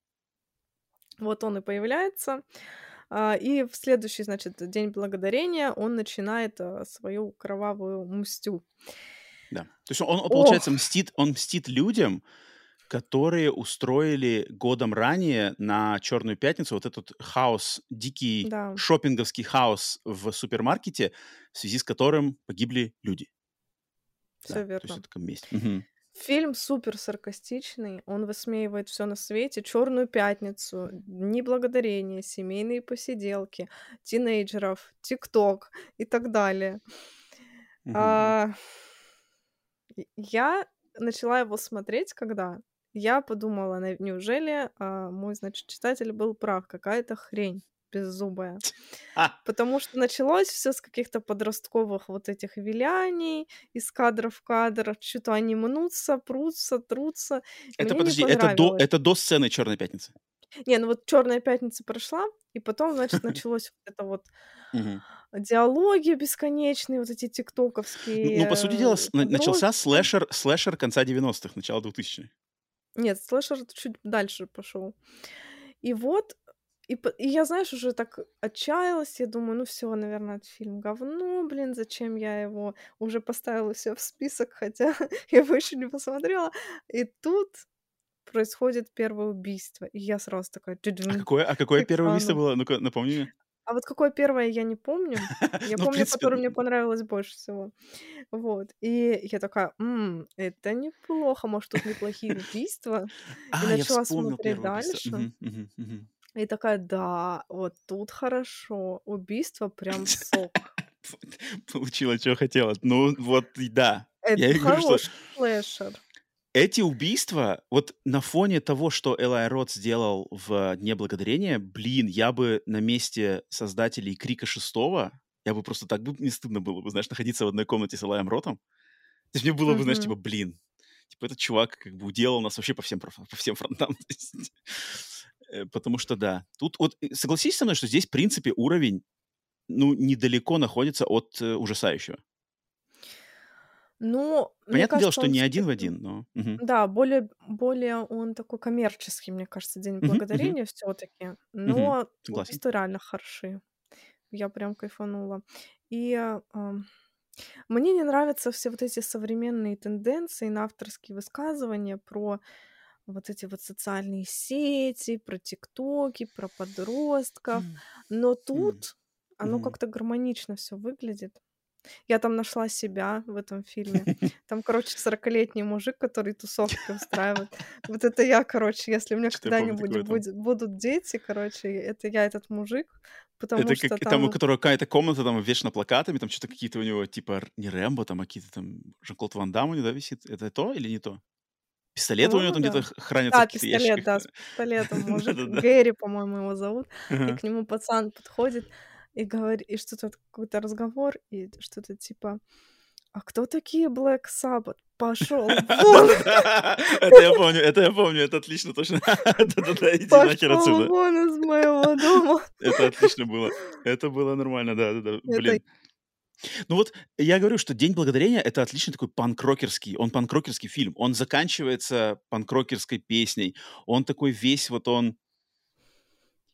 Вот 1.20 1.44
он 1.44 1.58
и 1.58 1.62
появляется. 1.62 2.44
А, 3.10 3.36
И 3.36 3.64
в 3.64 3.76
следующий, 3.76 4.24
значит, 4.24 4.70
День 4.70 4.90
Благодарения 4.90 5.72
он 5.72 5.96
начинает 5.96 6.60
а, 6.62 6.86
свою 6.86 7.32
кровавую 7.34 8.06
мстю. 8.06 8.64
Да. 9.52 9.64
То 9.64 9.92
есть 9.92 10.02
он, 10.02 10.20
он, 10.20 10.30
Ох, 10.30 10.30
получается, 10.30 10.72
мстит, 10.72 11.12
он 11.16 11.30
мстит 11.32 11.68
людям, 11.68 12.24
которые 12.88 13.52
устроили 13.52 14.48
годом 14.50 14.94
ранее 14.94 15.56
на 15.58 16.00
Черную 16.00 16.38
пятницу 16.38 16.76
вот 16.76 16.86
этот 16.86 17.14
хаос, 17.20 17.82
дикий 17.90 18.52
да, 18.52 18.74
шопинговский 18.76 19.44
хаос 19.44 20.00
в 20.06 20.32
супермаркете, 20.32 21.12
в 21.54 21.60
связи 21.60 21.80
с 21.80 21.84
которым 21.84 22.38
погибли 22.46 22.96
люди. 23.04 23.30
все 24.40 24.54
Да, 24.54 24.66
то 24.80 24.86
есть 24.86 24.98
верно. 24.98 24.98
это 24.98 25.20
месть. 25.20 25.48
Мгм. 25.52 25.86
Фильм 26.20 26.54
супер 26.54 26.98
саркастичный, 26.98 28.02
он 28.06 28.26
высмеивает 28.26 28.90
все 28.90 29.06
на 29.06 29.16
свете, 29.16 29.62
Черную 29.64 30.08
пятницу, 30.08 30.90
Дни 30.92 31.42
благодарения, 31.42 32.22
семейные 32.22 32.82
посиделки, 32.82 33.70
тинейджеров, 34.04 34.94
ТикТок 35.02 35.72
и 35.98 36.06
так 36.06 36.32
далее. 36.32 36.82
Мгм. 37.86 38.34
А, 38.34 38.54
Я 40.16 40.68
начала 40.98 41.40
его 41.40 41.58
смотреть, 41.58 42.14
когда 42.14 42.60
я 42.94 43.22
подумала, 43.22 43.80
«На- 43.80 43.96
неужели 44.00 44.70
а, 44.80 45.10
мой, 45.12 45.36
значит, 45.36 45.68
читатель 45.68 46.12
был 46.12 46.34
прав, 46.36 46.68
какая-то 46.68 47.16
хрень 47.16 47.64
беззубая. 47.92 48.60
А, 49.16 49.34
Потому 49.46 49.80
что 49.80 49.98
началось 49.98 50.48
все 50.48 50.74
с 50.74 50.82
каких-то 50.82 51.22
подростковых 51.22 52.10
вот 52.10 52.30
этих 52.30 52.58
виляний, 52.58 53.48
из 53.74 53.92
кадра 53.92 54.30
в 54.30 54.42
кадр, 54.42 54.96
что-то 55.00 55.34
они 55.34 55.56
мнутся, 55.56 56.18
прутся, 56.18 56.80
трутся. 56.80 57.42
это 57.78 57.94
Мне 57.94 57.94
не 57.94 58.00
подожди, 58.00 58.24
это 58.24 58.56
до, 58.56 58.76
это 58.78 59.00
до 59.00 59.16
сцены 59.16 59.50
Черной 59.50 59.78
пятницы. 59.78 60.14
Не, 60.66 60.78
ну 60.78 60.88
вот 60.88 61.06
Черная 61.06 61.40
пятница 61.40 61.84
прошла, 61.84 62.26
и 62.54 62.60
потом, 62.60 62.94
значит, 62.96 63.24
началось 63.24 63.72
вот 63.72 63.94
это 63.94 64.04
вот 64.04 64.26
диалоги 65.34 66.14
бесконечные, 66.14 67.00
вот 67.00 67.10
эти 67.10 67.26
Ну, 67.26 67.32
тиктоковские 67.32 68.40
ну, 68.44 68.50
по 68.50 68.56
сути 68.56 68.76
дела, 68.76 68.98
начался 69.14 69.72
слэшер, 69.72 70.28
слэшер 70.32 70.78
конца 70.78 71.04
90-х, 71.04 71.54
начала 71.56 71.82
2000-х. 71.82 72.30
Нет, 72.96 73.22
слэшер 73.22 73.60
чуть 73.74 73.96
дальше 74.04 74.48
пошел. 74.48 74.96
И 75.82 75.94
вот, 75.94 76.36
и, 76.90 76.96
и 77.18 77.28
я, 77.30 77.46
знаешь, 77.46 77.74
уже 77.74 77.94
так 77.94 78.20
отчаялась, 78.42 79.20
я 79.20 79.28
думаю, 79.28 79.58
ну 79.60 79.66
все, 79.66 79.94
наверное, 79.96 80.38
этот 80.38 80.50
фильм 80.50 80.80
говно, 80.82 81.48
блин, 81.48 81.74
зачем 81.76 82.16
я 82.16 82.42
его 82.42 82.76
уже 83.00 83.22
поставила 83.22 83.74
все 83.74 83.96
в 83.96 84.02
список, 84.02 84.54
хотя 84.54 84.96
я 85.32 85.40
его 85.40 85.56
еще 85.56 85.76
не 85.78 85.88
посмотрела. 85.88 86.52
И 86.94 87.04
тут 87.06 87.50
происходит 88.26 88.94
первое 88.94 89.28
убийство, 89.28 89.86
и 89.86 90.00
я 90.00 90.20
сразу 90.20 90.52
такая... 90.52 90.78
А 91.08 91.16
какое, 91.18 91.44
а 91.46 91.56
какое 91.58 91.84
первое 91.84 92.12
убийство 92.12 92.34
было? 92.36 92.56
Ну-ка, 92.56 92.80
напомни 92.80 93.16
мне. 93.16 93.34
А 93.66 93.74
вот 93.74 93.86
какое 93.86 94.10
первое, 94.10 94.48
я 94.48 94.64
не 94.64 94.76
помню. 94.76 95.30
Я 95.62 95.78
Ну, 95.78 95.84
помню, 95.86 96.06
принципе, 96.06 96.10
которое 96.10 96.38
мне 96.38 96.50
понравилось 96.52 97.04
больше 97.04 97.36
всего. 97.36 97.72
Вот. 98.32 98.72
И 98.82 99.20
я 99.32 99.40
такая, 99.40 99.74
«М, 99.80 100.28
это 100.38 100.74
неплохо, 100.74 101.48
может, 101.48 101.72
тут 101.72 101.86
неплохие 101.86 102.36
убийства. 102.38 103.10
А, 103.52 103.72
я 103.74 103.78
начала 103.78 104.06
смотреть 104.06 104.62
дальше. 104.62 105.28
И 106.40 106.46
такая, 106.46 106.78
да, 106.78 107.44
вот 107.50 107.76
тут 107.86 108.12
хорошо. 108.12 109.02
Убийство 109.04 109.68
прям 109.68 110.06
сок. 110.08 110.54
Получила, 111.72 112.18
что 112.18 112.36
хотела. 112.36 112.74
Ну, 112.82 113.14
вот, 113.18 113.48
да. 113.58 114.08
Это 114.22 114.42
Я 114.42 114.58
говорю, 114.58 114.80
что 114.80 114.88
хороший 114.88 115.12
слэшер. 115.36 115.94
эти 116.54 116.80
убийства, 116.80 117.62
вот 117.70 117.94
на 118.06 118.22
фоне 118.22 118.62
того, 118.62 118.90
что 118.90 119.18
Элай 119.20 119.50
Рот 119.50 119.70
сделал 119.72 120.28
в 120.32 120.78
Дне 120.78 120.96
Благодарения, 120.96 121.60
блин, 121.60 122.08
я 122.08 122.32
бы 122.32 122.62
на 122.66 122.80
месте 122.80 123.44
создателей 123.50 124.16
Крика 124.16 124.46
Шестого, 124.46 125.12
я 125.44 125.54
бы 125.54 125.62
просто 125.62 125.88
так 125.88 126.04
бы 126.04 126.16
не 126.20 126.30
стыдно 126.30 126.62
было 126.62 126.82
бы, 126.82 126.90
знаешь, 126.90 127.10
находиться 127.10 127.44
в 127.44 127.50
одной 127.50 127.66
комнате 127.66 127.98
с 127.98 128.04
Элаем 128.04 128.30
Ротом. 128.30 128.58
То 129.32 129.36
есть 129.36 129.44
мне 129.44 129.54
было 129.54 129.74
бы, 129.74 129.84
знаешь, 129.84 130.00
типа, 130.00 130.16
блин, 130.16 130.58
типа 131.10 131.26
этот 131.26 131.38
чувак 131.38 131.78
как 131.78 131.96
бы 131.96 132.06
уделал 132.06 132.40
нас 132.40 132.56
вообще 132.56 132.74
по 132.74 132.82
всем, 132.82 133.00
по 133.00 133.36
всем 133.36 133.56
фронтам. 133.56 133.98
Э, 135.52 135.66
Потому 135.66 135.98
что, 135.98 136.16
да, 136.16 136.46
тут 136.60 136.78
вот 136.80 136.98
э, 137.02 137.14
согласись 137.14 137.58
со 137.58 137.66
мной, 137.66 137.76
что 137.76 137.88
здесь, 137.88 138.08
в 138.08 138.10
принципе, 138.12 138.54
уровень, 138.56 139.04
ну, 139.70 139.94
недалеко 139.96 140.58
находится 140.60 141.06
от 141.06 141.42
э, 141.42 141.56
ужасающего. 141.56 142.20
Ну, 144.00 144.52
Понятное 144.70 145.00
дело, 145.00 145.12
кажется, 145.12 145.12
что 145.12 145.28
не 145.28 145.40
один 145.40 145.66
в 145.66 145.70
один, 145.70 146.02
но... 146.02 146.26
мгм. 146.34 146.62
Да, 146.62 146.88
более 146.88 147.30
более 147.48 147.98
он 147.98 148.36
такой 148.36 148.60
коммерческий, 148.60 149.32
мне 149.32 149.46
кажется, 149.46 149.80
День 149.80 150.02
Благодарения 150.02 150.66
всё 150.66 150.94
таки 150.94 151.36
мгм. 151.66 151.96
но 151.96 152.10
Согласен. 152.24 152.60
убийства 152.60 152.70
реально 152.70 153.00
хороши. 153.00 153.62
Я 154.32 154.50
прям 154.50 154.76
кайфанула. 154.76 155.42
И, 155.90 156.16
ам, 156.54 156.86
мне 157.70 157.94
не 157.94 158.04
нравятся 158.04 158.52
все 158.52 158.70
вот 158.72 158.82
эти 158.84 159.02
современные 159.02 159.78
тенденции 159.78 160.50
на 160.50 160.66
авторские 160.66 161.16
высказывания 161.16 161.98
про 161.98 162.40
вот 163.14 163.30
эти 163.30 163.46
вот 163.46 163.62
социальные 163.62 164.26
сети, 164.26 165.18
про 165.18 165.38
тиктоки, 165.38 166.26
про 166.36 166.48
подростков. 166.58 167.64
Но 168.10 168.36
тут 168.36 168.96
оно 169.38 169.60
как-то 169.60 169.88
гармонично 169.88 170.56
всё 170.56 170.78
выглядит. 170.78 171.42
Я 172.08 172.20
там 172.20 172.36
нашла 172.36 172.68
себя 172.68 173.24
в 173.26 173.36
этом 173.36 173.64
фильме. 173.64 174.04
Там, 174.48 174.64
короче, 174.64 174.98
сорокалетний 174.98 175.64
мужик, 175.64 175.98
который 175.98 176.34
тусовки 176.34 176.92
устраивает. 176.92 177.50
Вот 177.88 178.04
это 178.04 178.24
я, 178.24 178.44
короче, 178.44 178.92
если 178.92 179.16
у 179.16 179.20
меня 179.20 179.30
когда-нибудь 179.30 180.04
будет 180.04 180.36
будут 180.36 180.78
дети, 180.78 181.18
короче, 181.18 181.70
это 181.70 182.08
я 182.08 182.26
этот 182.26 182.50
мужик, 182.50 182.88
потому 183.40 183.62
Это 183.64 183.76
что 183.76 183.90
как 183.90 184.00
там, 184.00 184.22
у 184.22 184.26
там 184.26 184.32
которого 184.32 184.58
какая-то 184.58 184.86
комната 184.86 185.24
там 185.24 185.42
вешена 185.42 185.72
плакатами, 185.72 186.18
там 186.18 186.30
что-то 186.30 186.48
какие-то 186.48 186.80
у 186.80 186.84
него, 186.84 187.06
типа, 187.06 187.42
не 187.58 187.70
Рэмбо, 187.70 188.06
там, 188.06 188.22
а 188.22 188.26
какие-то 188.26 188.52
там 188.52 188.82
Жан-Клод 189.02 189.36
Ван 189.36 189.52
Дам 189.52 189.70
у 189.70 189.74
него, 189.74 189.86
да, 189.86 189.92
висит. 189.92 190.26
Это 190.26 190.52
то 190.52 190.74
или 190.74 190.90
не 190.90 191.00
то? 191.00 191.22
Пистолет 192.00 192.34
у 192.34 192.40
него 192.40 192.54
По-моему, 192.54 192.72
там 192.72 192.82
где-то 192.82 193.02
хранится 193.02 193.40
Да, 193.40 193.46
пистолет, 193.46 194.04
да, 194.06 194.20
с 194.22 194.28
пистолетом 194.28 195.00
мужик. 195.08 195.36
Да-да-да. 195.36 195.62
Гэри, 195.62 195.92
по-моему, 195.92 196.38
его 196.38 196.56
зовут. 196.56 196.88
И 197.10 197.36
к 197.36 197.44
нему 197.44 197.66
пацан 197.66 198.12
подходит 198.12 198.66
и 199.16 199.26
говорит, 199.26 199.68
и 199.68 199.76
что-то 199.76 200.12
какой-то 200.12 200.62
разговор, 200.62 201.16
и 201.30 201.50
что-то 201.60 201.98
типа: 201.98 202.40
"А 203.12 203.20
кто 203.20 203.46
такие 203.46 203.90
Black 203.90 204.22
Sabbath? 204.30 204.78
Вон! 205.00 205.18
Да-да-да. 206.08 206.78
Это 207.02 207.22
я 207.22 207.34
помню, 207.34 207.60
это 207.60 207.82
я 207.82 207.92
помню, 207.92 208.22
это 208.22 208.38
отлично, 208.38 208.74
точно. 208.74 209.02
Да-да-да, 209.26 209.96
иди 209.96 210.08
нахер 210.10 210.52
отсюда. 210.54 210.88
вон 210.88 211.28
из 211.28 211.38
моего 211.38 211.96
дома!" 211.96 212.42
Это 212.62 212.88
отлично 212.88 213.26
было. 213.26 213.50
Это 213.84 214.10
было 214.10 214.36
нормально, 214.36 214.74
да-да-да. 214.76 215.20
Блин. 215.24 215.62
Ну 216.68 216.76
вот 216.76 216.94
я 217.18 217.40
говорю, 217.40 217.58
что 217.58 217.74
День 217.74 217.94
Благодарения— 217.94 218.40
это 218.42 218.62
отличный 218.62 218.94
такой 218.94 219.10
панк-рокерский, 219.10 219.96
он 219.98 220.10
панк-рокерский 220.10 220.70
фильм. 220.70 220.94
Он 220.96 221.14
заканчивается 221.14 222.22
панк-рокерской 222.30 223.00
песней. 223.00 223.56
Он 223.86 224.06
такой 224.06 224.32
весь 224.32 224.70
вот 224.70 224.88
он... 224.88 225.18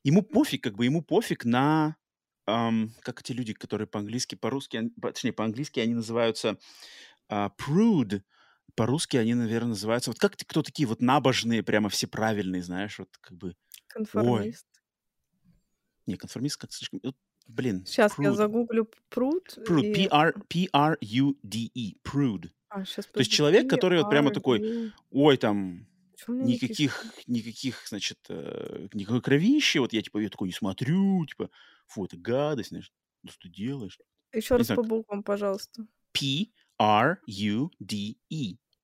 Ему 0.03 0.21
пофиг, 0.21 0.63
как 0.63 0.75
бы 0.75 0.85
ему 0.85 1.01
пофиг 1.01 1.45
на... 1.45 1.95
ам, 2.45 2.93
как 3.01 3.21
эти 3.21 3.31
люди, 3.31 3.53
которые 3.53 3.87
по-английски, 3.87 4.35
по-русски, 4.35 4.91
точнее, 5.01 5.33
по-английски 5.33 5.79
они 5.79 5.95
называются 5.95 6.57
а, 7.27 7.51
prude, 7.57 8.21
по-русски 8.75 9.17
они, 9.17 9.33
наверное, 9.33 9.69
называются... 9.69 10.11
Вот 10.11 10.19
как 10.19 10.35
кто 10.35 10.61
такие 10.61 10.87
вот 10.87 11.01
набожные, 11.01 11.63
прямо 11.63 11.89
все 11.89 12.07
правильные, 12.07 12.63
знаешь, 12.63 12.99
вот 12.99 13.09
как 13.19 13.37
бы... 13.37 13.49
Ой, 13.49 13.55
конформист. 13.87 14.67
не, 16.05 16.17
конформист 16.17 16.57
как 16.57 16.73
слишком... 16.73 17.01
Блин, 17.47 17.85
я 17.97 18.09
prude. 18.09 18.35
загуглю 18.35 18.87
пруд 19.09 19.57
Prude, 19.65 19.81
и 19.83 19.91
P-R- 19.91 20.35
P-R-U-D-E, 20.47 21.93
prude. 22.03 22.49
А, 22.69 22.83
То 22.83 23.21
есть 23.21 23.31
человек, 23.31 23.67
который 23.69 23.99
вот 23.99 24.09
прямо 24.09 24.31
такой, 24.31 24.63
ой, 25.11 25.37
там, 25.37 25.87
никаких, 26.39 27.05
никаких, 27.27 27.87
значит, 27.87 28.19
э, 28.29 28.87
никакой 28.93 29.21
кровищи, 29.21 29.77
вот 29.79 29.93
я, 29.93 30.01
типа, 30.01 30.19
я 30.19 30.29
такой 30.29 30.49
не 30.49 30.53
смотрю, 30.53 31.25
типа, 31.25 31.49
фу, 31.87 32.05
это 32.05 32.17
гадость, 32.17 32.69
знаешь, 32.69 32.91
ну 33.23 33.31
что 33.31 33.41
ты 33.41 33.49
делаешь? 33.49 33.99
Ещё 34.33 34.55
Не 34.55 34.59
раз 34.59 34.71
по 34.71 34.83
буквам, 34.83 35.23
пожалуйста. 35.23 35.87
P-R-U-D-E, 36.13 37.27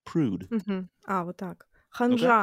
prude. 0.06 0.50
Мгм. 0.50 0.90
А, 1.06 1.24
вот 1.24 1.38
так. 1.38 1.68
Ну-ка. 2.08 2.34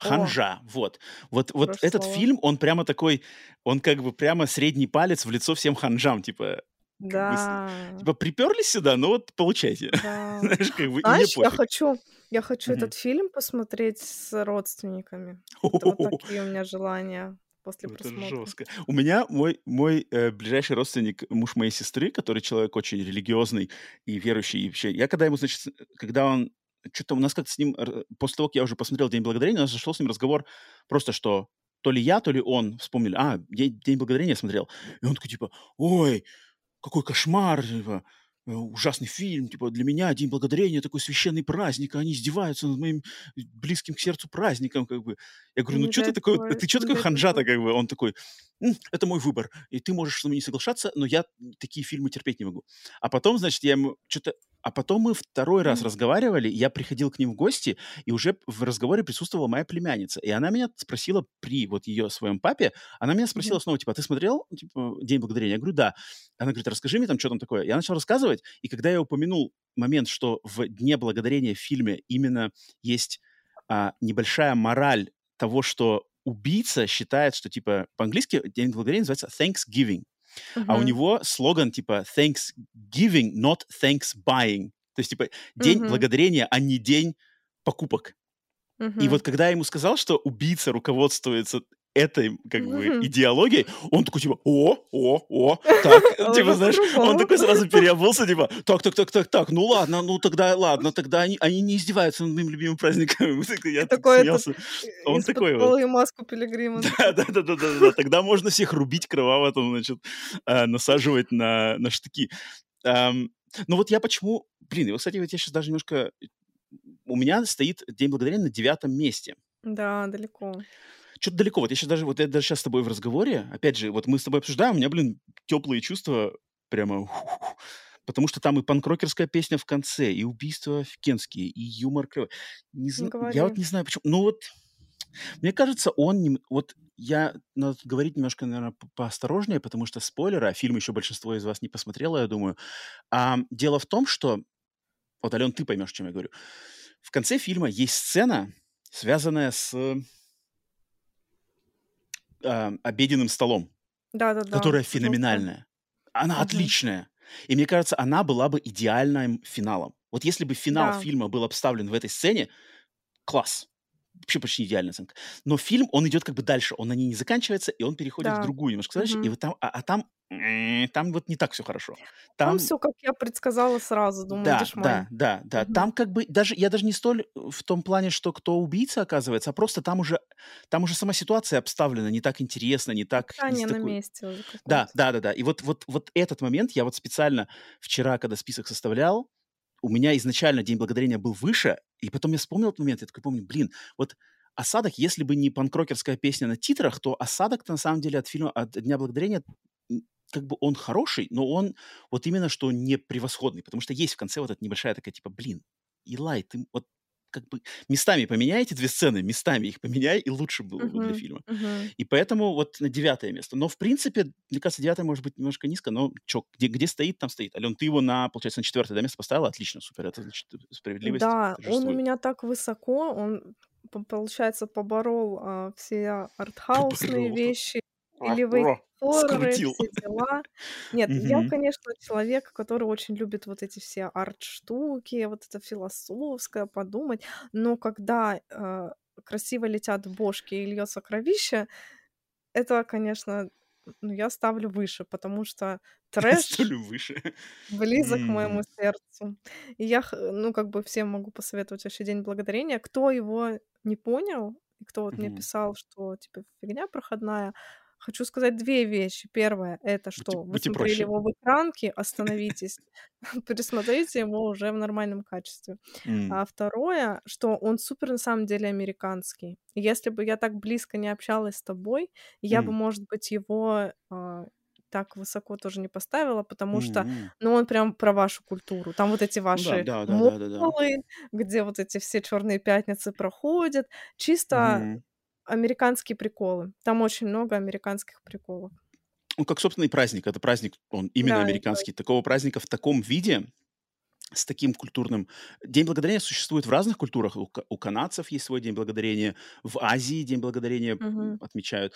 Ханжа. 0.00 0.60
О, 0.62 0.68
вот. 0.72 0.98
Вот, 1.30 1.50
вот 1.52 1.78
этот 1.82 2.02
слово. 2.02 2.18
фильм, 2.18 2.38
он 2.42 2.56
прямо 2.56 2.84
такой, 2.84 3.22
он 3.64 3.80
как 3.80 4.02
бы 4.02 4.12
прямо 4.12 4.46
средний 4.46 4.86
палец 4.86 5.24
в 5.24 5.30
лицо 5.30 5.54
всем 5.54 5.74
ханжам, 5.74 6.22
типа, 6.22 6.62
как 6.98 7.08
бы, 7.08 7.08
Да, 7.10 7.70
типа, 7.98 8.14
приперлись 8.14 8.70
сюда, 8.70 8.96
ну 8.96 9.08
вот, 9.08 9.32
получайте. 9.34 9.90
да. 10.02 10.38
Знаешь, 10.40 10.70
как 10.72 10.90
бы, 10.90 11.00
Знаешь, 11.00 11.36
я 11.36 11.50
хочу 11.50 11.98
я 12.30 12.42
хочу 12.42 12.70
Мгм. 12.70 12.78
этот 12.78 12.94
фильм 12.94 13.28
посмотреть 13.28 13.98
с 13.98 14.44
родственниками. 14.44 15.42
Это 15.62 15.86
вот 15.86 16.20
такие 16.20 16.42
у 16.42 16.46
меня 16.46 16.62
желания 16.64 17.36
после 17.64 17.88
Это 17.88 17.98
просмотра. 17.98 18.36
жестко. 18.36 18.64
У 18.86 18.92
меня 18.92 19.26
мой, 19.28 19.60
мой 19.66 20.06
э, 20.10 20.30
ближайший 20.30 20.76
родственник, 20.76 21.24
муж 21.28 21.56
моей 21.56 21.72
сестры, 21.72 22.10
который 22.10 22.40
человек 22.40 22.76
очень 22.76 22.98
религиозный 22.98 23.70
и 24.06 24.18
верующий. 24.18 24.60
И 24.60 24.68
вообще, 24.68 24.90
я 24.92 25.08
когда 25.08 25.26
ему, 25.26 25.36
значит, 25.36 25.74
когда 25.96 26.26
он... 26.26 26.52
Что-то 26.92 27.14
у 27.14 27.20
нас 27.20 27.34
как-то 27.34 27.50
с 27.50 27.58
ним... 27.58 27.76
После 28.18 28.36
того, 28.36 28.48
как 28.48 28.56
я 28.56 28.62
уже 28.62 28.76
посмотрел 28.76 29.08
«День 29.08 29.22
благодарения», 29.22 29.58
у 29.58 29.62
нас 29.62 29.72
зашел 29.72 29.94
с 29.94 30.00
ним 30.00 30.08
разговор 30.08 30.44
просто, 30.88 31.12
что 31.12 31.48
то 31.82 31.90
ли 31.90 32.00
я, 32.00 32.20
то 32.20 32.30
ли 32.30 32.40
он 32.40 32.78
вспомнили, 32.78 33.14
а, 33.16 33.38
День, 33.48 33.80
День 33.84 33.96
благодарения 33.98 34.36
смотрел. 34.36 34.68
И 35.02 35.06
он 35.06 35.14
такой, 35.14 35.30
типа, 35.30 35.50
ой, 35.78 36.24
какой 36.82 37.02
кошмар, 37.02 37.64
типа, 37.66 38.04
э, 38.46 38.52
ужасный 38.52 39.06
фильм, 39.06 39.48
типа, 39.48 39.70
для 39.70 39.84
меня 39.84 40.12
День 40.14 40.28
Благодарения 40.28 40.80
такой 40.80 41.00
священный 41.00 41.42
праздник, 41.44 41.94
а 41.94 42.00
они 42.00 42.12
издеваются 42.12 42.66
над 42.68 42.78
моим 42.78 43.02
близким 43.36 43.94
к 43.94 44.00
сердцу 44.00 44.28
праздником, 44.28 44.86
как 44.86 45.02
бы. 45.02 45.16
Я 45.56 45.62
говорю, 45.62 45.80
ну 45.80 45.86
Не 45.86 45.92
что 45.92 46.02
ты 46.02 46.12
такой, 46.12 46.38
ты 46.54 46.68
что 46.68 46.80
такой 46.80 46.96
такое. 46.96 47.44
как 47.44 47.58
бы? 47.58 47.72
Он 47.72 47.86
такой, 47.86 48.14
«М, 48.62 48.74
это 48.92 49.06
мой 49.06 49.20
выбор, 49.20 49.50
и 49.70 49.80
ты 49.80 49.92
можешь 49.94 50.20
со 50.20 50.28
мной 50.28 50.36
не 50.36 50.42
соглашаться, 50.42 50.92
но 50.94 51.06
я 51.06 51.24
такие 51.58 51.84
фильмы 51.84 52.10
терпеть 52.10 52.40
не 52.40 52.46
могу. 52.46 52.64
А 53.00 53.08
потом, 53.08 53.38
значит, 53.38 53.62
я 53.64 53.72
ему 53.72 53.96
что-то... 54.06 54.34
А 54.62 54.70
потом 54.70 55.02
мы 55.02 55.14
второй 55.14 55.62
раз 55.62 55.82
разговаривали, 55.82 56.48
я 56.48 56.70
приходил 56.70 57.10
к 57.10 57.18
ним 57.18 57.32
в 57.32 57.34
гости, 57.34 57.76
и 58.04 58.12
уже 58.12 58.36
в 58.46 58.62
разговоре 58.62 59.02
присутствовала 59.04 59.46
моя 59.48 59.64
племянница. 59.64 60.20
И 60.20 60.30
она 60.30 60.50
меня 60.50 60.68
спросила 60.76 61.24
при 61.40 61.66
вот 61.66 61.86
ее 61.86 62.10
своем 62.10 62.40
папе, 62.40 62.72
она 62.98 63.14
меня 63.14 63.26
спросила 63.26 63.56
Мгм. 63.56 63.62
снова, 63.62 63.78
типа, 63.78 63.92
а 63.92 63.94
ты 63.94 64.02
смотрел, 64.02 64.46
типа, 64.56 64.96
День 65.02 65.20
Благодарения? 65.20 65.54
Я 65.54 65.58
говорю, 65.58 65.74
да. 65.74 65.94
Она 66.38 66.52
говорит, 66.52 66.68
расскажи 66.68 66.98
мне 66.98 67.06
там, 67.06 67.18
что 67.18 67.30
там 67.30 67.38
такое. 67.38 67.64
Я 67.64 67.76
начал 67.76 67.94
рассказывать, 67.94 68.42
и 68.62 68.68
когда 68.68 68.90
я 68.90 69.00
упомянул 69.00 69.52
момент, 69.76 70.08
что 70.08 70.40
в 70.44 70.66
Дне 70.68 70.96
Благодарения 70.96 71.54
в 71.54 71.58
фильме 71.58 72.02
именно 72.08 72.50
есть 72.82 73.20
а, 73.68 73.94
небольшая 74.00 74.54
мораль 74.54 75.10
того, 75.38 75.62
что 75.62 76.04
убийца 76.24 76.86
считает, 76.86 77.34
что, 77.34 77.48
типа, 77.48 77.86
по-английски 77.96 78.42
День 78.54 78.70
Благодарения 78.70 79.06
называется 79.06 79.28
Thanksgiving, 79.28 80.02
а 80.66 80.76
у 80.76 80.82
него 80.82 81.20
слоган, 81.22 81.70
типа, 81.72 82.04
Thanksgiving, 82.16 83.32
not 83.36 83.60
thanks 83.82 84.14
buying. 84.16 84.70
То 84.94 85.00
есть, 85.00 85.10
типа, 85.10 85.28
День 85.56 85.82
Мгм. 85.82 85.86
Благодарения, 85.86 86.46
а 86.50 86.60
не 86.60 86.78
День 86.78 87.14
покупок. 87.64 88.14
И 88.98 89.08
Мгм. 89.08 89.08
вот 89.08 89.22
когда 89.22 89.46
я 89.46 89.52
ему 89.52 89.64
сказал, 89.64 89.96
что 89.96 90.16
убийца 90.18 90.72
руководствуется 90.72 91.60
этой, 91.94 92.38
как 92.48 92.64
бы, 92.66 93.04
идеологией, 93.04 93.66
он 93.90 94.04
такой, 94.04 94.20
типа, 94.20 94.38
о, 94.44 94.76
о, 94.92 95.26
о, 95.28 95.56
так, 95.82 96.34
типа, 96.34 96.54
знаешь, 96.54 96.76
он 96.96 97.18
такой 97.18 97.38
сразу 97.38 97.68
переобулся, 97.68 98.26
типа, 98.26 98.48
так, 98.64 98.82
так, 98.82 98.94
так, 98.94 99.10
так, 99.10 99.28
так, 99.28 99.50
ну 99.50 99.64
ладно, 99.64 100.02
ну 100.02 100.18
тогда, 100.18 100.56
ладно, 100.56 100.92
тогда 100.92 101.22
они, 101.22 101.36
они 101.40 101.60
не 101.60 101.76
издеваются 101.76 102.24
над 102.24 102.34
моим 102.34 102.50
любимым 102.50 102.76
праздником. 102.76 103.42
Я 103.64 103.86
такой 103.86 104.20
смеялся. 104.20 104.54
Он 105.04 105.22
такой 105.22 105.56
вот. 105.56 105.84
маску 105.86 106.24
пилигрима. 106.24 106.82
Да, 107.00 107.12
да, 107.12 107.24
да, 107.42 107.56
да, 107.56 107.56
да, 107.56 107.92
тогда 107.92 108.22
можно 108.22 108.50
всех 108.50 108.72
рубить 108.72 109.06
кроваво, 109.06 109.52
там, 109.52 109.70
значит, 109.70 109.98
а, 110.44 110.66
насаживать 110.66 111.32
на, 111.32 111.76
на 111.78 111.90
штыки. 111.90 112.30
Ну 112.84 113.76
вот 113.76 113.90
я 113.90 114.00
почему, 114.00 114.46
блин, 114.60 114.96
кстати, 114.96 115.18
вот 115.18 115.32
я 115.32 115.38
сейчас 115.38 115.52
даже 115.52 115.68
немножко, 115.68 116.12
у 117.06 117.16
меня 117.16 117.44
стоит 117.46 117.82
День 117.88 118.10
Благодарения 118.10 118.44
на 118.44 118.50
девятом 118.50 118.92
месте. 118.92 119.34
Да, 119.62 120.06
далеко 120.06 120.54
что-то 121.20 121.36
далеко. 121.36 121.60
Вот 121.60 121.70
я 121.70 121.76
сейчас 121.76 121.88
даже, 121.88 122.04
вот 122.04 122.18
я 122.18 122.26
даже 122.26 122.46
сейчас 122.46 122.60
с 122.60 122.64
тобой 122.64 122.82
в 122.82 122.88
разговоре, 122.88 123.48
опять 123.52 123.76
же, 123.76 123.90
вот 123.92 124.06
мы 124.06 124.18
с 124.18 124.24
тобой 124.24 124.40
обсуждаем, 124.40 124.74
у 124.74 124.78
меня, 124.78 124.88
блин, 124.88 125.20
теплые 125.46 125.80
чувства 125.80 126.32
прямо... 126.68 127.08
Потому 128.06 128.26
что 128.26 128.40
там 128.40 128.58
и 128.58 128.62
панкрокерская 128.62 129.28
песня 129.28 129.56
в 129.56 129.64
конце, 129.64 130.10
и 130.10 130.24
убийства 130.24 130.80
офигенские, 130.80 131.46
и 131.46 131.60
юмор 131.60 132.08
клевый. 132.08 132.30
Не 132.72 132.90
зн... 132.90 133.08
Я 133.32 133.44
вот 133.44 133.56
не 133.56 133.62
знаю, 133.62 133.84
почему. 133.84 134.02
Ну 134.04 134.22
вот, 134.22 134.40
мне 135.42 135.52
кажется, 135.52 135.90
он... 135.90 136.20
Не... 136.20 136.38
Вот 136.48 136.74
я 136.96 137.34
надо 137.54 137.78
говорить 137.84 138.16
немножко, 138.16 138.46
наверное, 138.46 138.74
поосторожнее, 138.96 139.60
потому 139.60 139.86
что 139.86 140.00
спойлеры, 140.00 140.48
а 140.48 140.54
фильм 140.54 140.76
еще 140.76 140.92
большинство 140.92 141.36
из 141.36 141.44
вас 141.44 141.62
не 141.62 141.68
посмотрело, 141.68 142.16
я 142.18 142.26
думаю. 142.26 142.56
А, 143.12 143.38
дело 143.50 143.78
в 143.78 143.86
том, 143.86 144.06
что... 144.06 144.40
Вот, 145.22 145.34
Ален, 145.34 145.52
ты 145.52 145.64
поймешь, 145.64 145.90
о 145.90 145.94
чем 145.94 146.06
я 146.06 146.12
говорю. 146.12 146.30
В 147.02 147.12
конце 147.12 147.38
фильма 147.38 147.68
есть 147.68 147.94
сцена, 147.94 148.52
связанная 148.90 149.52
с 149.52 149.72
э, 152.42 152.72
обеденным 152.82 153.28
столом, 153.28 153.70
Да-да-да. 154.12 154.50
которая 154.50 154.82
феноменальная. 154.82 155.66
Она 156.12 156.36
угу. 156.36 156.42
отличная. 156.42 157.08
И 157.46 157.54
мне 157.54 157.66
кажется, 157.66 157.96
она 157.98 158.24
была 158.24 158.48
бы 158.48 158.60
идеальным 158.62 159.40
финалом. 159.44 159.94
Вот 160.10 160.24
если 160.24 160.44
бы 160.44 160.54
финал 160.54 160.94
да. 160.94 161.00
фильма 161.00 161.28
был 161.28 161.44
обставлен 161.44 161.88
в 161.88 161.94
этой 161.94 162.10
сцене, 162.10 162.48
класс. 163.24 163.68
Вообще 164.14 164.40
почти 164.40 164.64
идеальная 164.64 164.90
оценка. 164.90 165.14
Но 165.44 165.56
фильм, 165.56 165.88
он 165.92 166.06
идет 166.08 166.24
как 166.24 166.34
бы 166.34 166.42
дальше. 166.42 166.74
Он 166.76 166.88
на 166.88 166.94
ней 166.94 167.06
не 167.06 167.14
заканчивается, 167.14 167.70
и 167.70 167.82
он 167.84 167.94
переходит 167.94 168.32
да. 168.32 168.40
в 168.40 168.42
другую 168.42 168.72
немножко. 168.72 168.98
Угу. 168.98 169.22
И 169.22 169.28
вот 169.28 169.38
там, 169.38 169.56
а, 169.60 169.68
а 169.68 169.82
там 169.82 170.06
там 170.92 171.12
вот 171.12 171.28
не 171.28 171.36
так 171.36 171.52
все 171.52 171.64
хорошо. 171.64 171.96
Там, 172.36 172.50
там 172.50 172.58
все, 172.58 172.78
как 172.78 172.92
я 173.02 173.12
предсказала 173.12 173.78
сразу, 173.80 174.26
думаю, 174.26 174.44
да, 174.44 174.64
да, 174.76 175.06
да, 175.10 175.40
да. 175.44 175.62
Угу. 175.62 175.72
Там 175.72 175.92
как 175.92 176.12
бы 176.12 176.24
даже 176.28 176.54
я 176.56 176.70
даже 176.70 176.84
не 176.84 176.92
столь 176.92 177.26
в 177.34 177.62
том 177.64 177.82
плане, 177.82 178.10
что 178.10 178.32
кто 178.32 178.58
убийца 178.58 179.02
оказывается, 179.02 179.50
а 179.50 179.52
просто 179.52 179.82
там 179.82 180.00
уже 180.00 180.20
там 180.68 180.84
уже 180.84 180.94
сама 180.94 181.12
ситуация 181.12 181.58
обставлена 181.58 182.10
не 182.10 182.20
так 182.20 182.40
интересно, 182.40 182.92
не 182.92 183.04
так. 183.04 183.34
не 183.50 183.66
на 183.66 183.74
такой... 183.74 183.92
месте. 183.92 184.36
Да, 184.64 184.88
да, 184.94 185.12
да, 185.12 185.20
да. 185.20 185.32
И 185.32 185.42
вот 185.42 185.62
вот 185.62 185.84
вот 185.88 186.10
этот 186.14 186.40
момент 186.40 186.72
я 186.72 186.84
вот 186.84 186.94
специально 186.94 187.48
вчера, 187.80 188.18
когда 188.18 188.36
список 188.36 188.68
составлял, 188.68 189.28
у 189.82 189.88
меня 189.88 190.16
изначально 190.16 190.62
День 190.62 190.76
Благодарения 190.76 191.18
был 191.18 191.32
выше, 191.32 191.78
и 192.00 192.08
потом 192.08 192.32
я 192.32 192.38
вспомнил 192.38 192.68
этот 192.68 192.78
момент, 192.80 193.00
я 193.00 193.06
такой 193.06 193.22
помню, 193.22 193.44
блин, 193.44 193.72
вот 193.98 194.14
осадок, 194.54 194.98
если 194.98 195.24
бы 195.24 195.36
не 195.36 195.50
панкрокерская 195.50 196.16
песня 196.16 196.46
на 196.46 196.56
титрах, 196.56 197.00
то 197.00 197.16
осадок-то 197.18 197.72
на 197.72 197.78
самом 197.78 198.00
деле 198.00 198.18
от 198.18 198.28
фильма 198.28 198.50
от 198.50 198.70
Дня 198.72 198.98
Благодарения 198.98 199.42
как 200.30 200.46
бы 200.46 200.56
он 200.60 200.74
хороший, 200.74 201.28
но 201.30 201.46
он 201.46 201.74
вот 202.10 202.26
именно 202.26 202.48
что 202.48 202.70
не 202.72 202.96
превосходный, 202.96 203.62
потому 203.62 203.80
что 203.80 203.92
есть 203.92 204.14
в 204.14 204.16
конце 204.16 204.40
вот 204.40 204.50
эта 204.50 204.64
небольшая 204.64 204.94
такая 204.94 205.12
типа, 205.12 205.30
блин, 205.30 205.62
Илай, 206.04 206.42
ты 206.42 206.66
вот 206.72 206.86
как 207.30 207.48
бы 207.48 207.60
местами 207.88 208.24
поменяй 208.26 208.62
эти 208.62 208.74
две 208.74 208.88
сцены, 208.88 209.22
местами 209.22 209.68
их 209.68 209.80
поменяй, 209.80 210.18
и 210.18 210.30
лучше 210.30 210.62
было 210.62 210.80
бы 210.80 211.04
для 211.04 211.14
фильма. 211.14 211.40
Uh-huh. 211.46 211.90
И 211.96 212.04
поэтому 212.04 212.54
вот 212.54 212.76
на 212.80 212.88
девятое 212.88 213.32
место. 213.32 213.56
Но, 213.56 213.68
в 213.68 213.78
принципе, 213.78 214.32
мне 214.50 214.60
кажется, 214.60 214.82
девятое 214.82 215.04
может 215.04 215.24
быть 215.24 215.38
немножко 215.38 215.68
низко, 215.68 215.90
но 215.90 216.12
что, 216.26 216.44
где, 216.56 216.66
где 216.66 216.86
стоит, 216.86 217.18
там 217.18 217.30
стоит. 217.30 217.54
Ален, 217.56 217.76
ты 217.76 217.84
его 217.84 218.00
на, 218.00 218.28
получается, 218.28 218.60
на 218.60 218.64
четвертое 218.64 218.94
да, 218.94 219.02
место 219.02 219.16
поставила? 219.16 219.48
Отлично, 219.48 219.80
супер, 219.80 220.06
это 220.06 220.22
значит 220.22 220.48
справедливость. 220.70 221.20
Да, 221.20 221.56
он 221.66 221.86
у 221.86 221.92
меня 221.92 222.16
так 222.16 222.42
высоко, 222.42 223.12
он, 223.12 223.54
получается, 224.08 224.66
поборол 224.66 225.40
а, 225.42 225.72
все 225.76 226.28
артхаусные 226.36 227.12
поборол. 227.12 227.36
вещи, 227.36 227.80
или 228.20 228.44
вы 228.44 228.78
хорроры, 229.00 229.52
все 229.52 229.72
дела. 230.00 230.42
Нет, 230.92 231.10
я, 231.10 231.48
конечно, 231.48 231.92
человек, 232.00 232.52
который 232.52 232.84
очень 232.84 233.16
любит 233.16 233.46
вот 233.46 233.62
эти 233.62 233.78
все 233.78 234.06
арт-штуки, 234.06 235.24
вот 235.24 235.44
это 235.48 235.60
философское, 235.60 236.66
подумать. 236.66 237.22
Но 237.52 237.76
когда 237.76 238.40
э, 238.50 238.90
красиво 239.24 239.66
летят 239.66 240.06
бошки 240.06 240.54
и 240.54 240.66
льется 240.66 241.00
кровище, 241.00 241.66
это, 242.52 242.84
конечно, 242.84 243.50
ну, 244.00 244.12
я 244.12 244.30
ставлю 244.30 244.68
выше, 244.68 245.04
потому 245.04 245.44
что 245.44 245.80
трэш 246.10 246.40
ставлю 246.40 246.82
выше. 246.82 247.22
близок 247.70 248.18
к 248.20 248.28
моему 248.28 248.62
сердцу. 248.76 249.36
И 249.78 249.84
я, 249.84 250.02
ну, 250.12 250.52
как 250.52 250.68
бы 250.68 250.82
всем 250.82 251.08
могу 251.08 251.30
посоветовать 251.30 251.84
вообще 251.84 252.04
День 252.04 252.22
Благодарения. 252.22 252.78
Кто 252.78 253.10
его 253.10 253.58
не 253.84 253.96
понял, 253.96 254.56
и 254.80 254.84
кто 254.84 255.04
вот 255.04 255.14
мне 255.14 255.30
писал, 255.30 255.74
что, 255.74 256.16
типа, 256.16 256.42
фигня 256.60 256.86
проходная, 256.86 257.54
Хочу 258.00 258.24
сказать 258.24 258.56
две 258.56 258.84
вещи. 258.84 259.28
Первое— 259.32 259.78
это 259.82 260.10
что 260.10 260.44
вы 260.44 260.46
будьте 260.50 260.70
смотрели 260.70 261.02
проще. 261.02 261.02
его 261.02 261.20
в 261.20 261.30
экранке, 261.30 261.90
остановитесь, 261.90 262.78
пересмотрите 263.46 264.20
его 264.20 264.44
уже 264.44 264.72
в 264.72 264.76
нормальном 264.76 265.22
качестве. 265.22 265.76
А 266.28 266.44
второе, 266.46 267.20
что 267.26 267.56
он 267.56 267.78
супер 267.78 268.10
на 268.12 268.18
самом 268.18 268.46
деле 268.46 268.68
американский. 268.68 269.58
Если 269.74 270.10
бы 270.10 270.24
я 270.24 270.36
так 270.36 270.54
близко 270.56 270.98
не 270.98 271.08
общалась 271.08 271.56
с 271.56 271.62
тобой, 271.62 272.10
я 272.42 272.62
бы, 272.62 272.72
может 272.72 273.04
быть, 273.10 273.30
его 273.32 273.92
а, 274.10 274.46
так 274.90 275.16
высоко 275.16 275.56
тоже 275.56 275.80
не 275.80 275.88
поставила, 275.88 276.42
потому 276.42 276.80
что, 276.80 277.06
М. 277.06 277.30
ну, 277.40 277.52
он 277.52 277.66
прям 277.66 277.94
про 277.94 278.12
вашу 278.12 278.42
культуру. 278.44 278.94
Там 278.94 279.10
вот 279.10 279.22
эти 279.22 279.38
Ну 279.52 279.62
да, 279.62 279.78
ваши 279.78 279.88
да, 279.90 280.04
да, 280.06 280.20
да, 280.22 280.38
да, 280.38 280.48
да. 280.48 280.72
где 281.32 281.62
вот 281.62 281.78
эти 281.78 281.98
все 281.98 282.20
черные 282.22 282.58
пятницы 282.58 283.12
проходят. 283.12 283.86
Чисто 284.16 284.88
Мгм 284.88 285.02
американские 285.44 286.16
приколы. 286.16 286.72
Там 286.84 287.02
очень 287.02 287.28
много 287.28 287.56
американских 287.56 288.22
приколов. 288.22 288.72
Ну, 289.38 289.44
как, 289.44 289.60
собственно, 289.60 289.84
и 289.84 289.88
праздник. 289.88 290.26
Это 290.26 290.40
праздник, 290.40 290.74
он 290.90 291.06
именно 291.08 291.40
Да, 291.40 291.40
американский. 291.40 291.92
Такого 291.92 292.22
праздника 292.22 292.60
в 292.60 292.66
таком 292.66 293.00
виде, 293.00 293.46
с 294.34 294.46
таким 294.46 294.74
культурным... 294.74 295.28
День 295.64 295.86
Благодарения 295.86 296.20
существует 296.20 296.66
в 296.66 296.70
разных 296.70 296.98
культурах. 296.98 297.36
У, 297.36 297.50
у 297.70 297.78
канадцев 297.78 298.30
есть 298.30 298.46
свой 298.46 298.60
День 298.62 298.74
Благодарения, 298.74 299.36
в 299.64 299.78
Азии 299.80 300.24
День 300.24 300.40
Благодарения 300.40 301.00
Мгм. 301.00 301.40
отмечают. 301.40 301.94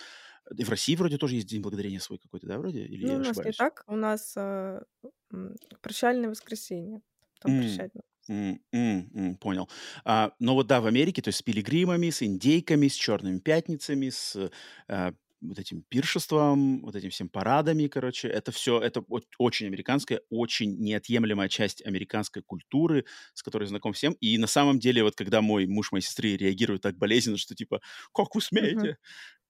И 0.57 0.63
в 0.63 0.69
России 0.69 0.95
вроде 0.95 1.17
тоже 1.17 1.35
есть 1.35 1.47
День 1.47 1.61
Благодарения 1.61 1.99
свой 1.99 2.19
какой-то, 2.19 2.47
да, 2.47 2.59
вроде? 2.59 2.85
Или 2.85 3.05
Ну, 3.05 3.15
я 3.15 3.17
у 3.17 3.19
нас 3.19 3.43
не 3.43 3.51
ошибаюсь? 3.51 3.53
так. 3.53 3.83
У 3.87 3.95
нас 3.95 4.33
а, 4.37 4.83
прощальное 5.81 6.29
воскресенье. 6.29 7.01
Там 7.39 7.53
М, 7.53 7.55
прощать 7.55 7.91
м, 8.29 8.61
м, 8.73 9.35
понял. 9.37 9.69
А, 10.03 10.31
но 10.39 10.53
вот 10.55 10.67
да, 10.67 10.81
в 10.81 10.85
Америке, 10.87 11.21
то 11.21 11.29
есть 11.29 11.39
с 11.39 11.41
пилигримами, 11.41 12.09
с 12.09 12.23
индейками, 12.23 12.87
с 12.87 12.93
черными 12.95 13.39
пятницами, 13.39 14.09
с 14.09 14.51
а, 14.87 15.13
вот 15.41 15.59
этим 15.59 15.83
пиршеством, 15.89 16.81
вот 16.81 16.95
этим 16.95 17.09
всем 17.11 17.29
парадами, 17.29 17.87
короче, 17.87 18.27
это 18.27 18.51
все, 18.51 18.79
это 18.81 19.03
очень 19.37 19.67
американская, 19.67 20.21
очень 20.29 20.77
неотъемлемая 20.79 21.49
часть 21.49 21.85
американской 21.85 22.41
культуры, 22.41 23.05
с 23.35 23.43
которой 23.43 23.65
знаком 23.67 23.93
всем. 23.93 24.13
И 24.21 24.37
на 24.39 24.47
самом 24.47 24.79
деле, 24.79 25.03
вот 25.03 25.15
когда 25.15 25.41
мой 25.41 25.67
муж 25.67 25.91
моей 25.91 26.01
сестры 26.03 26.35
реагирует 26.37 26.81
так 26.81 26.97
болезненно, 26.97 27.37
что 27.37 27.53
типа, 27.53 27.81
как 28.13 28.33
вы 28.33 28.41
смеете? 28.41 28.97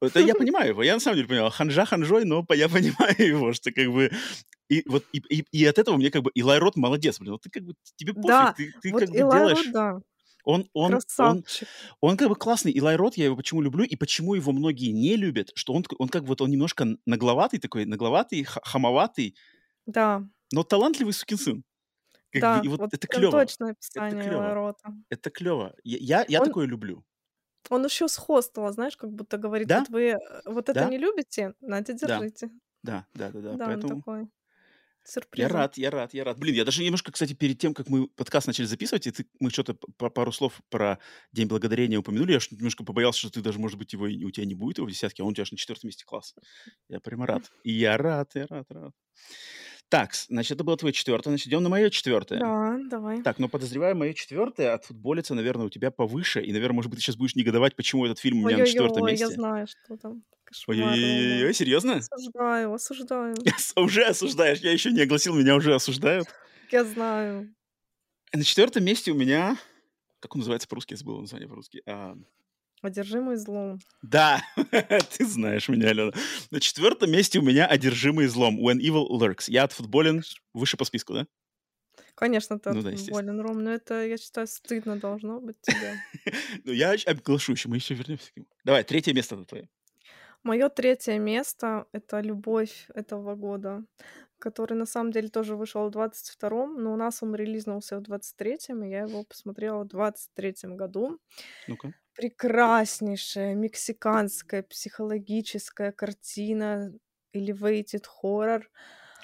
Это 0.02 0.20
я 0.20 0.36
понимаю 0.36 0.70
его, 0.70 0.84
я 0.84 0.94
на 0.96 1.00
самом 1.00 1.18
деле 1.18 1.28
понимаю, 1.30 1.52
ханжа 1.52 1.86
ханжой, 1.86 2.26
но 2.26 2.46
я 2.52 2.70
понимаю 2.70 3.16
его, 3.20 3.54
что 3.54 3.72
как 3.72 3.88
бы 3.92 4.12
и 4.70 4.84
вот 4.88 5.08
и, 5.12 5.20
и, 5.30 5.46
и 5.52 5.66
от 5.66 5.78
этого 5.80 5.98
мне 5.98 6.12
как 6.12 6.24
бы 6.24 6.32
Илай 6.36 6.60
Рот 6.60 6.76
молодец, 6.76 7.20
блин, 7.20 7.34
вот 7.34 7.42
ты 7.44 7.50
как 7.50 7.64
бы 7.64 7.76
тебе 7.96 8.14
пофиг, 8.14 8.50
Да, 8.50 8.56
ты, 8.56 8.74
ты 8.82 8.94
вот 8.94 9.06
как 9.06 9.12
бы 9.12 9.24
Илай 9.24 9.48
делаешь, 9.48 9.66
Рот, 9.66 9.72
да, 9.72 10.00
он 10.46 10.70
он 10.74 11.04
он 11.18 11.46
красавчик. 11.46 11.70
он 12.02 12.18
как 12.18 12.30
бы 12.30 12.36
классный. 12.36 12.72
Илай 12.74 12.96
Рот, 12.98 13.18
я 13.18 13.26
его 13.26 13.38
почему 13.38 13.62
люблю 13.62 13.86
и 13.86 13.96
почему 13.98 14.36
его 14.36 14.52
многие 14.54 14.92
не 14.92 15.18
любят, 15.18 15.52
что 15.56 15.74
он 15.74 15.86
он 16.00 16.10
как 16.10 16.24
бы 16.24 16.30
вот 16.30 16.42
он 16.42 16.52
немножко 16.52 16.88
нагловатый 17.06 17.60
такой, 17.60 17.86
нагловатый, 17.86 18.44
ха- 18.44 18.62
хамоватый, 18.66 19.36
Да, 19.86 20.26
но 20.52 20.64
талантливый 20.64 21.14
сукин 21.14 21.38
сын. 21.38 21.64
Как 22.32 22.46
бы, 22.50 22.60
да, 22.60 22.62
и 22.62 22.68
вот 22.68 22.82
вот 22.82 22.92
это 22.92 23.08
клево, 23.08 23.48
точное 23.48 23.72
это 23.96 24.16
описание 24.16 24.28
Илай 24.30 24.54
клево, 24.54 24.54
Рота. 24.54 24.94
это 25.10 25.32
клево. 25.32 25.76
Я 25.84 26.00
я, 26.22 26.26
я 26.30 26.42
Он, 26.42 26.42
такое 26.42 26.68
люблю. 26.68 27.06
он 27.70 27.86
еще 27.86 28.08
с 28.08 28.18
хостела, 28.18 28.72
знаешь, 28.72 28.98
как 28.98 29.12
будто 29.12 29.38
говорит, 29.38 29.72
Да, 29.72 29.76
вот 29.76 29.90
вы 29.90 30.12
э, 30.12 30.18
вот 30.46 30.70
это 30.70 30.86
да, 30.86 30.86
не 30.86 30.98
любите, 30.98 31.54
нате, 31.62 31.94
да, 32.02 32.24
держите. 32.24 32.50
да, 32.84 33.08
да, 33.14 33.32
да, 33.32 33.42
да. 33.42 33.58
Да, 33.58 33.72
он 33.72 33.86
Поэтому 33.86 33.86
такой 33.86 34.30
Я 35.08 35.12
сюрпризом. 35.12 35.52
рад, 35.52 35.78
я 35.78 35.92
рад, 35.92 36.14
я 36.14 36.24
рад. 36.24 36.40
Блин, 36.40 36.56
я 36.56 36.66
даже 36.66 36.84
немножко, 36.84 37.12
кстати, 37.12 37.34
перед 37.34 37.60
тем, 37.60 37.74
как 37.74 37.90
мы 37.90 38.08
подкаст 38.08 38.48
начали 38.48 38.66
записывать, 38.66 39.08
и 39.08 39.12
ты, 39.12 39.26
мы 39.40 39.50
что-то 39.52 39.74
п- 39.76 40.10
пару 40.10 40.32
слов 40.32 40.60
про 40.70 41.00
День 41.32 41.48
Благодарения 41.48 41.98
упомянули, 41.98 42.34
я 42.34 42.40
немножко 42.52 42.84
побоялся, 42.84 43.20
что 43.20 43.30
ты 43.30 43.42
даже, 43.42 43.60
может 43.60 43.78
быть, 43.78 43.94
его, 43.94 44.06
у 44.06 44.32
тебя 44.32 44.46
не 44.46 44.56
будет 44.56 44.78
его 44.78 44.88
в 44.88 44.90
десятке, 44.92 45.22
а 45.24 45.26
он 45.26 45.32
у 45.32 45.34
тебя 45.34 45.44
аж 45.44 45.52
на 45.52 45.58
четвертом 45.58 45.88
месте 45.88 46.06
класс. 46.06 46.34
Я 46.90 47.00
прямо 47.00 47.26
рад. 47.28 47.44
И 47.64 47.72
я 47.72 47.98
рад, 47.98 48.32
я 48.36 48.48
рад, 48.50 48.66
рад. 48.70 48.94
Так, 49.90 50.16
значит, 50.16 50.54
это 50.54 50.64
было 50.64 50.76
твое 50.78 50.92
четвертое, 50.94 51.30
значит, 51.30 51.48
идем 51.48 51.62
на 51.62 51.70
мое 51.70 51.92
четвертое. 51.92 52.40
Да, 52.40 52.78
давай. 52.90 53.22
Так, 53.22 53.38
но 53.38 53.48
подозреваю, 53.48 53.96
мое 53.96 54.14
четвертое 54.14 54.74
отфутболится, 54.74 55.36
наверное, 55.36 55.68
у 55.68 55.70
тебя 55.70 55.92
повыше, 55.92 56.42
и, 56.42 56.52
наверное, 56.52 56.76
может 56.78 56.90
быть, 56.90 57.00
ты 57.00 57.04
сейчас 57.06 57.16
будешь 57.16 57.36
негодовать, 57.36 57.76
почему 57.76 58.06
этот 58.06 58.18
фильм 58.18 58.40
у 58.44 58.48
меня 58.48 58.58
на 58.58 58.66
четвертом 58.66 59.04
Ой-ой-ой, 59.04 59.20
я 59.20 59.26
месте. 59.28 59.36
знаю, 59.36 59.68
что 59.68 59.98
там. 59.98 60.24
Ой-ой-ой, 60.68 61.54
серьезно? 61.54 61.96
Осуждаю, 61.96 62.74
осуждаю. 62.74 63.36
Уже 63.76 64.04
осуждаешь? 64.04 64.60
Я 64.60 64.72
еще 64.72 64.92
не 64.92 65.02
огласил, 65.02 65.36
меня 65.36 65.56
уже 65.56 65.74
осуждают. 65.76 66.28
Я 66.72 66.84
знаю. 66.84 67.54
На 68.34 68.44
четвертом 68.44 68.84
месте 68.84 69.12
у 69.12 69.16
меня... 69.16 69.58
Как 70.20 70.36
он 70.36 70.40
называется 70.40 70.68
по-русски? 70.68 70.94
Я 70.94 70.98
забыл 70.98 71.22
название 71.22 71.48
по-русски. 71.48 71.84
А, 71.86 72.16
Одержимый 72.82 73.36
злом. 73.38 73.80
Да, 74.02 74.44
ты 75.18 75.26
знаешь 75.26 75.68
меня, 75.70 75.90
Алена. 75.90 76.12
На 76.52 76.60
четвертом 76.60 77.12
месте 77.12 77.40
у 77.40 77.42
меня 77.42 77.66
«Одержимый 77.66 78.28
злом» 78.28 78.60
When 78.60 78.78
Evil 78.78 79.08
Lurks. 79.10 79.46
Я 79.48 79.64
отфутболен 79.64 80.24
выше 80.54 80.78
по 80.78 80.86
списку, 80.86 81.14
да? 81.14 81.28
Конечно, 82.14 82.60
ты 82.60 82.72
Ну 82.72 82.82
да, 82.82 82.90
отфутболен, 82.90 83.40
Ром, 83.42 83.64
но 83.64 83.72
это, 83.74 84.06
я 84.06 84.18
считаю, 84.18 84.48
стыдно 84.48 84.98
должно 84.98 85.40
быть 85.40 85.60
тебе. 85.62 86.00
Ну, 86.64 86.72
я 86.72 86.96
оглашу 87.06 87.54
еще, 87.54 87.70
мы 87.70 87.78
еще 87.78 87.94
вернемся 87.94 88.32
к 88.32 88.36
нему. 88.36 88.48
Давай, 88.64 88.84
третье 88.84 89.14
место 89.14 89.36
на 89.36 89.46
твое. 89.46 89.68
Мое 90.46 90.70
третье 90.70 91.18
место— 91.18 91.88
это 91.92 92.22
«Любовь» 92.22 92.86
этого 92.94 93.34
года, 93.34 93.84
который 94.38 94.78
на 94.78 94.86
самом 94.86 95.12
деле 95.12 95.28
тоже 95.28 95.56
вышел 95.56 95.90
в 95.90 95.92
22-м, 95.92 96.84
но 96.84 96.94
у 96.94 96.96
нас 96.96 97.24
он 97.24 97.34
релизнулся 97.34 97.98
в 97.98 98.04
23-м, 98.04 98.84
и 98.84 98.90
я 98.92 99.02
его 99.02 99.24
посмотрела 99.24 99.84
в 99.84 99.88
23-м 99.88 100.78
году. 100.78 101.18
Ну-ка. 101.68 101.94
Прекраснейшая 102.14 103.56
мексиканская 103.56 104.62
психологическая 104.62 105.92
картина, 105.92 106.94
elevated 107.36 108.04
horror, 108.24 108.62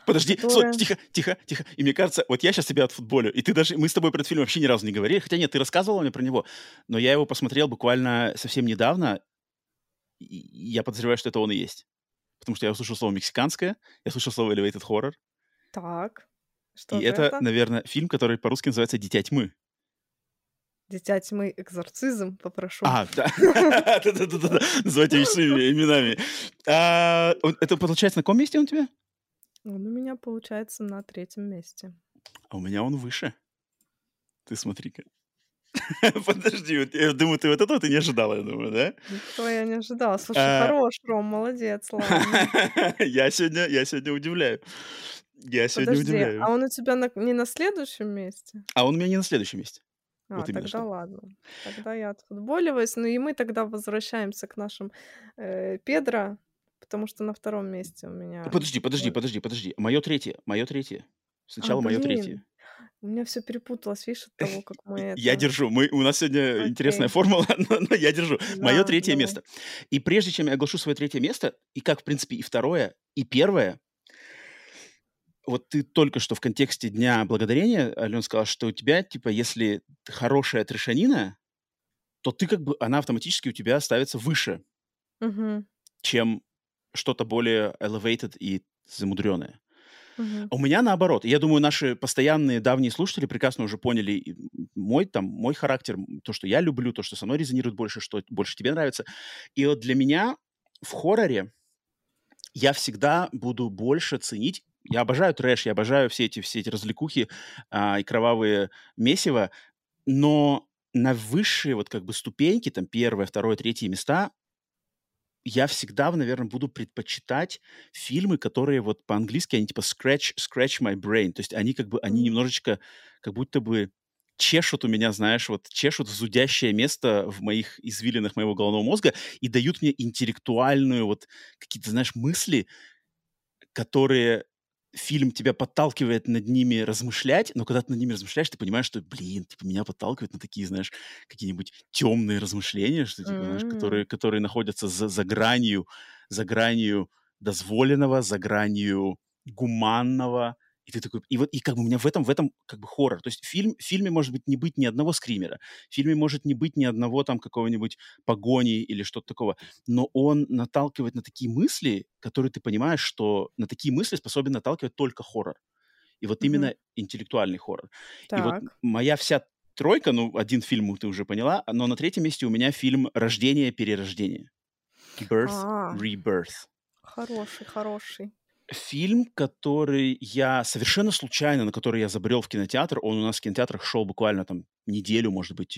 Подожди, 0.07 0.35
которая... 0.35 0.73
стой, 0.73 0.79
тихо, 0.79 0.97
тихо, 1.11 1.37
тихо. 1.45 1.65
И 1.77 1.83
мне 1.83 1.93
кажется, 1.93 2.25
вот 2.27 2.41
я 2.41 2.51
сейчас 2.51 2.65
тебя 2.65 2.85
отфутболю, 2.85 3.31
и 3.31 3.43
ты 3.43 3.53
даже, 3.53 3.77
мы 3.77 3.87
с 3.87 3.93
тобой 3.93 4.09
про 4.09 4.21
этот 4.21 4.29
фильм 4.29 4.41
вообще 4.41 4.59
ни 4.59 4.65
разу 4.65 4.87
не 4.87 4.91
говорили, 4.91 5.19
хотя 5.19 5.37
нет, 5.37 5.51
ты 5.51 5.59
рассказывала 5.59 6.01
мне 6.01 6.09
про 6.09 6.23
него, 6.23 6.45
но 6.87 6.97
я 6.97 7.11
его 7.11 7.27
посмотрел 7.27 7.67
буквально 7.67 8.33
совсем 8.35 8.65
недавно, 8.65 9.21
я 10.27 10.83
подозреваю, 10.83 11.17
что 11.17 11.29
это 11.29 11.39
он 11.39 11.51
и 11.51 11.55
есть. 11.55 11.85
Потому 12.39 12.55
что 12.55 12.65
я 12.65 12.71
услышал 12.71 12.95
слово 12.95 13.11
«мексиканское», 13.11 13.77
я 14.05 14.11
слышал 14.11 14.31
слово 14.33 14.53
«elevated 14.53 14.81
horror», 14.87 15.13
Так, 15.71 16.27
что 16.75 16.99
и 16.99 17.03
это, 17.03 17.23
это? 17.23 17.41
наверное, 17.41 17.83
фильм, 17.85 18.07
который 18.07 18.37
по-русски 18.37 18.69
называется 18.69 18.97
«Дитя 18.97 19.21
тьмы». 19.21 19.53
Дитя 20.89 21.19
тьмы 21.21 21.53
экзорцизм, 21.55 22.35
попрошу. 22.37 22.85
А, 22.85 23.07
да. 23.15 23.27
Да-да-да-да. 24.03 24.59
Называйте 24.83 25.17
вещи 25.19 25.29
своими 25.29 25.71
именами. 25.71 26.17
А, 26.67 27.33
Это 27.61 27.77
получается 27.77 28.19
на 28.19 28.23
каком 28.23 28.37
месте 28.37 28.57
он 28.57 28.65
у 28.65 28.67
тебя? 28.67 28.89
Он 29.63 29.85
у 29.85 29.89
меня 29.89 30.15
получается 30.17 30.83
на 30.83 31.01
третьем 31.03 31.43
месте. 31.43 31.93
А 32.49 32.57
у 32.57 32.59
меня 32.59 32.83
он 32.83 32.97
выше. 32.97 33.33
Ты 34.45 34.55
смотри-ка. 34.57 35.03
Подожди, 36.25 36.79
вот 36.79 36.93
я 36.95 37.13
думаю, 37.13 37.37
ты 37.39 37.49
вот 37.49 37.61
этого 37.61 37.79
ты 37.79 37.89
не 37.89 37.95
ожидала, 37.95 38.35
я 38.35 38.41
думаю, 38.43 38.71
да? 38.71 38.93
Никто 39.09 39.49
я 39.49 39.63
не 39.65 39.73
ожидала. 39.73 40.17
Слушай, 40.17 40.39
А. 40.43 40.67
хорош, 40.67 40.95
Ром, 41.05 41.25
молодец, 41.25 41.87
ладно. 41.91 42.07
Я 42.99 43.29
сегодня, 43.31 43.67
я 43.67 43.85
сегодня 43.85 44.13
удивляю. 44.13 44.59
Я 45.43 45.67
сегодня 45.67 45.93
Подожди, 45.93 46.11
удивляю. 46.11 46.43
а 46.43 46.49
он 46.49 46.63
у 46.63 46.69
тебя 46.69 46.95
на- 46.95 47.11
не 47.15 47.33
на 47.33 47.45
следующем 47.45 48.09
месте? 48.09 48.63
А 48.75 48.85
он 48.85 48.95
у 48.95 48.97
меня 48.97 49.07
не 49.07 49.17
на 49.17 49.23
следующем 49.23 49.59
месте. 49.59 49.81
А, 50.29 50.37
Вот 50.37 50.45
тогда 50.45 50.67
что. 50.67 50.83
ладно. 50.83 51.19
Тогда 51.65 51.93
я 51.93 52.11
отфутболиваюсь. 52.11 52.95
Ну 52.95 53.05
и 53.07 53.17
мы 53.17 53.33
тогда 53.33 53.65
возвращаемся 53.65 54.47
к 54.47 54.55
нашим 54.57 54.91
э, 55.37 55.77
Педро, 55.83 56.37
потому 56.79 57.07
что 57.07 57.23
на 57.23 57.33
втором 57.33 57.67
месте 57.67 58.07
у 58.07 58.11
меня... 58.11 58.43
Подожди, 58.43 58.79
подожди, 58.79 59.11
подожди, 59.11 59.39
подожди. 59.39 59.73
Мое 59.77 59.99
третье, 60.01 60.35
мое 60.45 60.65
третье. 60.65 61.05
Сначала 61.47 61.79
А, 61.79 61.83
мое 61.83 61.99
третье. 61.99 62.43
У 63.01 63.07
меня 63.07 63.25
все 63.25 63.41
перепуталось, 63.41 64.05
видишь, 64.05 64.27
от 64.27 64.35
того, 64.37 64.61
как 64.61 64.77
мы 64.85 64.99
Я 65.17 65.33
это... 65.33 65.41
держу. 65.41 65.69
Мы, 65.69 65.89
у 65.91 66.01
нас 66.01 66.19
сегодня 66.19 66.67
интересная 66.67 67.07
Окей. 67.07 67.13
формула, 67.13 67.45
но, 67.57 67.79
но 67.89 67.95
я 67.95 68.11
держу. 68.11 68.37
Мое 68.57 68.79
Да, 68.79 68.83
третье 68.83 69.13
давай. 69.13 69.23
место. 69.23 69.43
И 69.89 69.99
прежде 69.99 70.31
чем 70.31 70.47
я 70.47 70.53
оглашу 70.53 70.77
свое 70.77 70.95
третье 70.95 71.19
место, 71.19 71.55
и 71.73 71.81
как, 71.81 72.01
в 72.01 72.03
принципе, 72.03 72.35
и 72.35 72.41
второе, 72.43 72.93
и 73.15 73.23
первое, 73.23 73.79
вот 75.47 75.67
ты 75.69 75.81
только 75.83 76.19
что 76.19 76.35
в 76.35 76.39
контексте 76.39 76.89
Дня 76.89 77.25
Благодарения, 77.25 77.91
Алена, 77.93 78.21
сказала, 78.21 78.45
что 78.45 78.67
у 78.67 78.71
тебя, 78.71 79.01
типа, 79.01 79.29
если 79.29 79.81
хорошая 80.05 80.63
трешанина, 80.63 81.37
то 82.21 82.31
ты 82.31 82.45
как 82.45 82.61
бы, 82.61 82.75
она 82.79 82.99
автоматически 82.99 83.49
у 83.49 83.53
тебя 83.53 83.79
ставится 83.79 84.19
выше, 84.19 84.63
Мгм, 85.19 85.67
чем 86.03 86.43
что-то 86.93 87.25
более 87.25 87.75
elevated 87.79 88.35
и 88.39 88.63
замудренное. 88.85 89.59
А 90.49 90.55
У 90.55 90.59
меня 90.59 90.81
наоборот. 90.81 91.25
Я 91.25 91.39
думаю, 91.39 91.61
наши 91.61 91.95
постоянные 91.95 92.59
давние 92.59 92.91
слушатели 92.91 93.25
прекрасно 93.25 93.63
уже 93.63 93.77
поняли 93.77 94.35
мой 94.75 95.05
там 95.05 95.25
мой 95.25 95.53
характер, 95.53 95.97
то, 96.23 96.33
что 96.33 96.47
я 96.47 96.61
люблю, 96.61 96.93
то, 96.93 97.03
что 97.03 97.15
со 97.15 97.25
мной 97.25 97.37
резонирует 97.37 97.75
больше, 97.75 98.01
что 98.01 98.21
больше 98.29 98.55
тебе 98.55 98.71
нравится. 98.71 99.05
И 99.55 99.65
вот 99.65 99.79
для 99.79 99.95
меня 99.95 100.35
в 100.81 100.91
хорроре 100.91 101.51
я 102.53 102.73
всегда 102.73 103.29
буду 103.31 103.69
больше 103.69 104.17
ценить. 104.17 104.63
Я 104.83 105.01
обожаю 105.01 105.33
трэш, 105.33 105.65
я 105.65 105.73
обожаю 105.73 106.09
все 106.09 106.25
эти 106.25 106.41
все 106.41 106.59
эти 106.59 106.69
развлекухи 106.69 107.27
а, 107.69 107.99
и 107.99 108.03
кровавые 108.03 108.69
месиво, 108.97 109.51
но 110.05 110.67
на 110.93 111.13
высшие 111.13 111.75
вот 111.75 111.89
как 111.89 112.03
бы 112.05 112.13
ступеньки, 112.13 112.69
там 112.69 112.87
первое, 112.87 113.25
второе, 113.25 113.55
третье 113.55 113.89
места 113.89 114.31
я 115.45 115.67
всегда, 115.67 116.11
наверное, 116.11 116.47
буду 116.47 116.67
предпочитать 116.69 117.61
фильмы, 117.93 118.37
которые 118.37 118.81
вот 118.81 119.05
по-английски, 119.05 119.55
они 119.55 119.67
типа 119.67 119.81
scratch, 119.81 120.33
scratch 120.37 120.81
my 120.81 120.95
brain. 120.95 121.31
То 121.33 121.41
есть 121.41 121.53
они 121.53 121.73
как 121.73 121.87
бы, 121.89 121.99
они 122.01 122.23
немножечко 122.23 122.79
как 123.21 123.33
будто 123.33 123.59
бы 123.61 123.91
чешут 124.37 124.85
у 124.85 124.87
меня, 124.87 125.11
знаешь, 125.11 125.49
вот 125.49 125.67
чешут 125.69 126.09
зудящее 126.09 126.73
место 126.73 127.25
в 127.27 127.41
моих 127.41 127.79
извилинах 127.83 128.35
моего 128.35 128.55
головного 128.55 128.83
мозга 128.83 129.13
и 129.39 129.47
дают 129.49 129.81
мне 129.81 129.93
интеллектуальную 129.97 131.05
вот 131.05 131.27
какие-то, 131.59 131.91
знаешь, 131.91 132.15
мысли, 132.15 132.67
которые 133.73 134.45
фильм 134.93 135.31
тебя 135.31 135.53
подталкивает 135.53 136.27
над 136.27 136.47
ними 136.47 136.79
размышлять, 136.79 137.51
но 137.55 137.65
когда 137.65 137.81
ты 137.81 137.91
над 137.91 137.99
ними 137.99 138.13
размышляешь, 138.13 138.49
ты 138.49 138.57
понимаешь, 138.57 138.85
что, 138.87 139.01
блин, 139.01 139.45
типа, 139.45 139.65
меня 139.65 139.83
подталкивает 139.83 140.33
на 140.33 140.39
такие, 140.39 140.67
знаешь, 140.67 140.91
какие-нибудь 141.27 141.73
темные 141.91 142.39
размышления, 142.39 143.05
что, 143.05 143.23
типа, 143.25 143.45
знаешь, 143.45 143.65
М. 143.65 143.65
которые, 143.65 144.05
которые 144.05 144.41
находятся 144.41 144.87
за, 144.87 145.07
за 145.07 145.23
гранью, 145.23 145.87
за 146.29 146.45
гранью 146.45 147.09
дозволенного, 147.39 148.21
за 148.21 148.37
гранью 148.39 149.17
гуманного. 149.45 150.55
И 150.91 150.99
ты 150.99 151.01
такой, 151.01 151.21
и 151.29 151.37
вот, 151.37 151.49
и 151.51 151.59
как 151.59 151.75
бы 151.75 151.81
у 151.81 151.85
меня 151.85 151.97
в 151.97 152.05
этом, 152.05 152.23
в 152.23 152.29
этом 152.29 152.51
как 152.65 152.79
бы 152.79 152.87
хоррор. 152.87 153.21
То 153.21 153.29
есть 153.29 153.45
фильм, 153.45 153.75
в 153.79 153.83
фильме 153.83 154.11
может 154.11 154.33
быть 154.33 154.43
не 154.47 154.57
быть 154.57 154.77
ни 154.77 154.85
одного 154.85 155.13
скримера, 155.13 155.59
в 155.89 155.93
фильме 155.93 156.15
может 156.15 156.45
не 156.45 156.53
быть 156.53 156.75
ни 156.77 156.85
одного 156.85 157.23
там 157.23 157.39
какого-нибудь 157.39 157.97
погони 158.25 158.83
или 158.83 159.03
что-то 159.03 159.27
такого, 159.27 159.57
но 159.87 160.09
он 160.13 160.45
наталкивает 160.49 161.15
на 161.15 161.21
такие 161.21 161.49
мысли, 161.51 162.05
которые 162.19 162.51
ты 162.51 162.59
понимаешь, 162.61 163.01
что 163.01 163.49
на 163.57 163.67
такие 163.67 163.93
мысли 163.93 164.15
способен 164.17 164.51
наталкивать 164.53 164.95
только 164.95 165.23
хоррор. 165.23 165.55
И 166.21 166.27
вот 166.27 166.43
Мгм. 166.43 166.45
именно 166.45 166.75
интеллектуальный 166.95 167.57
хоррор. 167.57 167.89
И 168.33 168.41
вот 168.41 168.57
Так. 168.57 168.77
моя 168.81 169.15
вся 169.15 169.45
тройка, 169.75 170.11
ну, 170.11 170.37
один 170.37 170.61
фильм 170.61 170.95
ты 170.97 171.07
уже 171.07 171.25
поняла, 171.25 171.63
но 171.71 171.87
на 171.87 171.95
третьем 171.95 172.23
месте 172.23 172.45
у 172.45 172.49
меня 172.49 172.71
фильм 172.71 173.09
«Рождение, 173.13 173.71
перерождение». 173.71 174.51
Birth, 175.21 175.65
А, 175.71 175.93
Rebirth. 175.93 176.67
хороший, 177.03 177.65
хороший. 177.65 178.33
Фильм, 178.71 179.25
который 179.25 180.17
я 180.21 180.63
совершенно 180.63 181.11
случайно, 181.11 181.65
на 181.65 181.71
который 181.73 181.99
я 181.99 182.07
забрел 182.07 182.41
в 182.41 182.47
кинотеатр, 182.47 182.99
он 183.01 183.17
у 183.17 183.21
нас 183.21 183.37
в 183.37 183.41
кинотеатрах 183.41 183.83
шел 183.83 184.05
буквально 184.05 184.45
там 184.45 184.63
неделю, 184.85 185.29
может 185.29 185.57
быть, 185.57 185.77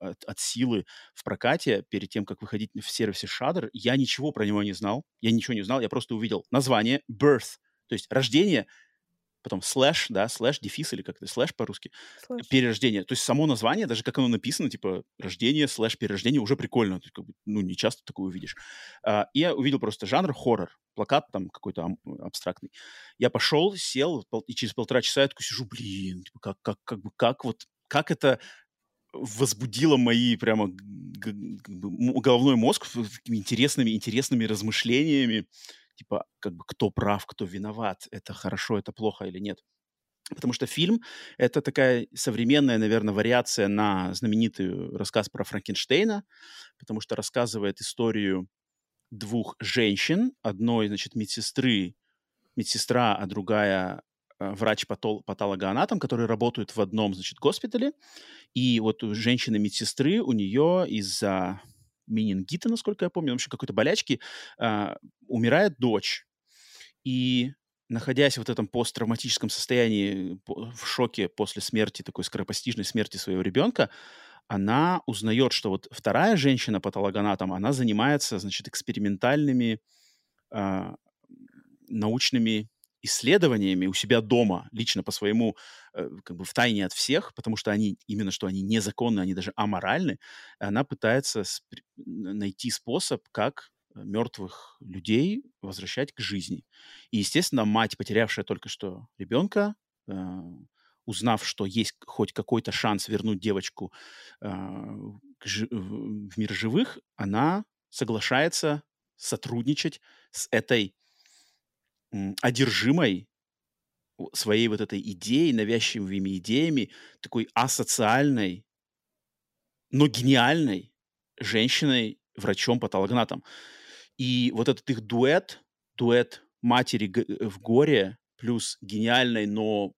от, 0.00 0.22
от 0.24 0.38
силы 0.38 0.84
в 1.14 1.24
прокате, 1.24 1.84
перед 1.88 2.10
тем, 2.10 2.26
как 2.26 2.42
выходить 2.42 2.70
в 2.74 2.90
сервисе 2.90 3.26
Shudder. 3.26 3.70
Я 3.72 3.96
ничего 3.96 4.32
про 4.32 4.44
него 4.44 4.62
не 4.62 4.74
знал, 4.74 5.04
я 5.22 5.30
ничего 5.30 5.54
не 5.54 5.62
знал, 5.62 5.80
я 5.80 5.88
просто 5.88 6.14
увидел 6.14 6.44
название 6.50 7.00
Birth, 7.10 7.56
то 7.88 7.94
есть 7.94 8.06
рождение, 8.10 8.66
потом 9.42 9.62
слэш, 9.62 10.06
да, 10.08 10.28
слэш, 10.28 10.60
дефис 10.60 10.92
или 10.92 11.02
как 11.02 11.16
это, 11.16 11.26
слэш 11.26 11.54
по-русски, 11.54 11.90
Слышь. 12.14 12.48
перерождение. 12.48 13.04
То 13.04 13.12
есть 13.12 13.22
само 13.22 13.46
название, 13.46 13.86
даже 13.86 14.02
как 14.02 14.18
оно 14.18 14.28
написано, 14.28 14.70
типа 14.70 15.04
рождение 15.18 15.68
слэш 15.68 15.96
перерождение, 15.98 16.40
уже 16.40 16.56
прикольно. 16.56 16.94
Есть, 16.94 17.12
как 17.12 17.26
бы, 17.26 17.32
ну, 17.46 17.60
не 17.60 17.76
часто 17.76 18.02
такое 18.04 18.26
увидишь. 18.28 18.56
А, 19.04 19.28
и 19.34 19.40
я 19.40 19.54
увидел 19.54 19.78
просто 19.78 20.06
жанр 20.06 20.32
хоррор. 20.34 20.70
Плакат 20.94 21.26
там 21.32 21.48
какой-то 21.48 21.84
ам- 21.84 21.98
абстрактный. 22.20 22.70
Я 23.18 23.30
пошел, 23.30 23.74
сел, 23.76 24.26
и 24.46 24.54
через 24.54 24.74
полтора 24.74 25.02
часа 25.02 25.22
я 25.22 25.28
такой 25.28 25.44
сижу, 25.44 25.64
блин, 25.66 26.22
типа, 26.24 26.38
как, 26.40 26.56
как, 26.62 26.78
как 26.84 27.00
бы, 27.00 27.10
как 27.16 27.44
вот, 27.44 27.66
как 27.88 28.10
это 28.10 28.40
возбудило 29.12 29.96
мои 29.96 30.36
прямо 30.36 30.68
г- 30.68 31.32
г- 31.32 31.88
м- 31.88 32.20
головной 32.20 32.56
мозг 32.56 32.86
интересными, 33.26 33.90
интересными 33.90 34.44
размышлениями, 34.44 35.46
типа, 36.00 36.24
как 36.40 36.54
бы, 36.54 36.64
кто 36.66 36.90
прав, 36.90 37.26
кто 37.26 37.44
виноват, 37.44 38.08
это 38.10 38.32
хорошо, 38.32 38.78
это 38.78 38.92
плохо 38.92 39.26
или 39.26 39.38
нет. 39.38 39.58
Потому 40.34 40.54
что 40.54 40.66
фильм— 40.66 41.00
это 41.38 41.60
такая 41.60 42.06
современная, 42.14 42.78
наверное, 42.78 43.12
вариация 43.12 43.68
на 43.68 44.14
знаменитый 44.14 44.96
рассказ 44.96 45.28
про 45.28 45.44
Франкенштейна, 45.44 46.24
потому 46.78 47.00
что 47.00 47.16
рассказывает 47.16 47.80
историю 47.80 48.48
двух 49.10 49.56
женщин, 49.60 50.32
одной, 50.42 50.88
значит, 50.88 51.16
медсестры, 51.16 51.94
медсестра, 52.56 53.16
а 53.16 53.26
другая 53.26 54.02
э, 54.38 54.52
врач-патологоанатом, 54.52 55.98
которые 55.98 56.26
работают 56.26 56.76
в 56.76 56.80
одном, 56.80 57.12
значит, 57.14 57.38
госпитале. 57.38 57.92
И 58.54 58.80
вот 58.80 59.02
у 59.02 59.14
женщины-медсестры, 59.14 60.20
у 60.20 60.32
нее 60.32 60.86
из-за 60.88 61.60
менингита, 62.10 62.68
насколько 62.68 63.04
я 63.04 63.10
помню, 63.10 63.32
в 63.32 63.34
общем, 63.36 63.50
какой-то 63.50 63.72
болячки, 63.72 64.20
а, 64.58 64.96
умирает 65.26 65.76
дочь. 65.78 66.26
И 67.04 67.52
находясь 67.88 68.38
вот 68.38 68.48
этом 68.48 68.68
посттравматическом 68.68 69.50
состоянии, 69.50 70.38
в 70.46 70.86
шоке 70.86 71.28
после 71.28 71.62
смерти, 71.62 72.02
такой 72.02 72.24
скоропостижной 72.24 72.84
смерти 72.84 73.16
своего 73.16 73.42
ребенка, 73.42 73.90
она 74.48 75.02
узнает, 75.06 75.52
что 75.52 75.70
вот 75.70 75.88
вторая 75.90 76.36
женщина 76.36 76.80
патологоанатом, 76.80 77.52
она 77.52 77.72
занимается, 77.72 78.38
значит, 78.38 78.68
экспериментальными 78.68 79.80
э, 80.52 80.94
научными 81.88 82.68
исследованиями 83.02 83.86
у 83.86 83.94
себя 83.94 84.20
дома, 84.20 84.68
лично 84.72 85.02
по 85.02 85.12
своему, 85.12 85.56
э, 85.94 86.08
как 86.24 86.36
бы 86.36 86.44
в 86.44 86.52
тайне 86.54 86.86
от 86.86 86.92
всех, 86.92 87.34
потому 87.34 87.56
что 87.56 87.70
они, 87.70 87.98
именно 88.06 88.30
что 88.30 88.46
они 88.46 88.62
незаконны, 88.62 89.20
они 89.20 89.34
даже 89.34 89.52
аморальны, 89.56 90.18
она 90.58 90.84
пытается 90.84 91.42
найти 91.96 92.70
способ, 92.70 93.22
как 93.32 93.70
мертвых 93.94 94.76
людей 94.80 95.42
возвращать 95.62 96.12
к 96.12 96.20
жизни. 96.20 96.64
И, 97.10 97.18
естественно, 97.18 97.64
мать, 97.64 97.96
потерявшая 97.96 98.44
только 98.44 98.68
что 98.68 99.06
ребенка, 99.18 99.74
э, 100.08 100.14
узнав, 101.06 101.44
что 101.46 101.66
есть 101.66 101.94
хоть 102.06 102.32
какой-то 102.32 102.72
шанс 102.72 103.08
вернуть 103.08 103.40
девочку 103.40 103.92
э, 104.40 104.48
в 104.48 106.38
мир 106.38 106.52
живых, 106.52 106.98
она 107.16 107.64
соглашается 107.88 108.82
сотрудничать 109.16 110.00
с 110.30 110.48
этой 110.50 110.94
одержимой 112.42 113.28
своей 114.32 114.68
вот 114.68 114.80
этой 114.80 115.00
идеей, 115.00 115.52
навязчивыми 115.52 116.36
идеями, 116.38 116.90
такой 117.20 117.48
асоциальной, 117.54 118.64
но 119.90 120.06
гениальной 120.06 120.92
женщиной, 121.38 122.20
врачом-патологнатом. 122.36 123.42
И 124.18 124.50
вот 124.54 124.68
этот 124.68 124.88
их 124.90 125.00
дуэт, 125.00 125.62
дуэт 125.96 126.42
матери 126.62 127.10
в 127.40 127.60
горе 127.60 128.18
плюс 128.36 128.78
гениальной, 128.80 129.46
но 129.46 129.94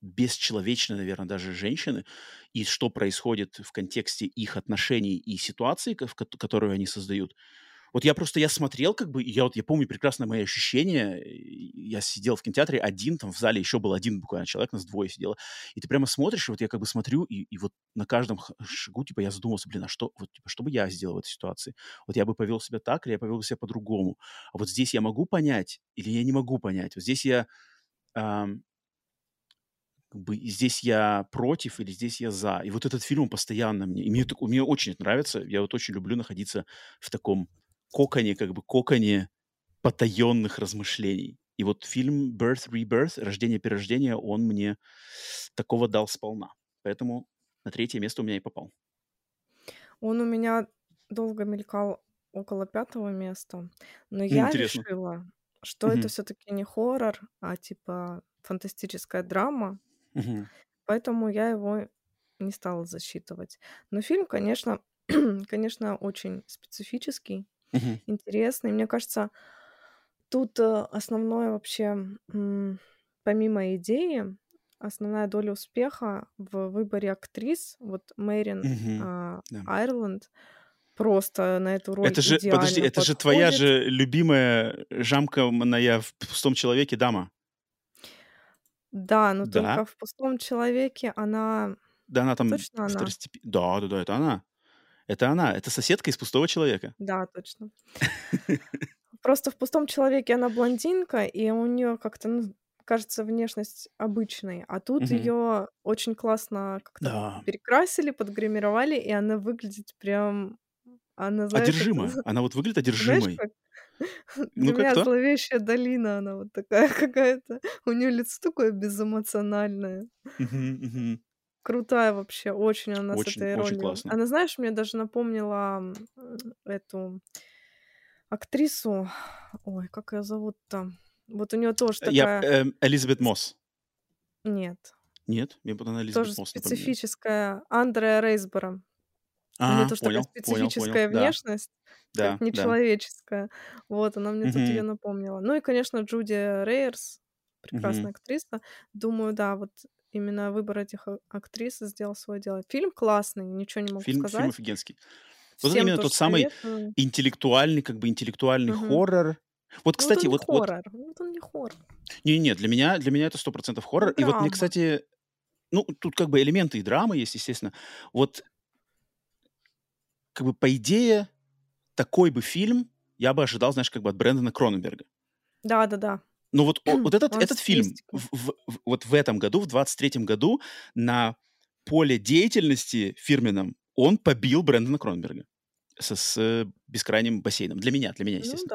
бесчеловечной, 0.00 0.98
наверное, 0.98 1.26
даже 1.26 1.52
женщины, 1.52 2.04
и 2.52 2.64
что 2.64 2.90
происходит 2.90 3.58
в 3.58 3.70
контексте 3.72 4.26
их 4.26 4.56
отношений 4.56 5.16
и 5.16 5.36
ситуации, 5.36 5.94
которую 5.94 6.72
они 6.72 6.86
создают– 6.86 7.34
вот 7.92 8.04
я 8.04 8.14
просто, 8.14 8.40
я 8.40 8.48
смотрел, 8.48 8.94
как 8.94 9.10
бы, 9.10 9.22
я 9.22 9.44
вот, 9.44 9.54
я 9.54 9.62
помню 9.62 9.86
прекрасно 9.86 10.26
мои 10.26 10.42
ощущения. 10.42 11.22
Я 11.24 12.00
сидел 12.00 12.36
в 12.36 12.42
кинотеатре 12.42 12.78
один, 12.78 13.18
там 13.18 13.32
в 13.32 13.38
зале 13.38 13.60
еще 13.60 13.78
был 13.78 13.92
один 13.92 14.20
буквально 14.20 14.46
человек, 14.46 14.72
нас 14.72 14.86
двое 14.86 15.10
сидело. 15.10 15.36
И 15.74 15.80
ты 15.80 15.88
прямо 15.88 16.06
смотришь, 16.06 16.48
и 16.48 16.52
вот 16.52 16.60
я 16.60 16.68
как 16.68 16.80
бы 16.80 16.86
смотрю, 16.86 17.24
и, 17.24 17.42
и 17.42 17.58
вот 17.58 17.72
на 17.94 18.06
каждом 18.06 18.38
шагу, 18.64 19.04
типа, 19.04 19.20
я 19.20 19.30
задумался, 19.30 19.68
блин, 19.68 19.84
а 19.84 19.88
что, 19.88 20.12
вот, 20.18 20.32
типа, 20.32 20.48
что 20.48 20.62
бы 20.62 20.70
я 20.70 20.88
сделал 20.88 21.16
в 21.16 21.18
этой 21.18 21.28
ситуации? 21.28 21.74
Вот 22.06 22.16
я 22.16 22.24
бы 22.24 22.34
повел 22.34 22.60
себя 22.60 22.78
так, 22.78 23.06
или 23.06 23.12
я 23.12 23.18
повел 23.18 23.42
себя 23.42 23.58
по-другому? 23.58 24.18
А 24.52 24.58
вот 24.58 24.70
здесь 24.70 24.94
я 24.94 25.00
могу 25.00 25.26
понять, 25.26 25.80
или 25.94 26.10
я 26.10 26.24
не 26.24 26.32
могу 26.32 26.58
понять? 26.58 26.96
Вот 26.96 27.02
здесь 27.02 27.24
я... 27.26 27.46
Эм, 28.14 28.64
как 30.10 30.22
бы 30.22 30.36
здесь 30.36 30.82
я 30.82 31.26
против 31.32 31.80
или 31.80 31.90
здесь 31.90 32.20
я 32.20 32.30
за. 32.30 32.60
И 32.64 32.70
вот 32.70 32.84
этот 32.84 33.02
фильм 33.02 33.30
постоянно 33.30 33.86
мне, 33.86 34.04
и 34.04 34.10
мне, 34.10 34.26
мне 34.42 34.62
очень 34.62 34.92
это 34.92 35.02
нравится. 35.02 35.40
Я 35.40 35.62
вот 35.62 35.72
очень 35.72 35.94
люблю 35.94 36.16
находиться 36.16 36.66
в 37.00 37.08
таком 37.08 37.48
коконе, 37.92 38.34
как 38.34 38.52
бы 38.52 38.62
коконе 38.62 39.28
потаенных 39.82 40.58
размышлений. 40.58 41.38
И 41.58 41.64
вот 41.64 41.84
фильм 41.84 42.36
Birth, 42.36 42.70
Rebirth, 42.70 43.22
Рождение, 43.22 43.58
перерождение, 43.58 44.16
он 44.16 44.42
мне 44.42 44.76
такого 45.54 45.88
дал 45.88 46.08
сполна. 46.08 46.52
Поэтому 46.82 47.26
на 47.64 47.70
третье 47.70 48.00
место 48.00 48.22
у 48.22 48.24
меня 48.24 48.36
и 48.36 48.40
попал. 48.40 48.72
Он 50.00 50.20
у 50.20 50.24
меня 50.24 50.66
долго 51.10 51.44
мелькал 51.44 52.02
около 52.32 52.66
пятого 52.66 53.10
места, 53.10 53.68
но 54.10 54.24
я 54.24 54.48
Интересно. 54.48 54.80
решила, 54.80 55.26
что 55.62 55.88
угу. 55.88 55.98
это 55.98 56.08
все-таки 56.08 56.52
не 56.52 56.64
хоррор, 56.64 57.20
а 57.40 57.56
типа 57.56 58.22
фантастическая 58.42 59.22
драма. 59.22 59.78
Угу. 60.14 60.46
Поэтому 60.86 61.28
я 61.28 61.50
его 61.50 61.88
не 62.38 62.50
стала 62.50 62.84
засчитывать. 62.84 63.60
Но 63.90 64.00
фильм, 64.00 64.26
конечно, 64.26 64.80
конечно, 65.48 65.96
очень 65.96 66.42
специфический. 66.46 67.46
Мгм. 67.72 68.00
интересный. 68.06 68.72
Мне 68.72 68.86
кажется, 68.86 69.30
тут 70.30 70.58
э, 70.60 70.64
основное 70.92 71.52
вообще, 71.52 71.96
помимо 73.24 73.76
идеи, 73.76 74.36
основная 74.80 75.26
доля 75.28 75.52
успеха 75.52 76.28
в 76.38 76.68
выборе 76.70 77.12
актрис, 77.12 77.76
вот 77.80 78.12
Мэрин 78.16 78.70
а, 78.98 79.42
Да. 79.50 79.62
Айрланд 79.66 80.30
просто 80.96 81.58
на 81.60 81.76
эту 81.76 81.94
роль 81.94 82.14
Это 82.14 82.20
же, 82.20 82.40
подожди, 82.48 82.80
это 82.80 83.00
же 83.00 83.14
твоя 83.14 83.52
же 83.52 83.84
любимая 83.88 84.86
жамканная 84.90 86.00
в 86.00 86.12
пустом 86.14 86.54
человеке 86.54 86.96
дама. 86.96 87.30
Да, 88.92 89.32
но 89.34 89.46
Да. 89.50 89.80
только 89.80 89.84
в 89.86 89.96
«Пустом 89.96 90.36
человеке» 90.38 91.12
она 91.16 91.76
Да, 92.08 92.22
она 92.22 92.36
там 92.36 92.48
Точно 92.48 92.84
она? 92.86 93.14
Да, 93.42 93.80
да, 93.80 93.88
да, 93.88 94.02
это 94.02 94.16
она. 94.16 94.42
Это 95.06 95.28
она, 95.30 95.52
это 95.54 95.70
соседка 95.70 96.10
из 96.10 96.16
пустого 96.16 96.48
человека. 96.48 96.94
Да, 96.98 97.26
точно. 97.26 97.70
Просто 99.22 99.50
в 99.50 99.56
пустом 99.56 99.86
человеке 99.86 100.34
она 100.34 100.48
блондинка, 100.48 101.24
и 101.24 101.50
у 101.50 101.66
нее 101.66 101.96
как-то, 101.98 102.28
ну, 102.28 102.54
кажется, 102.84 103.24
внешность 103.24 103.88
обычной. 103.98 104.64
А 104.68 104.80
тут 104.80 105.10
Мгм. 105.10 105.10
ее 105.10 105.68
очень 105.84 106.14
классно 106.14 106.80
как-то 106.82 107.10
Да. 107.10 107.44
перекрасили, 107.44 108.10
подгримировали, 108.10 108.96
и 108.96 109.10
она 109.12 109.38
выглядит 109.38 109.94
прям. 109.98 110.58
Она, 111.16 111.48
знаешь, 111.48 111.80
это... 111.80 112.00
Одержимая. 112.00 112.18
Она 112.24 112.42
вот 112.42 112.54
выглядит 112.54 112.78
знаешь, 112.98 113.28
одержимой. 113.28 113.38
как 113.38 113.50
Ну, 114.54 114.72
для 114.72 114.74
меня 114.74 114.84
как 114.90 114.90
кто? 114.90 115.04
зловещая 115.04 115.60
долина, 115.60 116.18
она 116.18 116.36
вот 116.36 116.52
такая 116.52 116.88
какая-то. 116.94 117.60
У 117.86 117.92
нее 117.92 118.10
лицо 118.10 118.38
такое 118.42 118.72
безэмоциональное. 118.72 120.08
Мгм, 120.38 120.78
мгм. 120.82 121.22
Крутая 121.62 122.12
вообще, 122.12 122.50
очень 122.52 122.92
она 122.94 123.16
с 123.16 123.26
Очень, 123.26 123.28
этой 123.28 123.54
очень 123.54 123.76
ролью. 123.76 123.76
классно. 123.76 124.10
Она, 124.10 124.26
знаешь, 124.26 124.58
мне 124.58 124.72
даже 124.72 124.96
напомнила 124.96 125.94
эту 126.64 127.20
актрису. 128.30 129.08
Ой, 129.64 129.88
как 129.88 130.12
ее 130.12 130.22
зовут-то? 130.22 130.90
Вот 131.28 131.54
у 131.54 131.56
нее 131.56 131.72
тоже 131.72 132.02
Я, 132.04 132.28
такая... 132.28 132.42
эм, 132.42 132.74
Элизабет 132.80 133.20
Мосс. 133.20 133.56
Нет, 134.44 134.94
Нет, 135.26 135.58
мне 135.64 135.74
потом 135.74 135.94
она 135.94 136.02
тоже 136.10 136.32
Элизабет 136.32 136.36
Мосс 136.36 136.54
специфическая. 136.54 137.62
Андреа 137.68 138.20
Рейсбора. 138.20 138.80
У 139.66 139.72
нее 139.72 139.86
А, 139.86 139.86
тоже 139.86 140.02
такая 140.02 140.22
понял, 140.22 140.34
понял, 140.44 140.72
понял. 140.72 141.02
специфическая 141.02 141.08
Да, 141.08 141.34
внешность, 141.34 141.70
да, 142.14 142.38
как 142.38 142.40
да. 142.52 142.76
нечеловеческая. 142.80 143.50
Вот, 143.88 144.16
она 144.18 144.32
мне 144.32 144.48
тут 144.48 144.68
ее 144.70 144.82
напомнила. 144.82 145.40
Ну 145.40 145.56
и, 145.56 145.60
конечно, 145.62 145.98
Джуди 146.00 146.64
Рейерс, 146.64 147.20
прекрасная 147.62 148.10
мгм. 148.10 148.12
актриса. 148.12 148.60
Думаю, 148.94 149.34
да, 149.34 149.56
вот 149.56 149.70
именно 150.12 150.52
выбор 150.52 150.78
этих 150.78 151.08
а- 151.08 151.18
актрис 151.28 151.78
сделал 151.80 152.14
свое 152.14 152.40
дело. 152.40 152.62
Фильм 152.68 152.90
классный, 152.90 153.44
ничего 153.44 153.82
не 153.82 153.92
могу 153.92 154.04
Фильм, 154.04 154.26
фильм 154.26 154.28
сказать. 154.28 154.50
офигенский. 154.50 154.96
Вот 155.62 155.68
это 155.68 155.70
Всем 155.70 155.86
именно 155.86 155.98
тот 155.98 156.12
самый 156.12 156.42
советую. 156.42 156.94
интеллектуальный, 156.96 157.82
как 157.82 157.98
бы 157.98 158.08
интеллектуальный 158.08 158.72
Мгм. 158.72 158.88
хоррор. 158.88 159.26
Вот, 159.26 159.36
Ну 159.76 159.82
вот 159.84 159.98
он 159.98 159.98
кстати, 159.98 160.26
вот, 160.26 160.44
хоррор, 160.46 160.82
ну 160.92 161.06
вот 161.06 161.20
он 161.20 161.32
не 161.32 161.40
хоррор. 161.40 161.72
не, 162.24 162.38
не, 162.38 162.54
для 162.54 162.68
меня, 162.68 162.98
для 162.98 163.10
меня 163.10 163.26
это 163.26 163.38
сто 163.38 163.52
процентов 163.52 163.84
хоррор. 163.84 164.10
Ну, 164.10 164.14
И 164.20 164.24
вот 164.24 164.40
мне, 164.40 164.50
драма. 164.50 164.50
кстати, 164.50 165.04
ну 165.72 165.84
тут 166.00 166.14
как 166.16 166.30
бы 166.30 166.42
элементы 166.42 166.78
и 166.78 166.82
драмы 166.82 167.16
есть, 167.18 167.34
естественно. 167.34 167.72
Вот 168.12 168.44
как 170.32 170.46
бы 170.46 170.54
по 170.54 170.74
идее 170.74 171.28
такой 171.94 172.30
бы 172.30 172.40
фильм 172.40 172.90
я 173.18 173.34
бы 173.34 173.42
ожидал, 173.42 173.72
знаешь, 173.72 173.90
как 173.90 174.02
бы 174.02 174.10
от 174.10 174.16
Брэндона 174.16 174.52
Кроненберга. 174.52 175.04
Да-да-да. 175.64 176.20
Но 176.52 176.64
вот, 176.64 176.80
вот 176.84 177.14
этот, 177.14 177.34
этот 177.36 177.58
фильм 177.58 177.94
в, 178.12 178.28
в- 178.30 178.54
в- 178.66 178.78
вот 178.84 179.06
в 179.06 179.14
этом 179.14 179.38
году, 179.38 179.60
в 179.60 179.66
23-м 179.66 180.24
году, 180.26 180.60
на 180.94 181.36
поле 181.84 182.18
деятельности 182.18 183.14
фирменном 183.18 183.74
он 183.94 184.18
побил 184.18 184.62
Брэндона 184.62 184.98
Кроненберга 184.98 185.44
со, 185.98 186.14
с 186.16 186.36
э, 186.38 186.66
бескрайним 186.88 187.42
бассейном. 187.42 187.78
Для 187.80 187.90
меня, 187.90 188.12
для 188.12 188.24
меня, 188.24 188.38
Ну 188.38 188.44
естественно. 188.44 188.68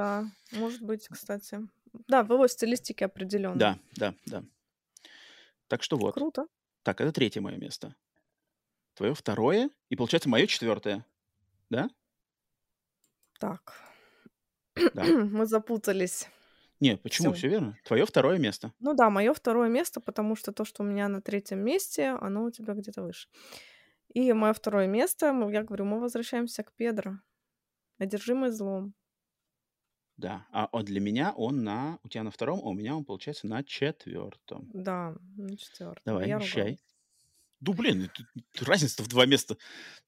да, 0.52 0.58
может 0.60 0.82
быть, 0.82 1.08
кстати. 1.08 1.60
Да, 2.08 2.24
в 2.24 2.32
его 2.32 2.48
стилистике 2.48 3.06
определенно. 3.06 3.56
Да, 3.58 3.80
да, 3.96 4.14
да. 4.26 4.44
Так 5.68 5.84
что 5.84 5.98
вот. 5.98 6.14
Круто. 6.14 6.48
Так, 6.84 7.02
это 7.02 7.12
третье 7.12 7.42
мое 7.42 7.58
место. 7.58 7.96
Твое 8.96 9.14
второе, 9.14 9.70
и 9.90 9.96
получается 9.96 10.30
мое 10.30 10.48
четвертое. 10.48 11.06
Да? 11.70 11.90
Так. 13.40 13.74
Да. 14.94 15.04
Мы 15.06 15.46
запутались. 15.46 16.28
Не, 16.80 16.98
почему? 16.98 17.34
Все 17.34 17.48
верно. 17.50 17.78
Твое 17.86 18.06
второе 18.06 18.38
место. 18.38 18.72
Ну 18.80 18.94
да, 18.94 19.10
мое 19.10 19.34
второе 19.34 19.70
место, 19.70 20.00
потому 20.00 20.36
что 20.36 20.52
то, 20.52 20.66
что 20.66 20.84
у 20.84 20.86
меня 20.86 21.08
на 21.08 21.22
третьем 21.22 21.60
месте, 21.60 22.10
оно 22.22 22.44
у 22.44 22.52
тебя 22.52 22.74
где-то 22.74 23.02
выше. 23.02 23.28
И 24.14 24.32
мое 24.34 24.54
второе 24.54 24.88
место, 24.88 25.28
я 25.52 25.64
говорю, 25.64 25.86
мы 25.86 26.00
возвращаемся 26.00 26.64
к 26.64 26.74
Педро. 26.74 27.20
Одержимый 27.98 28.52
злом. 28.52 28.94
Да. 30.18 30.46
А 30.52 30.70
он 30.72 30.86
для 30.86 31.00
меня 31.00 31.34
он 31.36 31.64
на... 31.64 32.00
У 32.04 32.10
тебя 32.10 32.24
на 32.24 32.32
втором, 32.32 32.60
а 32.64 32.70
у 32.70 32.74
меня 32.74 32.96
он, 32.96 33.06
получается, 33.06 33.48
на 33.48 33.64
четвертом. 33.64 34.70
Да, 34.74 35.16
на 35.36 35.58
четвертом. 35.58 36.02
Давай, 36.06 36.28
Я 36.28 36.38
вещай. 36.38 36.62
ругалась. 36.62 36.80
Ну, 37.60 37.74
блин, 37.74 38.12
разница 38.62 39.02
в 39.04 39.08
два 39.08 39.26
места. 39.26 39.58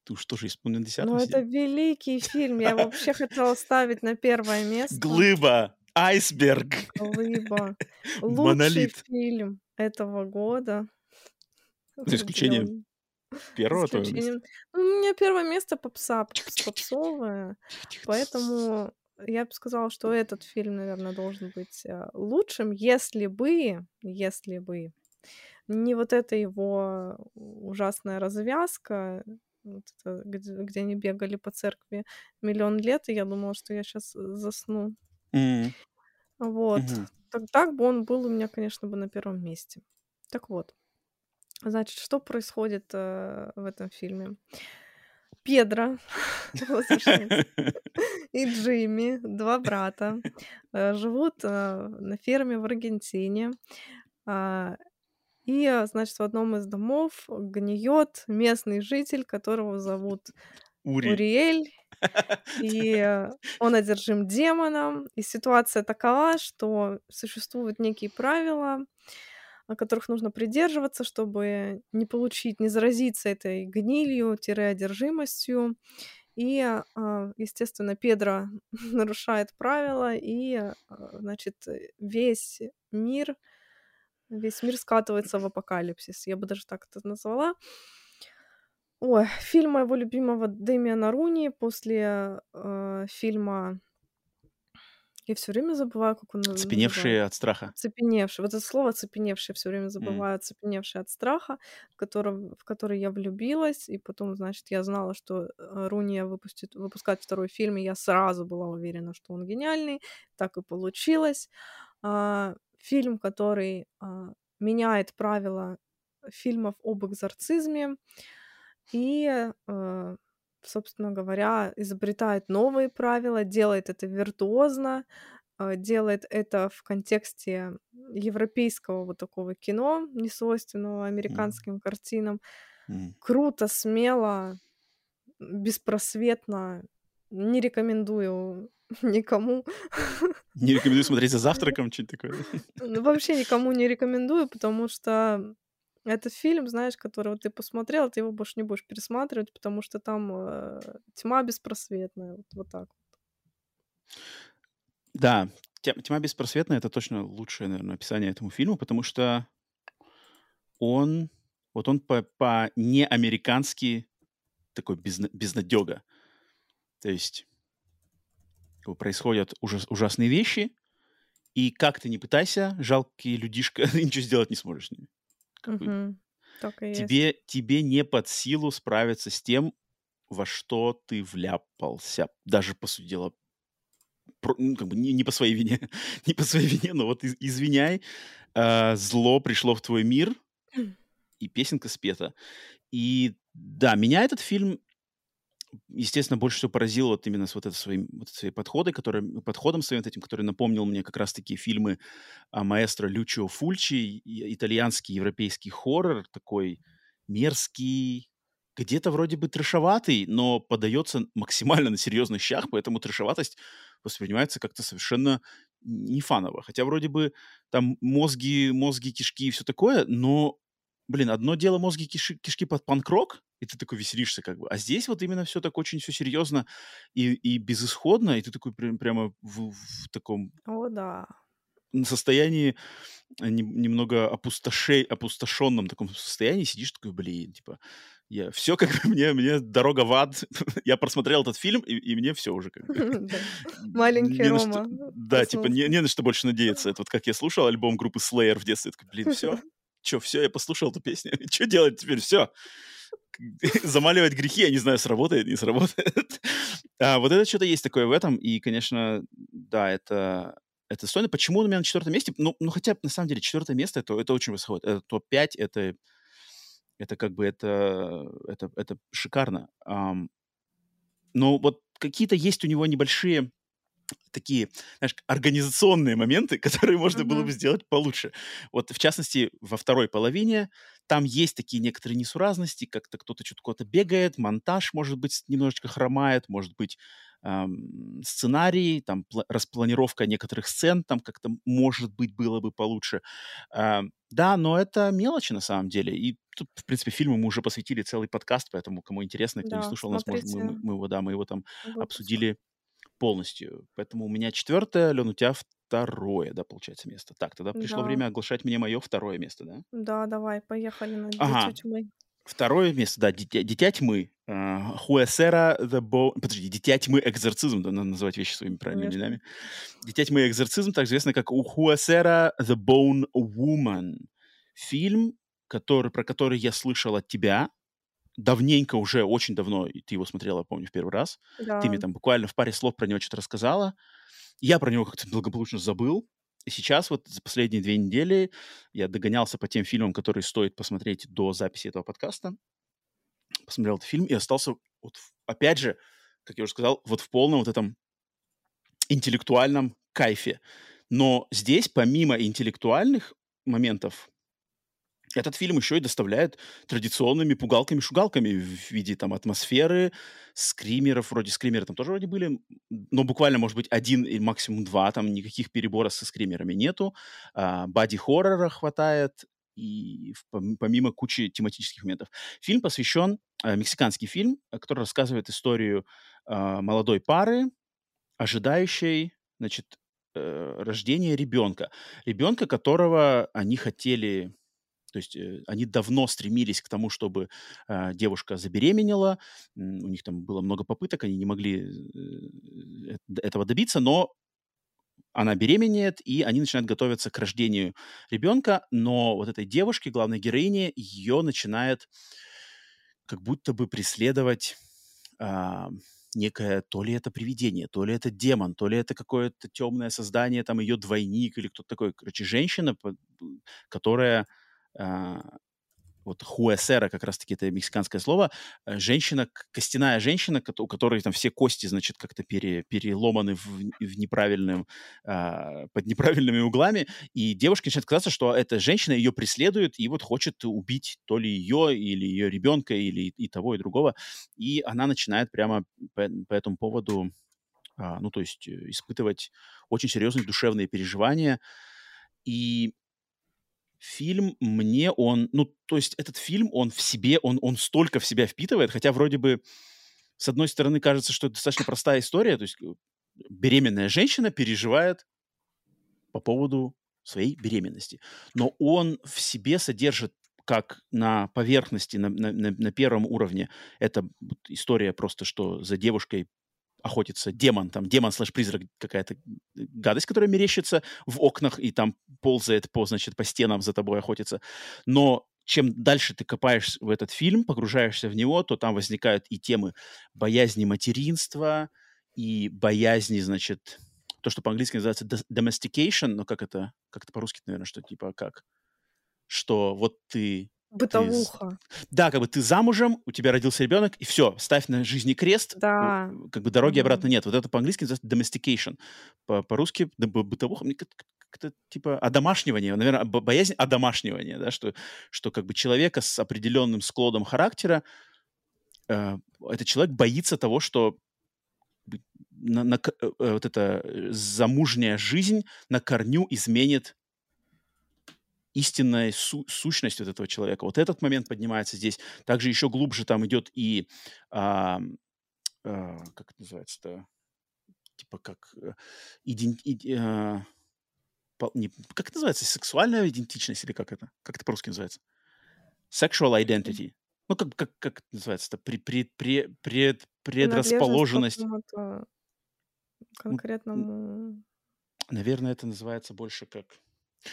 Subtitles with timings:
[0.04, 1.16] Ты уж тоже исполнен десятым.
[1.16, 2.60] Ну, это великий фильм.
[2.60, 5.00] Я вообще хотела ставить на первое место.
[5.00, 6.76] Глыба, айсберг.
[6.95, 7.76] Глыба.
[8.22, 10.88] Лучший фильм этого года.
[11.95, 12.86] За исключением
[13.56, 14.41] первого исключением...
[14.74, 16.26] Ну, у меня первое место попса,
[16.66, 17.56] попсовое.
[18.06, 18.94] Поэтому
[19.28, 24.94] я бы сказала, что этот фильм, наверное, должен быть э, лучшим, если бы, если бы
[25.68, 29.24] не вот эта его ужасная развязка,
[29.64, 32.06] вот это, где, где они бегали по церкви
[32.41, 34.95] миллион лет, и я думала, что я сейчас засну.
[35.34, 35.72] Mm.
[36.39, 36.81] Вот.
[36.81, 37.07] Mm-hmm.
[37.31, 39.81] Так, так бы он был у меня, конечно, бы на первом месте.
[40.31, 40.73] Так вот.
[41.61, 44.35] Значит, что происходит э, в этом фильме?
[45.43, 45.97] Педро
[48.31, 50.22] и Джимми, два брата,
[50.73, 53.51] э, живут э, на ферме в Аргентине.
[54.26, 54.77] А,
[55.45, 60.30] и, э, значит, в одном из домов гниет местный житель, которого зовут
[60.90, 61.11] Ури.
[61.11, 61.72] Уриэль.
[62.61, 63.28] И
[63.60, 65.07] он одержим демоном.
[65.16, 68.86] И ситуация такова, что существуют некие правила,
[69.78, 75.76] которых нужно придерживаться, чтобы не получить, не заразиться этой гнилью-одержимостью.
[76.36, 81.56] И, а, естественно, Педро нарушает правила, и, а, значит,
[81.99, 82.61] весь
[82.91, 83.36] мир,
[84.30, 86.28] весь мир скатывается в апокалипсис.
[86.28, 87.53] Я бы даже так это назвала.
[89.01, 93.80] Ой, фильм моего любимого Дэмиана Руни после э, фильма
[95.30, 97.71] я все время забываю, как он Цепеневшие от страха.
[97.76, 98.41] Цепеневший.
[98.41, 100.38] Вот это слово цепеневший все время забываю.
[100.38, 100.41] Mm.
[100.41, 101.59] Цепеневший от страха,
[101.91, 103.88] в который, в который я влюбилась.
[103.89, 105.49] И потом, значит, я знала, что э,
[105.88, 110.01] Руния выпустит, выпускает второй фильм, и я сразу была уверена, что он гениальный.
[110.35, 111.47] Так и получилось.
[112.01, 115.77] А, фильм, который а, меняет правила
[116.31, 117.97] фильмов об экзорцизме.
[118.91, 120.16] И а,
[120.64, 125.06] собственно говоря, изобретает новые правила, делает это виртуозно,
[125.57, 127.74] а, делает это в контексте
[128.14, 131.80] европейского вот такого кино, несвойственного американским mm.
[131.80, 132.41] картинам.
[132.90, 133.14] Mm.
[133.20, 134.57] Круто, смело,
[135.40, 136.84] беспросветно.
[137.30, 138.70] Не рекомендую
[139.02, 139.66] никому.
[140.56, 142.36] Не рекомендую смотреть за завтраком, что-нибудь такое.
[142.82, 145.56] Ну, вообще никому не рекомендую, потому что
[146.05, 149.99] это фильм, знаешь, который вот ты посмотрел, ты его больше не будешь пересматривать, потому что
[149.99, 150.80] там э,
[151.13, 152.38] тьма беспросветная.
[152.38, 153.19] Вот, вот так вот.
[155.13, 155.49] Да,
[155.81, 159.47] тьма беспросветная это точно лучшее, наверное, описание этому фильму, потому что
[160.80, 161.30] он,
[161.73, 164.07] вот он по, по неамерикански
[164.73, 166.03] такой безна, безнадега.
[167.01, 167.45] То есть
[168.97, 170.71] происходят ужас, ужасные вещи,
[171.53, 175.07] и как ты не пытайся, жалкие людишка, ничего сделать не сможешь с ними.
[175.65, 176.15] Угу.
[176.94, 179.73] тебе, тебе не под силу справиться с тем,
[180.30, 182.27] во что ты вляпался.
[182.45, 183.34] Даже, по сути дела,
[184.41, 185.90] про, ну, как бы не, не по своей вине.
[186.26, 188.02] не по своей вине, но вот из, извиняй,
[188.53, 190.34] э, зло пришло в твой мир,
[191.40, 192.34] и песенка спета.
[192.91, 194.80] И да, меня этот фильм
[195.90, 199.82] естественно, больше всего поразило вот именно с вот, это своим, вот своей подходой, который, подходом
[199.82, 202.00] своим этим, который напомнил мне как раз-таки фильмы
[202.52, 206.80] а, маэстро Лючио Фульчи, итальянский европейский хоррор, такой
[207.28, 208.30] мерзкий,
[208.76, 213.58] где-то вроде бы трешоватый, но подается максимально на серьезных щах, поэтому трешоватость
[214.04, 215.41] воспринимается как-то совершенно
[215.82, 216.62] не фаново.
[216.64, 217.34] Хотя вроде бы
[217.70, 220.58] там мозги, мозги, кишки и все такое, но
[221.08, 224.68] блин, одно дело мозги киши, кишки под панк-рок, и ты такой веселишься как бы.
[224.69, 226.65] А здесь вот именно все так очень все серьезно
[227.14, 230.52] и, и безысходно, и ты такой прям, прямо в, в таком...
[230.65, 231.27] О, да.
[232.03, 232.76] состоянии
[233.40, 237.80] не, немного опустошей, опустошенном таком состоянии сидишь такой, блин, типа,
[238.30, 240.44] я все как бы мне, мне дорога в ад.
[240.86, 243.27] я просмотрел этот фильм, и, и мне все уже как бы.
[243.86, 244.88] Маленький Рома.
[245.15, 246.90] Да, типа не, не на что больше надеяться.
[246.90, 249.60] Это вот как я слушал альбом группы Slayer в детстве, такой, блин, все,
[250.02, 251.34] Че, все, я послушал эту песню.
[251.52, 252.19] Что делать теперь?
[252.19, 252.52] Все.
[253.84, 256.41] Замаливать грехи, я не знаю, сработает, не сработает.
[256.99, 258.36] а, вот это что-то есть такое в этом.
[258.36, 260.60] И, конечно, да, это,
[260.90, 261.30] это достойно.
[261.30, 262.34] Почему он у меня на четвертом месте?
[262.38, 264.77] Ну, ну хотя, на самом деле, четвертое место, это, это очень высоко.
[264.77, 265.95] Это топ-5, это,
[266.98, 269.69] это как бы, это, это, это шикарно.
[269.88, 270.27] Um,
[271.34, 273.52] но вот какие-то есть у него небольшие
[274.31, 274.69] такие,
[274.99, 277.26] знаешь, организационные моменты, которые можно uh-huh.
[277.26, 278.31] было бы сделать получше.
[278.72, 280.69] Вот, в частности, во второй половине
[281.07, 286.45] там есть такие некоторые несуразности, как-то кто-то что-то куда-то бегает, монтаж, может быть, немножечко хромает,
[286.48, 286.98] может быть,
[287.44, 293.22] эм, сценарий, там пла- распланировка некоторых сцен, там как-то, может быть, было бы получше.
[293.76, 296.15] Э, да, но это мелочи на самом деле.
[296.15, 299.81] И тут, в принципе, фильму мы уже посвятили целый подкаст, поэтому кому интересно, кто не
[299.81, 302.03] Да, слушал нас, может, мы, мы, смотрите мы его, да, мы его там выпуск.
[302.03, 302.57] обсудили
[303.20, 303.86] полностью.
[303.96, 307.34] Поэтому у меня четвертое, Лен, у тебя второе, да, получается, место.
[307.38, 309.82] Так, тогда пришло Да, время оглашать мне мое второе место, да?
[309.91, 312.10] да, давай, поехали на Ага, Дитя тьмы.
[312.46, 314.32] второе место, да, Дитя, Дитя тьмы.
[314.50, 316.32] Uh, Хуэсера the Bone...
[316.41, 319.26] Подожди, Дитя тьмы экзорцизм, да, надо называть вещи своими правильными Конечно.
[319.26, 319.41] именами.
[320.06, 324.14] Дитя тьмы экзорцизм, также известно как у Хуэсера the Bone Woman.
[324.74, 325.34] Фильм,
[325.68, 327.70] который, про который я слышал от тебя,
[328.40, 331.40] давненько уже, очень давно, ты его смотрела, помню, в первый раз.
[331.80, 333.95] Ты мне Да, там буквально в паре слов про него что-то рассказала.
[334.61, 336.28] Я про него как-то благополучно забыл.
[336.66, 338.52] И сейчас вот за последние две недели
[338.94, 342.56] я догонялся по тем фильмам, которые стоит посмотреть до записи этого подкаста.
[343.66, 345.98] Посмотрел этот фильм и остался, вот, опять же,
[346.44, 347.95] как я уже сказал, вот в полном вот этом
[349.10, 350.60] интеллектуальном кайфе.
[351.10, 353.34] Но здесь, помимо интеллектуальных
[353.66, 354.30] моментов,
[355.35, 356.57] этот фильм еще и доставляет
[356.88, 360.11] традиционными пугалками-шугалками в виде там атмосферы,
[360.53, 365.11] скримеров, вроде скримеры там тоже вроде были, но буквально, может быть, один и максимум два,
[365.11, 367.14] там никаких переборов со скримерами нету,
[367.53, 369.45] а, боди-хоррора хватает,
[369.76, 372.30] и помимо кучи тематических моментов.
[372.61, 376.06] Фильм посвящен, а, мексиканский фильм, который рассказывает историю
[376.45, 377.65] а, молодой пары,
[378.38, 379.85] ожидающей, значит,
[380.35, 381.91] э, рождения ребенка.
[382.26, 384.56] Ребенка, которого они хотели
[385.11, 387.49] то есть э, они давно стремились к тому, чтобы
[387.88, 389.40] а, девушка забеременела.
[389.76, 394.34] У них там было много попыток, они не могли э, э, этого добиться, но
[395.34, 397.94] она беременеет, и они начинают готовиться к рождению
[398.31, 402.07] ребенка, но вот этой девушке, главной героине, ее начинает
[403.26, 404.76] как будто бы преследовать
[405.40, 405.90] а,
[406.36, 410.64] некое, то ли это привидение, то ли это демон, то ли это какое-то темное создание,
[410.64, 412.14] там ее двойник или кто-то такой.
[412.14, 412.95] Короче, женщина,
[413.90, 414.48] которая
[416.30, 418.52] вот хуэсера, как раз-таки это мексиканское слово,
[418.86, 424.18] э, женщина, костяная женщина, у которой там все кости, значит, как-то пере- переломаны в, в
[424.18, 424.88] неправильном,
[425.26, 430.22] а, под неправильными углами, и девушке начинает казаться, что эта женщина ее преследует и вот
[430.22, 434.14] хочет убить то ли ее, или ее ребенка, или и того, и другого,
[434.56, 435.84] и она начинает прямо
[436.14, 437.32] по, по этому поводу,
[437.98, 439.52] а, ну, то есть э, испытывать
[439.90, 441.60] очень серьезные душевные переживания,
[442.45, 442.94] и
[443.99, 448.26] фильм мне он, ну, то есть этот фильм, он в себе, он, он столько в
[448.26, 449.61] себя впитывает, хотя вроде бы
[450.38, 452.93] с одной стороны кажется, что это достаточно простая история, то есть э,
[453.49, 455.27] беременная женщина переживает
[456.31, 458.19] по поводу своей беременности,
[458.53, 460.34] но он в себе содержит
[460.65, 463.69] как на поверхности, на, на, на- первом уровне,
[463.99, 464.27] это
[464.67, 466.47] история просто, что за девушкой
[467.03, 469.35] охотится демон, там демон слэш-призрак какая-то
[469.76, 474.61] гадость, которая мерещится в окнах и там ползает по, значит, по стенам за тобой охотится.
[475.05, 479.59] Но чем дальше ты копаешь в этот фильм, погружаешься в него, то там возникают и
[479.59, 479.93] темы
[480.34, 481.89] боязни материнства,
[482.34, 483.99] и боязни, значит,
[484.41, 488.34] то, что по-английски называется dom- domestication, но как это, как это по-русски, наверное, что типа
[488.34, 488.63] как?
[489.47, 491.78] Что вот ты ты бытовуха.
[492.11, 495.76] да, как бы ты замужем, у тебя родился ребенок, и все, ставь на жизни крест,
[495.78, 496.32] Да.
[496.52, 497.32] как бы дороги обратно Мгм.
[497.32, 497.45] нет.
[497.45, 498.98] Вот это по-английски называется domestication.
[499.45, 501.10] По- По-русски да, бытовуха, мне как-
[501.52, 504.94] как-то типа одомашнивание, наверное, бо- боязнь одомашнивания, да, что,
[505.32, 508.03] что как бы человека с определенным склодом характера,
[509.07, 509.38] э,
[509.70, 511.18] этот человек боится того, что
[512.52, 517.16] на- на э, э, вот эта э, замужняя жизнь на корню изменит
[518.74, 520.86] истинная су- сущность вот этого человека.
[520.86, 522.20] Вот этот момент поднимается здесь.
[522.46, 524.08] Также еще глубже там идет и,
[524.52, 525.00] а,
[525.84, 527.26] а, как это называется-то,
[528.16, 528.94] типа как э,
[529.46, 530.66] иден- иди- а,
[531.58, 534.30] пол- не- как это называется, сексуальная идентичность или как это?
[534.44, 535.22] Как это по-русски называется?
[536.12, 537.14] Sexual identity.
[537.48, 538.78] Ну, как, как, как это называется-то?
[538.78, 541.60] При, при, пре- пред, предрасположенность.
[543.38, 544.64] конкретному...
[545.32, 547.00] Наверное, это называется больше как...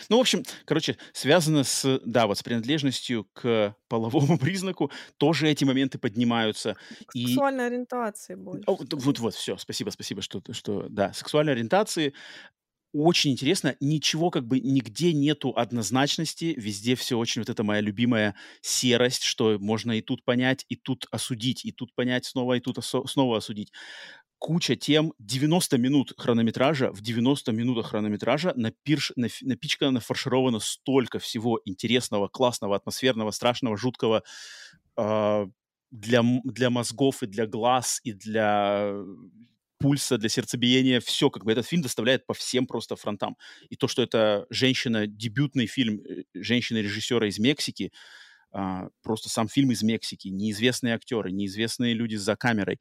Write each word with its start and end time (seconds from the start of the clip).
Ну, 0.09 0.19
в 0.19 0.21
общем, 0.21 0.43
короче, 0.65 0.97
связано 1.13 1.65
с, 1.65 2.01
да, 2.05 2.27
вот 2.27 2.39
с 2.39 2.43
принадлежностью 2.43 3.25
к 3.33 3.77
половому 3.89 4.39
признаку, 4.39 4.91
тоже 5.17 5.49
эти 5.49 5.65
моменты 5.65 5.99
поднимаются. 5.99 6.77
И 7.13 7.45
сексуальной 7.45 7.67
ориентации 7.67 8.35
больше, 8.35 8.67
О, 8.67 8.77
вот, 8.77 8.93
скорее. 8.93 8.95
вот, 8.95 9.19
вот, 9.19 9.35
все, 9.35 9.57
спасибо, 9.57 9.91
спасибо, 9.91 10.23
что, 10.23 10.41
что, 10.53 10.87
да, 10.89 11.13
сексуальной 11.13 11.53
ориентации 11.53 12.15
очень 12.95 13.33
интересно, 13.33 13.77
ничего 13.81 14.31
как 14.31 14.47
бы 14.49 14.61
нигде 14.61 15.13
нету 15.13 15.53
однозначности, 15.57 16.55
везде 16.59 16.97
все 16.97 17.19
очень, 17.19 17.43
вот 17.43 17.51
это 17.51 17.65
моя 17.65 17.81
любимая 17.83 18.37
серость, 18.63 19.25
что 19.25 19.59
можно 19.61 19.93
и 19.99 20.03
тут 20.03 20.25
понять, 20.25 20.67
и 20.71 20.77
тут 20.77 21.07
осудить, 21.11 21.65
и 21.65 21.73
тут 21.73 21.95
понять 21.95 22.27
снова, 22.27 22.55
и 22.55 22.61
тут 22.61 22.79
осо- 22.79 23.07
снова 23.07 23.39
осудить 23.39 23.73
куча 24.39 24.77
тем, 24.77 25.13
90 25.19 25.79
минут 25.79 26.13
хронометража, 26.17 26.93
в 26.93 27.01
90 27.01 27.53
минутах 27.53 27.87
хронометража 27.91 28.53
напирш, 28.57 29.13
наф- 29.17 29.43
напичкано, 29.43 29.93
нафаршировано 29.93 30.61
столько 30.61 31.19
всего 31.19 31.61
интересного, 31.65 32.29
классного, 32.29 32.77
атмосферного, 32.77 33.31
страшного, 33.31 33.77
жуткого 33.77 34.23
а, 34.97 35.47
для, 35.91 36.23
для 36.45 36.71
мозгов 36.71 37.23
и 37.23 37.27
для 37.27 37.47
глаз, 37.47 38.01
и 38.05 38.13
для 38.13 38.95
пульса, 39.79 40.19
для 40.19 40.29
сердцебиения, 40.29 41.01
все, 41.01 41.31
как 41.31 41.45
бы 41.45 41.53
этот 41.53 41.67
фильм 41.67 41.83
доставляет 41.83 42.27
по 42.27 42.35
всем 42.35 42.67
просто 42.67 42.97
фронтам. 42.97 43.37
И 43.69 43.77
то, 43.77 43.89
что 43.89 44.03
это 44.03 44.47
женщина, 44.51 45.07
дебютный 45.07 45.67
фильм 45.67 46.01
э, 46.01 46.23
женщины-режиссера 46.35 47.27
из 47.29 47.39
Мексики, 47.39 47.93
а, 48.53 48.89
просто 49.03 49.29
сам 49.29 49.49
фильм 49.49 49.71
из 49.73 49.83
Мексики, 49.83 50.29
неизвестные 50.29 50.95
актеры, 50.95 51.31
неизвестные 51.31 51.95
люди 51.95 52.17
за 52.17 52.37
камерой. 52.37 52.81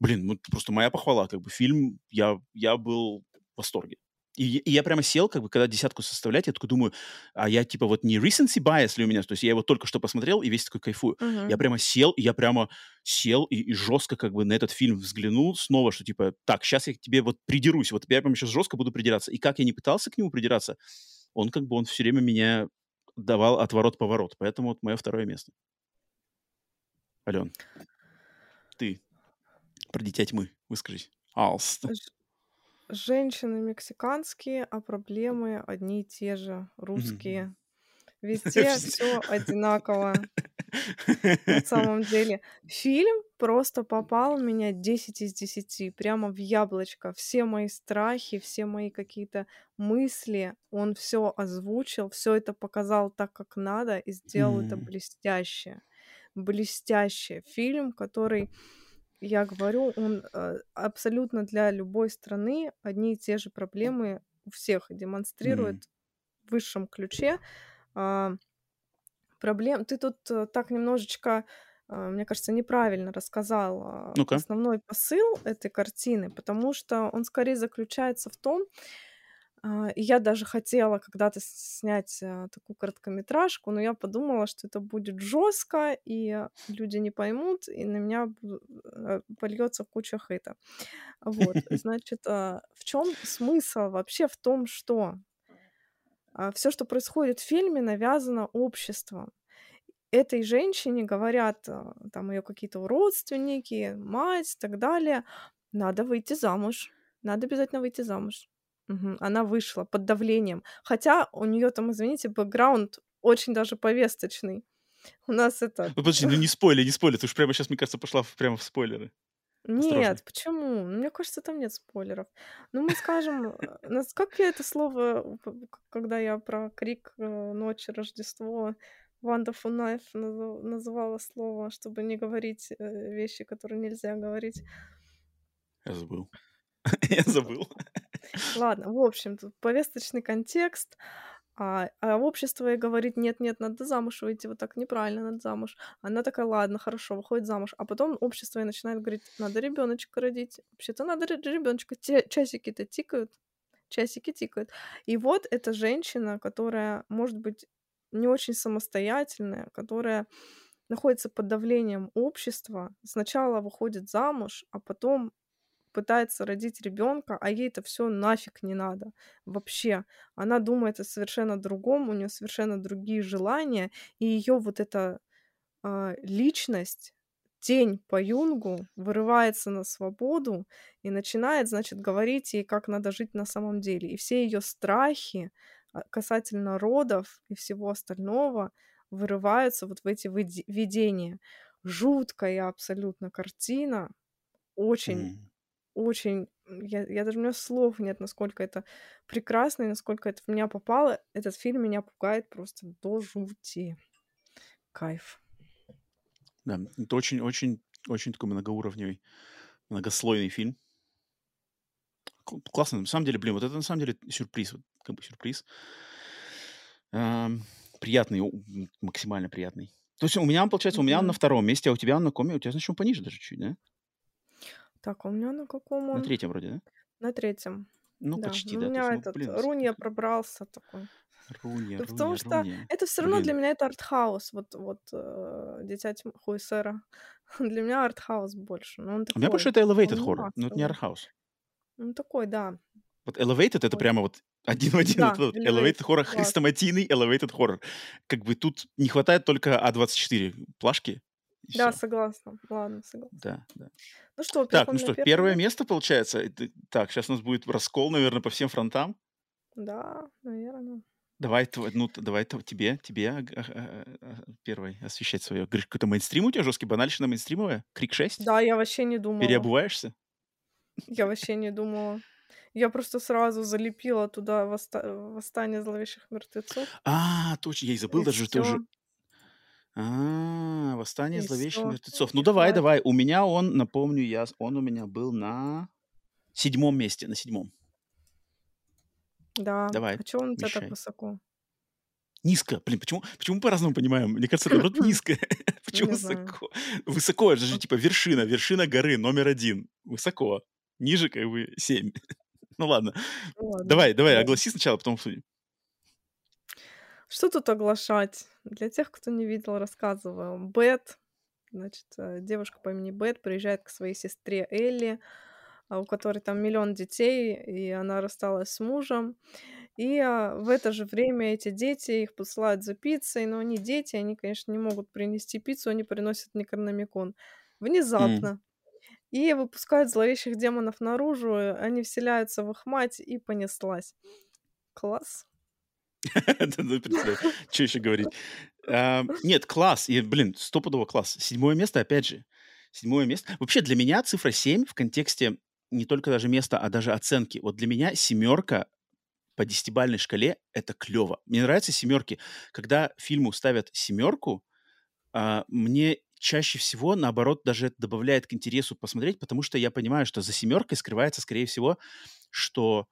Блин, 0.00 0.26
ну 0.26 0.38
просто 0.50 0.72
моя 0.72 0.90
похвала, 0.90 1.28
как 1.28 1.40
бы 1.42 1.50
фильм, 1.50 2.00
я, 2.10 2.40
я 2.54 2.76
был 2.76 3.24
в 3.54 3.58
восторге. 3.58 3.96
И, 4.36 4.58
и 4.58 4.70
я 4.70 4.82
прямо 4.82 5.02
сел, 5.02 5.28
как 5.28 5.42
бы, 5.42 5.50
когда 5.50 5.66
десятку 5.66 6.02
составлять, 6.02 6.46
я 6.46 6.52
такой 6.52 6.68
думаю, 6.68 6.92
а 7.34 7.48
я 7.48 7.64
типа 7.64 7.86
вот 7.86 8.04
не 8.04 8.16
recency 8.16 8.58
bias 8.58 8.94
ли 8.96 9.04
у 9.04 9.08
меня, 9.08 9.22
то 9.22 9.32
есть 9.32 9.42
я 9.42 9.50
его 9.50 9.62
только 9.62 9.86
что 9.86 9.98
посмотрел 10.00 10.40
и 10.40 10.48
весь 10.48 10.64
такой 10.64 10.80
кайфую. 10.80 11.16
Мгм. 11.20 11.48
Я 11.48 11.58
прямо 11.58 11.78
сел, 11.78 12.12
и 12.12 12.22
я 12.22 12.32
прямо 12.32 12.68
сел 13.02 13.44
и, 13.44 13.56
и 13.56 13.72
жестко 13.74 14.16
как 14.16 14.32
бы 14.32 14.44
на 14.44 14.52
этот 14.52 14.70
фильм 14.70 14.96
взглянул 14.96 15.56
снова, 15.56 15.90
что 15.92 16.04
типа, 16.04 16.34
так, 16.44 16.64
сейчас 16.64 16.86
я 16.86 16.94
к 16.94 17.00
тебе 17.00 17.22
вот 17.22 17.38
придерусь, 17.44 17.92
вот 17.92 18.04
я 18.08 18.22
прямо 18.22 18.36
сейчас 18.36 18.50
жестко 18.50 18.76
буду 18.76 18.92
придираться. 18.92 19.32
И 19.32 19.36
как 19.36 19.58
я 19.58 19.64
не 19.64 19.72
пытался 19.72 20.10
к 20.10 20.16
нему 20.16 20.30
придираться, 20.30 20.76
он 21.34 21.50
как 21.50 21.66
бы, 21.66 21.76
он 21.76 21.84
все 21.84 22.04
время 22.04 22.20
меня 22.20 22.68
давал 23.16 23.60
отворот-поворот. 23.60 24.36
Поэтому 24.38 24.68
вот 24.68 24.78
мое 24.82 24.96
второе 24.96 25.26
место. 25.26 25.52
Ален, 27.26 27.52
ты 28.78 29.02
про 29.92 30.02
дитя 30.02 30.24
тьмы 30.24 30.50
выскажись. 30.68 31.10
Алст. 31.34 31.84
Женщины 32.88 33.60
мексиканские, 33.60 34.64
а 34.64 34.80
проблемы 34.80 35.62
одни 35.66 36.00
и 36.00 36.04
те 36.04 36.36
же, 36.36 36.68
русские. 36.76 37.54
Везде 38.22 38.74
все 38.76 39.20
одинаково. 39.28 40.14
На 41.46 41.60
самом 41.60 42.02
деле, 42.02 42.40
фильм 42.66 43.22
просто 43.38 43.82
попал 43.84 44.36
в 44.36 44.42
меня 44.42 44.72
10 44.72 45.22
из 45.22 45.32
10, 45.34 45.90
прямо 45.90 46.30
в 46.30 46.36
яблочко. 46.36 47.12
Все 47.12 47.44
мои 47.44 47.68
страхи, 47.68 48.38
все 48.38 48.66
мои 48.66 48.90
какие-то 48.90 49.46
мысли, 49.76 50.54
он 50.70 50.94
все 50.94 51.32
озвучил, 51.36 52.10
все 52.10 52.34
это 52.34 52.52
показал 52.52 53.10
так, 53.10 53.32
как 53.32 53.56
надо, 53.56 53.98
и 53.98 54.12
сделал 54.12 54.60
это 54.60 54.76
М. 54.76 54.84
блестяще. 54.84 55.82
Блестяще. 56.34 57.42
Фильм, 57.46 57.92
который, 57.92 58.50
я 59.20 59.44
говорю, 59.44 59.92
он 59.96 60.24
э, 60.32 60.58
абсолютно 60.74 61.44
для 61.44 61.70
любой 61.70 62.10
страны 62.10 62.72
одни 62.82 63.14
и 63.14 63.16
те 63.16 63.38
же 63.38 63.50
проблемы 63.50 64.22
у 64.44 64.50
всех 64.50 64.86
демонстрирует 64.90 65.88
в 66.44 66.52
высшем 66.52 66.86
ключе. 66.86 67.38
А, 67.94 68.34
проблем. 69.38 69.84
Ты 69.84 69.96
тут 69.98 70.16
э, 70.30 70.46
так 70.46 70.70
немножечко, 70.70 71.44
а, 71.88 72.10
мне 72.10 72.24
кажется, 72.24 72.52
неправильно 72.52 73.12
рассказал 73.12 73.82
а, 73.82 74.12
Ну-ка. 74.16 74.36
основной 74.36 74.78
посыл 74.78 75.38
этой 75.44 75.70
картины, 75.70 76.30
потому 76.30 76.72
что 76.72 77.08
он 77.12 77.24
скорее 77.24 77.56
заключается 77.56 78.30
в 78.30 78.36
том, 78.36 78.62
а, 78.62 78.66
и 79.94 80.00
я 80.02 80.18
даже 80.20 80.46
хотела 80.46 80.98
когда-то 80.98 81.40
снять 81.42 82.22
а, 82.22 82.48
такую 82.48 82.76
короткометражку, 82.76 83.70
но 83.70 83.80
я 83.80 83.92
подумала, 83.94 84.46
что 84.46 84.66
это 84.66 84.80
будет 84.80 85.20
жестко, 85.20 85.92
и 86.04 86.30
а, 86.30 86.50
люди 86.68 86.96
не 86.96 87.10
поймут, 87.10 87.68
и 87.68 87.84
на 87.84 87.98
меня 87.98 88.32
э, 88.42 89.20
польется 89.38 89.84
куча 89.84 90.18
хейта. 90.18 90.56
Вот, 91.20 91.56
значит, 91.70 92.26
а, 92.26 92.62
в 92.74 92.84
чем 92.84 93.04
смысл 93.22 93.90
вообще 93.90 94.28
в 94.28 94.36
том, 94.36 94.66
что 94.66 95.18
все, 96.54 96.70
что 96.70 96.84
происходит 96.84 97.40
в 97.40 97.44
фильме, 97.46 97.82
навязано 97.82 98.46
обществом. 98.46 99.32
Этой 100.12 100.42
женщине 100.42 101.04
говорят, 101.04 101.68
а, 101.68 101.94
там 102.12 102.30
ее 102.32 102.42
какие-то 102.42 102.86
родственники, 102.86 103.94
мать 103.96 104.54
и 104.54 104.58
так 104.58 104.78
далее, 104.78 105.24
надо 105.72 106.02
выйти 106.02 106.34
замуж, 106.34 106.92
надо 107.22 107.46
обязательно 107.46 107.80
выйти 107.80 108.02
замуж. 108.02 108.48
Она 109.20 109.44
вышла 109.44 109.84
под 109.84 110.04
давлением. 110.04 110.62
Хотя 110.84 111.28
у 111.32 111.44
нее 111.44 111.70
там, 111.70 111.90
извините, 111.92 112.28
бэкграунд 112.28 112.98
очень 113.22 113.54
даже 113.54 113.76
повесточный. 113.76 114.64
У 115.26 115.32
нас 115.32 115.62
это... 115.62 115.88
Ну, 115.88 115.94
подожди, 115.94 116.26
ну 116.26 116.34
не 116.36 116.46
спойли, 116.46 116.84
не 116.84 116.90
спойли. 116.90 117.16
Ты 117.16 117.26
уж 117.26 117.34
прямо 117.34 117.52
сейчас, 117.52 117.70
мне 117.70 117.76
кажется, 117.76 117.98
пошла 117.98 118.22
в- 118.22 118.36
прямо 118.36 118.56
в 118.56 118.62
спойлеры. 118.62 119.10
Осторожно. 119.64 119.98
Нет, 119.98 120.24
почему? 120.24 120.84
Мне 120.84 121.10
кажется, 121.10 121.42
там 121.42 121.58
нет 121.58 121.72
спойлеров. 121.72 122.26
Ну, 122.72 122.82
мы 122.82 122.90
скажем, 122.92 123.48
э, 123.48 124.02
как 124.14 124.38
я 124.38 124.48
это 124.48 124.62
слово, 124.62 125.38
когда 125.90 126.18
я 126.18 126.38
про 126.38 126.70
крик 126.70 127.12
э, 127.18 127.52
ночи, 127.52 127.90
Рождество, 127.90 128.74
Wonderful 129.22 129.70
Knife 129.70 130.62
называла 130.62 131.18
слово, 131.18 131.70
чтобы 131.70 132.02
не 132.02 132.16
говорить 132.16 132.72
э, 132.78 133.12
вещи, 133.12 133.44
которые 133.44 133.78
нельзя 133.80 134.16
говорить. 134.16 134.62
Я 135.84 135.92
забыл. 135.92 136.30
Я 137.10 137.22
забыл. 137.26 137.68
Ладно, 138.56 138.92
в 138.92 138.98
общем, 138.98 139.36
тут 139.36 139.54
повесточный 139.60 140.22
контекст, 140.22 140.96
а, 141.56 141.90
а 142.00 142.16
общество 142.16 142.68
ей 142.68 142.76
говорит, 142.76 143.16
нет-нет, 143.16 143.60
надо 143.60 143.84
замуж 143.84 144.22
выйти, 144.22 144.46
вот 144.46 144.58
так 144.58 144.76
неправильно, 144.76 145.22
надо 145.24 145.38
замуж. 145.40 145.76
Она 146.00 146.22
такая, 146.22 146.46
ладно, 146.46 146.78
хорошо, 146.78 147.16
выходит 147.16 147.46
замуж. 147.46 147.74
А 147.76 147.84
потом 147.84 148.16
общество 148.20 148.60
ей 148.60 148.64
начинает 148.64 149.00
говорить, 149.02 149.24
надо 149.38 149.60
ребеночка 149.60 150.20
родить. 150.20 150.60
Вообще-то 150.72 151.04
надо 151.04 151.26
ребеночка. 151.26 151.96
Часики-то 151.96 152.86
тикают, 152.86 153.30
часики 153.88 154.32
тикают. 154.32 154.70
И 155.06 155.16
вот 155.18 155.46
эта 155.50 155.72
женщина, 155.72 156.38
которая, 156.38 157.04
может 157.08 157.36
быть, 157.36 157.66
не 158.12 158.26
очень 158.26 158.54
самостоятельная, 158.54 159.68
которая 159.72 160.26
находится 160.88 161.28
под 161.28 161.46
давлением 161.46 162.10
общества, 162.14 162.94
сначала 163.04 163.60
выходит 163.60 164.08
замуж, 164.10 164.64
а 164.70 164.80
потом 164.80 165.32
пытается 165.92 166.46
родить 166.46 166.80
ребенка, 166.82 167.36
а 167.40 167.50
ей 167.50 167.68
это 167.68 167.82
все 167.82 168.08
нафиг 168.08 168.62
не 168.62 168.74
надо. 168.74 169.12
Вообще. 169.46 170.04
Она 170.34 170.58
думает 170.58 171.00
о 171.00 171.04
совершенно 171.04 171.60
другом, 171.60 172.08
у 172.08 172.14
нее 172.14 172.28
совершенно 172.28 172.80
другие 172.82 173.22
желания, 173.22 173.90
и 174.18 174.26
ее 174.26 174.58
вот 174.58 174.80
эта 174.80 175.20
а, 175.82 176.14
личность, 176.22 177.14
тень 177.60 178.02
по 178.08 178.20
Юнгу, 178.22 178.86
вырывается 178.96 179.70
на 179.70 179.84
свободу 179.84 180.66
и 181.02 181.10
начинает, 181.10 181.68
значит, 181.68 182.00
говорить 182.00 182.52
ей, 182.54 182.64
как 182.64 182.88
надо 182.88 183.12
жить 183.12 183.34
на 183.34 183.44
самом 183.44 183.80
деле. 183.80 184.10
И 184.10 184.16
все 184.16 184.44
ее 184.44 184.60
страхи 184.60 185.52
а, 185.92 186.02
касательно 186.10 186.78
родов 186.78 187.42
и 187.48 187.54
всего 187.54 187.90
остального 187.90 188.72
вырываются 189.10 189.86
вот 189.86 190.00
в 190.04 190.06
эти 190.06 190.28
видения. 190.28 191.38
Жуткая 191.84 192.68
абсолютно 192.68 193.30
картина, 193.30 194.10
очень 194.76 195.32
М. 195.32 195.49
очень, 196.00 196.48
я, 196.68 197.04
я 197.04 197.24
даже 197.24 197.38
у 197.38 197.42
меня 197.42 197.52
слов 197.52 197.98
нет, 197.98 198.20
насколько 198.20 198.62
это 198.62 198.84
прекрасно 199.26 199.84
и 199.84 199.88
насколько 199.88 200.28
это 200.28 200.42
в 200.42 200.48
меня 200.48 200.68
попало. 200.68 201.20
Этот 201.32 201.56
фильм 201.56 201.82
меня 201.82 202.02
пугает 202.02 202.48
просто 202.48 202.86
до 203.02 203.20
жути. 203.20 203.96
Кайф. 204.92 205.40
Да, 206.64 206.80
это 206.98 207.16
очень-очень 207.16 207.82
очень 208.08 208.32
такой 208.32 208.48
многоуровневый, 208.50 209.20
многослойный 209.88 210.48
фильм. 210.48 210.76
Кл- 212.44 212.62
Классно. 212.72 213.00
На 213.00 213.06
самом 213.06 213.26
деле, 213.26 213.38
блин, 213.38 213.54
вот 213.54 213.62
это 213.62 213.74
на 213.74 213.82
самом 213.82 214.00
деле 214.00 214.16
сюрприз. 214.28 214.72
Вот, 214.72 214.82
как 215.04 215.16
бы 215.16 215.22
сюрприз. 215.22 215.64
Ам, 217.12 217.62
приятный, 218.00 218.40
максимально 219.00 219.48
приятный. 219.48 219.94
То 220.18 220.26
есть 220.26 220.36
у 220.36 220.44
меня, 220.44 220.66
получается, 220.66 221.00
у 221.00 221.04
меня 221.04 221.18
он 221.18 221.26
на 221.26 221.32
втором 221.32 221.64
месте, 221.64 221.90
а 221.90 221.92
у 221.92 221.96
тебя 221.96 222.16
он 222.16 222.24
на 222.24 222.30
коме, 222.30 222.54
у 222.54 222.58
тебя, 222.58 222.72
значит, 222.72 222.90
он 222.90 222.96
пониже 222.96 223.22
даже 223.22 223.38
чуть, 223.38 223.58
да? 223.58 223.76
Так, 225.00 225.24
а 225.24 225.28
у 225.28 225.32
меня 225.32 225.52
на 225.52 225.66
каком 225.66 226.10
На 226.12 226.12
он? 226.16 226.22
третьем 226.22 226.50
вроде, 226.50 226.68
да? 226.70 226.80
На 227.20 227.32
третьем. 227.32 227.86
Ну, 228.20 228.36
Да. 228.36 228.48
почти, 228.48 228.76
Ну, 228.76 228.80
да. 228.82 228.88
у 228.88 228.90
То 228.92 228.98
есть, 228.98 229.08
меня 229.08 229.10
ну, 229.10 229.20
этот 229.20 229.34
блин, 229.34 229.50
Рунья 229.56 229.92
пробрался 229.94 230.66
такой. 230.66 231.08
Рунья, 231.62 231.98
Ну, 231.98 232.06
потому 232.06 232.34
Рунья, 232.34 232.36
что 232.36 232.48
Рунья. 232.50 232.86
это 232.88 233.06
все 233.06 233.22
равно 233.22 233.40
для 233.40 233.54
Блин. 233.54 233.58
меня 233.58 233.70
это 233.70 233.86
артхаус. 233.86 234.52
Вот, 234.52 234.74
вот 234.74 235.00
э, 235.12 235.80
Дитя 235.84 236.12
тьмы 236.14 236.32
Хуесера. 236.34 237.02
Для 237.58 237.82
меня 237.82 238.04
артхаус 238.04 238.54
больше. 238.54 239.02
Но 239.02 239.14
он 239.16 239.24
У 239.34 239.38
меня 239.38 239.50
больше 239.50 239.70
такой. 239.70 239.70
это 239.70 239.80
elevated 239.80 240.18
horror, 240.18 240.50
но 240.56 240.66
это 240.68 240.76
не 240.76 240.82
артхаус. 240.82 241.28
Он 241.98 242.14
такой, 242.14 242.46
да. 242.46 242.78
Вот 243.26 243.36
elevated 243.38 243.86
это 243.86 243.96
прямо 243.96 244.22
вот 244.22 244.42
один 244.66 244.92
в 244.92 244.94
один 244.98 245.16
Да, 245.16 245.34
вот 245.36 245.56
elevated, 245.56 245.64
elevated 245.66 246.02
horror, 246.02 246.24
класс. 246.24 246.34
хрестоматийный 246.36 247.06
elevated 247.06 247.50
horror. 247.52 247.80
Как 248.26 248.44
бы 248.44 248.54
тут 248.54 248.86
не 248.96 249.08
хватает 249.08 249.44
только 249.44 249.78
А24 249.78 250.54
плашки, 250.78 251.20
Да, 251.76 251.90
все. 251.90 252.00
согласна. 252.00 252.52
Ладно, 252.68 253.02
согласна. 253.04 253.38
Да, 253.42 253.66
да. 253.74 253.88
Ну 254.36 254.42
что, 254.42 254.64
Так, 254.64 254.88
ну 254.88 254.98
что, 254.98 255.14
первое 255.14 255.24
первое 255.24 255.54
место? 255.56 255.84
получается. 255.84 256.44
Так, 256.90 257.10
сейчас 257.10 257.28
у 257.28 257.32
нас 257.32 257.42
будет 257.42 257.66
раскол, 257.66 258.10
наверное, 258.10 258.40
по 258.42 258.50
всем 258.50 258.68
фронтам. 258.68 259.16
Да, 259.76 260.28
наверное. 260.42 261.02
Давай, 261.38 261.66
ну, 261.94 262.10
давай 262.16 262.44
тебе, 262.44 262.98
тебе 263.02 263.30
а, 263.30 263.38
а, 263.56 264.04
а, 264.20 264.36
первой 264.62 264.98
освещать 265.00 265.42
свое. 265.42 265.64
Говоришь, 265.66 265.86
какой-то 265.86 266.06
мейнстрим 266.06 266.44
у 266.44 266.50
тебя 266.50 266.62
жесткий, 266.64 266.84
банальщина 266.84 267.28
мейнстримовая? 267.28 267.84
Крик 267.94 268.12
6? 268.12 268.44
Да, 268.44 268.60
я 268.60 268.76
вообще 268.76 269.04
не 269.04 269.16
думала. 269.16 269.40
Переобуваешься? 269.40 270.12
Я 271.06 271.26
вообще 271.26 271.54
не 271.54 271.70
думала. 271.70 272.20
Я 272.74 272.90
просто 272.90 273.20
сразу 273.20 273.62
залепила 273.62 274.28
туда 274.28 274.64
восста- 274.64 275.32
восстание 275.34 275.82
зловещих 275.82 276.26
мертвецов. 276.30 276.86
А, 277.04 277.56
точно, 277.56 277.86
я 277.86 277.94
и 277.94 277.96
забыл 277.96 278.22
И 278.22 278.24
даже 278.26 278.44
все. 278.44 278.58
тоже. 278.62 278.78
А, 280.02 280.96
восстание 280.96 281.42
зловещих 281.42 281.84
мертвецов. 281.84 282.34
Ну 282.34 282.42
давай, 282.42 282.72
давай. 282.72 283.00
У 283.04 283.12
меня 283.12 283.44
он, 283.44 283.76
напомню, 283.76 284.22
я, 284.22 284.44
он 284.58 284.76
у 284.76 284.80
меня 284.80 285.06
был 285.06 285.32
на 285.32 285.88
седьмом 286.52 286.96
месте, 286.96 287.28
на 287.28 287.34
седьмом. 287.34 287.72
Да. 289.56 289.88
Давай, 289.92 290.16
А 290.16 290.22
чё 290.22 290.38
он 290.38 290.50
у 290.50 290.56
тебя 290.56 290.68
так 290.68 290.88
высоко? 290.90 291.38
Низко. 292.42 292.80
Блин, 292.86 292.98
почему, 293.00 293.22
почему 293.36 293.60
по-разному 293.60 293.94
понимаем? 293.94 294.30
Мне 294.30 294.48
кажется, 294.48 294.70
наоборот, 294.70 294.98
низко. 295.06 295.36
Почему 295.84 296.10
высоко? 296.12 296.70
Высоко, 297.04 297.52
это 297.52 297.64
же 297.64 297.78
типа 297.78 297.94
вершина, 297.94 298.42
вершина 298.42 298.86
горы, 298.86 299.18
номер 299.18 299.48
один. 299.48 299.88
Высоко. 300.04 300.62
Ниже 300.98 301.28
как 301.28 301.44
бы 301.48 301.72
семь. 301.76 302.10
Ну 302.78 302.86
ладно. 302.86 303.12
Ну. 303.58 303.72
Давай, 303.84 304.14
давай, 304.14 304.36
Да. 304.36 304.40
огласи 304.40 304.70
сначала, 304.70 304.96
потом 304.96 305.14
обсудим. 305.14 305.42
Что 307.32 307.48
тут 307.48 307.68
оглашать? 307.68 308.48
Для 308.64 308.90
тех, 308.90 309.12
кто 309.12 309.30
не 309.30 309.46
видел, 309.46 309.78
рассказываю. 309.78 310.58
Бет, 310.58 311.16
значит, 311.70 312.06
э, 312.18 312.40
девушка 312.40 312.80
по 312.82 312.88
имени 312.90 313.12
Бет 313.12 313.40
приезжает 313.40 313.84
к 313.84 313.88
своей 313.88 314.14
сестре 314.14 314.66
Элли, 314.68 315.20
а, 315.88 316.00
у 316.00 316.06
которой 316.06 316.40
там 316.40 316.58
миллион 316.58 316.92
детей, 316.92 317.54
и 317.54 317.90
она 317.90 318.20
рассталась 318.20 318.70
с 318.70 318.80
мужем. 318.80 319.36
И 319.96 320.18
а, 320.18 320.56
в 320.56 320.68
это 320.70 320.92
же 320.92 321.04
время 321.04 321.54
эти 321.54 321.70
дети 321.70 322.12
их 322.12 322.34
посылают 322.34 322.82
за 322.82 322.94
пиццей, 322.94 323.46
но 323.46 323.58
они 323.60 323.78
дети, 323.78 324.16
они, 324.16 324.34
конечно, 324.34 324.72
не 324.72 324.78
могут 324.78 325.10
принести 325.12 325.60
пиццу, 325.60 325.90
они 325.90 326.04
приносят 326.04 326.54
Некрономикон. 326.54 327.36
Внезапно. 327.80 328.60
И 329.30 329.54
выпускают 329.54 330.10
зловещих 330.10 330.56
демонов 330.56 331.00
наружу, 331.00 331.58
и 331.58 331.66
они 331.68 332.02
вселяются 332.02 332.64
в 332.64 332.72
их 332.72 332.86
мать, 332.86 333.20
и 333.20 333.38
понеслась. 333.38 334.16
Класс. 334.94 335.46
Что 337.72 337.82
еще 337.82 337.98
говорить? 338.00 338.28
Нет, 339.42 339.66
класс. 339.66 340.08
И, 340.08 340.20
блин, 340.20 340.54
стопудово 340.56 341.04
класс. 341.04 341.36
Седьмое 341.40 341.74
место, 341.74 342.00
опять 342.00 342.26
же. 342.26 342.44
Седьмое 342.92 343.26
место. 343.26 343.56
Вообще, 343.60 343.80
для 343.80 343.96
меня 343.96 344.22
цифра 344.22 344.50
7 344.50 344.84
в 344.84 344.94
контексте 344.94 345.56
не 345.90 346.04
только 346.04 346.30
даже 346.30 346.48
места, 346.48 346.78
а 346.78 346.88
даже 346.88 347.12
оценки. 347.12 347.58
Вот 347.62 347.76
для 347.76 347.86
меня 347.86 348.14
семерка 348.14 348.86
по 349.56 349.64
десятибальной 349.64 350.18
шкале— 350.18 350.56
это 350.72 350.94
клево. 350.94 351.40
Мне 351.46 351.62
нравятся 351.62 351.92
семерки. 351.92 352.38
Когда 352.72 353.10
фильму 353.18 353.52
ставят 353.52 353.90
семерку, 353.92 354.64
а, 355.32 355.64
мне 355.68 356.18
чаще 356.38 356.78
всего, 356.78 357.14
наоборот, 357.16 357.62
даже 357.64 357.88
это 357.88 357.96
добавляет 357.98 358.46
к 358.46 358.54
интересу 358.54 358.96
посмотреть, 358.96 359.38
потому 359.38 359.62
что 359.62 359.78
я 359.78 359.90
понимаю, 359.90 360.26
что 360.26 360.40
за 360.40 360.52
семеркой 360.52 360.96
скрывается, 360.96 361.40
скорее 361.40 361.66
всего, 361.66 361.98
что, 362.50 363.06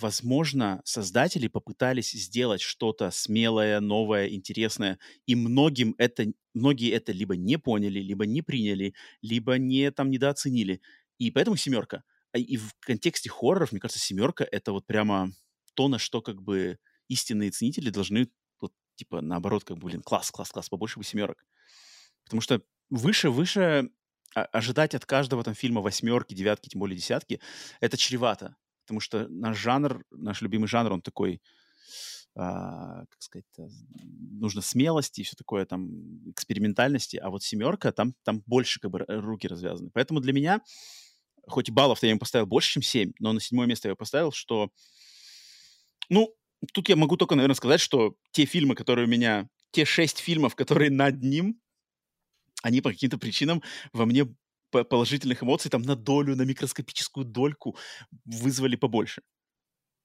возможно, 0.00 0.80
создатели 0.84 1.48
попытались 1.48 2.12
сделать 2.12 2.60
что-то 2.60 3.10
смелое, 3.10 3.80
новое, 3.80 4.28
интересное, 4.28 4.98
и 5.26 5.34
многим 5.34 5.94
это, 5.98 6.26
многие 6.54 6.90
это 6.92 7.12
либо 7.12 7.36
не 7.36 7.58
поняли, 7.58 8.00
либо 8.00 8.26
не 8.26 8.42
приняли, 8.42 8.94
либо 9.22 9.58
не 9.58 9.90
там 9.90 10.10
недооценили. 10.10 10.80
И 11.18 11.30
поэтому 11.30 11.56
семерка. 11.56 12.02
А 12.32 12.38
И 12.38 12.56
в 12.56 12.74
контексте 12.80 13.28
хорроров, 13.30 13.72
мне 13.72 13.80
кажется, 13.80 14.00
семерка— 14.00 14.46
это 14.50 14.72
вот 14.72 14.86
прямо 14.86 15.32
то, 15.74 15.88
на 15.88 15.98
что 15.98 16.22
как 16.22 16.42
бы 16.42 16.78
истинные 17.08 17.50
ценители 17.50 17.90
должны 17.90 18.28
вот, 18.60 18.72
типа, 18.94 19.20
наоборот, 19.20 19.64
как 19.64 19.78
бы, 19.78 19.88
блин, 19.88 20.02
класс, 20.02 20.30
класс, 20.30 20.50
класс, 20.50 20.68
побольше 20.68 20.98
бы 20.98 21.04
семерок. 21.04 21.44
Потому 22.24 22.40
что 22.40 22.62
выше, 22.90 23.30
выше 23.30 23.90
а- 24.34 24.44
ожидать 24.44 24.94
от 24.94 25.06
каждого 25.06 25.42
там 25.44 25.54
фильма 25.54 25.80
восьмерки, 25.80 26.34
девятки, 26.34 26.68
тем 26.68 26.80
более 26.80 26.96
десятки, 26.96 27.40
это 27.80 27.96
чревато. 27.96 28.56
Потому 28.90 28.98
что 28.98 29.28
наш 29.28 29.56
жанр, 29.56 30.04
наш 30.10 30.42
любимый 30.42 30.66
жанр, 30.66 30.92
он 30.92 31.00
такой, 31.00 31.40
а, 32.34 33.04
как 33.08 33.22
сказать, 33.22 33.46
нужно 33.56 34.62
смелости 34.62 35.20
и 35.20 35.22
все 35.22 35.36
такое, 35.36 35.64
там, 35.64 36.28
экспериментальности, 36.28 37.16
а 37.16 37.30
вот 37.30 37.44
семерка, 37.44 37.92
там, 37.92 38.14
там 38.24 38.42
больше 38.46 38.80
как 38.80 38.90
бы 38.90 39.04
руки 39.06 39.46
развязаны. 39.46 39.90
Поэтому 39.94 40.18
для 40.18 40.32
меня, 40.32 40.60
хоть 41.46 41.68
и 41.68 41.72
баллов-то 41.72 42.06
я 42.06 42.10
им 42.10 42.18
поставил 42.18 42.46
больше, 42.46 42.72
чем 42.72 42.82
7, 42.82 43.12
но 43.20 43.32
на 43.32 43.38
седьмое 43.38 43.68
место 43.68 43.88
я 43.88 43.94
поставил, 43.94 44.32
что, 44.32 44.70
ну, 46.08 46.34
тут 46.72 46.88
я 46.88 46.96
могу 46.96 47.16
только, 47.16 47.36
наверное, 47.36 47.54
сказать, 47.54 47.80
что 47.80 48.16
те 48.32 48.44
фильмы, 48.44 48.74
которые 48.74 49.06
у 49.06 49.08
меня, 49.08 49.48
те 49.70 49.84
шесть 49.84 50.18
фильмов, 50.18 50.56
которые 50.56 50.90
над 50.90 51.22
ним, 51.22 51.60
они 52.64 52.80
по 52.80 52.90
каким-то 52.90 53.18
причинам 53.18 53.62
во 53.92 54.04
мне 54.04 54.26
положительных 54.70 55.42
эмоций 55.42 55.70
там 55.70 55.82
на 55.82 55.96
долю, 55.96 56.36
на 56.36 56.42
микроскопическую 56.42 57.24
дольку 57.26 57.76
вызвали 58.24 58.76
побольше. 58.76 59.22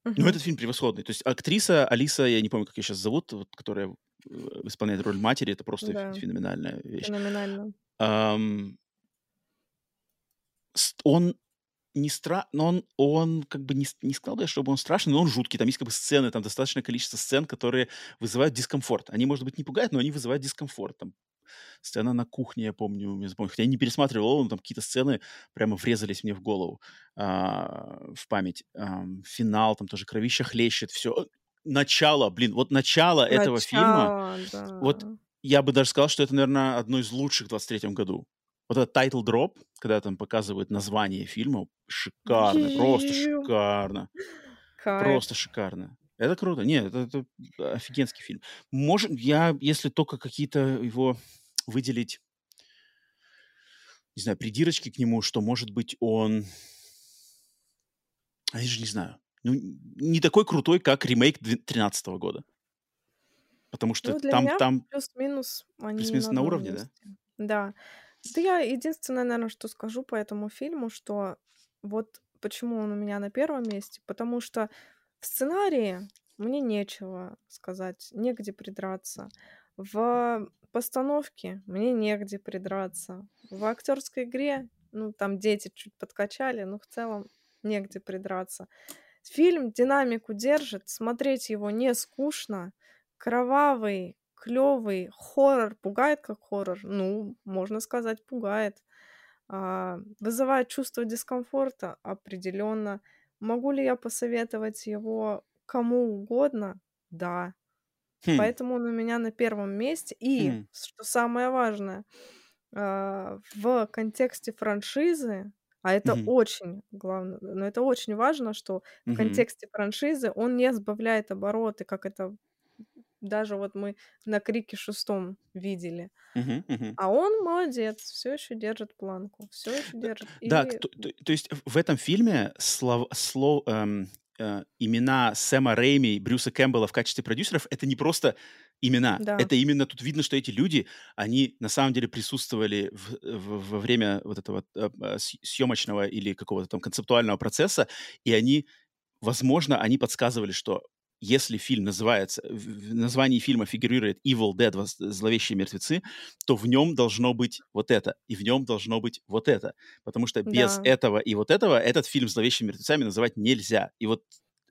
Но 0.04 0.12
Мгм. 0.12 0.26
этот 0.28 0.42
фильм 0.42 0.56
превосходный. 0.56 1.02
То 1.02 1.10
есть 1.10 1.22
актриса 1.26 1.86
Алиса, 1.86 2.24
я 2.24 2.40
не 2.40 2.48
помню, 2.48 2.66
как 2.66 2.76
ее 2.76 2.84
сейчас 2.84 2.98
зовут, 2.98 3.32
вот, 3.32 3.48
которая 3.56 3.94
э, 4.28 4.60
исполняет 4.64 5.02
роль 5.02 5.16
матери, 5.16 5.52
это 5.52 5.64
просто 5.64 5.92
Да. 5.92 6.12
фе- 6.12 6.20
феноменальная 6.20 6.80
вещь. 6.84 7.06
Феноменально. 7.06 7.72
С- 10.74 10.94
он 11.04 11.34
не 11.94 12.10
стра... 12.10 12.46
но 12.52 12.66
он, 12.68 12.84
он 12.96 13.42
как 13.44 13.64
бы 13.64 13.74
не, 13.74 13.86
не 14.02 14.12
сказал 14.14 14.36
бы, 14.36 14.42
я, 14.42 14.46
чтобы 14.46 14.70
он 14.70 14.78
страшный, 14.78 15.12
но 15.12 15.22
он 15.22 15.28
жуткий. 15.28 15.58
Там 15.58 15.66
есть 15.66 15.78
как 15.78 15.86
бы 15.86 15.92
сцены, 15.92 16.30
там 16.30 16.42
достаточное 16.42 16.82
количество 16.82 17.16
сцен, 17.16 17.46
которые 17.46 17.88
вызывают 18.20 18.54
дискомфорт. 18.54 19.10
Они, 19.10 19.24
может 19.26 19.44
быть, 19.44 19.56
не 19.58 19.64
пугают, 19.64 19.92
но 19.92 19.98
они 19.98 20.10
вызывают 20.10 20.42
дискомфорт. 20.42 20.98
Там 20.98 21.14
сцена 21.80 22.12
на 22.12 22.24
кухне, 22.24 22.64
я 22.64 22.72
помню, 22.72 23.20
я 23.22 23.28
запомнил. 23.28 23.50
хотя 23.50 23.62
я 23.62 23.68
не 23.68 23.76
пересматривал 23.76 24.42
но 24.42 24.48
там 24.48 24.58
какие-то 24.58 24.80
сцены 24.82 25.20
прямо 25.54 25.76
врезались 25.76 26.24
мне 26.24 26.34
в 26.34 26.40
голову, 26.40 26.80
а, 27.16 27.98
в 28.14 28.28
память. 28.28 28.64
Ам, 28.74 29.22
финал, 29.24 29.76
там 29.76 29.88
тоже 29.88 30.04
кровища 30.04 30.44
хлещет, 30.44 30.90
все. 30.90 31.26
Начало, 31.64 32.30
блин, 32.30 32.54
вот 32.54 32.70
начало 32.70 33.24
этого 33.24 33.60
фильма, 33.60 34.36
Начало, 34.38 34.80
вот 34.80 34.98
да. 35.00 35.16
я 35.42 35.62
бы 35.62 35.72
даже 35.72 35.90
сказал, 35.90 36.08
что 36.08 36.22
это, 36.22 36.34
наверное, 36.34 36.78
одно 36.78 36.98
из 37.00 37.10
лучших 37.10 37.46
в 37.46 37.50
23 37.50 37.90
году. 37.90 38.26
Вот 38.68 38.78
этот 38.78 38.96
title 38.96 39.24
drop, 39.24 39.52
когда 39.80 40.00
там 40.00 40.16
показывают 40.16 40.70
название 40.70 41.24
фильма, 41.26 41.66
шикарно, 41.88 42.68
просто 42.76 43.12
шикарно, 43.12 44.08
Кайф. 44.82 45.02
просто 45.04 45.34
шикарно. 45.34 45.96
Это 46.18 46.34
круто. 46.36 46.62
Нет, 46.62 46.94
это, 46.94 47.26
это 47.38 47.72
офигенский 47.74 48.22
фильм. 48.22 48.40
Может, 48.72 49.10
я, 49.12 49.56
если 49.60 49.90
только 49.90 50.16
какие-то 50.18 50.60
его 50.60 51.16
выделить, 51.66 52.20
не 54.16 54.22
знаю, 54.22 54.38
придирочки 54.38 54.90
к 54.90 54.98
нему, 54.98 55.22
что, 55.22 55.40
может 55.40 55.70
быть, 55.70 55.96
он... 56.00 56.44
А 58.52 58.60
я 58.60 58.66
же 58.66 58.80
не 58.80 58.86
знаю. 58.86 59.16
Ну, 59.44 59.54
не 59.54 60.20
такой 60.20 60.44
крутой, 60.44 60.80
как 60.80 61.04
ремейк 61.04 61.38
2013 61.40 62.18
года. 62.18 62.42
Потому 63.70 63.94
что 63.94 64.12
Ну, 64.12 64.20
там, 64.20 64.48
там 64.58 64.80
плюс-минус 64.90 65.66
плюс-минус 65.78 66.28
на 66.28 66.42
уровне, 66.42 66.72
да? 66.72 66.88
Да. 67.38 67.74
Да 68.34 68.40
я 68.40 68.58
единственное, 68.58 69.24
наверное, 69.24 69.48
что 69.48 69.68
скажу 69.68 70.02
по 70.02 70.14
этому 70.16 70.48
фильму, 70.48 70.90
что 70.90 71.36
вот 71.82 72.20
почему 72.40 72.76
он 72.78 72.92
у 72.92 72.94
меня 72.96 73.18
на 73.20 73.30
первом 73.30 73.62
месте, 73.64 74.00
потому 74.06 74.40
что 74.40 74.68
в 75.26 75.28
сценарии 75.28 76.08
мне 76.38 76.60
нечего 76.60 77.36
сказать, 77.48 78.10
негде 78.12 78.52
придраться. 78.52 79.28
В 79.76 80.48
постановке 80.70 81.62
мне 81.66 81.92
негде 81.92 82.38
придраться. 82.38 83.26
В 83.50 83.64
актерской 83.64 84.22
игре, 84.22 84.68
ну, 84.92 85.12
там 85.12 85.40
дети 85.40 85.72
чуть 85.74 85.92
подкачали, 85.98 86.62
но 86.62 86.78
в 86.78 86.86
целом 86.86 87.26
негде 87.64 87.98
придраться. 87.98 88.68
Фильм 89.24 89.72
динамику 89.72 90.32
держит, 90.32 90.88
смотреть 90.88 91.50
его 91.50 91.72
не 91.72 91.92
скучно, 91.94 92.72
кровавый, 93.18 94.16
клевый, 94.36 95.10
хоррор 95.12 95.74
пугает 95.74 96.20
как 96.20 96.38
хоррор, 96.40 96.78
ну, 96.84 97.34
можно 97.44 97.80
сказать, 97.80 98.24
пугает. 98.24 98.80
А, 99.48 99.98
вызывает 100.20 100.68
чувство 100.68 101.04
дискомфорта 101.04 101.96
определенно. 102.04 103.00
Могу 103.40 103.70
ли 103.72 103.84
я 103.84 103.96
посоветовать 103.96 104.86
его 104.86 105.44
кому 105.66 106.14
угодно? 106.14 106.80
Да. 107.10 107.54
Хм, 108.24 108.36
Поэтому 108.36 108.74
он 108.76 108.82
у 108.86 108.92
меня 108.92 109.18
на 109.18 109.30
первом 109.32 109.70
месте. 109.72 110.16
И, 110.20 110.54
хм, 110.54 110.66
что 110.72 111.04
самое 111.04 111.50
важное, 111.50 112.04
а, 112.76 113.38
в 113.54 113.86
контексте 113.88 114.52
франшизы, 114.52 115.52
а 115.82 115.94
это 115.94 116.14
мгм, 116.14 116.26
очень 116.26 116.82
главное, 116.92 117.38
но 117.42 117.66
это 117.66 117.82
очень 117.82 118.16
важно, 118.16 118.52
что 118.54 118.82
в 119.08 119.12
мгм, 119.12 119.14
контексте 119.14 119.68
франшизы 119.72 120.32
он 120.34 120.56
не 120.56 120.72
сбавляет 120.72 121.30
обороты, 121.30 121.84
как 121.84 122.06
это 122.06 122.36
даже 123.28 123.56
вот 123.56 123.74
мы 123.74 123.96
на 124.24 124.40
Крике 124.40 124.76
шестом 124.76 125.38
видели. 125.54 126.10
мгм, 126.34 126.64
мгм. 126.68 126.96
А 126.96 127.10
он 127.10 127.42
молодец, 127.44 128.02
все 128.02 128.34
еще 128.34 128.54
держит 128.56 128.96
планку, 128.96 129.48
все 129.52 129.76
еще 129.78 129.98
держит. 129.98 130.30
да, 130.44 130.64
И 130.64 130.80
то, 130.80 130.88
то- 130.88 131.10
то 131.24 131.32
есть 131.32 131.48
в 131.64 131.76
этом 131.76 131.96
фильме 131.96 132.52
слов, 132.58 133.08
слов, 133.14 133.62
эм, 133.66 134.08
э, 134.38 134.64
имена 134.78 135.34
Сэма 135.34 135.74
Рэйми 135.74 136.16
и 136.16 136.20
Брюса 136.20 136.50
Кэмпбелла 136.50 136.86
в 136.86 136.92
качестве 136.92 137.24
продюсеров 137.24 137.66
это 137.70 137.86
не 137.86 137.96
просто 137.96 138.36
имена. 138.82 139.22
да, 139.24 139.38
Это 139.38 139.54
именно 139.56 139.86
тут 139.86 140.02
видно, 140.02 140.22
что 140.22 140.36
эти 140.36 140.50
люди, 140.50 140.86
они 141.16 141.56
на 141.60 141.68
самом 141.70 141.94
деле 141.94 142.06
присутствовали 142.08 142.90
в- 142.92 143.18
в- 143.22 143.70
во 143.70 143.78
время 143.78 144.20
вот 144.24 144.38
этого 144.38 144.64
э, 144.74 144.90
э, 145.02 145.18
съемочного 145.18 146.06
или 146.06 146.34
какого-то 146.34 146.68
там 146.68 146.80
концептуального 146.80 147.38
процесса, 147.38 147.88
и 148.24 148.32
они, 148.34 148.66
возможно, 149.20 149.80
они 149.80 149.98
подсказывали, 149.98 150.52
что 150.52 150.84
если 151.20 151.56
фильм 151.58 151.84
называется, 151.84 152.42
в 152.48 152.94
названии 152.94 153.38
фильма 153.38 153.66
фигурирует 153.66 154.18
Evil 154.26 154.52
Dead, 154.54 154.72
зловещие 154.98 155.56
мертвецы, 155.56 156.02
то 156.46 156.56
в 156.56 156.66
нем 156.66 156.94
должно 156.94 157.34
быть 157.34 157.60
вот 157.72 157.90
это, 157.90 158.16
и 158.28 158.36
в 158.36 158.42
нем 158.42 158.64
должно 158.64 159.00
быть 159.00 159.20
вот 159.26 159.48
это. 159.48 159.74
Потому 160.04 160.26
что 160.26 160.42
без 160.42 160.78
Да. 160.78 160.84
этого 160.84 161.18
и 161.18 161.34
вот 161.34 161.50
этого 161.50 161.78
этот 161.80 162.06
фильм 162.06 162.28
зловещими 162.28 162.68
мертвецами 162.68 163.04
называть 163.04 163.36
нельзя. 163.36 163.90
И 163.98 164.06
вот 164.06 164.22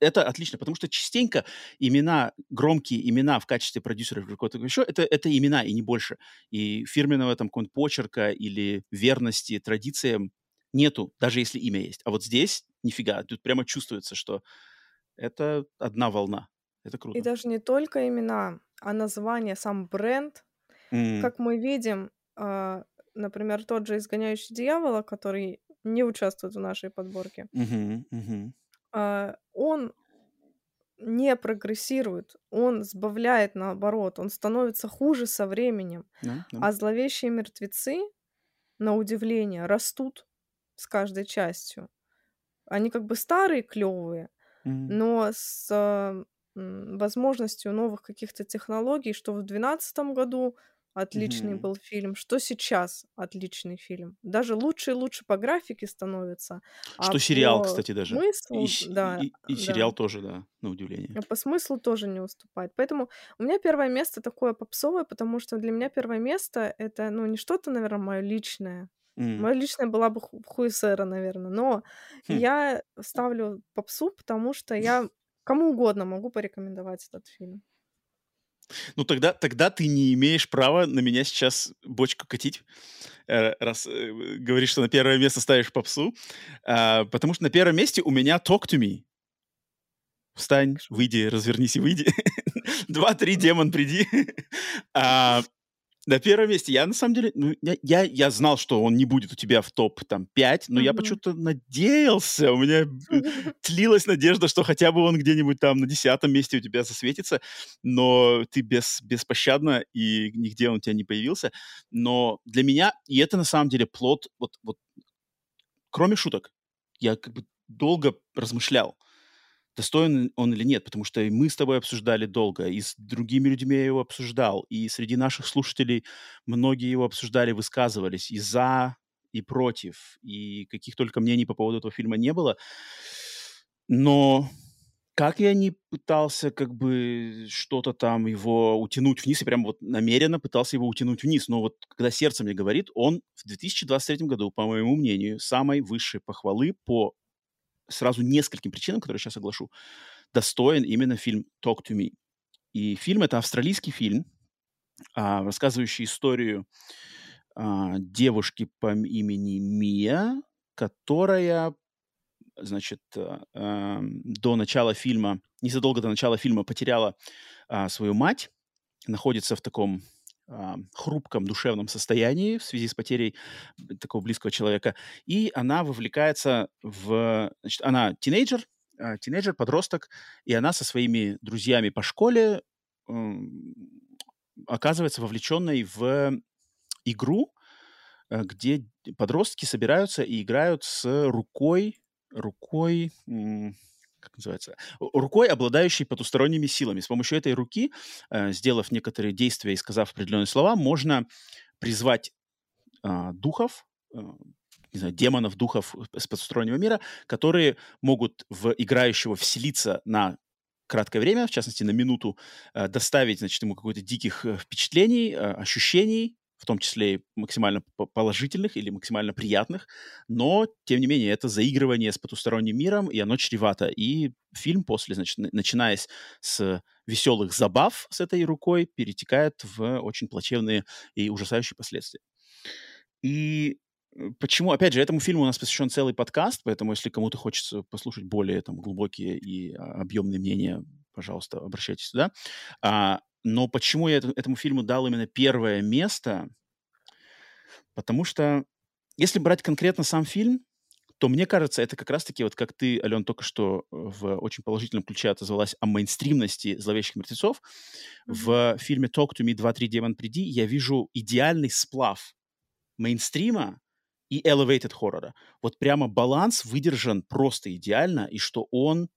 это 0.01 0.23
отлично, 0.27 0.57
потому 0.57 0.75
что 0.75 0.89
частенько 0.89 1.45
имена, 1.79 2.33
громкие 2.49 3.07
имена 3.09 3.39
в 3.39 3.45
качестве 3.45 3.81
продюсеров 3.81 4.25
или 4.25 4.31
какого-то 4.31 4.57
еще, 4.59 4.81
это, 4.83 5.03
это 5.03 5.35
имена 5.35 5.63
и 5.63 5.71
не 5.73 5.81
больше. 5.81 6.17
И 6.51 6.85
фирменного 6.85 7.35
там 7.35 7.47
какого-нибудь 7.47 7.73
почерка 7.73 8.31
или 8.31 8.83
верности 8.91 9.57
традициям 9.59 10.31
нету, 10.73 11.13
даже 11.19 11.39
если 11.39 11.59
имя 11.59 11.79
есть. 11.79 12.01
А 12.03 12.09
вот 12.11 12.23
здесь 12.23 12.65
нифига, 12.83 13.23
тут 13.23 13.41
прямо 13.41 13.63
чувствуется, 13.65 14.15
что 14.15 14.41
это 15.17 15.65
одна 15.79 16.09
волна. 16.11 16.49
Это 16.83 16.97
И 17.11 17.21
круто. 17.21 17.21
даже 17.21 17.47
не 17.47 17.59
только 17.59 18.07
имена, 18.07 18.59
а 18.81 18.93
название, 18.93 19.55
сам 19.55 19.87
бренд. 19.87 20.45
М, 20.91 21.29
Как 21.29 21.39
мы 21.39 21.57
видим, 21.59 22.11
а, 22.37 22.85
например, 23.15 23.65
тот 23.65 23.87
же 23.87 23.97
«Изгоняющий 23.97 24.55
дьявола», 24.55 25.03
который 25.03 25.61
не 25.83 26.03
участвует 26.05 26.55
в 26.55 26.59
нашей 26.59 26.89
подборке, 26.91 27.49
мгм. 27.53 28.53
а, 28.91 29.35
он 29.53 29.93
не 30.97 31.35
прогрессирует, 31.35 32.35
он 32.49 32.83
сбавляет 32.83 33.55
наоборот, 33.55 34.17
он 34.19 34.29
становится 34.29 34.87
хуже 34.87 35.27
со 35.27 35.45
временем. 35.47 36.07
Да, 36.21 36.43
да. 36.51 36.61
А 36.61 36.71
«Зловещие 36.71 37.31
мертвецы», 37.31 38.01
на 38.79 38.95
удивление, 38.95 39.67
растут 39.67 40.27
с 40.75 40.87
каждой 40.87 41.25
частью. 41.25 41.89
Они 42.67 42.89
как 42.91 43.05
бы 43.05 43.15
старые, 43.15 43.63
клевые, 43.63 44.29
Но 44.87 45.29
с 45.33 45.67
а, 45.71 46.23
возможностью 46.55 47.73
новых 47.73 48.01
каких-то 48.01 48.43
технологий, 48.43 49.13
что 49.13 49.33
в 49.33 49.37
2012 49.37 50.13
году 50.13 50.57
отличный 50.93 51.55
Мгм. 51.55 51.59
был 51.59 51.75
фильм, 51.75 52.15
что 52.15 52.39
сейчас 52.39 53.05
отличный 53.15 53.77
фильм. 53.77 54.17
Даже 54.23 54.55
лучше 54.55 54.91
и 54.91 54.93
лучше 54.93 55.25
по 55.25 55.37
графике 55.37 55.87
становится, 55.87 56.61
а 56.97 57.15
Что 57.15 57.19
сериал, 57.19 57.61
по 57.61 57.61
кстати, 57.61 57.91
даже. 57.93 58.21
И, 58.51 58.67
смыслу, 58.67 58.67
с- 58.67 58.87
да, 58.87 59.25
и- 59.25 59.33
и 59.47 59.55
да, 59.55 59.55
сериал 59.55 59.93
тоже, 59.93 60.21
да, 60.21 60.45
на 60.61 60.69
удивление. 60.69 61.17
а 61.17 61.21
по 61.23 61.35
смыслу 61.35 61.79
тоже 61.79 62.07
не 62.07 62.19
уступает. 62.19 62.73
Поэтому 62.75 63.09
у 63.39 63.43
меня 63.43 63.59
первое 63.59 63.89
место 63.89 64.21
такое 64.21 64.53
попсовое, 64.53 65.03
потому 65.03 65.39
что 65.39 65.57
для 65.57 65.71
меня 65.71 65.89
первое 65.89 66.19
место 66.19 66.73
это, 66.77 67.09
ну, 67.09 67.25
не 67.25 67.37
что-то, 67.37 67.71
наверное, 67.71 67.99
мое 67.99 68.19
личное. 68.21 68.89
М, 69.17 69.41
Мое 69.41 69.53
личное 69.53 69.87
была 69.87 70.09
бы 70.09 70.21
ху- 70.21 70.41
хуесера, 70.45 71.05
наверное, 71.05 71.51
но 71.51 71.83
Хм. 72.27 72.37
я 72.37 72.81
ставлю 73.01 73.61
попсу, 73.73 74.11
потому 74.11 74.53
что 74.53 74.75
я 74.75 75.09
кому 75.43 75.69
угодно 75.71 76.05
могу 76.05 76.29
порекомендовать 76.29 77.07
этот 77.07 77.27
фильм. 77.27 77.61
Ну 78.95 79.03
тогда, 79.03 79.31
тогда 79.33 79.69
ты 79.69 79.87
не 79.87 80.13
имеешь 80.15 80.49
права 80.49 80.87
на 80.87 80.99
меня 80.99 81.23
сейчас 81.23 81.71
бочку 81.85 82.25
катить, 82.27 82.63
э, 83.27 83.53
раз 83.59 83.85
э, 83.87 84.11
говоришь, 84.39 84.71
что 84.71 84.81
на 84.81 84.89
первое 84.89 85.17
место 85.19 85.39
ставишь 85.41 85.71
попсу, 85.71 86.15
А, 86.63 87.05
потому 87.05 87.33
что 87.33 87.43
на 87.43 87.49
первом 87.49 87.75
месте 87.75 88.01
у 88.01 88.11
меня 88.11 88.37
Talk 88.37 88.63
to 88.67 88.79
Me. 88.79 89.03
Встань, 90.35 90.77
выйди, 90.89 91.27
развернись 91.27 91.77
и 91.77 91.79
выйди. 91.79 92.05
Два-три, 92.89 93.35
демон, 93.35 93.71
приди. 93.71 94.07
А, 94.93 95.43
на 96.05 96.19
первом 96.19 96.49
месте 96.49 96.71
я, 96.71 96.85
на 96.85 96.93
самом 96.93 97.15
деле, 97.15 97.31
ну, 97.35 97.55
я, 97.61 97.75
я, 97.81 98.03
я 98.03 98.29
знал, 98.29 98.57
что 98.57 98.81
он 98.83 98.95
не 98.95 99.05
будет 99.05 99.31
у 99.31 99.35
тебя 99.35 99.61
в 99.61 99.71
топ 99.71 100.03
там 100.05 100.27
5, 100.33 100.69
но 100.69 100.79
я 100.79 100.91
Мгм. 100.91 100.97
почему-то 100.97 101.33
надеялся, 101.33 102.51
у 102.51 102.57
меня 102.57 102.85
э, 103.11 103.21
тлилась 103.61 104.05
надежда, 104.05 104.47
что 104.47 104.63
хотя 104.63 104.91
бы 104.91 105.01
он 105.01 105.17
где-нибудь 105.17 105.59
там 105.59 105.79
на 105.79 105.87
десятом 105.87 106.31
месте 106.31 106.57
у 106.57 106.61
тебя 106.61 106.83
засветится, 106.83 107.41
но 107.83 108.45
ты 108.51 108.61
без, 108.61 109.01
беспощадно, 109.01 109.83
и 109.93 110.31
нигде 110.33 110.69
он 110.69 110.75
у 110.75 110.79
тебя 110.79 110.93
не 110.93 111.03
появился. 111.03 111.51
Но 111.91 112.39
для 112.45 112.63
меня, 112.63 112.93
и 113.07 113.17
это 113.19 113.37
на 113.37 113.43
самом 113.43 113.69
деле 113.69 113.85
плод, 113.87 114.27
вот, 114.37 114.55
вот 114.63 114.77
кроме 115.89 116.15
шуток, 116.15 116.51
я 116.99 117.15
как 117.15 117.33
бы 117.33 117.45
долго 117.67 118.13
размышлял, 118.35 118.97
достоин 119.75 120.31
он 120.35 120.53
или 120.53 120.63
нет, 120.63 120.83
потому 120.83 121.03
что 121.03 121.21
мы 121.31 121.49
с 121.49 121.55
тобой 121.55 121.77
обсуждали 121.77 122.25
долго, 122.25 122.67
и 122.67 122.81
с 122.81 122.95
другими 122.97 123.49
людьми 123.49 123.75
я 123.75 123.85
его 123.85 124.01
обсуждал, 124.01 124.65
и 124.69 124.87
среди 124.89 125.15
наших 125.15 125.47
слушателей 125.47 126.03
многие 126.45 126.89
его 126.89 127.05
обсуждали, 127.05 127.51
высказывались 127.51 128.31
и 128.31 128.39
за, 128.39 128.97
и 129.31 129.41
против, 129.41 130.17
и 130.21 130.65
каких 130.65 130.95
только 130.95 131.19
мнений 131.19 131.45
по 131.45 131.53
поводу 131.53 131.79
этого 131.79 131.91
фильма 131.91 132.17
не 132.17 132.33
было. 132.33 132.57
Но 133.87 134.49
как 135.15 135.39
я 135.39 135.53
не 135.53 135.71
пытался 135.89 136.51
как 136.51 136.75
бы 136.75 137.47
что-то 137.49 137.93
там 137.93 138.27
его 138.27 138.79
утянуть 138.81 139.25
вниз, 139.25 139.41
и 139.41 139.45
прям 139.45 139.63
вот 139.63 139.81
намеренно 139.81 140.39
пытался 140.39 140.75
его 140.75 140.87
утянуть 140.87 141.23
вниз, 141.23 141.47
но 141.47 141.61
вот 141.61 141.75
когда 141.89 142.11
сердце 142.11 142.43
мне 142.43 142.53
говорит, 142.53 142.89
он 142.95 143.21
в 143.33 143.47
2023 143.47 144.27
году, 144.27 144.51
по 144.51 144.65
моему 144.65 144.95
мнению, 144.95 145.39
самой 145.39 145.81
высшей 145.81 146.19
похвалы 146.19 146.73
по 146.85 147.13
сразу 147.87 148.21
нескольким 148.21 148.71
причинам, 148.71 149.01
которые 149.01 149.19
сейчас 149.19 149.37
оглашу, 149.37 149.71
достоин 150.33 150.83
именно 150.83 151.17
фильм 151.17 151.45
«Talk 151.63 151.77
to 151.87 151.95
Me». 151.95 152.11
И 152.73 152.95
фильм— 152.95 153.21
это 153.23 153.37
австралийский 153.37 153.91
фильм, 153.91 154.25
а, 155.13 155.43
рассказывающий 155.43 156.05
историю 156.05 156.65
а, 157.55 157.95
девушки 157.99 158.69
по 158.79 158.91
имени 158.93 159.59
Мия, 159.59 160.41
которая, 160.75 161.73
значит, 162.57 163.01
а, 163.15 164.01
до 164.03 164.55
начала 164.55 164.93
фильма, 164.93 165.39
незадолго 165.61 166.01
до 166.01 166.09
начала 166.09 166.37
фильма 166.37 166.63
потеряла 166.63 167.15
свою 167.87 168.13
мать, 168.13 168.51
находится 169.07 169.55
в 169.55 169.61
таком 169.61 170.01
хрупком 170.93 171.45
душевном 171.45 171.87
состоянии 171.87 172.57
в 172.57 172.63
связи 172.63 172.87
с 172.87 172.93
потерей 172.93 173.35
такого 173.99 174.21
близкого 174.21 174.51
человека, 174.51 174.95
и 175.25 175.51
она 175.55 175.83
вовлекается 175.83 176.67
в... 176.83 177.51
Значит, 177.61 177.81
она 177.81 178.13
тинейджер, 178.19 178.67
а, 178.99 179.17
тинейджер, 179.17 179.53
подросток, 179.53 180.09
и 180.45 180.53
она 180.53 180.73
со 180.73 180.83
своими 180.83 181.37
друзьями 181.41 181.89
по 181.89 182.01
школе 182.01 182.61
оказывается 184.67 185.21
вовлеченной 185.21 185.83
в 185.83 186.39
игру, 187.03 187.53
э, 188.29 188.41
где 188.43 188.85
подростки 189.17 189.65
собираются 189.65 190.23
и 190.23 190.41
играют 190.41 190.83
с 190.83 191.27
рукой, 191.27 191.99
рукой, 192.31 193.11
как 194.25 194.37
называется, 194.37 194.75
рукой, 194.99 195.47
обладающей 195.47 196.05
потусторонними 196.05 196.67
силами. 196.67 196.99
С 196.99 197.07
помощью 197.07 197.37
этой 197.37 197.53
руки, 197.53 197.91
э, 198.29 198.51
сделав 198.51 198.91
некоторые 198.91 199.33
действия 199.33 199.73
и 199.73 199.77
сказав 199.77 200.11
определенные 200.11 200.47
слова, 200.47 200.75
можно 200.75 201.25
призвать 201.79 202.31
а, 203.03 203.33
духов, 203.33 203.85
э, 204.13 204.17
не 204.93 204.99
знаю, 204.99 205.13
демонов, 205.13 205.55
духов 205.55 205.95
с 206.17 206.25
потустороннего 206.25 206.77
мира, 206.77 206.99
которые 207.27 207.77
могут 208.01 208.45
в 208.49 208.71
играющего 208.71 209.35
вселиться 209.35 210.01
на 210.05 210.37
краткое 210.87 211.19
время, 211.19 211.47
в 211.47 211.51
частности, 211.51 211.83
на 211.83 211.91
минуту, 211.91 212.37
э, 212.73 212.87
доставить, 212.87 213.39
значит, 213.39 213.61
ему 213.61 213.75
какое-то 213.75 214.01
диких 214.01 214.45
э, 214.45 214.57
впечатлений, 214.57 215.31
э, 215.33 215.53
ощущений, 215.53 216.35
в 216.57 216.65
том 216.65 216.79
числе 216.79 217.15
и 217.15 217.19
максимально 217.35 217.81
по- 217.95 218.05
положительных 218.05 218.77
или 218.77 218.89
максимально 218.89 219.33
приятных, 219.33 219.87
но, 220.27 220.67
тем 220.85 220.99
не 220.99 221.07
менее, 221.07 221.31
это 221.31 221.47
заигрывание 221.47 222.11
с 222.11 222.17
потусторонним 222.17 222.77
миром, 222.77 223.07
и 223.07 223.19
оно 223.19 223.37
чревато. 223.37 223.87
И 223.87 224.31
фильм 224.55 224.83
после, 224.83 225.15
значит, 225.15 225.37
на- 225.37 225.49
начиная 225.51 225.97
с 226.41 226.81
веселых 227.07 227.53
забав 227.53 228.07
с 228.09 228.21
этой 228.21 228.43
рукой, 228.45 228.89
перетекает 228.95 229.61
в 229.63 229.99
очень 229.99 230.27
плачевные 230.27 230.85
и 231.15 231.29
ужасающие 231.29 231.75
последствия. 231.75 232.19
И 233.21 233.77
э, 234.15 234.29
почему, 234.39 234.71
опять 234.71 234.93
же, 234.93 235.01
этому 235.01 235.19
фильму 235.19 235.43
у 235.43 235.45
нас 235.45 235.57
посвящен 235.57 235.89
целый 235.89 236.13
подкаст, 236.13 236.61
поэтому 236.63 236.91
если 236.91 237.09
кому-то 237.09 237.37
хочется 237.37 237.83
послушать 237.83 238.25
более 238.25 238.61
там 238.61 238.77
глубокие 238.77 239.37
и 239.37 239.73
а, 239.73 240.01
объемные 240.01 240.39
мнения, 240.39 240.83
пожалуйста, 241.15 241.57
обращайтесь 241.59 242.07
сюда. 242.07 242.31
А, 242.81 243.21
но 243.43 243.67
почему 243.67 244.07
я 244.07 244.17
это- 244.17 244.33
этому 244.35 244.55
фильму 244.55 244.83
дал 244.83 245.07
именно 245.07 245.27
первое 245.27 245.81
место? 245.81 246.49
Потому 247.93 248.23
что 248.23 248.65
если 249.17 249.39
брать 249.39 249.61
конкретно 249.61 250.03
сам 250.03 250.25
фильм, 250.25 250.59
то 251.17 251.29
мне 251.29 251.45
кажется, 251.45 251.81
это 251.81 251.95
как 251.95 252.09
раз-таки, 252.09 252.43
вот 252.43 252.55
как 252.55 252.73
ты, 252.73 252.99
Ален, 253.01 253.23
только 253.23 253.43
что 253.43 253.79
э, 253.79 253.85
в 253.91 254.35
очень 254.37 254.63
положительном 254.63 255.03
ключе 255.03 255.29
отозвалась 255.29 255.73
о 255.79 255.85
мейнстримности 255.85 256.77
«Зловещих 256.77 257.15
мертвецов», 257.15 257.61
Мгм. 258.27 258.35
в 258.35 258.77
фильме 258.79 259.07
«Talk 259.07 259.29
to 259.39 259.45
me 259.45 259.53
2-3 259.53 259.87
демон 259.87 260.15
приди» 260.15 260.41
я 260.41 260.65
вижу 260.65 261.09
идеальный 261.13 261.69
сплав 261.69 262.35
мейнстрима 262.97 263.79
и 264.29 264.41
elevated 264.41 264.91
хоррора. 264.93 265.33
Вот 265.61 265.79
прямо 265.79 266.07
баланс 266.09 266.65
выдержан 266.65 267.21
просто 267.23 267.73
идеально, 267.73 268.27
и 268.29 268.37
что 268.37 268.67
он, 268.71 269.07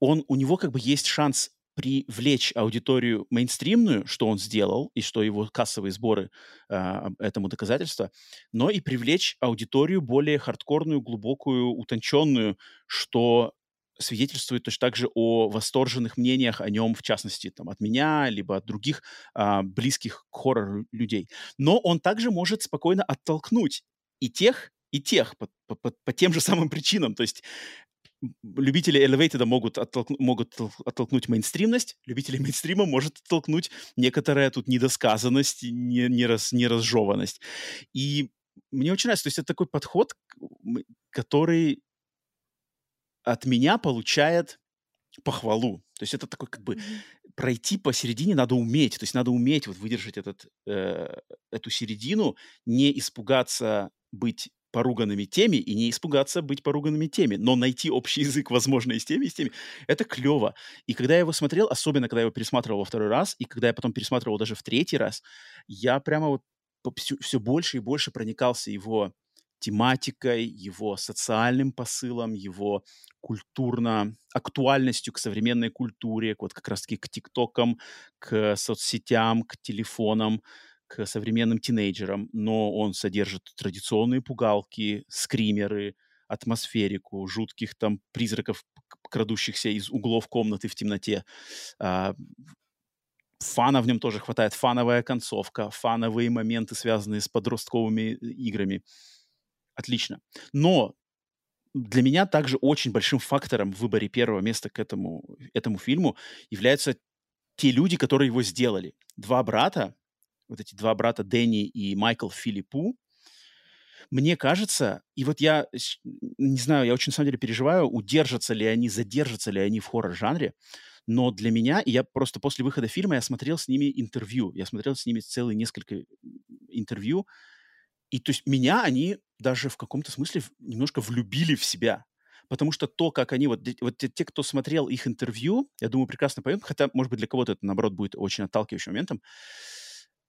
он, 0.00 0.24
у 0.28 0.36
него 0.36 0.56
как 0.56 0.72
бы 0.72 0.78
есть 0.82 1.06
шанс 1.06 1.50
привлечь 1.74 2.52
аудиторию 2.56 3.26
мейнстримную, 3.30 4.04
что 4.04 4.26
он 4.26 4.38
сделал, 4.38 4.90
и 4.94 5.00
что 5.00 5.22
его 5.22 5.46
кассовые 5.46 5.92
сборы 5.92 6.30
а, 6.68 7.10
этому 7.20 7.48
доказательство, 7.48 8.10
но 8.52 8.68
и 8.68 8.80
привлечь 8.80 9.36
аудиторию 9.38 10.00
более 10.00 10.40
хардкорную, 10.40 11.00
глубокую, 11.00 11.68
утонченную, 11.68 12.58
что 12.86 13.52
свидетельствует 14.00 14.64
точно 14.64 14.88
так 14.88 14.96
же 14.96 15.08
о 15.14 15.48
восторженных 15.48 16.16
мнениях 16.16 16.60
о 16.60 16.68
нем, 16.68 16.94
в 16.96 17.02
частности, 17.02 17.50
там, 17.50 17.68
от 17.68 17.80
меня, 17.80 18.28
либо 18.28 18.56
от 18.56 18.64
других 18.66 19.02
а, 19.34 19.62
близких 19.62 20.26
к 20.30 20.36
хоррору 20.36 20.86
людей. 20.90 21.28
Но 21.58 21.78
он 21.78 22.00
также 22.00 22.32
может 22.32 22.62
спокойно 22.62 23.04
оттолкнуть 23.04 23.84
и 24.18 24.28
тех, 24.28 24.72
и 24.90 25.00
тех 25.00 25.36
по, 25.36 25.48
по, 25.76 25.92
по 26.04 26.12
тем 26.12 26.32
же 26.32 26.40
самым 26.40 26.70
причинам. 26.70 27.14
То 27.14 27.22
есть 27.22 27.42
любители 28.42 29.04
Elevated 29.04 29.44
могут, 29.44 29.78
оттолкну, 29.78 30.16
могут 30.18 30.56
оттолкнуть 30.84 31.28
мейнстримность, 31.28 31.96
любители 32.06 32.38
мейнстрима 32.42 32.86
может 32.86 33.18
оттолкнуть 33.18 33.70
некоторая 33.96 34.50
тут 34.50 34.68
недосказанность, 34.68 35.62
не, 35.62 36.08
не, 36.08 36.26
раз, 36.26 36.52
неразжеванность. 36.52 37.40
И 37.92 38.30
мне 38.70 38.92
очень 38.92 39.08
нравится, 39.08 39.24
то 39.24 39.28
есть 39.28 39.38
это 39.38 39.46
такой 39.46 39.66
подход, 39.66 40.14
который 41.10 41.82
от 43.24 43.44
меня 43.44 43.78
получает 43.78 44.58
похвалу. 45.24 45.82
То 45.98 46.02
есть 46.02 46.14
это 46.14 46.26
такой 46.26 46.48
как 46.48 46.62
бы 46.62 46.74
mm-hmm. 46.74 47.32
пройти 47.34 47.76
посередине 47.76 48.34
надо 48.34 48.54
уметь, 48.54 48.98
то 48.98 49.04
есть 49.04 49.14
надо 49.14 49.30
уметь 49.30 49.66
вот 49.66 49.76
выдержать 49.76 50.16
этот, 50.16 50.46
э, 50.66 51.20
эту 51.50 51.70
середину, 51.70 52.36
не 52.66 52.96
испугаться 52.98 53.90
быть 54.12 54.50
поруганными 54.70 55.24
теми 55.24 55.56
и 55.56 55.74
не 55.74 55.90
испугаться 55.90 56.42
быть 56.42 56.62
поруганными 56.62 57.06
теми, 57.06 57.36
но 57.36 57.56
найти 57.56 57.90
общий 57.90 58.20
язык, 58.22 58.50
возможно, 58.50 58.92
и 58.92 58.98
с 58.98 59.04
теми, 59.04 59.26
и 59.26 59.28
с 59.28 59.34
теми, 59.34 59.52
это 59.86 60.04
клево. 60.04 60.54
И 60.86 60.94
когда 60.94 61.14
я 61.14 61.20
его 61.20 61.32
смотрел, 61.32 61.68
особенно 61.68 62.08
когда 62.08 62.20
я 62.20 62.24
его 62.24 62.32
пересматривал 62.32 62.80
во 62.80 62.84
второй 62.84 63.08
раз, 63.08 63.34
и 63.38 63.44
когда 63.44 63.68
я 63.68 63.74
потом 63.74 63.92
пересматривал 63.92 64.38
даже 64.38 64.54
в 64.54 64.62
третий 64.62 64.96
раз, 64.96 65.22
я 65.66 66.00
прямо 66.00 66.28
вот 66.28 66.42
все, 66.96 67.16
все 67.20 67.40
больше 67.40 67.78
и 67.78 67.80
больше 67.80 68.10
проникался 68.10 68.70
его 68.70 69.12
тематикой, 69.60 70.44
его 70.44 70.96
социальным 70.96 71.72
посылом, 71.72 72.32
его 72.32 72.84
культурно 73.20 74.14
актуальностью 74.32 75.12
к 75.12 75.18
современной 75.18 75.70
культуре, 75.70 76.36
вот 76.38 76.54
как 76.54 76.68
раз-таки 76.68 76.96
к 76.96 77.08
ТикТокам, 77.08 77.78
к 78.20 78.54
соцсетям, 78.56 79.42
к 79.42 79.56
телефонам, 79.60 80.42
к 80.88 81.06
современным 81.06 81.58
тинейджерам, 81.58 82.28
но 82.32 82.72
он 82.72 82.94
содержит 82.94 83.52
традиционные 83.56 84.22
пугалки, 84.22 85.04
скримеры, 85.08 85.94
атмосферику, 86.26 87.26
жутких 87.26 87.74
там 87.74 88.00
призраков, 88.12 88.64
крадущихся 89.02 89.68
из 89.68 89.90
углов 89.90 90.28
комнаты 90.28 90.68
в 90.68 90.74
темноте. 90.74 91.24
А, 91.78 92.14
фана 93.40 93.80
в 93.82 93.86
нем 93.86 94.00
тоже 94.00 94.20
хватает, 94.20 94.52
фановая 94.54 95.02
концовка, 95.02 95.70
фановые 95.70 96.30
моменты, 96.30 96.74
связанные 96.74 97.20
с 97.20 97.28
подростковыми 97.28 98.12
играми. 98.12 98.82
Отлично. 99.74 100.20
Но 100.52 100.94
для 101.74 102.02
меня 102.02 102.26
также 102.26 102.56
очень 102.56 102.92
большим 102.92 103.18
фактором 103.18 103.72
в 103.72 103.80
выборе 103.80 104.08
первого 104.08 104.40
места 104.40 104.70
к 104.70 104.78
этому, 104.78 105.24
этому 105.54 105.78
фильму 105.78 106.16
являются 106.50 106.96
те 107.56 107.70
люди, 107.70 107.96
которые 107.96 108.28
его 108.28 108.42
сделали. 108.42 108.94
Два 109.16 109.42
брата, 109.42 109.94
вот 110.48 110.60
эти 110.60 110.74
два 110.74 110.94
брата 110.94 111.24
Дэнни 111.24 111.66
и 111.66 111.94
Майкл 111.96 112.30
Филиппу, 112.30 112.96
мне 114.10 114.36
кажется, 114.36 115.02
и 115.16 115.24
вот 115.24 115.40
я 115.40 115.66
не 116.38 116.58
знаю, 116.58 116.86
я 116.86 116.94
очень 116.94 117.10
на 117.10 117.14
самом 117.14 117.26
деле 117.26 117.38
переживаю, 117.38 117.86
удержатся 117.88 118.54
ли 118.54 118.64
они, 118.66 118.88
задержатся 118.88 119.50
ли 119.50 119.60
они 119.60 119.80
в 119.80 119.86
хоррор-жанре, 119.86 120.54
но 121.06 121.30
для 121.30 121.50
меня, 121.50 121.80
и 121.80 121.90
я 121.90 122.04
просто 122.04 122.40
после 122.40 122.64
выхода 122.64 122.88
фильма, 122.88 123.16
я 123.16 123.22
смотрел 123.22 123.58
с 123.58 123.68
ними 123.68 123.92
интервью, 124.00 124.52
я 124.54 124.66
смотрел 124.66 124.94
с 124.96 125.06
ними 125.06 125.20
целые 125.20 125.56
несколько 125.56 126.04
интервью, 126.68 127.26
и 128.10 128.20
то 128.20 128.30
есть 128.30 128.44
меня 128.46 128.82
они 128.84 129.18
даже 129.38 129.68
в 129.68 129.76
каком-то 129.76 130.10
смысле 130.12 130.42
немножко 130.58 131.00
влюбили 131.00 131.54
в 131.54 131.64
себя. 131.64 132.04
Потому 132.48 132.72
что 132.72 132.86
то, 132.86 133.12
как 133.12 133.32
они, 133.32 133.46
вот, 133.46 133.60
вот 133.80 133.98
те, 133.98 134.08
те, 134.08 134.24
кто 134.24 134.42
смотрел 134.42 134.88
их 134.88 135.06
интервью, 135.06 135.70
я 135.80 135.88
думаю, 135.90 136.06
прекрасно 136.06 136.42
поймут, 136.42 136.64
хотя, 136.64 136.90
может 136.94 137.10
быть, 137.10 137.18
для 137.18 137.28
кого-то 137.28 137.52
это, 137.52 137.66
наоборот, 137.66 137.92
будет 137.94 138.14
очень 138.16 138.44
отталкивающим 138.44 138.92
моментом, 138.92 139.22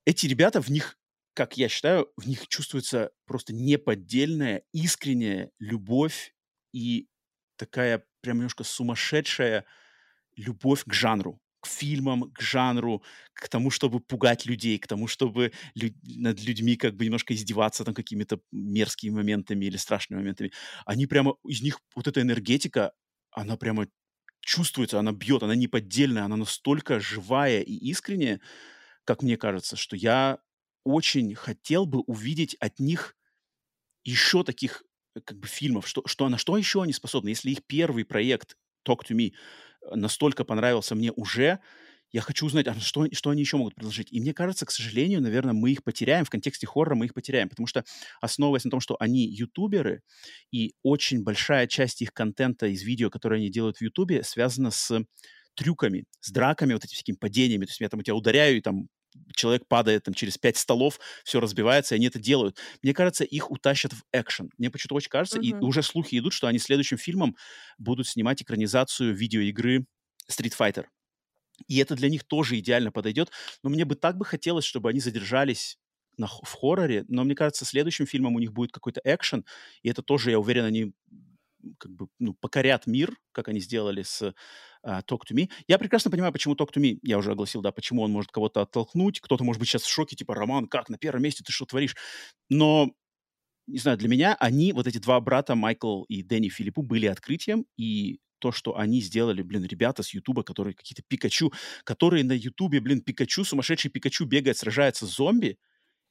эти 0.09 0.25
ребята, 0.27 0.61
в 0.61 0.69
них, 0.69 0.97
как 1.33 1.57
я 1.57 1.69
считаю, 1.69 2.11
в 2.17 2.27
них 2.27 2.47
чувствуется 2.47 3.11
просто 3.25 3.53
неподдельная, 3.53 4.63
искренняя 4.73 5.51
любовь 5.59 6.33
и 6.73 7.07
такая 7.57 8.05
прям 8.21 8.37
немножко 8.37 8.63
сумасшедшая 8.63 9.65
любовь 10.35 10.83
к 10.85 10.93
жанру 10.93 11.41
к 11.61 11.67
фильмам, 11.67 12.31
к 12.31 12.39
жанру, 12.41 13.03
к 13.33 13.49
тому, 13.49 13.69
чтобы 13.69 13.99
пугать 13.99 14.45
людей, 14.45 14.79
к 14.79 14.87
тому, 14.87 15.07
чтобы 15.07 15.51
лю- 15.75 15.93
над 16.03 16.41
людьми 16.41 16.77
как 16.77 16.95
бы 16.95 17.03
немножко 17.03 17.33
издеваться 17.33 17.83
там 17.83 17.93
какими-то 17.93 18.39
мерзкими 18.51 19.11
моментами 19.13 19.65
или 19.65 19.75
страшными 19.75 20.19
моментами. 20.21 20.53
Они 20.85 21.05
прямо, 21.05 21.35
из 21.45 21.61
них 21.61 21.81
вот 21.95 22.07
эта 22.07 22.21
энергетика, 22.21 22.93
она 23.31 23.57
прямо 23.57 23.87
чувствуется, 24.41 24.99
она 24.99 25.11
бьет, 25.11 25.43
она 25.43 25.55
неподдельная, 25.55 26.23
она 26.23 26.37
настолько 26.37 26.99
живая 27.01 27.61
и 27.61 27.73
искренняя, 27.73 28.39
как 29.09 29.23
мне 29.23 29.37
кажется, 29.37 29.75
что 29.75 29.95
я 29.95 30.37
очень 30.83 31.33
хотел 31.33 31.87
бы 31.87 32.01
увидеть 32.01 32.53
от 32.59 32.77
них 32.77 33.15
еще 34.03 34.43
таких 34.43 34.83
э, 35.15 35.21
как 35.21 35.39
бы 35.39 35.47
фильмов, 35.47 35.87
что, 35.87 36.03
что, 36.05 36.29
на 36.29 36.37
что 36.37 36.55
еще 36.55 36.83
они 36.83 36.93
способны, 36.93 37.29
если 37.29 37.49
их 37.49 37.65
первый 37.65 38.05
проект 38.05 38.55
Talk 38.87 38.99
to 39.09 39.17
Me 39.17 39.31
настолько 39.95 40.43
понравился 40.45 40.93
мне 40.93 41.11
уже, 41.11 41.57
я 42.11 42.21
хочу 42.21 42.45
узнать, 42.45 42.67
а 42.67 42.79
что, 42.79 43.07
что 43.11 43.31
они 43.31 43.41
еще 43.41 43.57
могут 43.57 43.73
предложить. 43.73 44.11
И 44.11 44.21
мне 44.21 44.31
кажется, 44.31 44.67
к 44.67 44.71
сожалению, 44.71 45.21
наверное, 45.21 45.53
мы 45.55 45.71
их 45.71 45.83
потеряем, 45.83 46.23
в 46.23 46.29
контексте 46.29 46.67
хоррора 46.67 46.93
мы 46.93 47.05
их 47.05 47.15
потеряем, 47.15 47.49
потому 47.49 47.65
что, 47.65 47.83
основываясь 48.21 48.63
на 48.63 48.69
том, 48.69 48.79
что 48.79 48.95
они 48.99 49.25
ютуберы, 49.25 50.03
и 50.51 50.75
очень 50.83 51.23
большая 51.23 51.65
часть 51.65 52.03
их 52.03 52.13
контента 52.13 52.67
из 52.67 52.83
видео, 52.83 53.09
которые 53.09 53.39
они 53.39 53.49
делают 53.49 53.77
в 53.77 53.81
ютубе, 53.81 54.21
связана 54.21 54.69
с 54.69 55.03
трюками, 55.55 56.05
с 56.19 56.31
драками, 56.31 56.73
вот 56.73 56.85
этими 56.85 56.93
всякими 56.93 57.15
падениями. 57.15 57.65
То 57.65 57.71
есть 57.71 57.81
я 57.81 57.89
там 57.89 58.01
у 58.01 58.03
тебя 58.03 58.15
ударяю, 58.15 58.57
и 58.57 58.61
там 58.61 58.87
человек 59.35 59.67
падает 59.67 60.03
там 60.03 60.13
через 60.13 60.37
пять 60.37 60.57
столов, 60.57 60.99
все 61.23 61.39
разбивается, 61.39 61.95
и 61.95 61.97
они 61.97 62.07
это 62.07 62.19
делают. 62.19 62.57
Мне 62.83 62.93
кажется, 62.93 63.23
их 63.23 63.51
утащат 63.51 63.93
в 63.93 64.03
экшен. 64.11 64.51
Мне 64.57 64.69
почему-то 64.69 64.95
очень 64.95 65.09
кажется, 65.09 65.39
uh-huh. 65.39 65.43
и 65.43 65.53
уже 65.53 65.83
слухи 65.83 66.17
идут, 66.17 66.33
что 66.33 66.47
они 66.47 66.59
следующим 66.59 66.97
фильмом 66.97 67.35
будут 67.77 68.07
снимать 68.07 68.41
экранизацию 68.41 69.13
видеоигры 69.15 69.85
Street 70.29 70.53
Fighter. 70.57 70.85
И 71.67 71.77
это 71.77 71.95
для 71.95 72.09
них 72.09 72.23
тоже 72.23 72.57
идеально 72.59 72.91
подойдет. 72.91 73.31
Но 73.63 73.69
мне 73.69 73.85
бы 73.85 73.95
так 73.95 74.17
бы 74.17 74.25
хотелось, 74.25 74.65
чтобы 74.65 74.89
они 74.89 74.99
задержались 74.99 75.77
на, 76.17 76.27
в 76.27 76.53
хорроре, 76.53 77.05
но 77.07 77.23
мне 77.23 77.35
кажется, 77.35 77.65
следующим 77.65 78.05
фильмом 78.05 78.35
у 78.35 78.39
них 78.39 78.53
будет 78.53 78.71
какой-то 78.71 79.01
экшен, 79.03 79.45
и 79.81 79.89
это 79.89 80.01
тоже, 80.03 80.31
я 80.31 80.39
уверен, 80.39 80.65
они 80.65 80.93
как 81.77 81.91
бы 81.91 82.07
ну, 82.19 82.33
покорят 82.33 82.87
мир, 82.87 83.15
как 83.31 83.47
они 83.47 83.59
сделали 83.59 84.03
с 84.03 84.33
uh, 84.85 85.03
Talk 85.05 85.21
to 85.29 85.35
Me. 85.35 85.49
Я 85.67 85.77
прекрасно 85.77 86.11
понимаю, 86.11 86.33
почему 86.33 86.55
Talk 86.55 86.69
to 86.73 86.81
Me, 86.81 86.99
я 87.01 87.17
уже 87.17 87.31
огласил, 87.31 87.61
да, 87.61 87.71
почему 87.71 88.01
он 88.01 88.11
может 88.11 88.31
кого-то 88.31 88.61
оттолкнуть, 88.61 89.19
кто-то 89.19 89.43
может 89.43 89.59
быть 89.59 89.69
сейчас 89.69 89.83
в 89.83 89.89
шоке, 89.89 90.15
типа, 90.15 90.35
Роман, 90.35 90.67
как, 90.67 90.89
на 90.89 90.97
первом 90.97 91.23
месте 91.23 91.43
ты 91.43 91.51
что 91.51 91.65
творишь? 91.65 91.95
Но, 92.49 92.91
не 93.67 93.79
знаю, 93.79 93.97
для 93.97 94.09
меня 94.09 94.35
они, 94.39 94.73
вот 94.73 94.87
эти 94.87 94.97
два 94.97 95.19
брата, 95.19 95.55
Майкл 95.55 96.03
и 96.03 96.23
Дэнни 96.23 96.49
Филиппу, 96.49 96.81
были 96.81 97.05
открытием, 97.07 97.65
и 97.77 98.19
то, 98.39 98.51
что 98.51 98.77
они 98.77 99.01
сделали, 99.01 99.41
блин, 99.41 99.65
ребята 99.65 100.01
с 100.01 100.13
Ютуба, 100.13 100.43
которые 100.43 100.73
какие-то 100.73 101.03
Пикачу, 101.07 101.51
которые 101.83 102.23
на 102.23 102.31
Ютубе, 102.31 102.79
блин, 102.79 103.01
Пикачу, 103.01 103.43
сумасшедший 103.43 103.91
Пикачу 103.91 104.25
бегает, 104.25 104.57
сражается 104.57 105.05
с 105.05 105.15
зомби, 105.15 105.57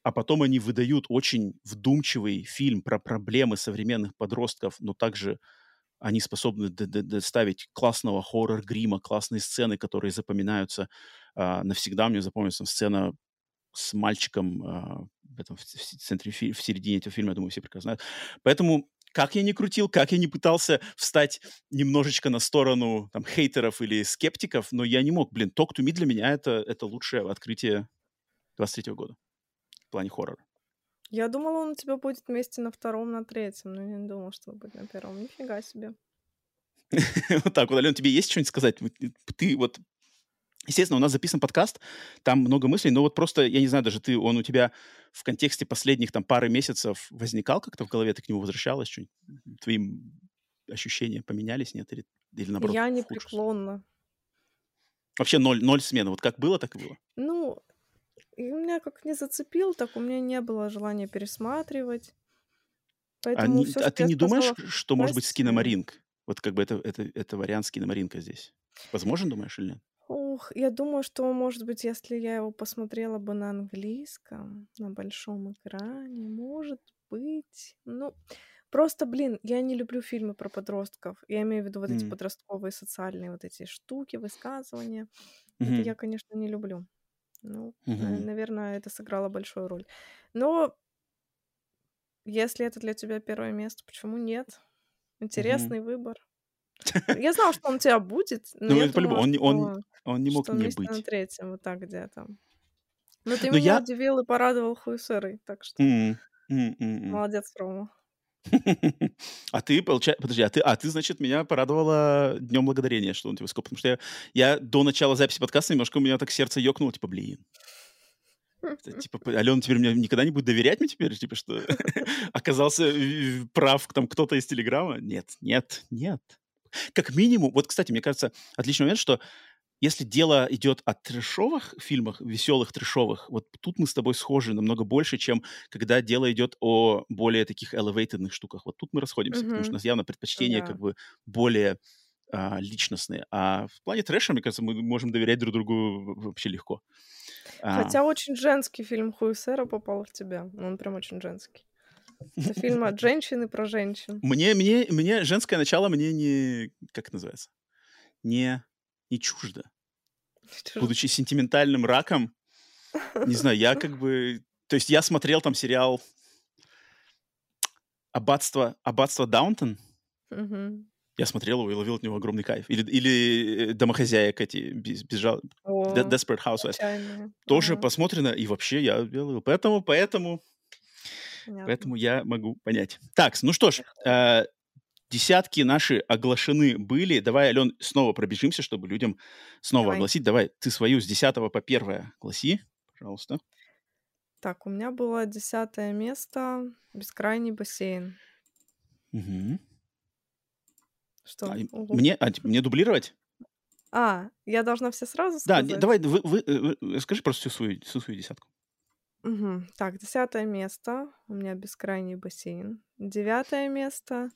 а 0.03 0.11
потом 0.11 0.43
они 0.43 0.59
выдают 0.59 1.05
очень 1.09 1.53
вдумчивый 1.65 2.43
фильм 2.43 2.81
про 2.81 2.99
проблемы 2.99 3.57
современных 3.57 4.15
подростков, 4.15 4.75
но 4.79 4.93
также 4.93 5.39
они 5.99 6.19
способны 6.19 6.69
доставить 6.69 7.69
классного 7.73 8.21
хоррор-грима, 8.21 8.99
классные 8.99 9.41
сцены, 9.41 9.77
которые 9.77 10.11
запоминаются 10.11 10.89
а, 11.35 11.63
навсегда. 11.63 12.09
Мне 12.09 12.21
запомнится 12.21 12.65
сцена 12.65 13.13
с 13.73 13.93
мальчиком 13.93 14.63
а, 14.63 15.07
в, 15.23 15.39
этом, 15.39 15.57
в, 15.57 15.63
центре, 15.63 16.31
в 16.31 16.61
середине 16.61 16.97
этого 16.97 17.13
фильма, 17.13 17.31
я 17.31 17.35
думаю, 17.35 17.51
все 17.51 17.61
прекрасно 17.61 17.89
знают. 17.89 18.01
Поэтому 18.43 18.89
как 19.11 19.35
я 19.35 19.41
не 19.41 19.53
крутил, 19.53 19.89
как 19.89 20.11
я 20.11 20.17
не 20.17 20.27
пытался 20.27 20.81
встать 20.95 21.41
немножечко 21.71 22.29
на 22.29 22.39
сторону 22.39 23.09
там, 23.11 23.25
хейтеров 23.25 23.81
или 23.81 24.03
скептиков, 24.03 24.71
но 24.71 24.83
я 24.83 25.01
не 25.01 25.11
мог. 25.11 25.31
Блин, 25.31 25.51
Talk 25.55 25.69
to 25.77 25.83
Me 25.83 25.91
для 25.91 26.05
меня 26.05 26.31
это, 26.31 26.63
это 26.67 26.85
лучшее 26.85 27.29
открытие 27.29 27.87
23 28.57 28.93
года 28.93 29.15
в 29.87 29.91
плане 29.91 30.09
хоррора. 30.09 30.43
Я 31.09 31.27
думала, 31.27 31.59
он 31.59 31.69
у 31.69 31.75
тебя 31.75 31.97
будет 31.97 32.23
вместе 32.27 32.61
на 32.61 32.71
втором, 32.71 33.11
на 33.11 33.25
третьем, 33.25 33.73
но 33.73 33.81
я 33.81 33.97
не 33.97 34.07
думала, 34.07 34.31
что 34.31 34.51
будет 34.51 34.75
на 34.75 34.85
первом. 34.87 35.21
Нифига 35.21 35.61
себе. 35.61 35.93
Вот 37.43 37.53
так 37.53 37.69
вот, 37.69 37.77
Алена, 37.77 37.93
тебе 37.93 38.09
есть 38.09 38.31
что-нибудь 38.31 38.47
сказать? 38.47 38.77
Ты 39.37 39.57
вот 39.57 39.79
Естественно, 40.67 40.97
у 40.97 40.99
нас 40.99 41.11
записан 41.11 41.39
подкаст, 41.39 41.79
там 42.21 42.39
много 42.41 42.67
мыслей, 42.67 42.91
но 42.91 43.01
вот 43.01 43.15
просто, 43.15 43.43
я 43.43 43.59
не 43.59 43.67
знаю, 43.67 43.83
даже 43.83 43.99
ты, 43.99 44.15
он 44.17 44.37
у 44.37 44.43
тебя 44.43 44.71
в 45.11 45.23
контексте 45.23 45.65
последних 45.65 46.11
там 46.11 46.23
пары 46.23 46.47
месяцев 46.47 47.07
возникал 47.09 47.59
как-то 47.59 47.85
в 47.85 47.89
голове, 47.89 48.13
ты 48.13 48.21
к 48.21 48.29
нему 48.29 48.39
возвращалась, 48.39 48.87
что 48.87 49.01
твои 49.61 49.79
ощущения 50.69 51.23
поменялись, 51.23 51.73
нет? 51.73 51.91
Или, 51.91 52.05
или 52.35 52.51
наоборот? 52.51 52.75
Я 52.75 52.89
непреклонна. 52.89 53.83
Вообще 55.17 55.39
ноль, 55.39 55.63
ноль 55.63 55.81
смены. 55.81 56.11
Вот 56.11 56.21
как 56.21 56.37
было, 56.37 56.59
так 56.59 56.75
и 56.75 56.79
было. 56.79 56.97
Ну, 57.15 57.57
и 58.39 58.51
у 58.53 58.59
меня 58.59 58.79
как 58.79 59.05
не 59.05 59.13
зацепил, 59.13 59.73
так 59.75 59.95
у 59.95 59.99
меня 59.99 60.19
не 60.21 60.41
было 60.41 60.69
желания 60.69 61.07
пересматривать. 61.07 62.15
А 63.33 63.43
Поэтому 63.43 63.63
а, 63.63 63.63
всё, 63.63 63.81
а 63.87 63.91
ты 63.91 64.03
не 64.03 64.15
думаешь, 64.15 64.53
что, 64.67 64.95
может 64.95 65.15
быть, 65.15 65.25
с 65.25 65.33
киномаринг? 65.33 66.01
Вот 66.27 66.41
как 66.41 66.53
бы 66.53 66.63
это, 66.63 66.75
это, 66.83 67.03
это 67.13 67.37
вариант 67.37 67.65
с 67.65 67.71
киномаринкой 67.71 68.21
здесь. 68.21 68.53
Возможен, 68.91 69.29
думаешь, 69.29 69.57
или 69.59 69.69
нет? 69.71 69.79
Ух, 70.07 70.51
я 70.55 70.71
думаю, 70.71 71.03
что, 71.03 71.31
может 71.33 71.65
быть, 71.65 71.83
если 71.83 72.15
я 72.15 72.35
его 72.37 72.51
посмотрела 72.51 73.19
бы 73.19 73.33
на 73.35 73.51
английском, 73.51 74.67
на 74.79 74.89
большом 74.89 75.51
экране, 75.53 76.27
может 76.27 76.81
быть. 77.11 77.75
Ну, 77.85 78.15
просто, 78.71 79.05
блин, 79.05 79.39
я 79.43 79.61
не 79.61 79.75
люблю 79.75 80.01
фильмы 80.01 80.33
про 80.33 80.49
подростков. 80.49 81.23
Я 81.27 81.43
имею 81.43 81.63
в 81.63 81.67
виду 81.67 81.79
вот 81.81 81.91
эти 81.91 82.05
М. 82.05 82.09
подростковые 82.09 82.71
социальные 82.71 83.31
вот 83.31 83.43
эти 83.45 83.65
штуки, 83.65 84.15
высказывания. 84.17 85.07
Это 85.63 85.81
Мгм. 85.81 85.83
я, 85.83 85.95
конечно, 85.95 86.35
не 86.37 86.47
люблю. 86.49 86.85
Ну, 87.41 87.73
Мгм. 87.85 88.27
наверное, 88.27 88.77
это 88.77 88.89
сыграло 88.89 89.29
большую 89.29 89.67
роль. 89.67 89.85
Но 90.33 90.75
если 92.25 92.65
это 92.65 92.79
для 92.79 92.93
тебя 92.93 93.19
первое 93.19 93.51
место, 93.51 93.83
почему 93.85 94.17
нет? 94.17 94.61
Интересный 95.19 95.81
выбор. 95.81 96.15
Я 97.13 97.33
знала, 97.33 97.53
что 97.53 97.69
он 97.69 97.75
у 97.75 97.79
тебя 97.79 97.99
будет, 97.99 98.49
но 98.59 98.73
Ну, 98.73 98.75
я 98.75 98.87
думала, 98.87 99.19
Он, 99.19 99.31
не- 99.31 99.37
он, 99.39 99.69
что, 99.69 99.81
он 100.05 100.23
не 100.23 100.29
мог 100.31 100.49
что 100.49 100.55
не 100.55 100.67
месте 100.67 100.81
на 100.91 101.01
быть. 101.01 101.03
третьем, 101.03 101.51
вот 101.51 101.61
так 101.63 101.79
где-то. 101.81 102.27
Но 103.25 103.37
ты 103.37 103.49
Но 103.49 103.57
меня 103.57 103.57
я... 103.57 103.77
удивил 103.77 104.19
и 104.19 104.25
порадовал 104.25 104.75
хуесерой, 104.75 105.39
так 105.45 105.63
что 105.63 105.93
м, 106.49 106.75
м. 106.79 106.79
молодец, 107.09 107.53
Рома. 107.59 107.89
А 109.51 109.61
ты, 109.61 109.81
получается... 109.81 110.21
Подожди, 110.21 110.41
а 110.41 110.49
ты, 110.49 110.59
а 110.61 110.75
ты, 110.75 110.89
значит, 110.89 111.19
меня 111.19 111.43
порадовала 111.43 112.37
Днем 112.39 112.65
Благодарения, 112.65 113.13
что 113.13 113.29
он 113.29 113.35
тебе 113.35 113.47
скоп. 113.47 113.65
Потому 113.65 113.77
что 113.79 113.87
я, 113.89 113.99
я 114.33 114.59
до 114.59 114.83
начала 114.83 115.15
записи 115.15 115.39
подкаста 115.39 115.73
немножко 115.73 115.97
у 115.97 116.01
меня 116.01 116.17
так 116.17 116.31
сердце 116.31 116.59
ёкнуло, 116.59 116.91
типа, 116.91 117.07
блин. 117.07 117.39
Типа, 118.99 119.19
Алена 119.25 119.61
теперь 119.61 119.77
мне 119.77 119.93
никогда 119.93 120.25
не 120.25 120.31
будет 120.31 120.45
доверять 120.45 120.79
мне 120.79 120.89
теперь, 120.89 121.15
типа, 121.15 121.35
что 121.35 121.61
оказался 122.33 122.91
прав 123.53 123.87
там 123.93 124.07
кто-то 124.07 124.35
из 124.35 124.45
Телеграма? 124.45 124.99
Нет, 124.99 125.37
нет, 125.41 125.85
нет. 125.89 126.21
Как 126.93 127.15
минимум, 127.15 127.51
вот, 127.51 127.67
кстати, 127.67 127.91
мне 127.91 128.01
кажется, 128.01 128.31
отличный 128.55 128.83
момент, 128.83 128.99
что 128.99 129.19
если 129.81 130.03
дело 130.03 130.47
идет 130.49 130.81
о 130.85 130.93
трэшовых 130.93 131.75
фильмах, 131.79 132.19
веселых 132.21 132.71
трэшовых, 132.73 133.29
вот 133.29 133.47
тут 133.61 133.79
мы 133.79 133.87
с 133.87 133.93
тобой 133.93 134.13
схожи 134.13 134.53
намного 134.53 134.83
больше, 134.83 135.17
чем 135.17 135.43
когда 135.69 136.01
дело 136.01 136.31
идет 136.31 136.55
о 136.59 137.05
более 137.09 137.45
таких 137.45 137.73
elevatedных 137.73 138.33
штуках. 138.33 138.65
Вот 138.65 138.77
тут 138.77 138.89
мы 138.91 139.01
расходимся, 139.01 139.43
потому 139.43 139.63
что 139.63 139.71
у 139.71 139.73
нас 139.73 139.85
явно 139.85 140.03
предпочтения 140.03 140.59
Да. 140.61 140.67
как 140.67 140.79
бы 140.79 140.95
более 141.25 141.77
а, 142.31 142.59
личностные. 142.59 143.25
А 143.31 143.67
в 143.67 143.81
плане 143.83 144.03
трэша, 144.03 144.33
мне 144.33 144.41
кажется, 144.41 144.63
мы 144.63 144.73
можем 144.81 145.11
доверять 145.11 145.39
друг 145.39 145.53
другу 145.53 146.13
вообще 146.15 146.49
легко. 146.49 146.81
А, 147.61 147.83
Хотя 147.83 148.03
очень 148.03 148.35
женский 148.35 148.83
фильм 148.83 149.11
Хуесера 149.11 149.65
попал 149.65 150.03
в 150.03 150.11
тебя. 150.11 150.49
Он 150.57 150.77
прям 150.77 150.95
очень 150.95 151.21
женский. 151.21 151.65
Это 152.35 152.53
фильм 152.53 152.83
от 152.83 152.99
женщины 152.99 153.47
про 153.47 153.65
женщин. 153.65 154.19
Мне, 154.21 154.53
мне, 154.53 154.85
мне 154.89 155.23
женское 155.23 155.57
начало 155.57 155.89
мне 155.89 156.13
не... 156.13 156.71
Как 156.91 157.07
это 157.07 157.15
называется? 157.15 157.49
Не, 158.23 158.63
не 159.09 159.19
чуждо. 159.19 159.63
Чужд- 160.47 160.79
Будучи 160.79 161.05
сентиментальным 161.07 161.85
раком, 161.85 162.33
не 163.25 163.35
знаю, 163.35 163.57
я 163.57 163.75
как 163.75 163.97
бы... 163.97 164.43
То 164.67 164.75
есть 164.75 164.89
я 164.89 165.01
смотрел 165.01 165.41
там 165.41 165.53
сериал 165.53 166.01
«Аббатство, 168.11 168.75
Аббатство 168.83 169.27
Даунтон». 169.27 169.77
Я 171.17 171.25
смотрел 171.25 171.59
его 171.59 171.69
и 171.71 171.73
ловил 171.73 171.95
от 171.95 172.03
него 172.03 172.15
огромный 172.15 172.43
кайф. 172.43 172.69
Или, 172.69 172.89
или 172.89 173.71
э, 173.71 173.73
«Домохозяек» 173.73 174.39
эти, 174.39 174.71
без, 174.71 175.03
безжал- 175.03 175.41
О, 175.65 175.93
De- 175.93 176.03
Desperate 176.05 176.39
Housewives. 176.45 176.69
отчаянные. 176.69 177.31
Тоже 177.45 177.73
Ага, 177.73 177.81
посмотрено, 177.81 178.29
и 178.29 178.47
вообще 178.47 178.81
я 178.81 178.99
ловил. 178.99 179.41
Поэтому, 179.41 179.81
поэтому, 179.81 180.41
понятно. 181.45 181.65
поэтому 181.65 181.95
я 181.95 182.23
могу 182.23 182.55
понять. 182.63 182.99
Так, 183.15 183.35
ну 183.43 183.51
что 183.51 183.69
ж, 183.69 183.81
э, 184.05 184.45
десятки 185.09 185.61
наши 185.61 185.99
оглашены 185.99 186.77
были. 186.77 187.19
Давай, 187.19 187.49
Ален, 187.49 187.75
снова 187.79 188.13
пробежимся, 188.13 188.61
чтобы 188.61 188.87
людям 188.87 189.17
снова 189.61 189.93
Давай. 189.93 189.93
огласить. 189.93 190.23
Давай, 190.23 190.51
ты 190.59 190.71
свою 190.71 191.01
с 191.01 191.05
10 191.07 191.49
по 191.49 191.61
1 191.61 192.13
гласи, 192.21 192.61
пожалуйста. 192.87 193.39
Так, 194.41 194.65
у 194.65 194.69
меня 194.69 194.91
было 194.91 195.25
десятое 195.25 195.93
место 195.93 196.73
«Бескрайний 196.93 197.51
бассейн». 197.51 198.19
Мгм. 199.11 199.59
Что? 201.23 201.47
А, 201.47 201.55
Ого. 201.71 201.97
мне, 201.97 202.15
а, 202.15 202.29
мне 202.43 202.61
дублировать? 202.61 203.13
А, 203.91 204.29
я 204.45 204.63
должна 204.63 204.89
все 204.91 205.05
сразу 205.05 205.39
Да, 205.45 205.61
сказать? 205.61 205.63
давай, 205.63 205.99
вы, 205.99 206.21
вы, 206.23 206.43
э, 206.45 206.75
э, 206.81 206.99
скажи 206.99 207.21
просто 207.23 207.41
всю 207.41 207.49
свою, 207.49 207.79
всю 207.81 207.99
свою 208.01 208.19
десятку. 208.19 208.47
Мгм. 209.23 209.67
Так, 209.77 209.97
десятое 209.97 210.45
место. 210.45 211.11
У 211.27 211.33
меня 211.33 211.53
бескрайний 211.55 212.15
бассейн. 212.15 212.83
Девятое 212.97 213.67
место. 213.69 214.29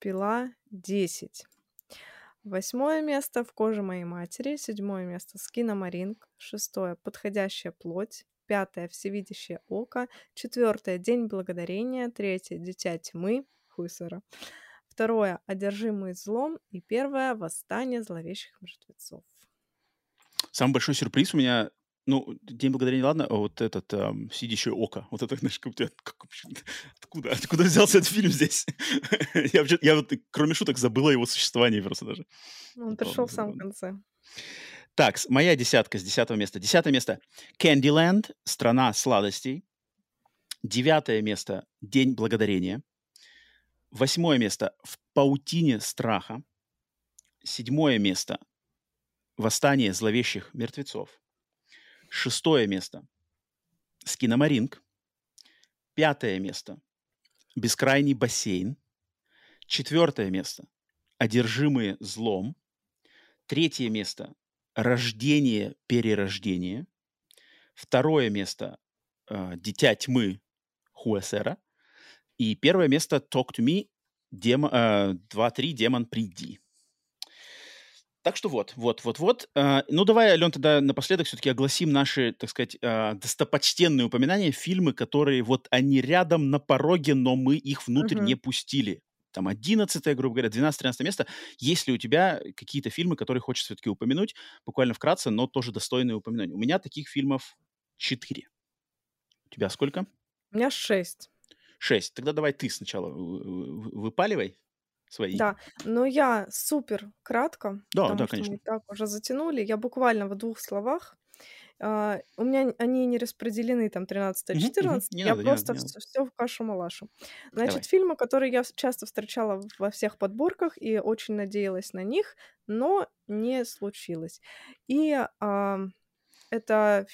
Пила 0.00 0.50
10. 0.70 1.44
Восьмое 2.42 3.02
место 3.02 3.44
в 3.44 3.52
коже 3.52 3.82
моей 3.82 4.04
матери. 4.04 4.56
Седьмое 4.56 5.04
место 5.04 5.36
скиномаринг. 5.36 6.26
Шестое 6.38 6.96
подходящая 6.96 7.72
плоть. 7.72 8.24
Пятое 8.46 8.88
всевидящее 8.88 9.60
око. 9.68 10.08
Четвертое 10.32 10.96
день 10.96 11.26
благодарения. 11.26 12.08
Третье 12.08 12.56
дитя 12.56 12.96
тьмы. 12.96 13.44
Хуйсера. 13.68 14.22
Второе 14.88 15.40
одержимый 15.44 16.14
злом. 16.14 16.58
И 16.70 16.80
первое 16.80 17.34
восстание 17.34 18.02
зловещих 18.02 18.56
мертвецов. 18.62 19.22
Самый 20.50 20.72
большой 20.72 20.94
сюрприз 20.94 21.34
у 21.34 21.36
меня, 21.36 21.70
ну, 22.06 22.38
День 22.42 22.70
благодарения, 22.70 23.04
ладно, 23.04 23.26
а 23.28 23.34
вот 23.34 23.60
этот 23.60 23.92
ам, 23.94 24.30
«Сидящее 24.32 24.74
око». 24.74 25.06
Вот 25.10 25.22
это, 25.22 25.36
знаешь, 25.36 25.58
как 25.58 25.72
у 25.72 25.74
тебя- 25.74 25.90
как 26.02 26.16
откуда, 27.00 27.30
откуда 27.32 27.64
взялся 27.64 27.98
этот 27.98 28.10
фильм 28.10 28.30
здесь? 28.32 28.66
я, 29.52 29.60
вообще- 29.60 29.78
я 29.82 29.94
вот, 29.96 30.12
кроме 30.30 30.54
шуток, 30.54 30.78
забыла 30.78 31.10
его 31.10 31.26
существование 31.26 31.82
просто 31.82 32.04
даже. 32.06 32.26
Он 32.76 32.82
Забавно, 32.90 32.96
пришел 32.96 33.26
в 33.26 33.32
самом 33.32 33.58
конце. 33.58 33.94
Так, 34.94 35.18
моя 35.28 35.56
десятка 35.56 35.98
с 35.98 36.02
десятого 36.02 36.36
места. 36.36 36.58
Десятое 36.58 36.92
место 36.92 37.20
Candyland, 37.58 38.32
страна 38.44 38.92
сладостей. 38.92 39.64
Девятое 40.62 41.22
место 41.22 41.64
День 41.80 42.14
благодарения. 42.14 42.82
Восьмое 43.90 44.38
место 44.38 44.74
В 44.84 44.98
паутине 45.14 45.80
страха. 45.80 46.42
Седьмое 47.44 47.98
место 47.98 48.38
Восстание 49.36 49.94
зловещих 49.94 50.50
мертвецов. 50.52 51.08
Шестое 52.12 52.66
место 52.66 53.06
Скиномаринг. 54.04 54.82
Пятое 55.94 56.40
место 56.40 56.80
Бескрайний 57.54 58.14
бассейн. 58.14 58.76
Четвертое 59.66 60.28
место 60.28 60.64
Одержимые 61.18 61.96
злом. 62.00 62.56
Третье 63.46 63.88
место 63.90 64.34
Рождение, 64.74 65.76
перерождение. 65.86 66.88
Второе 67.74 68.28
место 68.28 68.80
э, 69.28 69.52
Дитя 69.56 69.94
тьмы 69.94 70.40
Хуэсера. 70.90 71.58
И 72.38 72.56
первое 72.56 72.88
место 72.88 73.18
Talk 73.18 73.50
to 73.56 73.64
Me 73.64 73.88
демо, 74.32 74.68
э, 74.72 75.12
2-3 75.32 75.72
Демон 75.74 76.06
приди. 76.06 76.58
Так 78.22 78.36
что 78.36 78.50
вот, 78.50 78.74
вот, 78.76 79.02
вот, 79.04 79.18
вот. 79.18 79.48
Э, 79.54 79.82
ну, 79.88 80.04
давай, 80.04 80.30
Ален, 80.32 80.50
тогда 80.50 80.80
напоследок 80.82 81.26
все-таки 81.26 81.48
огласим 81.48 81.90
наши, 81.90 82.32
так 82.32 82.50
сказать, 82.50 82.76
э, 82.82 83.14
достопочтенные 83.14 84.06
упоминания, 84.06 84.50
фильмы, 84.50 84.92
которые 84.92 85.42
вот 85.42 85.66
они 85.70 86.02
рядом 86.02 86.50
на 86.50 86.58
пороге, 86.58 87.14
но 87.14 87.34
мы 87.34 87.56
их 87.56 87.86
внутрь 87.86 88.16
Мгм. 88.16 88.24
не 88.26 88.34
пустили. 88.34 89.00
Там 89.32 89.48
11 89.48 90.14
грубо 90.14 90.34
говоря, 90.34 90.50
12-13 90.50 91.04
место. 91.06 91.26
Есть 91.58 91.86
ли 91.88 91.94
у 91.94 91.98
тебя 91.98 92.40
какие-то 92.56 92.90
фильмы, 92.90 93.16
которые 93.16 93.40
хочешь 93.40 93.64
все-таки 93.64 93.88
упомянуть, 93.88 94.34
буквально 94.66 94.92
вкратце, 94.92 95.30
но 95.30 95.46
тоже 95.46 95.72
достойные 95.72 96.16
упоминания? 96.16 96.52
У 96.52 96.58
меня 96.58 96.78
таких 96.78 97.08
фильмов 97.08 97.56
4. 97.96 98.48
У 99.46 99.54
тебя 99.54 99.70
сколько? 99.70 100.04
У 100.52 100.56
меня 100.56 100.70
шесть. 100.70 101.30
6. 101.78 102.12
Тогда 102.12 102.32
давай 102.32 102.52
ты 102.52 102.68
сначала 102.68 103.08
вы- 103.08 103.42
вы- 103.80 104.00
выпаливай 104.02 104.58
свои. 105.10 105.40
Да, 105.40 105.56
но 105.84 106.04
я 106.06 106.46
супер 106.50 107.10
кратко, 107.22 107.82
Да, 107.94 108.14
потому 108.14 108.14
да, 108.14 108.26
что 108.26 108.44
мы 108.44 108.56
конечно. 108.56 108.56
и 108.56 108.58
так 108.58 108.82
уже 108.90 109.06
затянули. 109.06 109.62
Я 109.62 109.76
буквально 109.76 110.26
в 110.26 110.34
двух 110.34 110.58
словах. 110.58 111.16
А, 111.80 112.20
у 112.36 112.44
меня 112.44 112.74
они 112.78 113.06
не 113.06 113.18
распределены 113.18 113.90
там 113.90 114.06
13 114.06 114.54
Мгм, 114.54 114.72
мгм. 114.80 115.02
14 115.02 115.12
Не 115.12 115.24
я 115.24 115.34
надо, 115.34 115.42
просто 115.42 115.74
надо. 115.74 115.76
все 115.76 116.24
в 116.26 116.32
кашу-малашу. 116.36 117.10
Давай. 117.62 117.82
Значит, 117.82 117.86
фильмы, 117.86 118.16
которые 118.16 118.52
я 118.52 118.62
часто 118.76 119.06
встречала 119.06 119.62
во 119.78 119.90
всех 119.90 120.18
подборках 120.18 120.74
и 120.80 120.98
очень 120.98 121.34
надеялась 121.34 121.92
на 121.94 122.04
них, 122.04 122.36
но 122.66 123.08
не 123.28 123.64
случилось. 123.64 124.40
И 124.88 125.14
а, 125.40 125.78
это... 126.50 127.06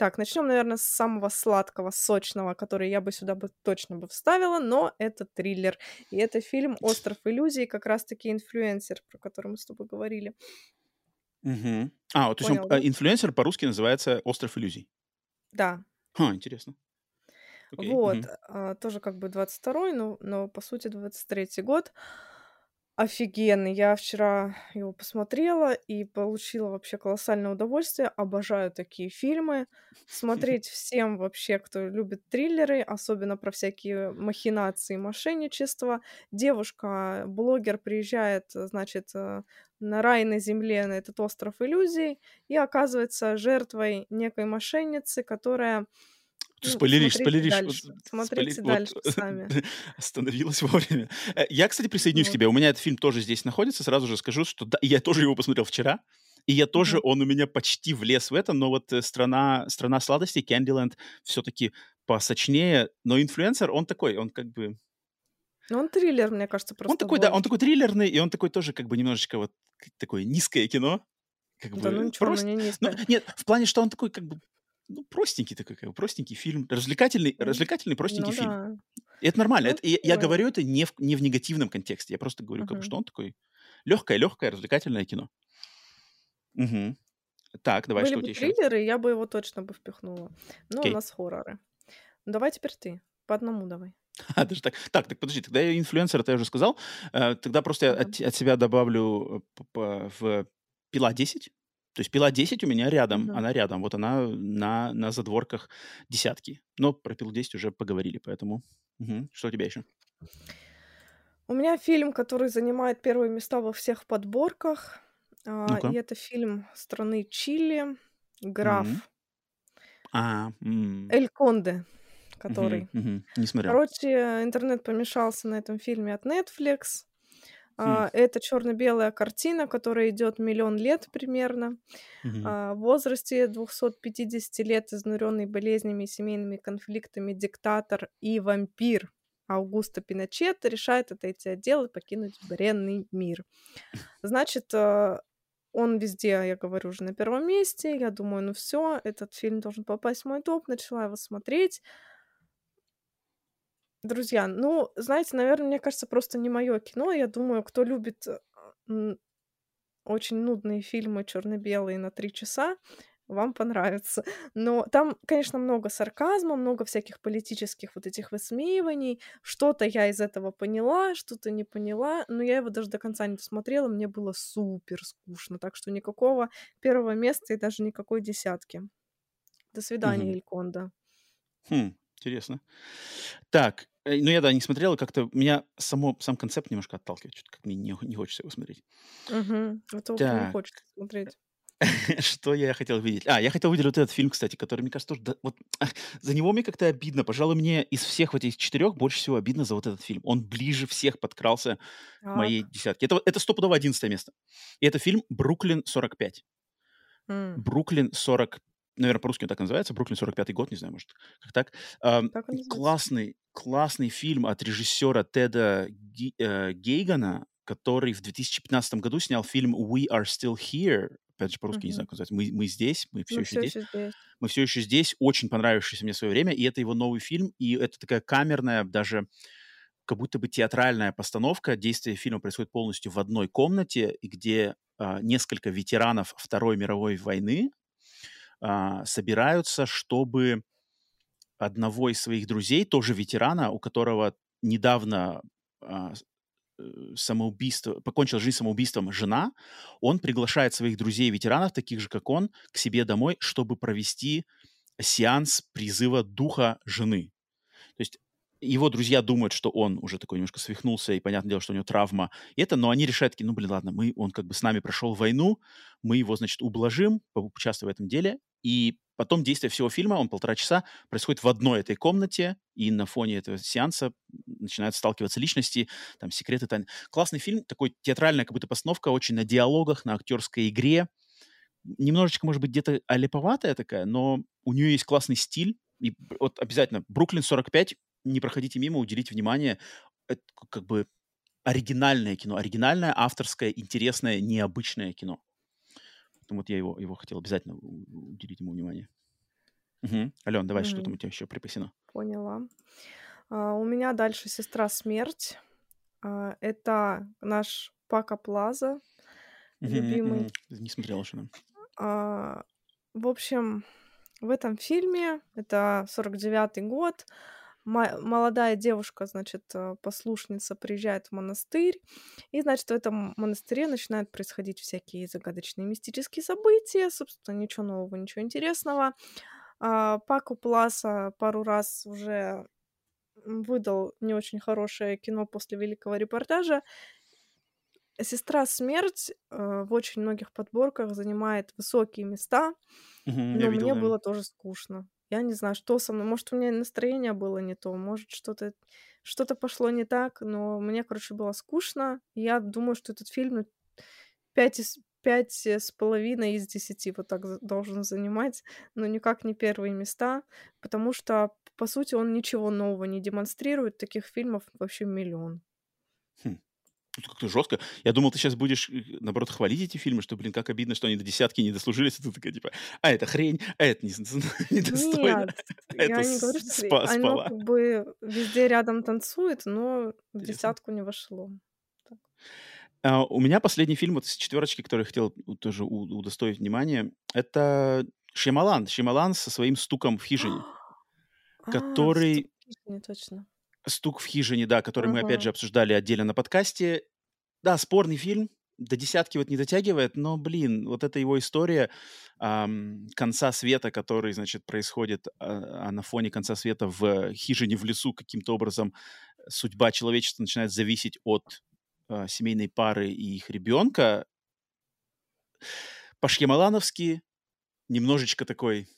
Так, 0.00 0.16
начнем, 0.16 0.46
наверное, 0.46 0.78
с 0.78 0.82
самого 0.82 1.28
сладкого, 1.28 1.90
сочного, 1.90 2.54
который 2.54 2.88
я 2.88 3.02
бы 3.02 3.12
сюда 3.12 3.34
бы 3.34 3.50
точно 3.62 3.96
бы 3.96 4.08
вставила, 4.08 4.58
но 4.58 4.94
это 4.96 5.26
триллер. 5.26 5.76
И 6.08 6.16
это 6.16 6.40
фильм 6.40 6.78
«Остров 6.80 7.18
иллюзий», 7.26 7.66
как 7.66 7.84
раз-таки 7.84 8.30
инфлюенсер, 8.30 9.02
про 9.10 9.18
который 9.18 9.48
мы 9.48 9.58
с 9.58 9.66
тобой 9.66 9.86
говорили. 9.86 10.32
Мгм. 11.42 11.92
А, 12.14 12.28
вот, 12.28 12.38
то 12.38 12.44
есть 12.44 12.60
он, 12.62 12.66
да? 12.66 12.80
инфлюенсер 12.80 13.32
по-русски 13.32 13.66
называется 13.66 14.22
«Остров 14.24 14.56
иллюзий». 14.56 14.88
Да, 15.52 15.84
Ха, 16.14 16.34
интересно. 16.34 16.74
Окей, 17.72 17.90
вот. 17.90 18.16
мгм. 18.16 18.26
а, 18.48 18.74
тоже 18.76 19.00
как 19.00 19.18
бы 19.18 19.28
22-й, 19.28 19.92
но, 19.92 20.16
но 20.22 20.48
по 20.48 20.62
сути 20.62 20.88
23-й 20.88 21.62
год. 21.62 21.92
Офигенный. 22.96 23.72
Я 23.72 23.96
вчера 23.96 24.56
его 24.74 24.92
посмотрела 24.92 25.72
и 25.72 26.04
получила 26.04 26.68
вообще 26.70 26.98
колоссальное 26.98 27.52
удовольствие. 27.52 28.08
Обожаю 28.16 28.70
такие 28.70 29.08
фильмы. 29.08 29.66
Смотреть 30.06 30.66
всем 30.66 31.16
вообще, 31.18 31.58
кто 31.58 31.88
любит 31.88 32.28
триллеры, 32.28 32.82
особенно 32.82 33.36
про 33.36 33.50
всякие 33.52 34.12
махинации, 34.12 34.96
мошенничество. 34.96 36.00
Девушка, 36.32 37.24
блогер 37.26 37.78
приезжает, 37.78 38.46
значит, 38.52 39.10
э, 39.14 39.42
на 39.80 40.02
рай 40.02 40.24
на 40.24 40.38
земле, 40.38 40.86
на 40.86 40.94
этот 40.94 41.20
остров 41.20 41.54
иллюзий, 41.60 42.20
и 42.48 42.56
оказывается 42.56 43.36
жертвой 43.36 44.06
некой 44.10 44.44
мошенницы, 44.44 45.22
которая 45.22 45.86
ну, 46.62 46.70
спойлеришь, 46.70 47.14
спойлеришь. 47.14 47.52
Дальше. 47.52 47.80
Вот, 47.88 47.96
Смотрите 48.08 48.52
спойлер... 48.52 48.74
дальше 48.74 48.94
вот, 48.94 49.04
сами. 49.14 49.64
Остановилась 49.96 50.62
вовремя. 50.62 51.08
Э, 51.34 51.44
я, 51.48 51.68
кстати, 51.68 51.88
присоединюсь 51.88 52.28
к 52.28 52.32
тебе. 52.32 52.46
У 52.46 52.52
меня 52.52 52.68
этот 52.68 52.82
фильм 52.82 52.96
тоже 52.96 53.20
здесь 53.20 53.44
находится. 53.44 53.82
Сразу 53.84 54.06
же 54.06 54.16
скажу, 54.16 54.44
что 54.44 54.64
да, 54.64 54.78
я 54.82 55.00
тоже 55.00 55.22
его 55.22 55.34
посмотрел 55.34 55.64
вчера. 55.64 56.00
И 56.46 56.52
я 56.52 56.66
тоже, 56.66 56.96
mm-hmm. 56.96 57.04
он 57.04 57.20
у 57.20 57.24
меня 57.24 57.46
почти 57.46 57.94
влез 57.94 58.30
в 58.30 58.34
это, 58.34 58.52
но 58.52 58.70
вот 58.70 58.92
э, 58.92 59.02
страна, 59.02 59.68
страна 59.68 60.00
сладостей, 60.00 60.42
Candyland, 60.42 60.94
все-таки 61.22 61.72
посочнее. 62.06 62.88
Но 63.04 63.20
инфлюенсер, 63.20 63.70
он 63.70 63.86
такой, 63.86 64.16
он 64.16 64.30
как 64.30 64.46
бы... 64.52 64.76
Ну, 65.68 65.78
он 65.78 65.88
триллер, 65.88 66.30
мне 66.30 66.48
кажется, 66.48 66.74
просто. 66.74 66.92
Он 66.92 66.98
такой, 66.98 67.18
больше. 67.18 67.30
да, 67.30 67.36
он 67.36 67.42
такой 67.42 67.58
триллерный, 67.58 68.08
и 68.08 68.18
он 68.18 68.30
такой 68.30 68.50
тоже 68.50 68.72
как 68.72 68.88
бы 68.88 68.96
немножечко 68.96 69.38
вот 69.38 69.52
такое 69.98 70.24
низкое 70.24 70.66
кино. 70.66 71.06
Как 71.60 71.78
да, 71.80 71.90
бы, 71.90 71.96
ну 71.96 72.02
ничего, 72.04 72.26
просто... 72.26 72.46
не 72.46 72.56
низкое. 72.56 72.96
Ну, 72.96 73.04
нет, 73.06 73.24
в 73.36 73.44
плане, 73.44 73.66
что 73.66 73.82
он 73.82 73.90
такой 73.90 74.10
как 74.10 74.24
бы 74.24 74.40
ну, 74.90 75.04
простенький 75.04 75.56
такой, 75.56 75.76
как 75.76 75.88
бы, 75.88 75.94
простенький 75.94 76.36
фильм, 76.36 76.66
развлекательный, 76.68 77.36
Ну, 77.38 77.44
развлекательный, 77.44 77.92
ну 77.94 77.96
простенький 77.96 78.32
фильм. 78.32 78.48
да. 78.48 78.76
И 79.20 79.26
это 79.28 79.38
нормально. 79.38 79.68
Ну, 79.70 79.74
Это, 79.76 79.86
я, 79.86 79.98
я 80.02 80.16
говорю 80.16 80.48
это 80.48 80.62
не 80.62 80.84
в, 80.84 80.92
не 80.98 81.14
в 81.16 81.22
негативном 81.22 81.68
контексте. 81.68 82.14
Я 82.14 82.18
просто 82.18 82.42
говорю, 82.42 82.66
как 82.66 82.78
бы, 82.78 82.82
что 82.82 82.96
он 82.96 83.04
такой 83.04 83.34
легкое, 83.84 84.18
легкое, 84.18 84.50
развлекательное 84.50 85.04
кино. 85.04 85.30
Мгм. 86.54 86.96
Так, 87.62 87.86
давай, 87.88 88.04
Были 88.04 88.12
что 88.12 88.18
у 88.18 88.22
бы 88.22 88.32
тебя 88.32 88.46
еще? 88.46 88.54
триллеры, 88.54 88.82
я 88.84 88.98
бы 88.98 89.10
его 89.10 89.26
точно 89.26 89.62
бы 89.62 89.74
впихнула. 89.74 90.30
Но 90.70 90.78
у 90.78 90.80
Окей. 90.80 90.92
нас 90.94 91.10
хорроры. 91.10 91.58
Ну, 92.26 92.32
давай 92.32 92.50
теперь 92.50 92.72
ты. 92.78 93.00
По 93.26 93.34
одному 93.34 93.66
давай. 93.66 93.92
А, 94.36 94.44
даже 94.44 94.60
так. 94.62 94.74
Так, 94.90 95.06
так, 95.08 95.18
подожди, 95.18 95.40
тогда 95.40 95.60
я 95.60 95.78
инфлюенсер, 95.78 96.22
я 96.26 96.34
уже 96.34 96.44
сказал. 96.44 96.76
Э, 97.12 97.34
тогда 97.34 97.62
просто 97.62 97.86
я 97.86 97.92
от, 97.92 98.20
от 98.20 98.34
себя 98.34 98.56
добавлю 98.56 99.44
э, 99.74 100.08
в 100.20 100.46
пила 100.90 101.12
10. 101.12 101.50
То 101.92 102.00
есть 102.00 102.10
пила 102.10 102.30
10 102.30 102.62
у 102.64 102.66
меня 102.68 102.88
рядом, 102.90 103.22
Мгм. 103.22 103.36
она 103.36 103.52
рядом. 103.52 103.82
Вот 103.82 103.94
она 103.94 104.26
на, 104.28 104.92
на 104.92 105.10
задворках 105.10 105.68
десятки. 106.08 106.60
Но 106.78 106.92
про 106.92 107.14
пилу 107.14 107.32
10 107.32 107.54
уже 107.56 107.70
поговорили, 107.72 108.18
поэтому... 108.18 108.62
Мгм. 108.98 109.28
Что 109.32 109.48
у 109.48 109.50
тебя 109.50 109.64
еще? 109.66 109.84
У 111.48 111.54
меня 111.54 111.76
фильм, 111.78 112.12
который 112.12 112.48
занимает 112.48 113.02
первые 113.02 113.30
места 113.30 113.60
во 113.60 113.72
всех 113.72 114.06
подборках. 114.06 115.00
а, 115.46 115.66
Ну-ка. 115.68 115.88
и 115.88 115.94
это 115.94 116.14
фильм 116.14 116.66
страны 116.74 117.26
Чили. 117.28 117.96
Граф. 118.42 118.86
А, 120.12 120.50
м, 120.62 121.08
Эль 121.10 121.28
Конде, 121.28 121.84
который. 122.38 122.88
мгм, 122.92 123.00
мгм. 123.10 123.24
Не 123.36 123.46
смотрел. 123.46 123.72
Короче, 123.72 124.42
интернет 124.42 124.82
помешался 124.82 125.48
на 125.48 125.56
этом 125.58 125.78
фильме 125.78 126.14
от 126.14 126.24
Netflix. 126.26 127.04
Хм. 127.84 128.04
А, 128.04 128.10
Это 128.12 128.40
черно-белая 128.40 129.10
картина, 129.10 129.66
которая 129.66 130.10
идет 130.10 130.38
миллион 130.38 130.76
лет 130.76 131.08
примерно. 131.12 131.78
А, 132.42 132.74
В 132.74 132.80
возрасте 132.80 133.46
250 133.48 134.62
лет, 134.64 134.92
изнуренный 134.92 135.46
болезнями 135.46 136.04
и 136.04 136.06
семейными 136.08 136.56
конфликтами, 136.56 137.32
диктатор 137.34 138.08
и 138.20 138.40
вампир 138.40 139.12
Аугусто 139.48 140.00
Пиночет 140.00 140.64
решает 140.64 141.12
отойти 141.12 141.50
от 141.50 141.60
дела 141.60 141.86
и 141.86 141.92
покинуть 141.92 142.38
бренный 142.48 143.08
мир. 143.12 143.44
Значит, 144.22 144.72
э, 144.74 145.18
он 145.72 145.98
везде, 145.98 146.28
я 146.30 146.56
говорю, 146.56 146.90
уже 146.90 147.04
на 147.04 147.14
первом 147.14 147.46
месте. 147.46 147.96
Я 147.96 148.10
думаю, 148.10 148.42
ну 148.42 148.52
все, 148.54 149.00
этот 149.04 149.34
фильм 149.34 149.60
должен 149.60 149.84
попасть 149.84 150.22
в 150.22 150.26
мой 150.26 150.42
топ. 150.42 150.68
Начала 150.68 151.04
его 151.04 151.16
смотреть. 151.16 151.82
Друзья, 154.02 154.46
ну, 154.46 154.90
знаете, 154.96 155.36
наверное, 155.36 155.66
мне 155.66 155.78
кажется, 155.78 156.06
просто 156.06 156.38
не 156.38 156.48
мое 156.48 156.78
кино. 156.80 157.12
Я 157.12 157.26
думаю, 157.26 157.62
кто 157.62 157.82
любит 157.84 158.26
э, 158.26 158.38
очень 160.04 160.38
нудные 160.38 160.80
фильмы 160.82 161.24
черно-белые 161.24 161.98
на 161.98 162.10
три 162.10 162.32
часа, 162.32 162.76
вам 163.28 163.54
понравится. 163.54 164.24
Но 164.54 164.84
там, 164.90 165.16
конечно, 165.26 165.58
много 165.58 165.88
сарказма, 165.88 166.56
много 166.56 166.84
всяких 166.84 167.20
политических 167.20 167.94
вот 167.94 168.06
этих 168.06 168.32
высмеиваний. 168.32 169.20
Что-то 169.42 169.84
я 169.84 170.08
из 170.08 170.20
этого 170.20 170.50
поняла, 170.50 171.14
что-то 171.14 171.50
не 171.52 171.62
поняла, 171.64 172.24
но 172.28 172.42
я 172.42 172.56
его 172.56 172.70
даже 172.70 172.90
до 172.90 172.98
конца 172.98 173.26
не 173.28 173.36
досмотрела, 173.36 173.86
мне 173.88 174.08
было 174.08 174.32
супер 174.32 175.04
скучно. 175.04 175.58
Так 175.58 175.76
что 175.76 175.90
никакого 175.92 176.48
первого 176.80 177.14
места 177.14 177.54
и 177.54 177.56
даже 177.56 177.82
никакой 177.84 178.20
десятки. 178.20 178.82
До 179.74 179.82
свидания, 179.82 180.32
Мгм. 180.32 180.34
Ильконда. 180.34 180.92
Хм, 181.68 181.96
интересно. 182.18 182.60
Так, 183.50 183.89
ну 184.04 184.30
я, 184.30 184.40
да, 184.40 184.52
не 184.52 184.60
смотрел, 184.60 184.94
и 184.94 184.96
как-то 184.96 185.28
меня 185.32 185.64
само, 185.76 186.16
сам 186.20 186.36
концепт 186.36 186.70
немножко 186.70 186.96
отталкивает, 186.96 187.34
что-то 187.34 187.50
как 187.50 187.64
мне 187.64 187.74
не, 187.74 187.96
не 188.02 188.16
хочется 188.16 188.42
его 188.42 188.50
смотреть. 188.50 188.82
Угу. 189.28 189.80
Это 189.92 190.12
вот 190.12 190.20
не 190.20 190.52
хочется 190.52 190.84
смотреть. 190.94 191.36
что 192.18 192.54
я 192.54 192.74
хотел 192.74 193.00
видеть? 193.00 193.26
А, 193.26 193.40
я 193.40 193.50
хотел 193.50 193.70
видеть 193.70 193.86
вот 193.86 193.96
этот 193.96 194.10
фильм, 194.10 194.30
кстати, 194.30 194.56
который, 194.56 194.82
мне 194.82 194.90
кажется, 194.90 195.14
тоже, 195.14 195.22
да, 195.22 195.34
вот, 195.42 195.56
за 196.20 196.34
него 196.34 196.52
мне 196.52 196.62
как-то 196.62 196.86
обидно. 196.86 197.24
Пожалуй, 197.24 197.54
мне 197.54 197.82
из 197.84 198.04
всех 198.04 198.34
вот 198.34 198.44
этих 198.44 198.58
четырех 198.58 198.96
больше 198.96 199.18
всего 199.18 199.36
обидно 199.36 199.64
за 199.64 199.74
вот 199.74 199.86
этот 199.86 200.02
фильм. 200.02 200.20
Он 200.24 200.44
ближе 200.44 200.86
всех 200.86 201.18
подкрался 201.18 201.78
к 202.20 202.26
моей 202.26 202.64
десятке. 202.64 203.06
Это, 203.06 203.20
это 203.24 203.40
стопудово 203.40 203.76
одиннадцатое 203.76 204.10
место. 204.10 204.32
И 204.80 204.86
это 204.86 204.98
фильм 204.98 205.22
«Бруклин 205.30 205.82
45». 205.86 206.44
М, 207.28 207.62
Бруклин 207.62 208.12
40, 208.12 208.60
наверное, 208.96 209.20
по-русски 209.20 209.44
он 209.44 209.48
так 209.48 209.60
называется, 209.60 209.94
Бруклин 209.94 210.16
45 210.16 210.52
год, 210.52 210.70
не 210.70 210.76
знаю, 210.76 210.92
может, 210.92 211.14
как 211.40 211.52
так. 211.52 211.72
Называется. 212.02 212.70
классный, 212.70 213.36
классный 213.52 214.08
фильм 214.08 214.46
от 214.46 214.62
режиссера 214.62 215.24
Теда 215.24 215.86
Ги- 215.90 216.34
э, 216.38 216.72
Гейгана, 216.72 217.46
который 217.64 218.12
в 218.12 218.20
2015 218.20 219.00
году 219.00 219.20
снял 219.20 219.44
фильм 219.44 219.74
«We 219.76 220.06
are 220.10 220.24
still 220.24 220.56
here». 220.56 221.16
Опять 221.36 221.52
же, 221.52 221.58
по-русски 221.58 221.86
не 221.86 221.92
Мгм. 221.92 221.92
знаю, 221.92 222.06
как 222.06 222.18
называется. 222.18 222.34
Мы, 222.34 222.50
мы 222.52 222.66
здесь, 222.66 223.08
мы 223.12 223.24
все 223.24 223.40
Мы 223.40 223.42
еще 223.42 223.56
все 223.56 223.62
здесь. 223.62 223.78
еще 223.78 223.80
здесь. 223.86 224.14
Мы 224.40 224.48
все 224.48 224.62
еще 224.62 224.80
здесь. 224.82 225.16
Очень 225.20 225.48
понравившийся 225.48 226.04
мне 226.04 226.12
в 226.12 226.16
свое 226.16 226.32
время. 226.32 226.52
И 226.52 226.62
это 226.64 226.80
его 226.80 226.94
новый 226.94 227.20
фильм. 227.20 227.52
И 227.58 227.74
это 227.76 227.98
такая 227.98 228.20
камерная, 228.20 228.84
даже 228.84 229.28
как 230.06 230.18
будто 230.18 230.38
бы 230.38 230.48
театральная 230.48 231.12
постановка. 231.12 231.76
Действие 231.76 232.16
фильма 232.16 232.40
происходит 232.40 232.72
полностью 232.72 233.12
в 233.12 233.18
одной 233.18 233.48
комнате, 233.48 234.16
где 234.22 234.74
а, 234.98 235.20
несколько 235.22 235.70
ветеранов 235.70 236.34
Второй 236.36 236.76
мировой 236.76 237.16
войны 237.16 237.70
а, 238.60 239.04
собираются, 239.04 239.86
чтобы 239.86 240.62
одного 241.60 242.08
из 242.08 242.20
своих 242.20 242.46
друзей, 242.46 242.84
тоже 242.84 243.12
ветерана, 243.12 243.70
у 243.70 243.78
которого 243.78 244.34
недавно 244.62 245.42
а, 245.82 246.14
э, 246.78 246.82
самоубийство, 247.14 248.00
покончил 248.00 248.40
жизнь 248.40 248.56
самоубийством 248.56 249.12
жена, 249.12 249.52
он 250.00 250.18
приглашает 250.18 250.72
своих 250.72 250.96
друзей-ветеранов, 250.96 251.72
таких 251.72 252.00
же, 252.00 252.08
как 252.08 252.30
он, 252.30 252.50
к 252.72 252.78
себе 252.78 253.04
домой, 253.04 253.36
чтобы 253.40 253.76
провести 253.76 254.46
сеанс 254.98 255.62
призыва 255.72 256.24
духа 256.24 256.78
жены. 256.86 257.30
То 257.96 258.00
есть 258.00 258.18
его 258.60 258.90
друзья 258.90 259.22
думают, 259.22 259.52
что 259.52 259.70
он 259.70 259.98
уже 260.02 260.18
такой 260.18 260.38
немножко 260.38 260.60
свихнулся, 260.60 261.12
и 261.12 261.20
понятное 261.20 261.50
дело, 261.50 261.60
что 261.60 261.72
у 261.72 261.74
него 261.74 261.84
травма. 261.84 262.30
И 262.56 262.62
это, 262.62 262.76
но 262.76 262.90
они 262.90 263.06
решают 263.06 263.32
такие, 263.32 263.46
ну, 263.46 263.52
блин, 263.52 263.70
ладно, 263.70 263.92
мы, 263.92 264.12
он 264.16 264.30
как 264.30 264.46
бы 264.46 264.54
с 264.54 264.62
нами 264.62 264.80
прошел 264.80 265.14
войну, 265.14 265.58
мы 266.02 266.16
его, 266.16 266.36
значит, 266.36 266.62
ублажим, 266.62 267.22
поучаствуем 267.32 267.90
в 267.90 267.94
этом 267.94 268.08
деле. 268.08 268.38
И 268.62 268.98
потом 269.16 269.42
действие 269.42 269.70
всего 269.70 269.88
фильма, 269.88 270.14
он 270.14 270.28
полтора 270.28 270.54
часа, 270.54 270.84
происходит 271.08 271.42
в 271.42 271.48
одной 271.48 271.80
этой 271.80 271.96
комнате, 271.96 272.56
и 272.74 272.90
на 272.90 273.06
фоне 273.06 273.36
этого 273.36 273.58
сеанса 273.58 274.12
начинают 274.46 274.94
сталкиваться 274.94 275.40
личности, 275.40 275.88
там, 276.18 276.30
секреты, 276.30 276.66
тайны. 276.66 276.86
Классный 277.10 277.38
фильм, 277.38 277.64
такой 277.64 277.94
театральная 278.02 278.44
как 278.44 278.52
будто 278.52 278.66
постановка, 278.66 279.08
очень 279.08 279.34
на 279.34 279.44
диалогах, 279.44 280.04
на 280.04 280.14
актерской 280.14 280.68
игре. 280.68 281.08
Немножечко, 281.84 282.44
может 282.44 282.60
быть, 282.60 282.70
где-то 282.70 283.00
алеповатая 283.06 283.74
такая, 283.74 284.04
но 284.04 284.42
у 284.64 284.72
нее 284.74 284.92
есть 284.92 285.04
классный 285.04 285.36
стиль. 285.36 285.78
И 285.98 286.14
вот 286.38 286.58
обязательно 286.58 287.04
Бруклин 287.08 287.42
45, 287.42 287.94
не 288.24 288.40
проходите 288.40 288.78
мимо, 288.78 288.98
уделите 288.98 289.34
внимание. 289.34 289.78
Это 290.28 290.42
как 290.70 290.84
бы 290.84 291.06
оригинальное 291.64 292.36
кино, 292.36 292.56
оригинальное, 292.56 293.12
авторское, 293.16 293.70
интересное, 293.70 294.40
необычное 294.40 295.12
кино. 295.12 295.40
Поэтому 296.38 296.60
вот 296.60 296.68
я 296.68 296.76
его, 296.76 296.98
его 296.98 297.14
хотел 297.14 297.38
обязательно 297.38 297.76
уделить 297.76 298.60
ему 298.60 298.72
внимание. 298.72 299.08
Мгм. 300.02 300.32
Ален, 300.46 300.66
давай, 300.66 300.84
что 300.84 301.02
там 301.02 301.12
у 301.12 301.16
тебя 301.16 301.28
еще 301.28 301.46
припасено? 301.46 301.92
Поняла. 302.12 302.62
А, 303.50 303.74
у 303.74 303.84
меня 303.84 304.12
дальше 304.12 304.48
«Сестра 304.48 304.88
смерть». 304.88 305.58
А, 306.22 306.56
это 306.60 307.28
наш 307.40 307.92
Пака 308.08 308.36
Плаза, 308.36 309.00
Мгм, 309.80 309.94
любимый. 309.94 310.40
мгм. 310.68 310.82
Не 310.82 310.88
смотрел 310.88 311.20
еще. 311.20 311.48
А, 311.96 312.62
в 313.14 313.26
общем, 313.26 313.84
в 314.40 314.50
этом 314.50 314.76
фильме, 314.76 315.40
это 315.54 316.06
49-й 316.08 316.82
год, 316.82 317.26
молодая 317.84 318.76
девушка, 318.76 319.26
значит, 319.26 319.64
э, 319.74 319.96
послушница 320.02 320.74
приезжает 320.74 321.28
в 321.28 321.32
монастырь, 321.32 322.00
и, 322.52 322.60
значит, 322.62 322.86
в 322.90 322.94
этом 322.94 323.34
монастыре 323.36 323.86
начинают 323.86 324.30
происходить 324.30 324.80
всякие 324.80 325.26
загадочные 325.26 325.86
мистические 325.86 326.42
события, 326.42 327.10
собственно, 327.10 327.56
ничего 327.56 327.84
нового, 327.86 328.16
ничего 328.16 328.42
интересного. 328.42 329.14
А, 329.80 330.18
Паку 330.20 330.56
Пласа 330.56 331.32
пару 331.38 331.62
раз 331.62 332.06
уже 332.06 332.66
выдал 333.44 334.14
не 334.20 334.34
очень 334.34 334.60
хорошее 334.60 335.16
кино 335.16 335.46
после 335.46 335.78
великого 335.78 336.16
репортажа. 336.16 336.82
Сестра 338.20 338.66
смерть 338.66 339.32
э, 339.50 339.84
в 339.84 339.92
очень 339.94 340.20
многих 340.20 340.52
подборках 340.52 341.14
занимает 341.14 341.72
высокие 341.78 342.26
места, 342.26 342.74
я 343.24 343.34
но 343.54 343.68
видел, 343.70 343.80
мне 343.80 343.94
да. 343.94 344.00
было 344.00 344.18
тоже 344.18 344.42
скучно. 344.44 345.08
Я 345.30 345.42
не 345.42 345.52
знаю, 345.54 345.74
что 345.74 345.98
со 345.98 346.12
мной. 346.12 346.26
Может, 346.26 346.52
у 346.52 346.56
меня 346.56 346.72
настроение 346.72 347.32
было 347.32 347.58
не 347.58 347.74
то, 347.76 347.94
может, 347.94 348.30
что-то 348.30 348.72
что-то 349.22 349.54
пошло 349.54 349.90
не 349.90 350.04
так, 350.04 350.40
но 350.40 350.80
мне, 350.80 351.04
короче, 351.04 351.34
было 351.34 351.52
скучно. 351.52 352.20
Я 352.34 352.58
думаю, 352.60 352.94
что 352.94 353.12
этот 353.12 353.28
фильм 353.28 353.54
ну, 353.56 353.66
5 354.54 354.80
из 354.80 354.98
пять 355.22 355.66
с 355.66 355.92
половиной 355.92 356.54
из 356.54 356.66
десяти 356.66 357.12
вот 357.16 357.28
так 357.28 357.42
должен 357.62 358.04
занимать, 358.04 358.64
но 358.94 359.06
никак 359.06 359.44
не 359.44 359.54
первые 359.54 359.92
места, 359.92 360.42
потому 360.80 361.12
что, 361.12 361.50
по 361.76 361.86
сути, 361.86 362.14
он 362.14 362.32
ничего 362.34 362.70
нового 362.70 363.04
не 363.04 363.20
демонстрирует. 363.20 363.98
Таких 363.98 364.26
фильмов 364.26 364.64
вообще 364.78 365.04
миллион. 365.06 365.62
Хм. 366.42 366.54
Тут 367.12 367.26
как-то 367.26 367.48
жестко. 367.48 367.78
Я 368.04 368.12
думал, 368.12 368.30
ты 368.30 368.38
сейчас 368.38 368.54
будешь, 368.54 368.88
э, 368.88 369.02
наоборот, 369.20 369.50
хвалить 369.50 369.82
эти 369.82 369.96
фильмы, 369.96 370.22
что, 370.22 370.36
блин, 370.36 370.52
как 370.52 370.70
обидно, 370.70 370.94
что 370.94 371.08
они 371.08 371.16
до 371.16 371.24
десятки 371.24 371.60
не 371.60 371.72
дослужились. 371.72 372.18
И 372.18 372.22
ты 372.22 372.32
такая, 372.32 372.52
типа, 372.52 372.70
а 373.00 373.10
это 373.10 373.26
хрень, 373.26 373.60
а 373.78 373.84
это 373.84 374.06
не, 374.06 374.12
недостойно, 374.70 375.46
Нет, 375.46 375.64
а 375.88 375.96
я 375.96 376.04
это 376.04 376.28
не 376.28 376.38
говорю, 376.38 376.60
что 376.60 376.86
спа- 376.86 377.06
оно 377.06 377.42
как 377.42 377.56
бы 377.64 378.14
везде 378.20 378.68
рядом 378.68 379.02
танцует, 379.02 379.62
но 379.64 380.12
в 380.32 380.40
десятку 380.40 380.92
не 380.92 381.02
вошло. 381.02 381.50
Так. 382.08 382.18
А, 383.02 383.24
У 383.24 383.40
меня 383.40 383.58
последний 383.58 383.96
фильм 383.96 384.14
вот 384.14 384.26
с 384.26 384.36
четверочки, 384.36 384.82
который 384.82 385.00
я 385.00 385.06
хотел 385.06 385.30
тоже 385.58 385.84
удостоить 385.84 386.58
внимания, 386.58 387.10
это 387.34 388.06
Шьямалан. 388.34 388.86
Шьямалан 388.86 389.34
со 389.34 389.50
своим 389.50 389.76
стуком 389.76 390.18
в 390.18 390.24
хижине. 390.24 390.62
А, 391.62 391.72
Который... 391.72 392.50
не 392.86 393.00
точно. 393.00 393.44
Стук 393.86 394.20
в 394.20 394.26
хижине, 394.26 394.66
да, 394.66 394.82
который 394.82 395.10
мы 395.10 395.20
опять 395.20 395.42
же 395.42 395.48
обсуждали 395.48 395.92
отдельно 395.92 396.24
на 396.24 396.34
подкасте. 396.34 397.02
Да, 397.62 397.76
спорный 397.78 398.16
фильм, 398.16 398.50
до 398.78 398.96
десятки 398.96 399.36
вот 399.38 399.50
не 399.50 399.56
дотягивает, 399.56 400.16
но, 400.16 400.38
блин, 400.38 400.86
вот 400.88 401.04
эта 401.04 401.18
его 401.18 401.38
история 401.38 401.90
ам, 402.38 403.06
конца 403.14 403.52
света, 403.52 403.90
который, 403.90 404.32
значит, 404.32 404.64
происходит 404.64 405.26
а 405.38 405.92
на 405.92 406.02
фоне 406.02 406.30
конца 406.30 406.56
света 406.56 406.86
в 406.88 407.32
хижине 407.34 407.76
в 407.76 407.84
лесу 407.84 408.14
каким-то 408.14 408.54
образом 408.54 408.94
судьба 409.48 409.92
человечества 409.92 410.42
начинает 410.42 410.72
зависеть 410.72 411.18
от 411.24 411.62
а, 412.08 412.26
семейной 412.26 412.68
пары 412.68 413.10
и 413.10 413.36
их 413.36 413.50
ребенка. 413.50 414.26
По-шьямалановски 416.20 417.22
немножечко 417.88 418.44
такой 418.44 418.88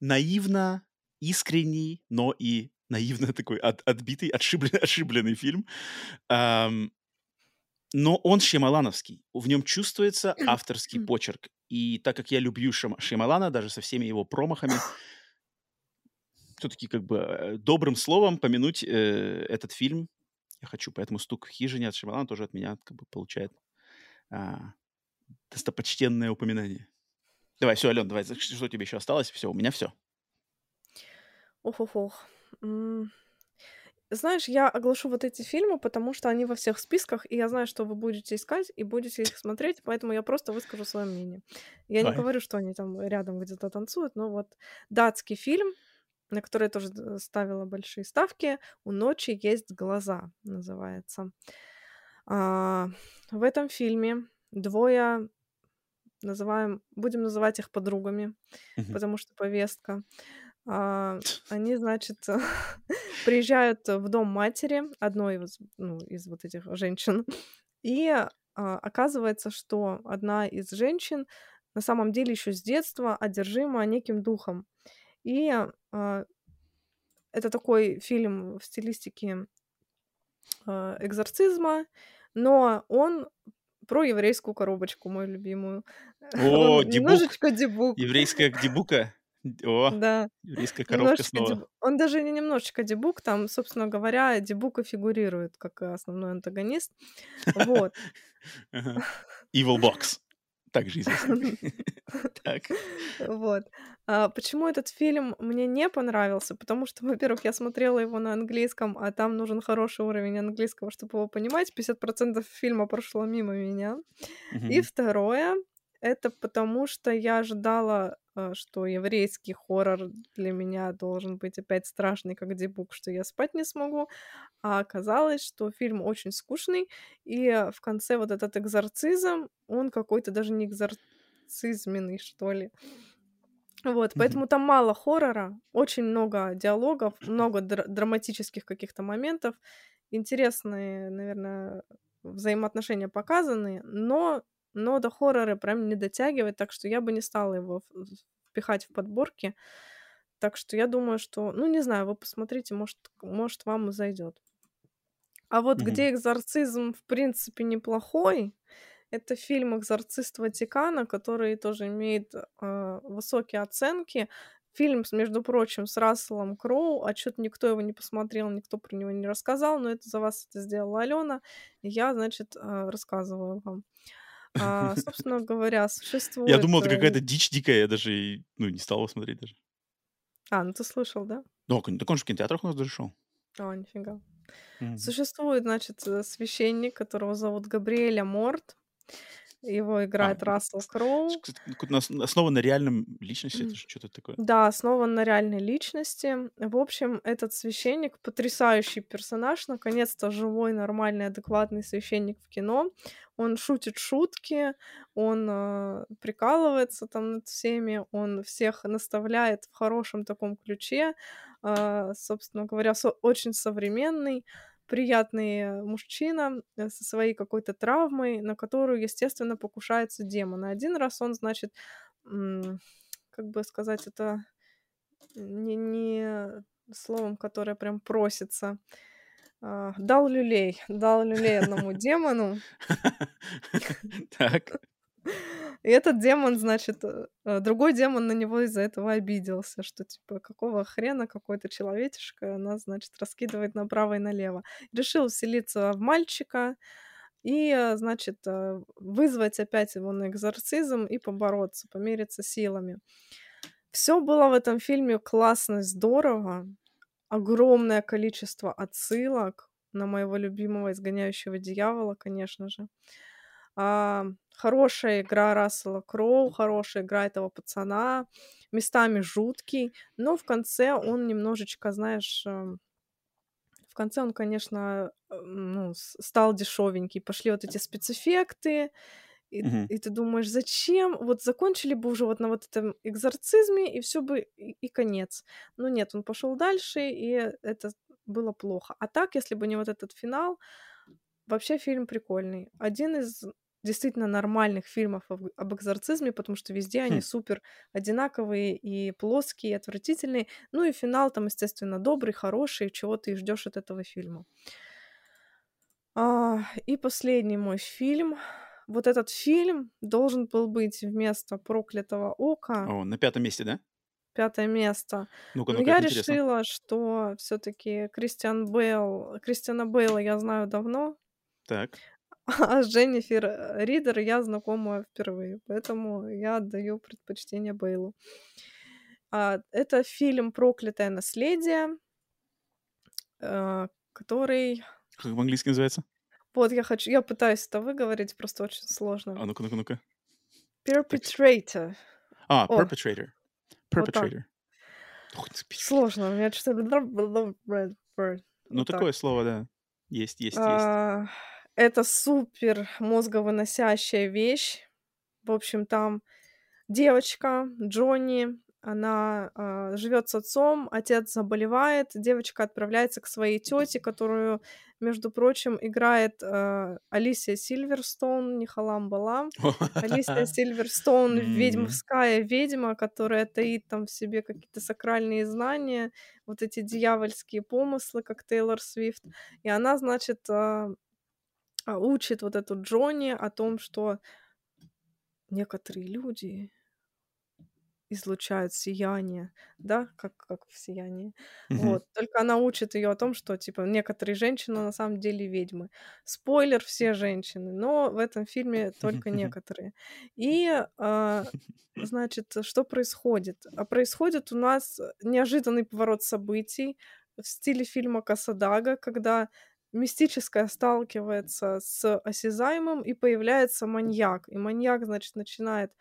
наивно, 0.00 0.86
искренний, 1.20 2.02
но 2.10 2.34
и 2.38 2.70
наивно 2.88 3.32
такой 3.32 3.58
от- 3.58 3.82
отбитый, 3.86 4.28
отшибленный, 4.36 4.80
ошибленный 4.80 5.34
фильм. 5.34 5.66
Ам, 6.28 6.92
но 7.92 8.16
он 8.16 8.40
шьямалановский. 8.40 9.22
В 9.32 9.46
нем 9.46 9.62
чувствуется 9.62 10.34
авторский 10.46 11.00
почерк. 11.00 11.48
И 11.68 11.98
так 11.98 12.16
как 12.16 12.30
я 12.30 12.40
люблю 12.40 12.72
Шьямалана, 12.72 13.50
даже 13.50 13.70
со 13.70 13.80
всеми 13.80 14.04
его 14.04 14.24
промахами, 14.24 14.74
все-таки 16.58 16.86
как 16.86 17.04
бы 17.04 17.18
э, 17.18 17.56
добрым 17.56 17.96
словом 17.96 18.38
помянуть 18.38 18.82
э, 18.84 19.46
этот 19.48 19.72
фильм 19.72 20.08
я 20.64 20.68
хочу. 20.68 20.90
Поэтому 20.92 21.18
«Стук 21.18 21.46
в 21.46 21.50
хижине» 21.50 21.88
от 21.88 21.94
Шьямалана 21.94 22.26
тоже 22.26 22.44
от 22.44 22.54
меня 22.54 22.78
как 22.84 22.96
бы 22.96 23.04
получает 23.10 23.52
а, 24.30 24.72
достопочтенное 25.50 26.30
упоминание. 26.30 26.88
Давай, 27.60 27.76
все, 27.76 27.88
Ален, 27.88 28.08
давай, 28.08 28.24
что 28.24 28.34
что 28.34 28.68
тебе 28.68 28.84
еще 28.84 28.96
осталось? 28.96 29.30
Все, 29.30 29.50
у 29.50 29.54
меня 29.54 29.70
все. 29.70 29.92
Ох-ох-ох. 31.62 32.26
М, 32.62 33.10
Знаешь, 34.10 34.48
я 34.48 34.68
оглашу 34.68 35.08
вот 35.08 35.24
эти 35.24 35.42
фильмы, 35.42 35.78
потому 35.78 36.12
что 36.12 36.28
они 36.28 36.44
во 36.44 36.54
всех 36.54 36.78
списках, 36.78 37.26
и 37.30 37.36
я 37.36 37.48
знаю, 37.48 37.66
что 37.66 37.84
вы 37.84 37.94
будете 37.94 38.34
искать 38.36 38.70
и 38.76 38.84
будете 38.84 39.24
их 39.24 39.36
смотреть, 39.38 39.82
поэтому 39.82 40.12
я 40.12 40.22
просто 40.22 40.52
выскажу 40.52 40.84
свое 40.84 41.06
мнение. 41.06 41.42
Я 41.88 42.02
не 42.02 42.12
Давай. 42.12 42.12
говорю, 42.12 42.38
что 42.40 42.56
они 42.58 42.74
там 42.74 43.00
рядом 43.00 43.40
где-то 43.40 43.70
танцуют, 43.70 44.14
но 44.14 44.30
вот 44.30 44.56
датский 44.90 45.36
фильм, 45.36 45.72
на 46.30 46.42
который 46.42 46.64
я 46.64 46.70
тоже 46.70 46.90
д- 46.90 47.18
ставила 47.20 47.66
большие 47.66 48.04
ставки, 48.04 48.58
«У 48.84 48.92
ночи 48.92 49.38
есть 49.42 49.72
глаза» 49.72 50.32
называется. 50.44 51.30
А, 52.26 52.88
в 53.30 53.42
этом 53.42 53.68
фильме 53.68 54.28
двое 54.50 55.28
называем, 56.22 56.82
будем 56.96 57.22
называть 57.22 57.58
их 57.58 57.70
подругами, 57.70 58.34
Мгм. 58.76 58.94
потому 58.94 59.16
что 59.18 59.34
повестка. 59.34 60.04
А, 60.66 61.20
они, 61.50 61.76
значит, 61.76 62.18
приезжают 63.24 63.86
в 63.86 64.08
дом 64.08 64.28
матери 64.28 64.82
одной 64.98 65.36
из, 65.44 65.58
ну, 65.76 65.98
из 65.98 66.26
вот 66.26 66.44
этих 66.44 66.64
женщин, 66.76 67.26
и 67.82 68.08
а, 68.08 68.78
оказывается, 68.78 69.50
что 69.50 70.00
одна 70.04 70.46
из 70.46 70.70
женщин 70.70 71.26
на 71.74 71.80
самом 71.80 72.12
деле 72.12 72.32
еще 72.32 72.52
с 72.52 72.62
детства 72.62 73.16
одержима 73.16 73.84
неким 73.84 74.22
духом. 74.22 74.66
И 75.24 75.50
а, 75.92 76.24
это 77.32 77.50
такой 77.50 77.98
фильм 78.00 78.58
в 78.58 78.64
стилистике 78.64 79.46
а, 80.66 80.96
экзорцизма, 81.00 81.86
но 82.32 82.84
он 82.88 83.28
про 83.86 84.04
еврейскую 84.04 84.54
коробочку, 84.54 85.08
мою 85.08 85.28
любимую. 85.28 85.84
О, 86.32 86.82
дебук. 86.82 86.94
немножечко 86.94 87.50
дебук. 87.50 87.98
Еврейская 87.98 88.50
дебука. 88.50 89.12
О, 89.64 89.90
Да, 89.90 90.28
еврейская 90.42 90.84
коробка 90.84 91.02
немножечко 91.22 91.28
снова. 91.36 91.54
дебу- 91.54 91.66
Он 91.80 91.96
даже 91.96 92.22
не 92.22 92.30
немножечко 92.30 92.82
дебук, 92.82 93.20
там, 93.20 93.48
собственно 93.48 93.86
говоря, 93.88 94.40
дебука 94.40 94.82
фигурирует 94.84 95.56
как 95.58 95.82
основной 95.82 96.30
антагонист. 96.32 96.92
Вот. 97.54 97.92
Evil 99.54 99.78
Box. 99.78 100.20
Также 100.72 101.00
известный. 101.00 101.58
Так. 102.44 102.62
Вот. 103.18 103.64
А 104.06 104.28
почему 104.28 104.68
этот 104.68 104.88
фильм 104.88 105.34
мне 105.38 105.66
не 105.66 105.88
понравился? 105.88 106.54
Потому 106.54 106.86
что, 106.86 107.06
во-первых, 107.06 107.44
я 107.44 107.52
смотрела 107.52 107.98
его 108.00 108.18
на 108.18 108.32
английском, 108.32 108.98
а 108.98 109.10
там 109.12 109.36
нужен 109.36 109.60
хороший 109.62 110.04
уровень 110.04 110.38
английского, 110.38 110.90
чтобы 110.90 111.18
его 111.18 111.28
понимать. 111.28 111.72
50% 111.74 112.42
фильма 112.42 112.86
прошло 112.86 113.24
мимо 113.24 113.54
меня. 113.54 113.96
И 114.52 114.80
второе, 114.82 115.54
это 116.04 116.30
потому 116.30 116.86
что 116.86 117.10
я 117.12 117.38
ожидала, 117.38 118.18
э, 118.36 118.52
что 118.54 118.86
еврейский 118.86 119.54
хоррор 119.54 120.10
для 120.36 120.52
меня 120.52 120.92
должен 120.92 121.38
быть 121.38 121.58
опять 121.58 121.86
страшный, 121.86 122.34
как 122.34 122.54
дебук, 122.56 122.92
что 122.94 123.10
я 123.10 123.24
спать 123.24 123.54
не 123.54 123.64
смогу. 123.64 124.08
А 124.62 124.80
оказалось, 124.80 125.44
что 125.44 125.70
фильм 125.70 126.02
очень 126.02 126.32
скучный, 126.32 126.88
и 127.24 127.46
э, 127.48 127.72
в 127.72 127.80
конце 127.80 128.18
вот 128.18 128.32
этот 128.32 128.56
экзорцизм, 128.58 129.48
он 129.68 129.90
какой-то 129.90 130.32
даже 130.32 130.52
не 130.52 130.66
экзорцизменный, 130.66 132.18
что 132.18 132.52
ли. 132.52 132.70
Вот, 133.84 134.14
поэтому 134.16 134.46
там 134.46 134.62
мало 134.62 134.94
хоррора, 134.94 135.58
очень 135.72 136.04
много 136.04 136.54
диалогов, 136.54 137.14
много 137.20 137.60
дра- 137.60 137.86
драматических 137.86 138.64
каких-то 138.64 139.02
моментов, 139.02 139.56
интересные, 140.10 141.10
наверное, 141.10 141.82
взаимоотношения 142.22 143.08
показаны, 143.08 143.82
но, 143.84 144.42
но 144.74 144.98
до 145.00 145.10
хоррора 145.10 145.56
прям 145.56 145.88
не 145.88 145.96
дотягивает, 145.96 146.56
так 146.56 146.72
что 146.72 146.88
я 146.88 147.00
бы 147.00 147.12
не 147.12 147.20
стала 147.20 147.54
его 147.54 147.82
впихать 148.50 148.86
в 148.86 148.92
подборки. 148.92 149.54
Так 150.40 150.56
что 150.56 150.76
я 150.76 150.86
думаю, 150.88 151.18
что, 151.18 151.52
ну, 151.52 151.66
не 151.66 151.82
знаю, 151.82 152.06
вы 152.06 152.14
посмотрите, 152.16 152.74
может, 152.74 152.98
может 153.22 153.66
вам 153.66 153.90
и 153.90 153.92
зайдет. 153.92 154.40
А 155.48 155.60
вот 155.60 155.80
Мгм. 155.80 155.82
где 155.82 156.10
экзорцизм, 156.10 156.92
в 156.94 157.04
принципе, 157.04 157.64
неплохой, 157.64 158.54
это 159.10 159.36
фильм 159.36 159.76
«Экзорцист 159.78 160.38
Ватикана», 160.38 161.06
который 161.06 161.56
тоже 161.56 161.86
имеет 161.88 162.34
э, 162.34 163.00
высокие 163.04 163.62
оценки. 163.62 164.28
Фильм, 164.72 165.04
между 165.12 165.42
прочим, 165.42 165.86
с 165.86 165.96
Расселом 165.96 166.56
Кроу, 166.56 167.04
а 167.04 167.14
что-то 167.14 167.40
никто 167.42 167.68
его 167.68 167.80
не 167.80 167.92
посмотрел, 167.92 168.50
никто 168.50 168.78
про 168.78 168.96
него 168.96 169.12
не 169.12 169.28
рассказал, 169.28 169.78
но 169.78 169.90
это 169.90 170.08
за 170.08 170.18
вас 170.20 170.48
это 170.50 170.60
сделала 170.60 171.02
Алена. 171.02 171.42
И 171.82 171.88
я, 171.88 172.12
значит, 172.14 172.56
э, 172.56 172.60
рассказываю 172.90 173.60
вам. 173.64 173.84
А, 174.60 174.94
собственно 174.96 175.40
говоря, 175.40 175.88
существует... 175.88 176.50
Я 176.50 176.58
думал, 176.58 176.80
это 176.80 176.90
э, 176.90 176.94
какая-то 176.94 177.20
дичь 177.20 177.50
дикая, 177.50 177.80
я 177.80 177.88
даже 177.88 178.12
и, 178.16 178.44
ну, 178.56 178.68
не 178.68 178.78
стал 178.78 178.98
его 178.98 179.08
смотреть 179.08 179.40
даже. 179.40 179.54
А, 180.50 180.62
ну 180.62 180.72
ты 180.72 180.84
слышал, 180.84 181.24
да? 181.24 181.42
Ну, 181.68 181.80
кон- 181.82 181.98
так 181.98 182.08
он 182.10 182.16
же 182.16 182.22
в 182.22 182.26
кинотеатрах 182.26 182.64
у 182.64 182.66
нас 182.68 182.76
даже 182.76 182.90
шел. 182.90 183.14
А, 183.58 183.74
нифига. 183.74 184.20
Мгм. 184.80 184.98
Существует, 184.98 185.62
значит, 185.62 186.06
э, 186.06 186.22
священник, 186.22 186.94
которого 186.96 187.34
зовут 187.34 187.66
Габриэля 187.66 188.24
Морт. 188.24 188.76
Его 189.66 189.96
А, 189.98 190.04
играет 190.04 190.42
м, 190.42 190.46
Рассел 190.46 190.80
Кроу. 190.82 191.28
нас- 191.88 192.10
основан 192.10 192.54
на 192.54 192.58
реальном 192.60 193.06
личности, 193.20 193.62
это 193.62 193.74
же 193.74 193.84
что-то 193.88 194.08
такое. 194.08 194.36
Да, 194.38 194.66
основан 194.66 195.14
на 195.14 195.22
реальной 195.24 195.60
личности. 195.60 196.50
В 196.56 196.76
общем, 196.76 197.20
этот 197.24 197.52
священник 197.52 198.18
потрясающий 198.20 199.00
персонаж, 199.00 199.68
наконец-то 199.68 200.30
живой, 200.30 200.72
нормальный, 200.72 201.26
адекватный 201.26 201.84
священник 201.84 202.38
в 202.40 202.48
кино. 202.48 202.90
Он 203.36 203.56
шутит 203.56 203.98
шутки, 203.98 204.72
он 205.14 205.48
э, 205.50 206.04
прикалывается 206.20 207.06
там 207.06 207.32
над 207.32 207.46
всеми, 207.46 208.04
он 208.12 208.42
всех 208.42 208.84
наставляет 208.84 209.64
в 209.70 209.74
хорошем 209.76 210.24
таком 210.24 210.56
ключе, 210.56 211.14
э, 211.62 212.12
собственно 212.16 212.64
говоря, 212.64 212.94
со- 212.94 213.10
очень 213.22 213.52
современный 213.52 214.44
приятный 214.86 215.82
мужчина 215.82 216.62
э, 216.76 216.88
со 216.88 217.04
своей 217.04 217.34
какой-то 217.34 217.74
травмой, 217.74 218.40
на 218.40 218.56
которую, 218.56 219.00
естественно, 219.00 219.56
покушается 219.56 220.24
демон. 220.24 220.66
И 220.66 220.68
один 220.68 220.96
раз 220.96 221.20
он, 221.22 221.34
значит, 221.34 221.72
как 222.24 223.48
бы 223.50 223.62
сказать, 223.64 224.06
это 224.06 224.44
не, 225.34 225.76
не 225.76 226.64
словом, 226.92 227.36
которое 227.36 227.74
прям 227.74 228.00
просится. 228.00 228.78
А, 229.60 229.94
дал 229.96 230.28
люлей, 230.28 230.80
дал 230.88 231.24
люлей 231.24 231.58
одному 231.58 231.92
демону. 231.94 232.58
Так. 234.36 234.80
И 235.84 235.90
этот 235.90 236.18
демон, 236.18 236.58
значит, 236.58 237.04
э, 237.04 237.26
э, 237.44 237.60
другой 237.60 237.92
демон 237.92 238.26
на 238.26 238.32
него 238.32 238.62
из-за 238.62 238.80
этого 238.80 239.12
обиделся, 239.12 239.82
что 239.82 240.04
типа 240.04 240.40
какого 240.40 240.82
хрена 240.84 241.26
какой-то 241.26 241.68
человечишка 241.68 242.56
нас, 242.56 242.84
значит, 242.84 243.12
раскидывает 243.20 243.74
направо 243.74 244.14
и 244.16 244.18
налево. 244.18 244.62
Решил 244.94 245.28
вселиться 245.28 245.92
в 245.92 246.00
мальчика 246.00 246.76
и, 247.42 247.70
э, 247.70 247.96
значит, 247.98 248.38
вызвать 248.96 249.60
опять 249.60 249.94
его 249.96 250.12
на 250.12 250.28
экзорцизм 250.28 251.04
и 251.06 251.18
побороться, 251.18 251.86
помериться 251.90 252.42
силами. 252.42 252.98
Все 253.90 254.20
было 254.20 254.48
в 254.48 254.54
этом 254.54 254.80
фильме 254.80 255.18
классно, 255.18 255.82
здорово. 255.82 256.66
Огромное 257.28 258.02
количество 258.02 258.72
отсылок 258.72 259.70
на 259.92 260.06
моего 260.06 260.36
любимого 260.36 260.92
изгоняющего 260.92 261.58
дьявола, 261.58 262.14
конечно 262.14 262.68
же. 262.70 262.88
А, 263.76 264.26
хорошая 264.54 265.22
игра 265.22 265.54
Рассела 265.54 266.00
Кроу, 266.00 266.50
хорошая 266.50 267.02
игра 267.04 267.26
этого 267.26 267.48
пацана, 267.48 268.26
местами 268.72 269.20
жуткий, 269.20 269.94
но 270.16 270.36
в 270.36 270.44
конце 270.44 270.92
он 270.94 271.26
немножечко, 271.26 271.92
знаешь, 271.92 272.44
эм, 272.46 272.80
в 273.88 273.94
конце 273.94 274.22
он, 274.22 274.32
конечно, 274.32 275.12
э, 275.30 275.40
ну, 275.40 275.92
стал 275.94 276.52
дешевенький. 276.54 277.20
Пошли 277.20 277.50
вот 277.52 277.64
эти 277.64 277.78
спецэффекты, 277.78 278.90
и, 279.50 279.60
Мгм. 279.62 279.88
и 279.88 279.98
ты 279.98 280.10
думаешь, 280.10 280.48
зачем? 280.50 281.16
Вот 281.20 281.42
закончили 281.42 281.94
бы 281.94 282.10
уже 282.10 282.26
вот 282.26 282.40
на 282.40 282.48
вот 282.48 282.66
этом 282.66 282.96
экзорцизме, 283.04 283.94
и 283.96 284.00
все 284.00 284.22
бы, 284.22 284.40
и, 284.56 284.72
и 284.80 284.88
конец. 284.88 285.44
Но 285.76 285.88
нет, 285.88 286.14
он 286.14 286.24
пошел 286.24 286.56
дальше, 286.56 287.00
и 287.10 287.30
это 287.62 287.90
было 288.26 288.52
плохо. 288.52 288.96
А 289.00 289.08
так, 289.08 289.34
если 289.36 289.54
бы 289.56 289.66
не 289.68 289.76
вот 289.76 289.88
этот 289.88 290.12
финал, 290.12 290.58
вообще 291.46 291.78
фильм 291.78 292.06
прикольный. 292.06 292.70
Один 292.78 293.16
из 293.16 293.44
действительно 293.84 294.26
нормальных 294.26 294.86
фильмов 294.86 295.24
об, 295.28 295.48
об 295.56 295.74
экзорцизме, 295.74 296.32
потому 296.32 296.56
что 296.56 296.72
везде 296.72 297.02
они 297.02 297.20
Хм. 297.20 297.22
супер 297.22 297.62
одинаковые 297.92 298.76
и 298.76 299.12
плоские, 299.12 299.72
и 299.72 299.76
отвратительные. 299.76 300.46
Ну 300.72 300.84
и 300.84 300.92
финал 300.92 301.30
там, 301.30 301.46
естественно, 301.46 301.98
добрый, 301.98 302.32
хороший, 302.34 302.90
чего 302.90 303.16
ты 303.16 303.36
ждешь 303.36 303.66
от 303.66 303.76
этого 303.76 304.02
фильма. 304.04 304.44
А, 306.14 306.60
и 306.86 306.96
последний 306.96 307.56
мой 307.56 307.78
фильм. 307.78 308.36
Вот 308.86 309.06
этот 309.06 309.30
фильм 309.30 309.90
должен 310.00 310.46
был 310.46 310.68
быть 310.68 311.02
вместо 311.02 311.56
проклятого 311.58 312.32
ока. 312.32 312.92
О, 312.92 313.04
на 313.04 313.18
пятом 313.18 313.42
месте, 313.42 313.64
да? 313.64 313.80
Пятое 314.32 314.66
место. 314.66 315.28
Ну-ка, 315.54 315.72
Но 315.72 315.78
ну-ка, 315.78 315.90
я 315.90 316.00
интересно. 316.00 316.38
решила, 316.40 316.64
что 316.64 317.34
все-таки 317.38 318.08
Кристиан 318.12 318.70
Бейл, 318.70 319.38
Кристиана 319.40 319.86
Бейла 319.86 320.18
я 320.18 320.38
знаю 320.38 320.66
давно, 320.66 321.16
Так. 321.66 321.98
А 322.46 322.82
с 322.82 322.88
Дженнифер 322.88 323.44
э, 323.44 323.84
Ридер 323.84 324.18
я 324.18 324.42
знакома 324.42 325.04
впервые, 325.04 325.60
поэтому 325.66 326.28
я 326.28 326.56
отдаю 326.56 326.98
предпочтение 326.98 327.72
Бейлу. 327.72 328.14
А, 329.30 329.60
это 329.72 330.02
фильм 330.02 330.52
«Проклятое 330.52 331.10
наследие», 331.10 331.96
э, 333.40 333.88
который... 334.12 334.84
Как 335.16 335.34
по-английски 335.34 335.68
называется? 335.68 336.04
Вот 336.54 336.70
я 336.72 336.82
хочу... 336.82 337.10
Я 337.10 337.22
пытаюсь 337.22 337.66
это 337.66 337.80
выговорить, 337.80 338.36
просто 338.36 338.64
очень 338.64 338.86
сложно. 338.86 339.36
А 339.40 339.46
ну-ка, 339.46 339.62
ну-ка, 339.62 339.76
ну-ка. 339.76 340.00
Perpetrator. 340.84 341.94
А, 342.48 342.66
О, 342.66 342.82
perpetrator. 342.82 343.28
вот 343.92 344.12
так. 344.12 344.24
Perpetrator. 344.24 344.42
Ты, 345.32 345.56
спи- 345.56 345.76
Сложно. 345.76 346.30
У 346.30 346.34
меня 346.34 346.52
что-то... 346.52 346.82
Ну, 348.70 348.78
Вот 348.78 348.86
так. 348.86 348.96
такое 348.96 349.12
слово, 349.12 349.44
да. 349.44 349.66
Есть, 350.08 350.40
есть, 350.40 350.56
есть. 350.56 350.58
А, 350.58 351.26
Это 351.76 352.04
супер 352.04 352.88
мозговыносящая 353.00 354.28
вещь. 354.28 354.80
В 355.42 355.50
общем, 355.50 355.86
там 355.86 356.22
девочка 356.88 357.68
Джонни, 357.82 358.58
она 358.80 359.50
живет 359.96 360.28
с 360.28 360.34
отцом, 360.34 360.88
отец 360.92 361.32
заболевает, 361.32 362.10
девочка 362.14 362.64
отправляется 362.64 363.22
к 363.22 363.26
своей 363.26 363.58
тете, 363.58 363.98
которую, 363.98 364.60
между 365.00 365.30
прочим, 365.30 365.78
играет 365.80 366.42
а, 366.42 366.98
Алисия 367.08 367.56
Сильверстоун, 367.56 368.58
не 368.58 368.66
халам 368.66 369.08
балам. 369.08 369.50
Алисия 369.94 370.44
Сильверстоун 370.46 371.38
ведьмовская 371.38 372.40
ведьма, 372.40 372.94
которая 372.94 373.46
таит 373.46 373.86
там 373.88 374.04
в 374.04 374.10
себе 374.10 374.42
какие-то 374.42 374.80
сакральные 374.80 375.46
знания, 375.46 376.12
вот 376.46 376.60
эти 376.60 376.82
дьявольские 376.82 377.62
помыслы, 377.62 378.22
как 378.22 378.44
Тейлор 378.44 378.82
Свифт. 378.82 379.24
И 379.62 379.68
она, 379.70 379.96
значит, 379.96 380.40
а, 380.50 380.88
а, 380.88 380.94
учит 381.86 382.42
вот 382.42 382.56
эту 382.56 382.80
Джонни 382.80 383.30
о 383.30 383.50
том, 383.50 383.78
что 383.78 384.18
некоторые 385.50 386.06
люди 386.06 386.70
излучают 388.10 388.72
сияние, 388.74 389.52
да, 389.78 390.08
как, 390.16 390.36
как 390.36 390.66
в 390.68 390.78
сиянии. 390.78 391.34
Мгм. 391.70 391.94
Вот. 391.94 392.04
Только 392.12 392.40
она 392.40 392.58
учит 392.58 392.94
ее 392.94 393.08
о 393.10 393.16
том, 393.16 393.34
что, 393.34 393.56
типа, 393.56 393.80
некоторые 393.82 394.36
женщины 394.36 394.80
на 394.80 394.92
самом 394.92 395.18
деле 395.18 395.46
ведьмы. 395.48 395.88
Спойлер, 396.24 396.84
все 396.84 397.14
женщины, 397.14 397.72
но 397.72 398.10
в 398.10 398.18
этом 398.18 398.46
фильме 398.46 398.92
только 398.92 399.30
некоторые. 399.30 399.94
И, 400.36 400.68
а, 400.98 401.46
значит, 401.96 402.54
что 402.62 402.84
происходит? 402.84 403.66
А 403.76 403.84
происходит 403.84 404.52
у 404.52 404.56
нас 404.56 405.00
неожиданный 405.22 405.84
поворот 405.84 406.22
событий 406.22 406.98
в 407.36 407.46
стиле 407.48 407.84
фильма 407.84 408.22
Касадага, 408.22 408.96
когда 408.96 409.48
мистическое 409.94 410.66
сталкивается 410.68 411.80
с 411.80 412.18
осязаемым, 412.18 413.02
и 413.02 413.14
появляется 413.14 413.86
маньяк. 413.86 414.48
И 414.48 414.56
маньяк, 414.58 415.06
значит, 415.06 415.36
начинает 415.36 415.92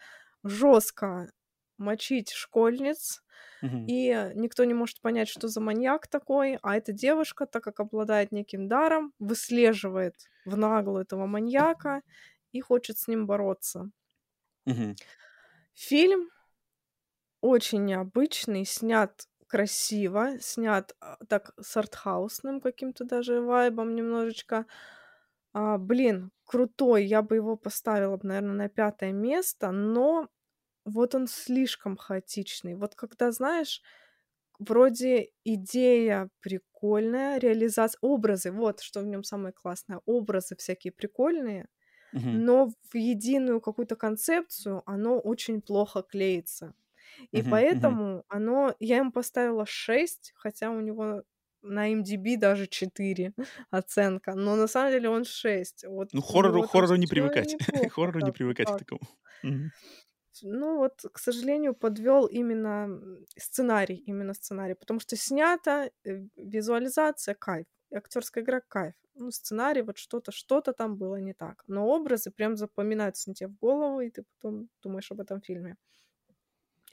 жестко 0.44 1.32
мочить 1.78 2.32
школьниц, 2.32 3.24
Мгм. 3.62 3.92
и 3.92 4.32
никто 4.36 4.64
не 4.66 4.74
может 4.74 5.02
понять, 5.02 5.28
что 5.30 5.48
за 5.50 5.62
маньяк 5.62 6.08
такой, 6.08 6.58
а 6.64 6.78
эта 6.78 6.94
девушка, 6.94 7.46
так 7.46 7.64
как 7.64 7.80
обладает 7.82 8.32
неким 8.32 8.68
даром, 8.68 9.14
выслеживает 9.20 10.16
в 10.46 10.58
наглую 10.58 11.04
этого 11.04 11.26
маньяка 11.28 12.02
и 12.54 12.62
хочет 12.62 12.98
с 12.98 13.08
ним 13.08 13.28
бороться. 13.28 13.92
Мгм. 14.66 14.96
Фильм 15.76 16.30
очень 17.42 17.86
необычный, 17.86 18.66
снят 18.66 19.28
красиво, 19.54 20.40
снят 20.42 20.96
а, 21.02 21.18
так 21.30 21.54
с 21.62 21.78
артхаусным 21.78 22.62
каким-то 22.62 23.06
даже 23.06 23.42
вайбом 23.42 23.96
немножечко. 23.96 24.66
А, 25.54 25.78
блин, 25.78 26.32
крутой, 26.46 27.06
я 27.06 27.22
бы 27.22 27.36
его 27.36 27.58
поставила, 27.58 28.20
наверное, 28.24 28.54
на 28.56 28.70
пятое 28.70 29.12
место, 29.14 29.72
но 29.72 30.30
вот 30.86 31.16
он 31.16 31.28
слишком 31.28 31.98
хаотичный. 31.98 32.76
Вот 32.76 32.96
когда, 32.96 33.32
знаешь, 33.32 33.82
вроде 34.60 35.30
идея 35.46 36.30
прикольная, 36.42 37.40
реализация, 37.40 38.00
образы, 38.02 38.52
вот 38.52 38.82
что 38.82 39.02
в 39.02 39.06
нем 39.08 39.24
самое 39.24 39.54
классное, 39.54 40.02
образы 40.06 40.56
всякие 40.58 40.94
прикольные, 40.94 41.68
Мгм. 42.12 42.44
но 42.48 42.70
в 42.92 42.96
единую 42.98 43.62
какую-то 43.62 43.96
концепцию 43.98 44.84
оно 44.88 45.20
очень 45.20 45.62
плохо 45.62 46.04
клеится. 46.04 46.74
И 47.32 47.42
поэтому 47.44 48.24
оно... 48.28 48.76
Я 48.80 48.98
ему 48.98 49.12
поставила 49.12 49.66
6, 49.66 50.34
хотя 50.36 50.72
у 50.72 50.80
него 50.80 51.24
на 51.62 51.94
MDB 51.94 52.38
даже 52.38 52.68
4 52.68 53.34
оценка, 53.72 54.36
но 54.36 54.56
на 54.56 54.68
самом 54.68 54.92
деле 54.92 55.10
он 55.10 55.26
6. 55.26 55.86
Вот 55.88 56.10
Ну, 56.14 56.22
хоррору, 56.22 56.60
там 56.60 56.68
хоррору 56.70 56.96
не 56.96 57.08
привыкать. 57.08 57.54
неплохо, 57.60 57.90
хоррору 57.90 58.20
не 58.20 58.26
так, 58.28 58.36
привыкать 58.36 58.68
к 58.68 58.72
так. 58.72 58.80
такому. 58.80 59.02
Мгм. 59.44 59.72
Ну 60.42 60.78
вот, 60.78 61.06
к 61.12 61.20
сожалению, 61.20 61.76
подвел 61.76 62.26
именно 62.26 62.90
сценарий, 63.38 63.96
именно 63.96 64.34
сценарий, 64.34 64.74
потому 64.74 65.00
что 65.00 65.16
снято, 65.16 65.92
э, 66.06 66.28
визуализация, 66.36 67.36
кайф. 67.36 67.68
актерская 67.94 68.44
игра 68.44 68.62
кайф. 68.62 68.94
Ну, 69.16 69.32
сценарий, 69.32 69.84
вот 69.84 69.98
что-то, 69.98 70.32
что-то 70.32 70.74
там 70.74 70.98
было 70.98 71.18
не 71.18 71.34
так. 71.34 71.64
Но 71.68 71.88
образы 71.88 72.32
прям 72.32 72.58
запоминаются 72.58 73.30
на 73.30 73.36
тебе 73.36 73.50
в 73.50 73.56
голову, 73.58 74.02
и 74.02 74.10
ты 74.10 74.24
потом 74.24 74.70
думаешь 74.82 75.12
об 75.12 75.20
этом 75.22 75.40
фильме. 75.42 75.78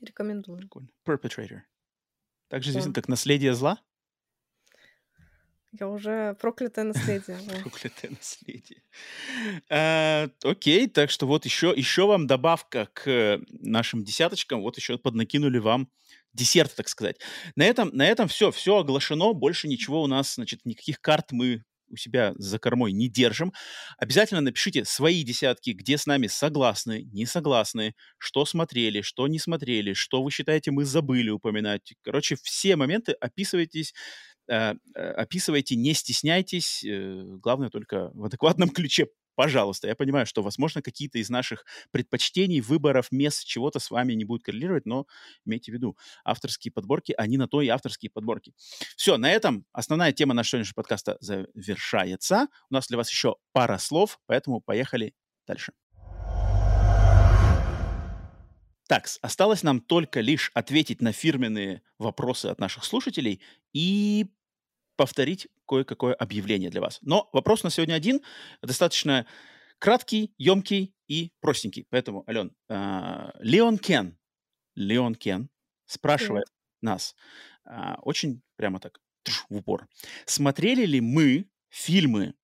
Рекомендую. 0.01 0.59
Прикольно. 0.59 0.89
Perpetrator. 1.07 1.61
Также 2.49 2.71
известно 2.71 2.93
как 2.93 3.09
«Наследие 3.09 3.55
зла». 3.55 3.79
Я 5.79 5.89
уже 5.89 6.35
проклятое 6.41 6.85
наследие. 6.85 7.39
проклятое 7.63 8.11
наследие. 8.11 8.83
А, 9.71 10.29
окей, 10.43 10.89
так 10.89 11.11
что 11.11 11.27
вот 11.27 11.45
еще, 11.45 11.73
еще 11.77 12.07
вам 12.07 12.27
добавка 12.27 12.89
к 12.93 13.41
нашим 13.49 14.03
десяточкам. 14.03 14.63
Вот 14.63 14.77
еще 14.77 14.99
поднакинули 14.99 15.59
вам 15.59 15.89
десерт, 16.33 16.75
так 16.75 16.89
сказать. 16.89 17.21
На 17.55 17.65
этом, 17.65 17.91
на 17.93 18.05
этом 18.05 18.27
все, 18.27 18.51
все 18.51 18.79
оглашено. 18.79 19.33
Больше 19.33 19.69
ничего 19.69 20.03
у 20.03 20.09
нас, 20.09 20.35
значит, 20.35 20.65
никаких 20.65 21.01
карт 21.01 21.31
мы 21.31 21.63
у 21.91 21.97
себя 21.97 22.33
за 22.37 22.59
кормой 22.59 22.93
не 22.93 23.09
держим. 23.09 23.53
Обязательно 23.99 24.41
напишите 24.41 24.85
свои 24.85 25.23
десятки, 25.23 25.71
где 25.71 25.99
с 25.99 26.07
нами 26.07 26.27
согласны, 26.27 27.03
не 27.13 27.27
согласны, 27.27 27.95
что 28.19 28.45
смотрели, 28.45 29.03
что 29.03 29.29
не 29.29 29.39
смотрели, 29.39 29.93
что 29.93 30.23
вы 30.23 30.31
считаете 30.31 30.71
мы 30.71 30.85
забыли 30.85 31.31
упоминать. 31.31 31.95
Короче, 32.03 32.37
все 32.43 32.77
моменты 32.77 33.13
описывайтесь, 33.13 33.95
э, 34.49 34.75
э, 34.95 35.11
описывайте, 35.13 35.77
не 35.77 35.95
стесняйтесь. 35.95 36.85
Э, 36.85 37.23
главное 37.43 37.71
только 37.71 38.11
в 38.15 38.25
адекватном 38.25 38.69
ключе 38.71 39.07
пожалуйста. 39.35 39.89
Я 39.89 39.95
понимаю, 39.95 40.27
что, 40.27 40.43
возможно, 40.43 40.83
какие-то 40.83 41.19
из 41.19 41.31
наших 41.31 41.65
предпочтений, 41.91 42.61
выборов, 42.61 43.11
мест, 43.11 43.45
чего-то 43.45 43.79
с 43.79 43.91
вами 43.91 44.13
не 44.15 44.25
будут 44.25 44.45
коррелировать, 44.45 44.87
но 44.87 45.07
имейте 45.45 45.73
в 45.73 45.75
виду, 45.75 45.97
авторские 46.25 46.73
подборки, 46.73 47.15
они 47.17 47.37
на 47.37 47.49
то 47.49 47.63
и 47.63 47.69
авторские 47.69 48.11
подборки. 48.11 48.53
Все, 48.97 49.17
на 49.17 49.31
этом 49.31 49.65
основная 49.73 50.13
тема 50.13 50.35
нашего 50.35 50.59
сегодняшнего 50.59 50.77
подкаста 50.77 51.17
завершается. 51.21 52.49
У 52.71 52.75
нас 52.75 52.89
для 52.89 52.97
вас 52.97 53.11
еще 53.11 53.37
пара 53.53 53.79
слов, 53.79 54.19
поэтому 54.27 54.61
поехали 54.61 55.15
дальше. 55.47 55.73
Так, 58.91 59.09
осталось 59.23 59.63
нам 59.63 59.81
только 59.81 60.21
лишь 60.21 60.51
ответить 60.53 61.01
на 61.01 61.13
фирменные 61.13 61.83
вопросы 61.99 62.47
от 62.47 62.59
наших 62.59 62.85
слушателей 62.85 63.41
и 63.73 64.27
повторить 64.97 65.47
кое-какое 65.71 66.15
объявление 66.15 66.69
для 66.69 66.81
вас. 66.81 66.99
Но 67.03 67.29
вопрос 67.33 67.63
на 67.63 67.71
сегодня 67.71 67.95
один, 67.95 68.23
достаточно 68.61 69.25
краткий, 69.79 70.35
емкий 70.37 70.93
и 71.07 71.33
простенький. 71.41 71.87
Поэтому, 71.91 72.25
Ален, 72.29 72.51
э, 72.69 73.31
Леон 73.39 73.79
Кен, 73.79 74.19
Леон 74.75 75.15
Кен 75.15 75.49
спрашивает 75.87 76.47
Привет. 76.47 76.83
нас 76.83 77.15
э, 77.67 77.95
очень 78.03 78.43
прямо 78.57 78.81
так 78.81 79.01
в 79.49 79.57
упор. 79.59 79.87
Смотрели 80.27 80.85
ли 80.87 81.01
мы 81.01 81.49
фильмы 81.69 82.35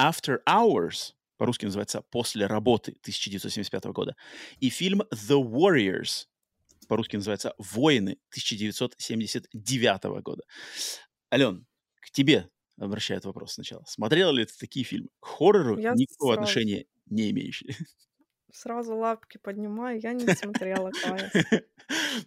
After 0.00 0.38
Hours, 0.48 1.14
по-русски 1.36 1.64
называется 1.64 2.02
«После 2.12 2.46
работы» 2.46 2.92
1975 2.92 3.86
года, 3.86 4.14
и 4.60 4.70
фильм 4.70 5.02
The 5.12 5.42
Warriors, 5.42 6.26
по-русски 6.86 7.16
называется 7.16 7.54
«Воины» 7.58 8.18
1979 8.30 10.22
года. 10.22 10.44
Ален, 11.32 11.66
к 12.00 12.12
тебе 12.12 12.48
обращает 12.78 13.24
вопрос 13.24 13.54
сначала. 13.54 13.84
Смотрела 13.86 14.30
ли 14.32 14.44
ты 14.44 14.52
такие 14.58 14.84
фильмы? 14.84 15.08
К 15.20 15.26
хоррору 15.26 15.78
Я 15.78 15.92
никакого 15.94 16.34
сразу... 16.34 16.42
отношения 16.42 16.86
не 17.06 17.30
имеющие. 17.30 17.74
Сразу 18.52 18.96
лапки 18.96 19.38
поднимаю, 19.38 20.00
я 20.00 20.12
не 20.12 20.26
смотрела. 20.34 20.90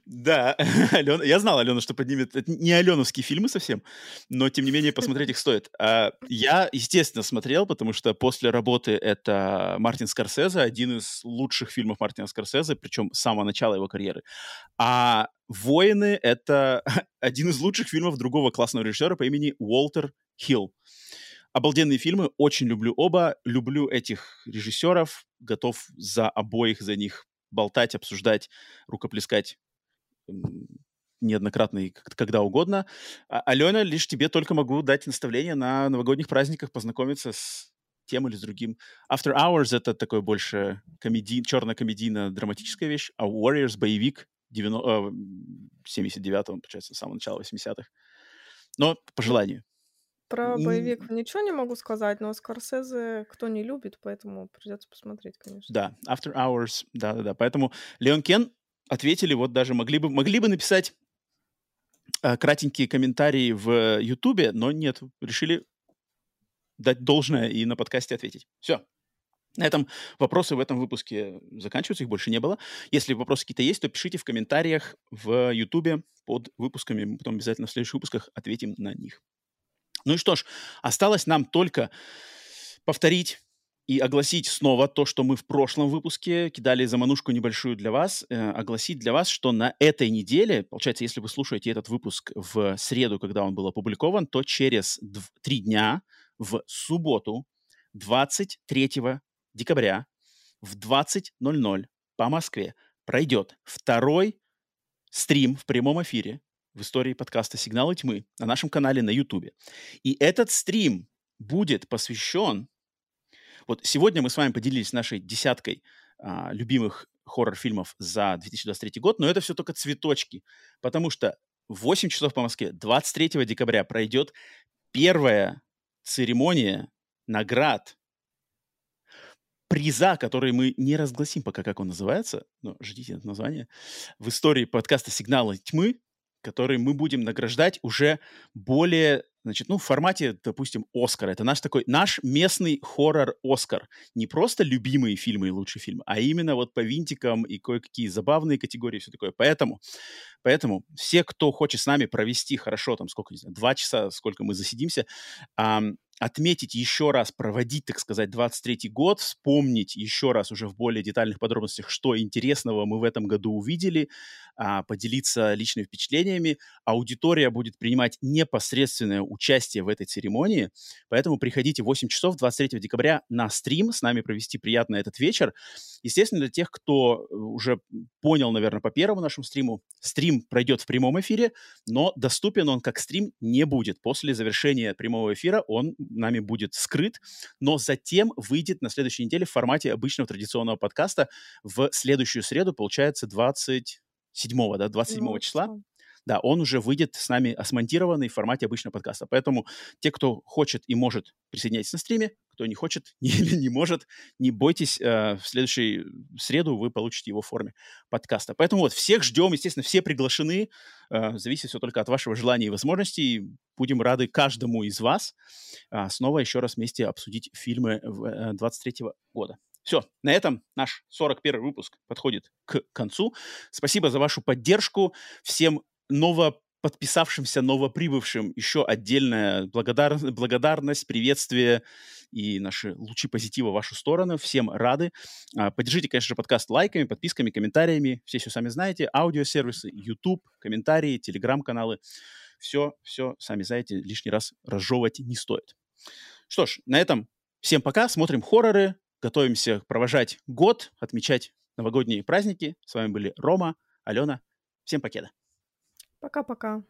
Да, 0.06 0.54
Алена, 0.92 1.24
я 1.24 1.40
знал, 1.40 1.60
Алена, 1.60 1.82
что 1.82 1.94
поднимет. 1.94 2.36
Это 2.36 2.52
не 2.52 2.72
аленовские 2.72 3.24
фильмы 3.24 3.48
совсем, 3.48 3.84
но 4.30 4.50
тем 4.50 4.66
не 4.66 4.72
менее 4.72 4.92
посмотреть 4.94 5.30
их 5.30 5.38
стоит. 5.38 5.70
А, 5.80 6.14
я, 6.28 6.68
естественно, 6.72 7.24
смотрел, 7.24 7.66
потому 7.66 7.94
что 7.94 8.14
после 8.14 8.50
работы 8.50 8.94
это 8.94 9.76
Мартин 9.78 10.08
Скорсезе, 10.08 10.60
один 10.60 10.98
из 10.98 11.22
лучших 11.24 11.70
фильмов 11.70 12.00
Мартина 12.00 12.28
Скорсезе, 12.28 12.76
причем 12.76 13.12
с 13.14 13.20
самого 13.20 13.44
начала 13.44 13.76
его 13.76 13.88
карьеры. 13.88 14.24
А 14.78 15.28
«Воины»— 15.48 16.18
это 16.22 16.84
один 17.20 17.50
из 17.50 17.60
лучших 17.60 17.88
фильмов 17.88 18.18
другого 18.18 18.52
классного 18.52 18.84
режиссера 18.84 19.16
по 19.16 19.24
имени 19.24 19.54
Уолтер 19.60 20.14
Хилл. 20.40 20.74
Обалденные 21.54 21.98
фильмы, 21.98 22.32
очень 22.38 22.68
люблю 22.68 22.94
оба, 22.96 23.36
люблю 23.44 23.88
этих 23.88 24.42
режиссеров, 24.46 25.26
готов 25.40 25.86
за 25.98 26.30
обоих 26.30 26.82
за 26.82 26.96
них 26.96 27.28
болтать, 27.52 27.96
обсуждать, 27.96 28.50
рукоплескать 28.88 29.60
неоднократно 31.20 31.80
и 31.80 31.92
когда 32.16 32.42
угодно. 32.42 32.86
А, 33.30 33.42
Алена, 33.42 33.84
лишь 33.84 34.08
тебе 34.08 34.30
только 34.30 34.54
могу 34.54 34.82
дать 34.82 35.06
наставление 35.08 35.56
на 35.56 35.90
новогодних 35.90 36.28
праздниках 36.28 36.72
познакомиться 36.72 37.32
с 37.32 37.72
тем 38.06 38.28
или 38.28 38.36
с 38.36 38.42
другим. 38.42 38.78
After 39.12 39.34
Hours— 39.36 39.76
это 39.78 39.94
такое 39.94 40.22
больше 40.22 40.82
комеди... 41.00 41.44
черно-комедийно-драматическая 41.44 42.88
вещь, 42.88 43.12
а 43.18 43.28
Warriors— 43.28 43.78
боевик 43.80 44.28
90... 44.50 45.14
79-го, 45.88 46.58
получается, 46.58 46.94
с 46.94 46.98
самого 46.98 47.16
начала 47.16 47.42
80-х. 47.42 47.88
Но 48.78 48.98
по 49.16 49.22
желанию. 49.22 49.64
Про 50.32 50.58
боевик 50.58 51.10
ничего 51.10 51.42
не 51.42 51.52
могу 51.52 51.76
сказать, 51.76 52.22
но 52.22 52.34
Скорсезе 52.34 53.26
кто 53.30 53.48
не 53.48 53.64
любит, 53.64 54.00
поэтому 54.02 54.48
придется 54.48 54.88
посмотреть, 54.88 55.38
конечно. 55.38 55.74
Да, 55.74 55.98
After 56.08 56.34
Hours, 56.34 56.86
да-да-да. 56.94 57.34
Поэтому 57.34 57.72
Леон 58.00 58.22
Кен 58.22 58.52
ответили, 58.90 59.34
вот 59.34 59.52
даже 59.52 59.74
могли 59.74 60.00
бы, 60.00 60.10
могли 60.10 60.40
бы 60.40 60.48
написать 60.48 60.94
э, 62.24 62.38
кратенькие 62.38 62.88
комментарии 62.88 63.52
в 63.52 64.00
Ютубе, 64.00 64.52
но 64.54 64.72
нет, 64.72 65.02
решили 65.22 65.66
дать 66.78 67.04
должное 67.04 67.50
и 67.50 67.66
на 67.66 67.76
подкасте 67.76 68.16
ответить. 68.16 68.48
Все. 68.60 68.86
На 69.58 69.66
этом 69.66 69.88
вопросы 70.18 70.56
в 70.56 70.62
этом 70.62 70.80
выпуске 70.80 71.42
заканчиваются, 71.52 72.06
их 72.06 72.10
больше 72.10 72.32
не 72.32 72.40
было. 72.40 72.58
Если 72.90 73.14
вопросы 73.14 73.44
какие-то 73.44 73.64
есть, 73.64 73.82
то 73.82 73.90
пишите 73.90 74.18
в 74.18 74.24
комментариях 74.24 74.96
в 75.12 75.52
Ютубе 75.54 76.04
под 76.26 76.50
выпусками, 76.58 77.04
мы 77.04 77.18
потом 77.18 77.36
обязательно 77.36 77.68
в 77.68 77.72
следующих 77.72 77.96
выпусках 77.96 78.30
ответим 78.34 78.76
на 78.78 78.94
них. 78.94 79.22
Ну 80.06 80.14
и 80.14 80.18
что 80.18 80.36
ж, 80.36 80.46
осталось 80.82 81.28
нам 81.28 81.46
только 81.46 81.90
повторить 82.86 83.42
и 83.88 84.00
огласить 84.00 84.48
снова 84.48 84.88
то, 84.88 85.06
что 85.06 85.24
мы 85.24 85.36
в 85.36 85.46
прошлом 85.46 85.90
выпуске 85.90 86.50
кидали 86.50 86.86
заманушку 86.86 87.32
небольшую 87.32 87.76
для 87.76 87.92
вас, 87.92 88.26
э, 88.30 88.52
огласить 88.52 89.00
для 89.00 89.12
вас, 89.12 89.28
что 89.28 89.52
на 89.52 89.76
этой 89.80 90.10
неделе, 90.10 90.64
получается, 90.64 91.04
если 91.04 91.20
вы 91.20 91.28
слушаете 91.28 91.72
этот 91.72 91.90
выпуск 91.90 92.32
в 92.36 92.78
среду, 92.78 93.20
когда 93.20 93.44
он 93.44 93.54
был 93.54 93.68
опубликован, 93.68 94.28
то 94.28 94.44
через 94.44 95.00
три 95.42 95.60
дня 95.60 96.04
в 96.38 96.64
субботу 96.68 97.46
23 97.94 99.20
декабря 99.54 100.06
в 100.62 100.78
20.00 100.78 101.86
по 102.16 102.30
Москве 102.30 102.76
пройдет 103.06 103.58
второй 103.64 104.40
стрим 105.10 105.56
в 105.56 105.66
прямом 105.66 106.02
эфире 106.02 106.40
в 106.74 106.82
истории 106.82 107.14
подкаста 107.14 107.58
«Сигналы 107.58 107.96
тьмы» 107.96 108.26
на 108.40 108.46
нашем 108.46 108.70
канале 108.70 109.02
на 109.02 109.10
YouTube. 109.10 109.50
И 110.04 110.16
этот 110.20 110.52
стрим 110.52 111.08
будет 111.40 111.88
посвящен... 111.90 112.68
Вот 113.68 113.82
сегодня 113.84 114.22
мы 114.22 114.30
с 114.30 114.38
вами 114.38 114.52
поделились 114.52 114.94
нашей 114.94 115.20
десяткой 115.20 115.84
а, 116.18 116.52
любимых 116.54 117.08
хоррор-фильмов 117.26 117.96
за 118.00 118.38
2023 118.38 119.00
год, 119.02 119.20
но 119.20 119.28
это 119.28 119.40
все 119.42 119.54
только 119.54 119.74
цветочки, 119.74 120.44
потому 120.82 121.10
что 121.10 121.38
в 121.68 121.82
8 121.82 122.10
часов 122.10 122.34
по 122.34 122.42
Москве 122.42 122.72
23 122.72 123.46
декабря 123.46 123.84
пройдет 123.84 124.34
первая 124.92 125.62
церемония 126.04 126.90
наград 127.28 127.98
приза, 129.68 130.18
который 130.18 130.52
мы 130.52 130.74
не 130.76 130.98
разгласим 130.98 131.44
пока, 131.44 131.64
как 131.64 131.80
он 131.80 131.88
называется, 131.88 132.46
но 132.62 132.76
ждите 132.82 133.14
это 133.14 133.26
название, 133.26 133.70
в 134.20 134.28
истории 134.28 134.66
подкаста 134.66 135.12
«Сигналы 135.12 135.58
тьмы», 135.58 136.00
который 136.42 136.78
мы 136.78 136.94
будем 136.94 137.22
награждать 137.22 137.80
уже 137.82 138.20
более, 138.54 139.24
значит, 139.44 139.70
ну, 139.70 139.78
в 139.78 139.84
формате, 139.84 140.38
допустим, 140.44 140.86
Оскар. 140.94 141.30
Это 141.30 141.44
наш 141.44 141.62
такой, 141.62 141.84
наш 141.88 142.20
местный 142.24 142.80
хоррор-Оскар. 142.84 143.84
Не 144.16 144.28
просто 144.28 144.64
любимые 144.64 145.16
фильмы 145.16 145.48
и 145.48 145.52
лучшие 145.52 145.82
фильмы, 145.82 146.04
а 146.06 146.20
именно 146.20 146.56
вот 146.56 146.74
по 146.74 146.82
винтикам 146.82 147.44
и 147.44 147.60
кое-какие 147.60 148.08
забавные 148.08 148.58
категории 148.58 148.98
и 148.98 149.00
все 149.00 149.12
такое. 149.12 149.32
Поэтому, 149.36 149.80
поэтому 150.44 150.84
все, 150.96 151.24
кто 151.24 151.52
хочет 151.52 151.82
с 151.82 151.86
нами 151.86 152.06
провести 152.06 152.58
хорошо, 152.58 152.96
там, 152.96 153.08
сколько, 153.08 153.34
не 153.34 153.38
знаю, 153.38 153.56
два 153.56 153.76
часа, 153.76 154.12
сколько 154.12 154.44
мы 154.44 154.54
засидимся, 154.54 155.06
эм, 155.58 155.98
отметить 156.22 156.76
еще 156.76 157.10
раз, 157.10 157.32
проводить, 157.32 157.86
так 157.86 157.98
сказать, 157.98 158.30
23-й 158.30 158.90
год, 158.90 159.20
вспомнить 159.20 159.96
еще 159.96 160.34
раз 160.34 160.52
уже 160.52 160.68
в 160.68 160.76
более 160.76 161.02
детальных 161.02 161.40
подробностях, 161.40 161.90
что 161.90 162.16
интересного 162.16 162.86
мы 162.86 163.00
в 163.00 163.04
этом 163.04 163.26
году 163.26 163.54
увидели, 163.54 164.08
а, 164.56 164.84
поделиться 164.84 165.56
личными 165.56 165.86
впечатлениями. 165.86 166.60
Аудитория 166.86 167.50
будет 167.50 167.80
принимать 167.80 168.20
непосредственное 168.22 169.22
участие 169.22 169.82
в 169.82 169.88
этой 169.88 170.06
церемонии, 170.06 170.70
поэтому 171.10 171.40
приходите 171.40 171.82
в 171.82 171.88
8 171.88 172.08
часов 172.08 172.36
23 172.36 172.80
декабря 172.80 173.24
на 173.30 173.50
стрим, 173.50 173.92
с 173.92 174.04
нами 174.04 174.22
провести 174.22 174.60
приятно 174.60 174.98
этот 174.98 175.18
вечер. 175.18 175.56
Естественно, 176.04 176.42
для 176.42 176.52
тех, 176.52 176.70
кто 176.70 177.26
э, 177.32 177.34
уже 177.34 177.80
понял, 178.22 178.52
наверное, 178.52 178.82
по 178.82 178.92
первому 178.92 179.22
нашему 179.22 179.44
стриму, 179.44 179.82
стрим 180.00 180.44
пройдет 180.44 180.82
в 180.82 180.86
прямом 180.86 181.20
эфире, 181.20 181.54
но 181.88 182.14
доступен 182.16 182.70
он 182.70 182.80
как 182.80 183.00
стрим 183.00 183.32
не 183.42 183.66
будет. 183.66 184.00
После 184.04 184.36
завершения 184.36 184.94
прямого 184.94 185.34
эфира 185.34 185.62
он 185.68 185.96
нами 186.16 186.40
будет 186.40 186.74
скрыт, 186.74 187.20
но 187.60 187.78
затем 187.78 188.32
выйдет 188.36 188.82
на 188.82 188.90
следующей 188.90 189.26
неделе 189.26 189.46
в 189.46 189.52
формате 189.52 189.94
обычного 189.94 190.28
традиционного 190.28 190.76
подкаста 190.76 191.30
в 191.64 191.90
следующую 191.92 192.44
среду, 192.44 192.74
получается, 192.74 193.28
27 193.28 194.78
да, 194.78 194.90
27 194.90 195.24
ну, 195.24 195.40
числа. 195.40 195.70
Да, 196.26 196.40
он 196.40 196.62
уже 196.62 196.80
выйдет 196.80 197.16
с 197.16 197.30
нами 197.30 197.58
смонтированный 197.64 198.28
в 198.28 198.34
формате 198.34 198.68
обычного 198.68 198.92
подкаста. 198.92 199.26
Поэтому 199.26 199.66
те, 200.00 200.12
кто 200.12 200.42
хочет 200.46 200.84
и 200.88 200.94
может, 200.94 201.34
присоединяйтесь 201.50 201.94
на 201.94 202.00
стриме. 202.00 202.32
Кто 202.54 202.66
не 202.68 202.76
хочет 202.76 203.16
или 203.22 203.56
не 203.56 203.70
может, 203.70 204.08
не 204.38 204.52
бойтесь. 204.52 205.02
Э, 205.02 205.38
в 205.38 205.48
следующую 205.48 206.12
среду 206.38 206.78
вы 206.78 206.92
получите 206.92 207.32
его 207.32 207.42
в 207.42 207.48
форме 207.48 207.74
подкаста. 208.10 208.54
Поэтому 208.54 208.84
вот 208.84 208.94
всех 208.94 209.24
ждем. 209.24 209.52
Естественно, 209.54 209.84
все 209.84 210.02
приглашены. 210.02 210.70
Э, 211.10 211.38
зависит 211.38 211.70
все 211.70 211.80
только 211.80 212.02
от 212.02 212.10
вашего 212.10 212.36
желания 212.36 212.68
и 212.68 212.70
возможностей. 212.70 213.50
Будем 213.76 214.02
рады 214.02 214.28
каждому 214.28 214.84
из 214.84 215.00
вас 215.02 215.34
э, 215.90 216.08
снова 216.10 216.40
еще 216.40 216.60
раз 216.60 216.76
вместе 216.76 217.08
обсудить 217.08 217.50
фильмы 217.54 218.00
23 218.04 219.08
года. 219.34 219.58
Все, 219.84 220.04
на 220.22 220.32
этом 220.32 220.64
наш 220.76 221.04
41 221.10 221.62
выпуск 221.62 221.98
подходит 222.08 222.52
к 222.66 222.82
концу. 222.94 223.34
Спасибо 223.72 224.12
за 224.12 224.20
вашу 224.20 224.42
поддержку. 224.42 225.14
Всем 225.44 225.82
ново 226.12 226.62
подписавшимся 226.82 227.62
новоприбывшим 227.62 228.54
еще 228.56 228.84
отдельная 228.84 229.68
благодар... 229.68 230.18
благодарность, 230.18 231.06
приветствие 231.08 231.84
и 232.32 232.60
наши 232.60 232.96
лучи 232.96 233.28
позитива 233.28 233.70
в 233.70 233.74
вашу 233.74 233.96
сторону. 233.96 234.38
Всем 234.38 234.70
рады. 234.70 235.12
А, 235.56 235.72
поддержите, 235.72 236.08
конечно 236.08 236.30
же, 236.30 236.36
подкаст 236.36 236.70
лайками, 236.70 237.04
подписками, 237.04 237.52
комментариями. 237.52 238.22
Все 238.26 238.40
все 238.40 238.50
сами 238.50 238.70
знаете. 238.70 239.10
Аудиосервисы, 239.14 239.90
YouTube, 239.94 240.44
комментарии, 240.60 241.18
телеграм-каналы. 241.18 242.00
Все, 242.60 242.94
все, 243.04 243.36
сами 243.40 243.64
знаете, 243.64 243.98
лишний 243.98 244.32
раз 244.32 244.54
разжевывать 244.66 245.20
не 245.20 245.36
стоит. 245.36 245.76
Что 246.48 246.66
ж, 246.66 246.80
на 246.86 247.00
этом 247.00 247.28
всем 247.60 247.82
пока. 247.82 248.10
Смотрим 248.10 248.42
хорроры, 248.42 248.96
готовимся 249.22 249.82
провожать 249.88 250.40
год, 250.48 250.92
отмечать 251.00 251.54
новогодние 251.78 252.24
праздники. 252.24 252.76
С 252.86 252.96
вами 252.96 253.12
были 253.12 253.34
Рома, 253.38 253.76
Алена. 254.04 254.42
Всем 254.84 255.02
покеда. 255.02 255.32
Пока-пока. 256.22 256.84